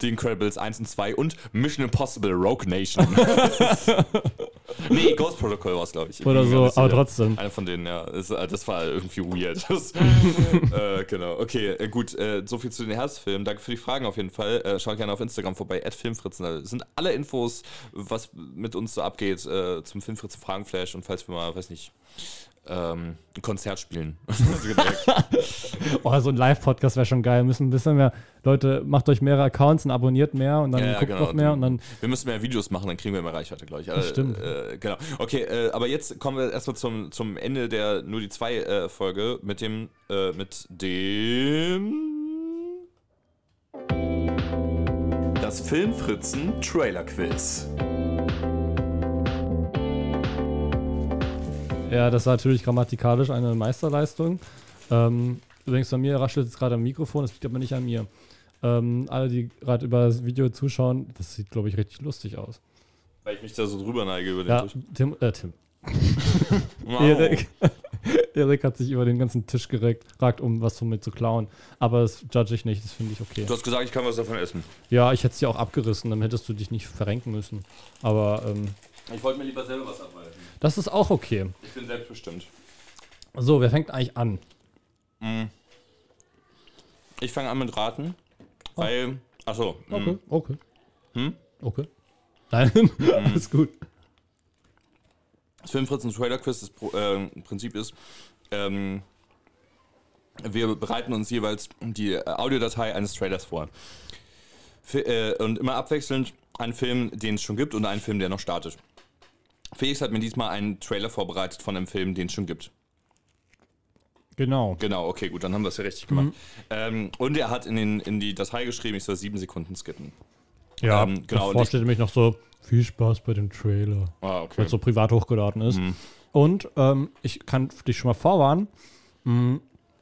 The 0.00 0.08
Incredibles 0.08 0.58
1 0.58 0.78
und 0.78 0.88
2 0.88 1.16
und 1.16 1.34
Mission 1.52 1.84
Impossible 1.84 2.32
Rogue 2.32 2.68
Nation. 2.68 3.06
nee, 4.90 5.14
Ghost 5.14 5.38
Protocol 5.38 5.76
war 5.76 5.84
es, 5.84 5.92
glaube 5.92 6.10
ich. 6.10 6.24
Oder 6.24 6.44
so, 6.44 6.70
aber 6.74 6.88
trotzdem. 6.88 7.38
Einer 7.38 7.50
von 7.50 7.66
denen, 7.66 7.86
ja. 7.86 8.04
Das, 8.04 8.30
äh, 8.30 8.46
das 8.46 8.66
war 8.68 8.84
irgendwie 8.84 9.22
weird. 9.22 9.64
Das, 9.70 9.92
äh, 10.72 11.04
genau. 11.04 11.38
Okay, 11.38 11.70
äh, 11.70 11.88
gut. 11.88 12.14
Äh, 12.18 12.42
so 12.44 12.58
viel 12.58 12.72
zu 12.72 12.84
den 12.84 12.94
Herbstfilmen. 12.94 13.44
Danke 13.44 13.62
für 13.62 13.70
die 13.70 13.76
Fragen 13.76 14.04
auf 14.04 14.16
jeden 14.16 14.30
Fall. 14.30 14.60
Äh, 14.62 14.78
schaut 14.80 14.96
gerne 14.96 15.12
auf 15.12 15.20
Instagram 15.20 15.54
vorbei, 15.54 15.80
@filmfritzen. 15.90 16.44
Da 16.44 16.60
sind 16.60 16.84
alle 16.96 17.12
Infos, 17.12 17.62
was 17.92 18.30
mit 18.34 18.74
uns 18.74 18.94
so 18.94 19.02
abgeht, 19.02 19.46
äh, 19.46 19.82
zum 19.84 20.02
Filmfritzen 20.02 20.40
Fragenflash 20.40 20.94
und 20.94 21.04
falls 21.04 21.26
wir 21.28 21.34
mal, 21.34 21.54
weiß 21.54 21.70
nicht, 21.70 21.92
ähm, 22.66 23.16
ein 23.36 23.42
Konzert 23.42 23.80
spielen. 23.80 24.16
Also. 24.26 24.44
Oh, 26.02 26.18
so 26.20 26.28
ein 26.28 26.36
Live-Podcast 26.36 26.96
wäre 26.96 27.06
schon 27.06 27.22
geil. 27.22 27.42
Müssen 27.42 27.68
ein 27.68 27.70
bisschen 27.70 27.96
mehr, 27.96 28.12
Leute, 28.44 28.82
macht 28.84 29.08
euch 29.08 29.22
mehrere 29.22 29.44
Accounts 29.44 29.84
und 29.84 29.90
abonniert 29.90 30.34
mehr 30.34 30.60
und 30.60 30.72
dann 30.72 30.80
Ja, 30.82 30.92
ja, 30.92 30.98
guckt 30.98 31.08
genau. 31.08 31.20
noch 31.20 31.32
mehr 31.32 31.52
und 31.52 31.62
dann. 31.62 31.80
wir 32.00 32.08
müssen 32.08 32.28
mehr 32.28 32.42
Videos 32.42 32.70
machen, 32.70 32.86
dann 32.88 32.96
kriegen 32.96 33.14
wir 33.14 33.22
mehr 33.22 33.32
Reichweite, 33.32 33.66
glaube 33.66 33.82
ich. 33.82 33.88
Äh, 33.88 34.02
stimmt. 34.02 34.38
Äh, 34.38 34.76
genau. 34.78 34.96
Okay, 35.18 35.42
äh, 35.42 35.70
aber 35.72 35.86
jetzt 35.86 36.18
kommen 36.18 36.36
wir 36.36 36.52
erstmal 36.52 36.76
zum, 36.76 37.10
zum 37.12 37.36
Ende 37.36 37.68
der 37.68 38.02
nur 38.02 38.20
die 38.20 38.28
zwei 38.28 38.56
äh, 38.56 38.88
Folge 38.88 39.38
mit 39.42 39.60
dem 39.60 39.88
äh, 40.08 40.32
mit 40.32 40.66
dem 40.68 41.94
Das 45.40 45.60
Filmfritzen 45.60 46.60
Trailer 46.60 47.04
Quiz. 47.04 47.66
Ja, 51.90 52.10
das 52.10 52.26
war 52.26 52.34
natürlich 52.34 52.62
grammatikalisch 52.62 53.30
eine 53.30 53.54
Meisterleistung. 53.54 54.38
Ähm, 54.90 55.40
übrigens, 55.66 55.90
bei 55.90 55.98
mir 55.98 56.16
raschelt 56.20 56.46
jetzt 56.46 56.58
gerade 56.58 56.76
am 56.76 56.82
Mikrofon, 56.82 57.22
das 57.22 57.32
liegt 57.32 57.44
aber 57.44 57.58
nicht 57.58 57.72
an 57.72 57.84
mir. 57.84 58.06
Ähm, 58.62 59.06
alle, 59.08 59.28
die 59.28 59.48
gerade 59.60 59.86
über 59.86 60.06
das 60.06 60.24
Video 60.24 60.48
zuschauen, 60.50 61.06
das 61.16 61.34
sieht, 61.34 61.50
glaube 61.50 61.68
ich, 61.68 61.76
richtig 61.76 62.02
lustig 62.02 62.36
aus. 62.38 62.60
Weil 63.24 63.36
ich 63.36 63.42
mich 63.42 63.54
da 63.54 63.66
so 63.66 63.82
drüber 63.82 64.04
neige 64.04 64.30
über 64.30 64.44
den 64.44 64.48
Ja, 64.48 64.62
Tisch. 64.62 64.72
Tim, 64.94 65.16
äh, 65.20 65.32
Tim. 65.32 65.52
Wow. 66.84 67.02
Erik, 67.02 67.48
Erik 68.34 68.64
hat 68.64 68.76
sich 68.76 68.90
über 68.90 69.04
den 69.04 69.18
ganzen 69.18 69.46
Tisch 69.46 69.68
geregt, 69.68 70.04
ragt, 70.20 70.40
um 70.40 70.60
was 70.60 70.76
von 70.76 70.88
mir 70.88 70.98
zu 71.00 71.12
klauen. 71.12 71.46
Aber 71.78 72.00
das 72.02 72.24
judge 72.34 72.54
ich 72.54 72.64
nicht, 72.64 72.82
das 72.82 72.92
finde 72.92 73.12
ich 73.12 73.20
okay. 73.20 73.44
Du 73.46 73.54
hast 73.54 73.62
gesagt, 73.62 73.84
ich 73.84 73.92
kann 73.92 74.04
was 74.04 74.16
davon 74.16 74.36
essen. 74.36 74.64
Ja, 74.88 75.12
ich 75.12 75.22
hätte 75.22 75.34
es 75.34 75.38
dir 75.38 75.48
auch 75.48 75.56
abgerissen, 75.56 76.10
dann 76.10 76.20
hättest 76.20 76.48
du 76.48 76.52
dich 76.52 76.72
nicht 76.72 76.88
verrenken 76.88 77.30
müssen. 77.30 77.60
Aber 78.02 78.42
ähm, 78.48 78.66
Ich 79.14 79.22
wollte 79.22 79.38
mir 79.38 79.44
lieber 79.44 79.64
selber 79.66 79.86
was 79.86 80.00
abhalten. 80.00 80.32
das 80.60 80.78
ist 80.78 80.88
auch 80.88 81.10
okay. 81.10 81.46
Ich 81.62 81.70
bin 81.72 81.86
selbstbestimmt. 81.86 82.46
So, 83.36 83.60
wer 83.60 83.70
fängt 83.70 83.90
eigentlich 83.90 84.16
an? 84.16 84.38
Ich 87.20 87.32
fange 87.32 87.50
an 87.50 87.58
mit 87.58 87.76
Raten, 87.76 88.14
weil. 88.76 89.18
Achso. 89.44 89.76
Okay, 89.90 90.18
okay. 90.28 90.56
Hm? 91.14 91.36
Okay. 91.60 91.86
Nein, 92.50 92.90
alles 93.14 93.50
gut. 93.50 93.68
Das 95.62 95.70
Filmfritzen 95.72 96.12
Trailer 96.12 96.38
Quiz, 96.38 96.60
das 96.60 96.92
äh, 96.94 97.26
Prinzip 97.42 97.74
ist, 97.74 97.92
ähm, 98.50 99.02
wir 100.42 100.74
bereiten 100.74 101.12
uns 101.12 101.28
jeweils 101.30 101.68
die 101.80 102.16
Audiodatei 102.26 102.94
eines 102.94 103.12
Trailers 103.14 103.44
vor. 103.44 103.68
Fi- 104.82 105.00
äh, 105.00 105.36
und 105.42 105.58
immer 105.58 105.74
abwechselnd 105.74 106.32
einen 106.58 106.72
Film, 106.72 107.10
den 107.12 107.34
es 107.34 107.42
schon 107.42 107.56
gibt 107.56 107.74
und 107.74 107.84
einen 107.84 108.00
Film, 108.00 108.18
der 108.18 108.28
noch 108.30 108.40
startet. 108.40 108.78
Felix 109.72 110.00
hat 110.00 110.10
mir 110.12 110.18
diesmal 110.18 110.50
einen 110.50 110.80
Trailer 110.80 111.10
vorbereitet 111.10 111.62
von 111.62 111.76
einem 111.76 111.86
Film, 111.86 112.14
den 112.14 112.26
es 112.26 112.32
schon 112.32 112.46
gibt. 112.46 112.70
Genau. 114.36 114.76
Genau, 114.80 115.06
okay, 115.08 115.28
gut, 115.28 115.44
dann 115.44 115.52
haben 115.52 115.62
wir 115.62 115.68
es 115.68 115.76
ja 115.76 115.84
richtig 115.84 116.06
gemacht. 116.06 116.28
Ähm, 116.70 117.10
und 117.18 117.36
er 117.36 117.50
hat 117.50 117.66
in, 117.66 117.76
den, 117.76 118.00
in 118.00 118.20
die 118.20 118.34
Datei 118.34 118.64
geschrieben, 118.64 118.96
ich 118.96 119.04
soll 119.04 119.16
sieben 119.16 119.36
Sekunden 119.38 119.76
skippen. 119.76 120.12
Ja, 120.80 121.02
Ähm, 121.02 121.26
genau, 121.26 121.48
Davor 121.52 121.66
steht 121.66 121.80
nämlich 121.80 121.98
noch 121.98 122.08
so, 122.08 122.36
viel 122.62 122.84
Spaß 122.84 123.20
bei 123.20 123.34
dem 123.34 123.50
Trailer, 123.50 124.06
Ah, 124.20 124.42
okay. 124.42 124.58
weil 124.58 124.64
es 124.66 124.70
so 124.70 124.78
privat 124.78 125.12
hochgeladen 125.12 125.60
ist. 125.62 125.78
Mhm. 125.78 125.94
Und 126.32 126.68
ähm, 126.76 127.10
ich 127.22 127.44
kann 127.46 127.68
dich 127.86 127.98
schon 127.98 128.08
mal 128.08 128.14
vorwarnen, 128.14 128.68
mh, 129.24 129.60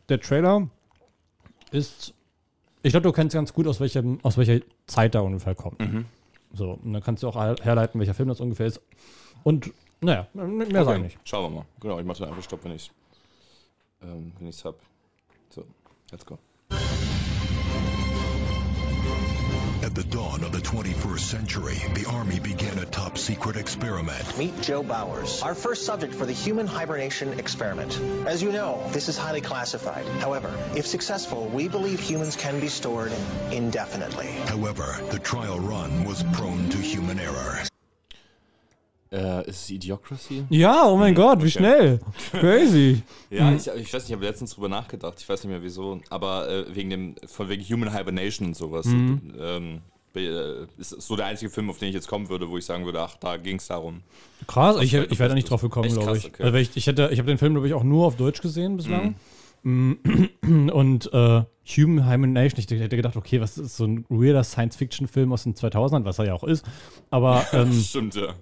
der 0.08 0.20
Trailer 0.20 0.68
ist, 1.70 2.14
ich 2.82 2.92
glaube, 2.92 3.04
du 3.04 3.12
kennst 3.12 3.34
ganz 3.34 3.52
gut, 3.52 3.66
aus, 3.66 3.80
welchem, 3.80 4.18
aus 4.22 4.36
welcher 4.36 4.60
Zeit 4.86 5.14
da 5.14 5.20
ungefähr 5.20 5.54
kommt. 5.54 5.80
Mhm. 5.80 6.04
So, 6.52 6.72
und 6.82 6.92
dann 6.92 7.02
kannst 7.02 7.22
du 7.22 7.28
auch 7.28 7.36
her- 7.36 7.56
herleiten, 7.62 7.98
welcher 8.00 8.14
Film 8.14 8.28
das 8.28 8.40
ungefähr 8.40 8.66
ist. 8.66 8.80
Und, 9.44 9.72
naja, 10.00 10.26
mehr 10.32 10.84
sage 10.84 10.98
ich 10.98 11.04
nicht. 11.04 11.18
Schauen 11.24 11.52
wir 11.52 11.60
mal. 11.60 11.66
Genau, 11.80 11.98
ich 11.98 12.04
mache 12.06 12.20
dann 12.20 12.28
einfach 12.30 12.42
Stopp, 12.42 12.64
wenn 12.64 12.72
ich 12.72 12.90
ähm, 14.02 14.32
wenn 14.38 14.48
ich's 14.48 14.64
hab. 14.64 14.76
So, 15.50 15.64
let's 16.10 16.24
go. 16.24 16.38
At 19.88 19.94
the 19.94 20.04
dawn 20.04 20.44
of 20.44 20.52
the 20.52 20.58
21st 20.58 21.18
century, 21.20 21.76
the 21.94 22.04
Army 22.10 22.38
began 22.40 22.76
a 22.78 22.84
top 22.84 23.16
secret 23.16 23.56
experiment. 23.56 24.36
Meet 24.36 24.60
Joe 24.60 24.82
Bowers, 24.82 25.40
our 25.42 25.54
first 25.54 25.86
subject 25.86 26.12
for 26.12 26.26
the 26.26 26.32
human 26.34 26.66
hibernation 26.66 27.38
experiment. 27.38 27.98
As 28.26 28.42
you 28.42 28.52
know, 28.52 28.86
this 28.92 29.08
is 29.08 29.16
highly 29.16 29.40
classified. 29.40 30.04
However, 30.20 30.52
if 30.76 30.86
successful, 30.86 31.46
we 31.46 31.68
believe 31.68 32.00
humans 32.00 32.36
can 32.36 32.60
be 32.60 32.68
stored 32.68 33.12
indefinitely. 33.50 34.26
However, 34.26 35.00
the 35.10 35.18
trial 35.18 35.58
run 35.58 36.04
was 36.04 36.22
prone 36.34 36.68
to 36.68 36.76
human 36.76 37.18
error. 37.18 37.62
Äh, 39.10 39.48
ist 39.48 39.62
es 39.62 39.70
Idiocracy? 39.70 40.44
Ja, 40.50 40.86
oh 40.86 40.96
mein 40.96 41.14
Gott, 41.14 41.42
wie 41.42 41.50
schnell. 41.50 42.00
Crazy. 42.32 43.02
Ja, 43.30 43.52
ich, 43.52 43.66
ich 43.66 43.92
weiß 43.92 44.02
nicht, 44.02 44.10
ich 44.10 44.12
habe 44.12 44.24
letztens 44.24 44.54
drüber 44.54 44.68
nachgedacht. 44.68 45.14
Ich 45.18 45.28
weiß 45.28 45.44
nicht 45.44 45.50
mehr 45.50 45.62
wieso. 45.62 46.00
Aber 46.10 46.48
äh, 46.48 46.74
wegen 46.74 46.90
dem, 46.90 47.14
von 47.26 47.48
wegen 47.48 47.62
Human 47.62 47.96
Hibernation 47.96 48.48
und 48.48 48.54
sowas. 48.54 48.86
Ähm, 48.86 49.80
äh, 50.14 50.66
ist 50.78 50.90
so 50.90 51.16
der 51.16 51.26
einzige 51.26 51.50
Film, 51.50 51.70
auf 51.70 51.78
den 51.78 51.88
ich 51.88 51.94
jetzt 51.94 52.08
kommen 52.08 52.28
würde, 52.28 52.48
wo 52.48 52.58
ich 52.58 52.64
sagen 52.64 52.84
würde, 52.84 53.00
ach, 53.00 53.16
da 53.16 53.36
ging 53.36 53.56
es 53.56 53.68
darum. 53.68 54.02
Krass, 54.46 54.76
ich, 54.80 54.94
ich 54.94 55.18
wäre 55.18 55.28
da 55.28 55.34
nicht 55.34 55.50
drauf 55.50 55.60
gekommen, 55.60 55.90
glaube 55.90 56.18
ich. 56.18 56.26
okay. 56.26 56.42
Also, 56.42 56.56
ich. 56.58 56.76
Ich, 56.76 56.86
hätte, 56.86 57.08
ich 57.12 57.18
habe 57.18 57.28
den 57.28 57.38
Film, 57.38 57.54
glaube 57.54 57.68
ich, 57.68 57.74
auch 57.74 57.84
nur 57.84 58.06
auf 58.06 58.16
Deutsch 58.16 58.40
gesehen 58.40 58.76
bislang. 58.76 59.14
Mm, 59.62 59.92
Und 60.70 61.12
äh, 61.12 61.42
Human 61.76 62.08
Hibernation, 62.08 62.58
ich 62.58 62.70
hätte 62.70 62.96
gedacht, 62.96 63.16
okay, 63.16 63.40
was 63.40 63.58
ist 63.58 63.76
so 63.76 63.84
ein 63.84 64.04
weirder 64.08 64.44
Science-Fiction-Film 64.44 65.32
aus 65.32 65.44
den 65.44 65.54
2000ern, 65.54 66.04
was 66.04 66.18
er 66.18 66.26
ja 66.26 66.34
auch 66.34 66.44
ist. 66.44 66.64
Aber 67.10 67.44
ähm, 67.52 67.72
Stimmt, 67.72 68.14
ja. 68.14 68.34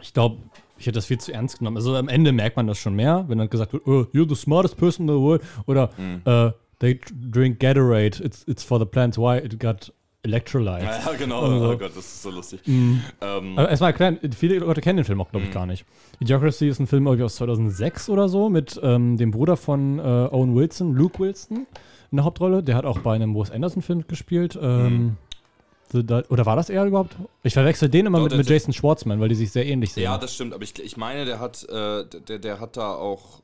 Ich 0.00 0.12
glaube, 0.12 0.38
ich 0.78 0.86
hätte 0.86 0.94
das 0.96 1.06
viel 1.06 1.18
zu 1.18 1.32
ernst 1.32 1.58
genommen. 1.58 1.76
Also 1.76 1.94
am 1.96 2.08
Ende 2.08 2.32
merkt 2.32 2.56
man 2.56 2.66
das 2.66 2.78
schon 2.78 2.94
mehr, 2.94 3.24
wenn 3.28 3.38
dann 3.38 3.50
gesagt 3.50 3.72
wird, 3.72 3.86
oh, 3.86 4.06
you're 4.14 4.28
the 4.28 4.34
smartest 4.36 4.76
person 4.76 5.08
in 5.08 5.14
the 5.14 5.20
world. 5.20 5.42
Oder 5.66 5.90
Mhm. 5.98 6.20
äh, 6.24 6.52
they 6.78 7.00
drink 7.12 7.58
Gatorade, 7.58 8.22
it's, 8.22 8.44
it's 8.46 8.62
for 8.62 8.78
the 8.78 8.84
plants, 8.84 9.18
why 9.18 9.38
it 9.38 9.58
got 9.58 9.92
electrolytes. 10.22 11.04
Ja, 11.06 11.12
genau. 11.18 11.40
Also- 11.42 11.64
Oh 11.72 11.76
Gott, 11.78 11.90
das 11.90 11.96
ist 11.98 12.22
so 12.22 12.30
lustig. 12.30 12.60
Ähm, 12.66 13.02
Aber 13.56 13.68
erstmal 13.68 13.90
erklären, 13.90 14.18
viele 14.36 14.58
Leute 14.58 14.80
kennen 14.80 14.98
den 14.98 15.04
Film 15.04 15.20
auch, 15.20 15.30
glaube 15.30 15.46
ich, 15.46 15.52
gar 15.52 15.66
nicht. 15.66 15.84
Idiocracy 16.20 16.68
ist 16.68 16.80
ein 16.80 16.86
Film 16.86 17.06
irgendwie 17.06 17.24
aus 17.24 17.36
2006 17.36 18.08
oder 18.08 18.28
so 18.28 18.48
mit 18.48 18.78
ähm, 18.82 19.16
dem 19.16 19.30
Bruder 19.30 19.56
von 19.56 19.98
äh, 19.98 20.02
Owen 20.02 20.54
Wilson, 20.54 20.94
Luke 20.94 21.18
Wilson, 21.18 21.66
in 22.10 22.16
der 22.16 22.24
Hauptrolle. 22.24 22.62
Der 22.62 22.74
hat 22.76 22.84
auch 22.84 22.98
bei 23.00 23.14
einem 23.14 23.34
Wes 23.34 23.50
Anderson-Film 23.50 24.04
gespielt. 24.08 24.58
Ähm, 24.60 25.16
The 25.90 26.22
oder 26.28 26.44
war 26.44 26.56
das 26.56 26.68
er 26.70 26.84
überhaupt? 26.84 27.16
Ich 27.42 27.54
verwechsel 27.54 27.88
den 27.88 28.06
immer 28.06 28.18
Doch, 28.18 28.28
mit, 28.28 28.36
mit 28.36 28.48
Jason 28.48 28.72
Schwartzman, 28.72 29.20
weil 29.20 29.28
die 29.28 29.34
sich 29.34 29.50
sehr 29.50 29.66
ähnlich 29.66 29.92
sehen. 29.92 30.04
ja, 30.04 30.18
das 30.18 30.34
stimmt, 30.34 30.52
aber 30.52 30.62
ich, 30.62 30.78
ich 30.78 30.96
meine, 30.96 31.24
der 31.24 31.40
hat, 31.40 31.64
äh, 31.68 32.04
der, 32.04 32.38
der 32.38 32.60
hat 32.60 32.76
da 32.76 32.94
auch 32.94 33.42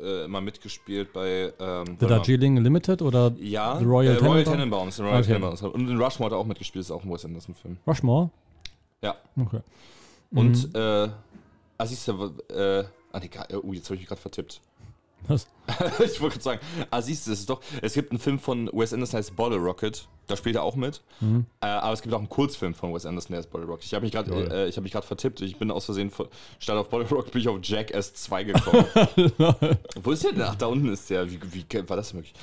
äh, 0.00 0.24
immer 0.24 0.40
mitgespielt 0.40 1.12
bei 1.12 1.52
ähm, 1.60 1.96
The. 2.00 2.06
Darjeeling 2.06 2.56
Limited 2.58 3.02
oder 3.02 3.32
Ja, 3.38 3.76
The 3.78 3.84
Royal 3.84 4.16
äh, 4.16 4.18
Royal 4.18 4.44
Tenenbaums? 4.44 5.00
Royal 5.00 5.18
Okay. 5.18 5.26
Tenenbaums. 5.26 5.62
Und 5.62 5.88
in 5.88 6.00
Rushmore 6.00 6.30
hat 6.30 6.32
er 6.32 6.38
auch 6.38 6.46
mitgespielt, 6.46 6.84
ist 6.84 6.90
auch 6.90 7.04
ein 7.04 7.12
Wes 7.12 7.24
Anderson-Film. 7.24 7.76
Rushmore? 7.86 8.30
Ja. 9.02 9.16
Okay. 9.38 9.60
Und, 10.32 10.74
äh, 10.74 11.08
ah, 11.78 11.86
siehst 11.86 12.08
du, 12.08 12.32
äh, 12.48 12.84
ah, 13.12 13.20
nee, 13.20 13.30
oh, 13.62 13.72
jetzt 13.72 13.86
habe 13.86 13.96
ich 13.96 14.00
mich 14.00 14.06
gerade 14.06 14.20
vertippt. 14.20 14.60
Was? 15.28 15.46
ich 16.04 16.20
wollte 16.20 16.38
gerade 16.38 16.42
sagen, 16.42 16.60
ah, 16.90 17.00
siehst 17.00 17.26
du, 17.26 17.32
es 17.32 17.40
ist 17.40 17.50
doch, 17.50 17.60
es 17.80 17.94
gibt 17.94 18.10
einen 18.10 18.18
Film 18.18 18.38
von 18.38 18.68
Wes 18.72 18.92
Anderson, 18.92 19.12
der 19.12 19.18
heißt 19.18 19.36
Bottle 19.36 19.58
Rocket, 19.58 20.06
da 20.26 20.36
spielt 20.36 20.56
er 20.56 20.62
auch 20.62 20.74
mit. 20.74 21.02
Mhm. 21.20 21.46
Äh, 21.60 21.66
aber 21.66 21.92
es 21.92 22.02
gibt 22.02 22.14
auch 22.14 22.18
einen 22.18 22.28
Kurzfilm 22.28 22.74
von 22.74 22.92
Wes 22.92 23.06
Anderson, 23.06 23.32
der 23.32 23.38
heißt 23.38 23.50
Bottle 23.50 23.66
Rocket. 23.66 23.84
Ich 23.84 23.94
habe 23.94 24.04
mich 24.04 24.12
gerade 24.12 24.32
äh, 24.32 24.68
ich 24.68 24.76
hab 24.76 24.82
mich 24.82 24.92
gerade 24.92 25.06
vertippt, 25.06 25.40
ich 25.40 25.56
bin 25.56 25.70
aus 25.70 25.84
Versehen, 25.84 26.10
von, 26.10 26.28
statt 26.58 26.76
auf 26.76 26.88
Bottle 26.88 27.08
Rocket 27.08 27.32
bin 27.32 27.42
ich 27.42 27.48
auf 27.48 27.58
Jackass 27.62 28.14
2 28.14 28.44
gekommen. 28.44 28.84
Wo 30.02 30.10
ist 30.10 30.24
der 30.24 30.32
denn? 30.32 30.42
Ach, 30.42 30.56
da 30.56 30.66
unten 30.66 30.92
ist 30.92 31.08
der, 31.10 31.30
wie, 31.30 31.38
wie 31.52 31.88
war 31.88 31.96
das 31.96 32.12
möglich? 32.12 32.34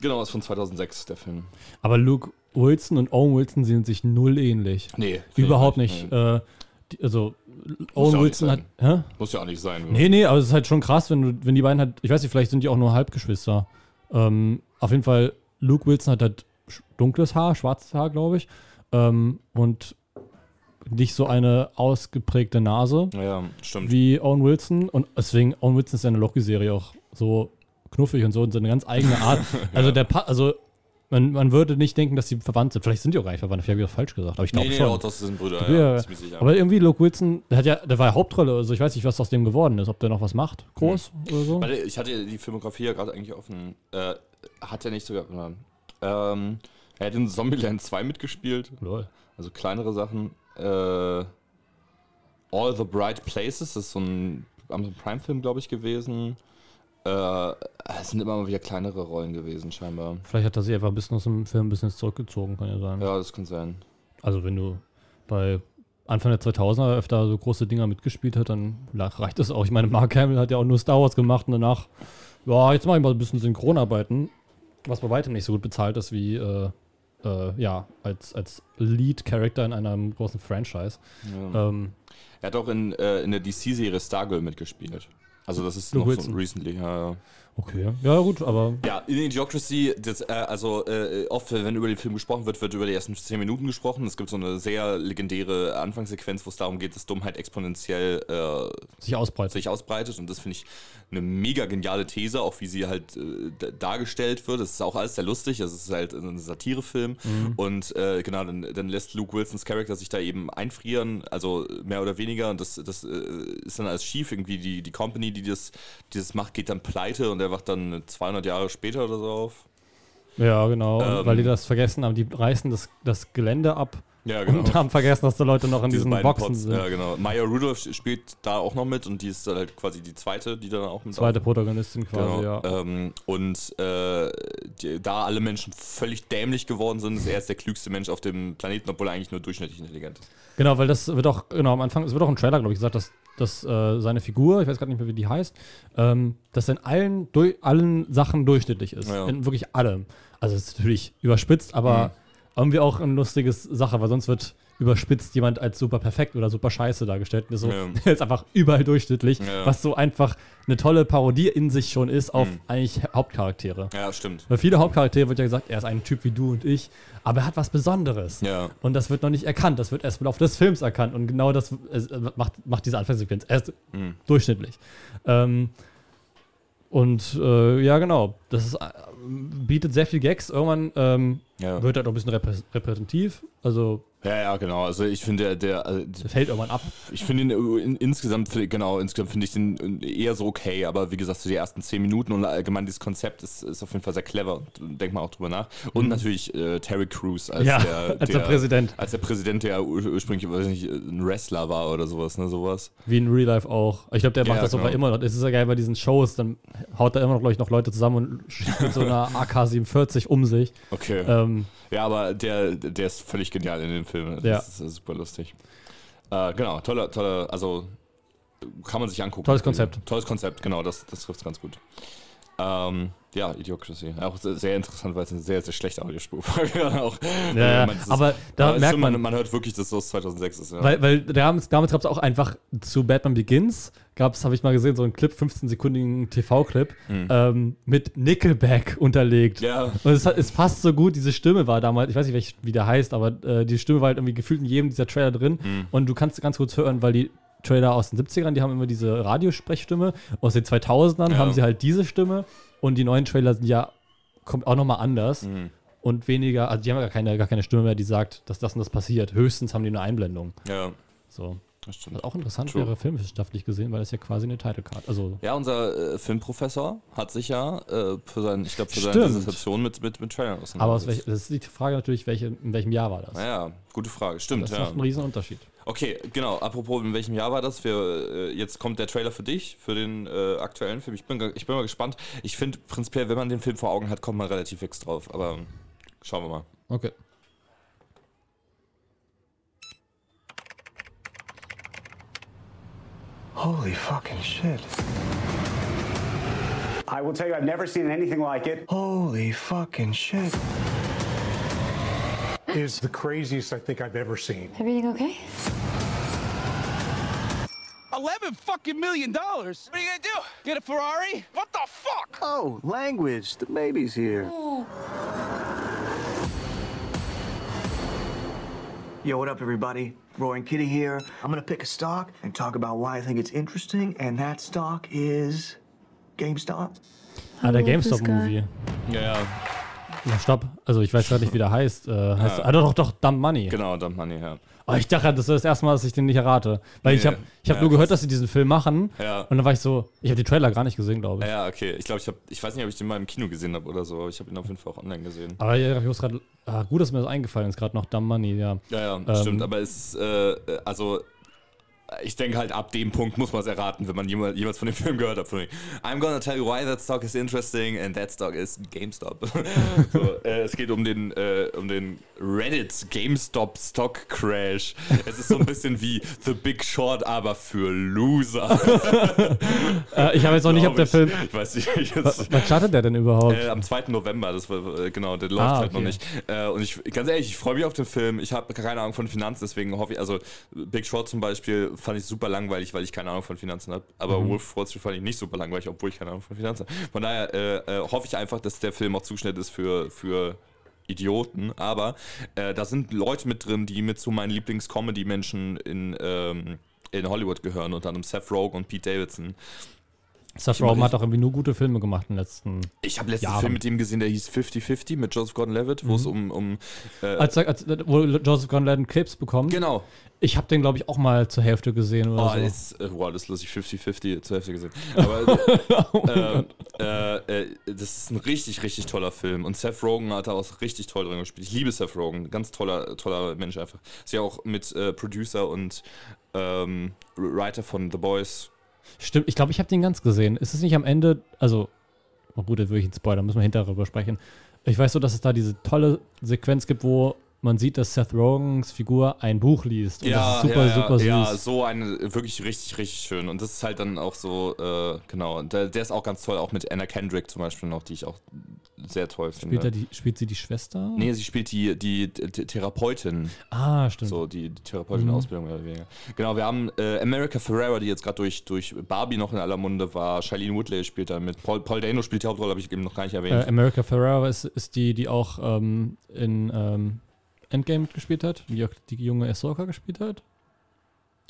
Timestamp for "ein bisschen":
60.88-61.16, 73.12-73.38, 182.10-182.30, 365.58-366.00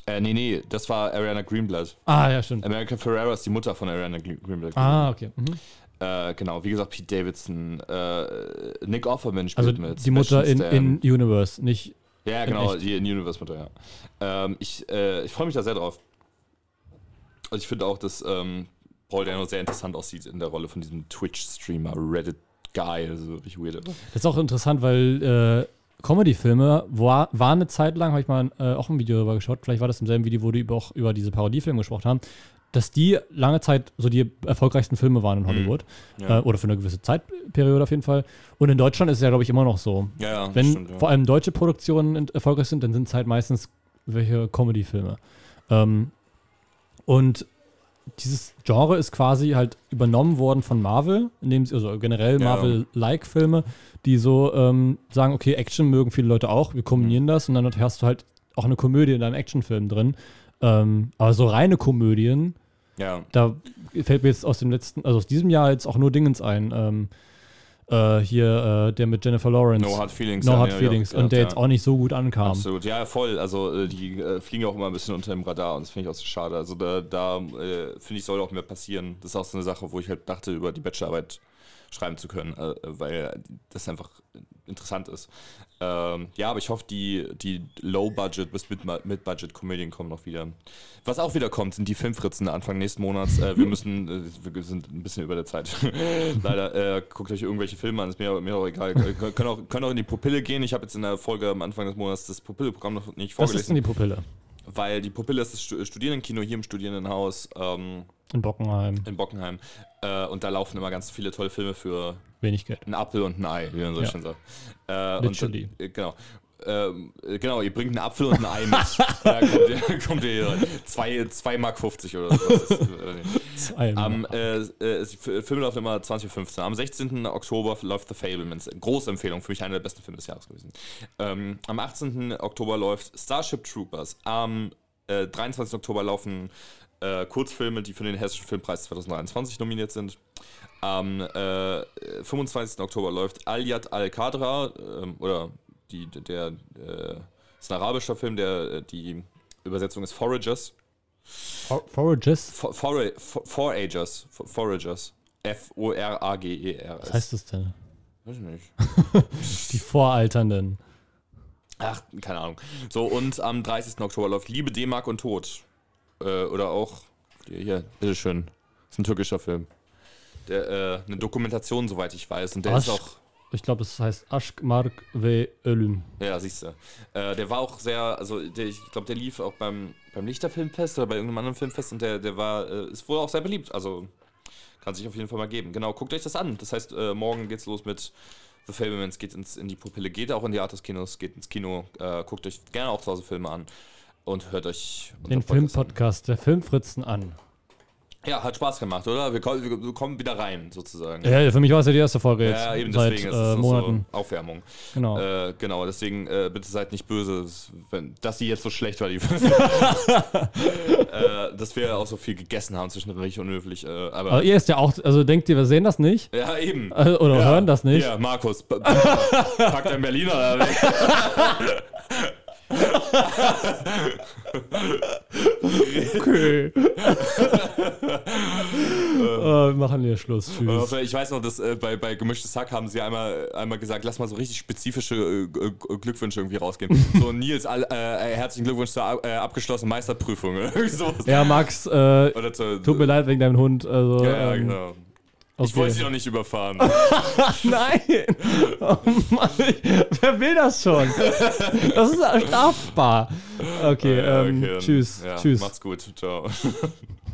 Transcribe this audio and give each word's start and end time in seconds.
Äh, 0.07 0.21
nee, 0.21 0.33
nee, 0.33 0.63
das 0.69 0.89
war 0.89 1.13
Ariana 1.13 1.43
Greenblatt. 1.43 1.97
Ah, 2.07 2.31
ja, 2.31 2.43
stimmt. 2.43 2.65
America 2.65 2.97
Ferrera 2.97 3.33
ist 3.33 3.45
die 3.45 3.51
Mutter 3.51 3.75
von 3.75 3.89
Ariana 3.89 4.19
Greenblatt. 4.19 4.77
Ah, 4.77 5.11
okay. 5.11 5.31
Mhm. 5.37 5.55
Äh, 6.01 6.35
genau, 6.35 6.65
wie 6.65 6.71
gesagt, 6.71 6.91
Pete 6.91 7.15
Davidson, 7.17 7.81
äh, 7.81 8.87
Nick 8.87 9.07
Offerman 9.07 9.49
spielt 9.49 9.69
Also 9.69 9.81
mit. 9.81 10.05
die 10.05 10.11
Mutter 10.11 10.45
in, 10.45 10.61
in 10.61 10.97
Universe, 10.99 11.63
nicht. 11.63 11.95
Ja, 12.25 12.45
in 12.45 12.51
genau, 12.51 12.75
echt. 12.75 12.83
die 12.83 12.97
in 12.97 13.05
Universe 13.05 13.39
Mutter, 13.39 13.55
ja. 13.57 14.45
Ähm, 14.45 14.57
ich 14.61 14.89
äh, 14.91 15.25
ich 15.25 15.33
freue 15.33 15.47
mich 15.47 15.55
da 15.55 15.63
sehr 15.63 15.75
drauf. 15.75 16.01
Also 17.51 17.63
ich 17.63 17.69
finde 17.69 17.85
auch, 17.85 17.99
dass 17.99 18.25
ähm, 18.27 18.67
Paul 19.09 19.25
Dano 19.25 19.45
sehr 19.45 19.61
interessant 19.61 19.95
aussieht 19.97 20.25
in 20.27 20.39
der 20.39 20.49
Rolle 20.49 20.69
von 20.69 20.81
diesem 20.81 21.09
Twitch-Streamer, 21.09 21.93
Reddit-Guy, 21.97 23.09
also 23.09 23.29
wirklich 23.29 23.59
weird. 23.59 23.87
Das 23.87 23.95
ist 24.15 24.27
auch 24.27 24.39
interessant, 24.39 24.81
weil 24.83 25.23
äh, 25.23 25.67
Comedy-Filme 26.03 26.85
war, 26.89 27.29
war 27.33 27.53
eine 27.53 27.67
Zeit 27.67 27.97
lang, 27.97 28.13
habe 28.13 28.21
ich 28.21 28.29
mal 28.29 28.51
äh, 28.59 28.75
auch 28.75 28.89
ein 28.89 28.99
Video 28.99 29.17
darüber 29.17 29.35
geschaut, 29.35 29.61
vielleicht 29.63 29.81
war 29.81 29.89
das 29.89 30.01
im 30.01 30.07
selben 30.07 30.25
Video, 30.25 30.43
wo 30.43 30.51
die 30.51 30.61
über, 30.61 30.75
auch 30.75 30.93
über 30.93 31.13
diese 31.13 31.31
Parodiefilme 31.31 31.79
gesprochen 31.79 32.05
haben, 32.05 32.21
dass 32.73 32.91
die 32.91 33.19
lange 33.31 33.61
Zeit 33.61 33.93
so 33.99 34.09
die 34.09 34.31
erfolgreichsten 34.47 34.97
Filme 34.97 35.23
waren 35.23 35.39
in 35.39 35.47
Hollywood. 35.47 35.85
Mhm. 36.19 36.25
Ja. 36.25 36.39
Äh, 36.39 36.43
oder 36.43 36.59
für 36.59 36.69
eine 36.69 36.77
gewisse 36.77 37.03
Zeitperiode 37.03 37.83
auf 37.83 37.91
jeden 37.91 38.03
Fall. 38.03 38.25
Und 38.59 38.69
in 38.69 38.79
Deutschland 38.79 39.11
ist 39.11 39.19
es 39.19 39.23
ja, 39.23 39.29
glaube 39.29 39.43
ich, 39.43 39.51
immer 39.51 39.65
noch 39.65 39.79
so. 39.79 40.09
Ja, 40.19 40.47
ja, 40.47 40.55
Wenn 40.55 40.71
stimmt, 40.71 40.91
vor 40.99 41.09
allem 41.09 41.27
deutsche 41.27 41.53
Produktionen 41.53 42.29
erfolgreich 42.29 42.69
sind, 42.69 42.83
dann 42.85 42.93
sind 42.93 43.09
es 43.09 43.15
halt 43.15 43.27
meistens 43.27 43.69
welche 44.07 44.49
Comedy-Filme. 44.49 45.17
Ähm, 45.69 46.11
und 47.05 47.47
dieses 48.19 48.55
Genre 48.65 48.97
ist 48.97 49.13
quasi 49.13 49.51
halt 49.51 49.77
übernommen 49.91 50.39
worden 50.39 50.63
von 50.63 50.83
Marvel, 50.83 51.31
indem 51.41 51.65
sie, 51.67 51.75
also 51.75 51.99
generell. 51.99 52.39
Marvel-like-Filme, 52.39 53.65
die 54.05 54.17
so 54.17 54.53
ähm, 54.55 54.99
sagen, 55.11 55.33
okay, 55.35 55.55
Action 55.55 55.89
mögen 55.89 56.11
viele 56.11 56.29
Leute 56.29 56.49
auch, 56.49 56.75
wir 56.75 56.83
kombinieren 56.83 57.27
das 57.27 57.49
und 57.49 57.55
dann 57.55 57.71
hast 57.79 58.03
du 58.03 58.07
halt 58.07 58.25
auch 58.57 58.65
eine 58.65 58.77
Komödie 58.77 59.13
in 59.13 59.21
deinem 59.21 59.35
Actionfilm 59.35 59.89
drin. 59.89 60.15
Ähm, 60.61 61.13
aber 61.19 61.33
so 61.33 61.47
reine 61.47 61.77
Komödien, 61.77 62.55
Ja. 62.99 63.23
da 63.33 63.55
fällt 64.03 64.23
mir 64.23 64.29
jetzt 64.29 64.45
aus 64.45 64.59
dem 64.59 64.71
letzten, 64.71 65.05
also 65.05 65.19
aus 65.19 65.27
diesem 65.27 65.49
Jahr 65.51 65.71
jetzt 65.71 65.87
auch 65.87 65.97
nur 65.97 66.11
Dingens 66.11 66.43
ein. 66.43 66.73
Ähm, 66.75 67.09
äh, 67.91 68.21
hier 68.21 68.89
äh, 68.89 68.93
der 68.93 69.07
mit 69.07 69.25
Jennifer 69.25 69.51
Lawrence. 69.51 69.89
No 69.89 69.99
Hard 69.99 70.11
Feelings. 70.11 70.47
No 70.47 70.57
Hard 70.57 70.73
Feelings. 70.73 71.13
und 71.13 71.33
der 71.33 71.41
jetzt 71.41 71.57
auch 71.57 71.67
nicht 71.67 71.83
so 71.83 71.97
gut 71.97 72.13
ankam. 72.13 72.49
Absolut, 72.49 72.85
ja, 72.85 73.05
voll. 73.05 73.39
Also 73.39 73.75
äh, 73.75 73.89
die 73.89 74.21
äh, 74.21 74.41
fliegen 74.41 74.65
auch 74.65 74.75
immer 74.75 74.87
ein 74.87 74.93
bisschen 74.93 75.15
unter 75.15 75.33
dem 75.33 75.43
Radar 75.43 75.77
und 75.77 75.83
das 75.83 75.91
finde 75.91 76.09
ich 76.09 76.11
auch 76.11 76.19
so 76.19 76.25
schade. 76.25 76.57
Also 76.57 76.75
da, 76.75 77.01
da 77.01 77.39
äh, 77.39 77.99
finde 77.99 78.19
ich, 78.19 78.25
soll 78.25 78.41
auch 78.41 78.51
mehr 78.51 78.63
passieren. 78.63 79.17
Das 79.21 79.33
ist 79.33 79.37
auch 79.37 79.45
so 79.45 79.59
eine 79.59 79.65
Sache, 79.65 79.91
wo 79.93 80.01
ich 80.01 80.09
halt 80.09 80.29
dachte, 80.29 80.53
über 80.53 80.73
die 80.73 80.81
Bachelorarbeit 80.81 81.41
schreiben 81.91 82.17
zu 82.17 82.29
können, 82.29 82.55
äh, 82.57 82.75
weil 82.83 83.43
das 83.71 83.89
einfach 83.89 84.11
interessant 84.67 85.09
ist. 85.09 85.29
Ähm, 85.81 86.29
ja, 86.37 86.51
aber 86.51 86.59
ich 86.59 86.69
hoffe, 86.69 86.85
die, 86.89 87.27
die 87.41 87.63
Low-Budget 87.81 88.53
bis 88.53 88.69
Mid- 88.71 88.85
Mid-Budget-Komödien 89.05 89.91
kommen 89.91 90.11
noch 90.11 90.27
wieder. 90.27 90.49
Was 91.05 91.19
auch 91.19 91.35
wieder 91.35 91.49
kommt, 91.49 91.75
sind 91.75 91.89
die 91.89 91.95
Filmfritzen 91.95 92.49
Anfang 92.49 92.77
nächsten 92.79 93.01
Monats. 93.03 93.39
Äh, 93.39 93.57
wir 93.57 93.67
müssen, 93.67 94.09
äh, 94.09 94.55
wir 94.55 94.63
sind 94.63 94.91
ein 94.93 95.03
bisschen 95.03 95.23
über 95.25 95.35
der 95.35 95.47
Zeit. 95.47 95.71
Leider, 96.43 96.97
äh, 96.97 97.03
guckt 97.13 97.31
euch 97.33 97.43
irgendwelche 97.43 97.77
Filme 97.77 98.03
an, 98.03 98.11
ist 98.11 98.19
mir, 98.19 98.41
mir 98.41 98.57
auch 98.57 98.67
egal. 98.67 98.93
Können, 98.95 99.49
auch, 99.49 99.59
können 99.69 99.85
auch 99.85 99.91
in 99.91 99.97
die 99.97 100.03
Pupille 100.03 100.43
gehen. 100.43 100.63
Ich 100.63 100.75
habe 100.75 100.85
jetzt 100.85 100.95
in 100.95 101.03
der 101.03 101.17
Folge 101.17 101.49
am 101.49 101.63
Anfang 101.63 101.87
des 101.87 101.97
Monats 101.97 102.27
das 102.27 102.41
Pupille-Programm 102.41 102.95
noch 102.95 103.17
nicht 103.17 103.39
Was 103.39 103.55
ist 103.55 103.69
denn 103.69 103.75
vorgelesen. 103.75 103.75
die 103.77 103.81
Pupille? 103.83 104.25
Weil 104.67 105.01
die 105.01 105.11
Pupille 105.11 105.43
ist 105.43 105.53
das 105.55 105.63
Stu- 105.63 105.85
Studierendenkino 105.85 106.43
hier 106.43 106.55
im 106.55 106.63
Studierendenhaus 106.63 107.49
ähm, 107.57 108.05
In 108.33 108.43
Bockenheim. 108.43 108.97
in 109.07 109.17
Bockenheim. 109.17 109.59
Äh, 110.03 110.27
und 110.27 110.45
da 110.45 110.49
laufen 110.49 110.77
immer 110.77 110.91
ganz 110.91 111.11
viele 111.11 111.31
tolle 111.31 111.51
Filme 111.51 111.75
für 111.75 112.17
Wenig 112.41 112.65
Geld. 112.65 112.87
ein 112.87 112.95
Apfel 112.95 113.23
und 113.23 113.39
ein 113.39 113.45
Ei, 113.47 113.69
wie 113.73 113.81
man 113.83 113.95
so 113.95 114.03
Ja. 114.03 114.07
schön 114.09 114.23
sagt. 114.23 114.37
Äh, 114.89 115.21
Literally. 115.27 115.65
Und, 115.65 115.81
äh, 115.81 115.89
genau. 115.89 116.15
Ähm, 116.67 117.13
äh, 117.27 117.39
genau, 117.39 117.63
ihr 117.63 117.73
bringt 117.73 117.91
einen 117.97 118.05
Apfel 118.05 118.27
und 118.27 118.35
ein 118.39 118.45
Ei 118.47 118.67
mit. 118.67 118.99
da 119.25 119.41
kommt 119.41 119.69
ihr, 119.89 119.99
kommt 120.07 120.25
ihr 120.25 120.31
hier. 120.57 120.59
Zwei, 120.85 121.25
zwei 121.27 121.57
Mark 121.59 121.79
50 121.79 122.17
oder 122.17 122.31
was. 122.31 122.79
Ist. 123.55 123.77
Ein- 123.77 123.97
Am, 123.99 124.25
äh, 124.27 124.57
äh, 124.57 124.63
es- 124.97 125.15
F- 125.15 125.47
Filme 125.47 125.63
laufen 125.63 125.79
immer 125.79 125.97
20.15 125.97 126.59
Uhr. 126.59 126.65
Am 126.65 126.75
16. 126.75 127.27
Oktober 127.27 127.77
läuft 127.83 128.09
The 128.09 128.15
Fablemans. 128.15 128.69
Große 128.81 129.11
Empfehlung, 129.11 129.43
für 129.43 129.53
mich 129.53 129.63
einer 129.63 129.75
der 129.75 129.81
besten 129.81 130.03
Filme 130.03 130.17
des 130.17 130.27
Jahres 130.27 130.49
gewesen. 130.49 130.73
Ähm, 131.19 131.59
am 131.67 131.79
18. 131.79 132.33
Oktober 132.41 132.77
läuft 132.77 133.19
Starship 133.19 133.65
Troopers. 133.65 134.17
Am 134.25 134.71
äh, 135.07 135.27
23. 135.27 135.75
Oktober 135.75 136.03
laufen 136.03 136.51
äh, 137.01 137.25
Kurzfilme, 137.27 137.83
die 137.83 137.93
für 137.95 138.05
den 138.05 138.17
Hessischen 138.17 138.47
Filmpreis 138.47 138.85
2021 138.85 139.59
nominiert 139.59 139.93
sind. 139.93 140.19
Am 140.83 141.21
äh, 141.21 141.85
25. 142.23 142.81
Oktober 142.81 143.11
läuft 143.11 143.47
Al-Yad 143.47 143.93
Al-Qadra, 143.93 144.73
ähm, 145.03 145.17
oder 145.19 145.51
die, 145.91 146.07
der, 146.07 146.53
äh, 146.79 147.17
ist 147.59 147.71
ein 147.71 147.81
arabischer 147.81 148.17
Film, 148.17 148.37
der, 148.37 148.73
äh, 148.73 148.83
die 148.83 149.23
Übersetzung 149.65 150.03
ist 150.03 150.13
Foragers. 150.13 150.73
For 151.23 151.85
Forages? 151.87 152.51
For, 152.51 152.73
for, 152.73 153.13
for, 153.19 153.47
Foragers. 153.47 154.27
For, 154.31 154.47
Foragers. 154.47 155.13
F-O-R-A-G-E-R. 155.43 156.99
Was 157.01 157.13
heißt 157.13 157.33
das 157.33 157.45
denn? 157.47 157.73
Weiß 158.25 158.37
ich 158.37 158.43
nicht. 158.43 158.73
Die 159.73 159.79
Voralternden. 159.79 160.79
Ach, 161.79 162.03
keine 162.21 162.41
Ahnung. 162.41 162.61
So, 162.91 163.07
und 163.07 163.41
am 163.41 163.63
30. 163.63 164.01
Oktober 164.01 164.29
läuft 164.29 164.49
Liebe, 164.49 164.71
D-Mark 164.71 165.07
und 165.07 165.19
Tod. 165.19 165.63
Äh, 166.21 166.45
oder 166.45 166.69
auch, 166.69 167.03
hier, 167.47 167.59
hier, 167.59 167.85
bitteschön. 168.01 168.51
ist 168.91 168.99
ein 168.99 169.05
türkischer 169.05 169.39
Film. 169.39 169.67
Der, 170.49 170.69
äh, 170.69 171.03
eine 171.07 171.17
Dokumentation, 171.17 171.89
soweit 171.89 172.13
ich 172.13 172.29
weiß. 172.29 172.57
Und 172.57 172.67
der 172.67 172.77
ist 172.77 172.89
Aşk. 172.89 173.01
auch, 173.01 173.09
Ich 173.53 173.63
glaube, 173.63 173.83
es 173.83 173.99
heißt 173.99 174.33
Aşk, 174.33 174.63
Mark 174.63 174.93
ve 175.13 175.51
Ölüm. 175.65 176.03
ja, 176.21 176.39
siehst 176.39 176.63
du. 176.63 176.69
Äh, 177.15 177.35
der 177.35 177.51
war 177.51 177.59
auch 177.59 177.81
sehr, 177.81 178.01
also 178.01 178.49
der, 178.49 178.67
ich 178.67 178.81
glaube, 178.93 179.07
der 179.07 179.17
lief 179.17 179.41
auch 179.41 179.55
beim, 179.55 179.95
beim 180.15 180.27
Lichterfilmfest 180.27 180.99
oder 180.99 181.09
bei 181.09 181.17
irgendeinem 181.17 181.39
anderen 181.39 181.57
Filmfest 181.57 181.93
und 181.93 182.01
der, 182.01 182.19
der 182.19 182.37
war, 182.37 182.69
äh, 182.69 182.91
ist 182.91 183.09
wohl 183.09 183.19
auch 183.19 183.29
sehr 183.29 183.41
beliebt. 183.41 183.75
Also 183.75 184.07
kann 184.81 184.95
sich 184.95 185.07
auf 185.07 185.17
jeden 185.17 185.29
Fall 185.29 185.39
mal 185.39 185.49
geben. 185.49 185.73
Genau, 185.73 185.93
guckt 185.93 186.15
euch 186.15 186.23
das 186.23 186.37
an. 186.37 186.57
Das 186.59 186.73
heißt, 186.73 186.93
äh, 186.93 187.13
morgen 187.15 187.49
geht's 187.49 187.67
los 187.67 187.85
mit 187.85 188.13
The 188.67 188.73
Fablemans, 188.73 189.19
geht 189.19 189.35
ins, 189.35 189.57
in 189.57 189.69
die 189.69 189.77
Pupille, 189.77 190.11
geht 190.11 190.31
auch 190.33 190.45
in 190.45 190.53
die 190.53 190.61
Artus-Kinos, 190.61 191.19
geht 191.19 191.35
ins 191.37 191.49
Kino, 191.49 191.87
äh, 191.99 192.23
guckt 192.25 192.47
euch 192.47 192.61
gerne 192.73 192.91
auch 192.91 193.01
zu 193.01 193.11
Hause 193.11 193.23
Filme 193.23 193.51
an 193.51 193.67
und 194.25 194.53
hört 194.53 194.67
euch 194.67 195.13
Den. 195.29 195.43
Filmpodcast 195.43 196.29
der 196.29 196.39
Filmfritzen 196.39 197.05
an. 197.05 197.33
Ja, 198.27 198.43
hat 198.43 198.55
Spaß 198.55 198.79
gemacht, 198.79 199.09
oder? 199.09 199.33
Wir 199.33 199.41
kommen, 199.41 199.83
wir 199.83 199.95
kommen 199.95 200.19
wieder 200.19 200.39
rein, 200.39 200.71
sozusagen. 200.75 201.25
Ja, 201.25 201.51
für 201.51 201.59
mich 201.59 201.71
war 201.73 201.79
es 201.81 201.87
ja 201.87 201.93
die 201.93 201.99
erste 202.01 202.21
Folge 202.21 202.51
jetzt. 202.51 202.63
Ja, 202.67 202.77
eben 202.77 202.93
seit 202.93 203.13
deswegen 203.13 203.31
ist 203.31 203.35
äh, 203.35 203.39
es 203.39 203.57
noch 203.57 203.63
Monaten. 203.63 204.05
so 204.13 204.19
Aufwärmung. 204.19 204.63
Genau. 204.93 205.19
Äh, 205.19 205.55
genau, 205.59 205.87
deswegen 205.87 206.27
äh, 206.27 206.51
bitte 206.53 206.69
seid 206.69 206.93
nicht 206.93 207.07
böse, 207.07 207.43
dass- 207.45 207.73
wenn, 207.91 208.15
dass 208.21 208.37
sie 208.37 208.47
jetzt 208.47 208.63
so 208.63 208.69
schlecht 208.69 209.01
war, 209.01 209.09
die 209.09 209.15
äh, 209.17 209.21
Dass 211.57 211.75
wir 211.77 211.97
auch 211.97 212.07
so 212.07 212.19
viel 212.19 212.35
gegessen 212.35 212.77
haben 212.77 212.91
zwischendrin, 212.91 213.23
richtig 213.23 213.41
unhöflich. 213.41 213.87
Äh, 213.87 213.89
aber 213.89 214.33
Aber 214.33 214.43
ihr 214.43 214.55
ist 214.55 214.69
ja 214.69 214.77
auch, 214.77 214.93
also 215.03 215.25
denkt 215.25 215.49
ihr, 215.49 215.57
wir 215.57 215.65
sehen 215.65 215.85
das 215.85 215.99
nicht? 215.99 216.35
ja, 216.35 216.59
eben. 216.59 216.93
Also, 216.93 217.19
oder 217.21 217.37
ja. 217.39 217.45
hören 217.45 217.67
das 217.67 217.85
nicht? 217.85 218.05
Ja, 218.05 218.19
Markus, 218.19 218.63
pack 218.63 219.85
dein 219.85 220.03
Berliner 220.03 220.33
da 220.35 220.59
weg. 220.59 220.77
Okay. 226.21 226.67
äh, 226.67 226.73
wir 229.19 229.75
machen 229.75 230.03
hier 230.03 230.17
Schluss. 230.17 230.51
Tschüss. 230.57 230.69
Also 230.69 230.97
ich 230.99 231.13
weiß 231.13 231.31
noch, 231.31 231.43
dass 231.43 231.59
äh, 231.59 231.77
bei, 231.77 231.97
bei 231.97 232.15
Gemischtes 232.15 232.55
Hack 232.57 232.71
haben 232.73 232.89
sie 232.89 233.01
einmal, 233.01 233.51
einmal 233.55 233.79
gesagt, 233.79 234.05
lass 234.05 234.19
mal 234.19 234.29
so 234.29 234.37
richtig 234.37 234.57
spezifische 234.59 235.15
äh, 235.15 235.49
Glückwünsche 236.01 236.41
irgendwie 236.41 236.57
rausgehen. 236.57 236.91
so, 237.21 237.33
Nils, 237.33 237.67
all, 237.67 237.83
äh, 237.91 238.35
herzlichen 238.37 238.65
Glückwunsch 238.65 238.91
zur 238.91 239.21
äh, 239.25 239.35
abgeschlossenen 239.35 239.89
Meisterprüfung. 239.91 240.57
Ja, 241.27 241.45
Max, 241.45 241.87
äh, 241.87 242.31
tut 242.31 242.99
mir 242.99 243.05
leid 243.07 243.27
wegen 243.27 243.41
deinem 243.41 243.57
Hund. 243.57 243.87
Also, 243.87 244.25
Ja, 244.25 244.31
ja, 244.31 244.55
ähm, 244.55 244.69
genau. 244.69 244.93
Ich 245.63 245.77
wollte 245.77 245.95
sie 245.95 246.03
noch 246.03 246.11
nicht 246.11 246.27
überfahren. 246.27 246.79
Nein! 247.63 248.01
Oh 248.81 248.97
Mann, 249.31 249.51
wer 250.21 250.41
will 250.41 250.55
das 250.55 250.83
schon? 250.83 251.09
Das 251.95 252.11
ist 252.11 252.47
strafbar. 252.47 253.29
Okay, 253.85 254.19
Ja, 254.19 254.45
ähm, 254.45 254.63
okay, 254.63 254.79
tschüss. 254.79 255.23
ja, 255.25 255.37
tschüss. 255.37 255.61
Macht's 255.61 255.81
gut. 255.81 256.03
Ciao. 256.17 256.47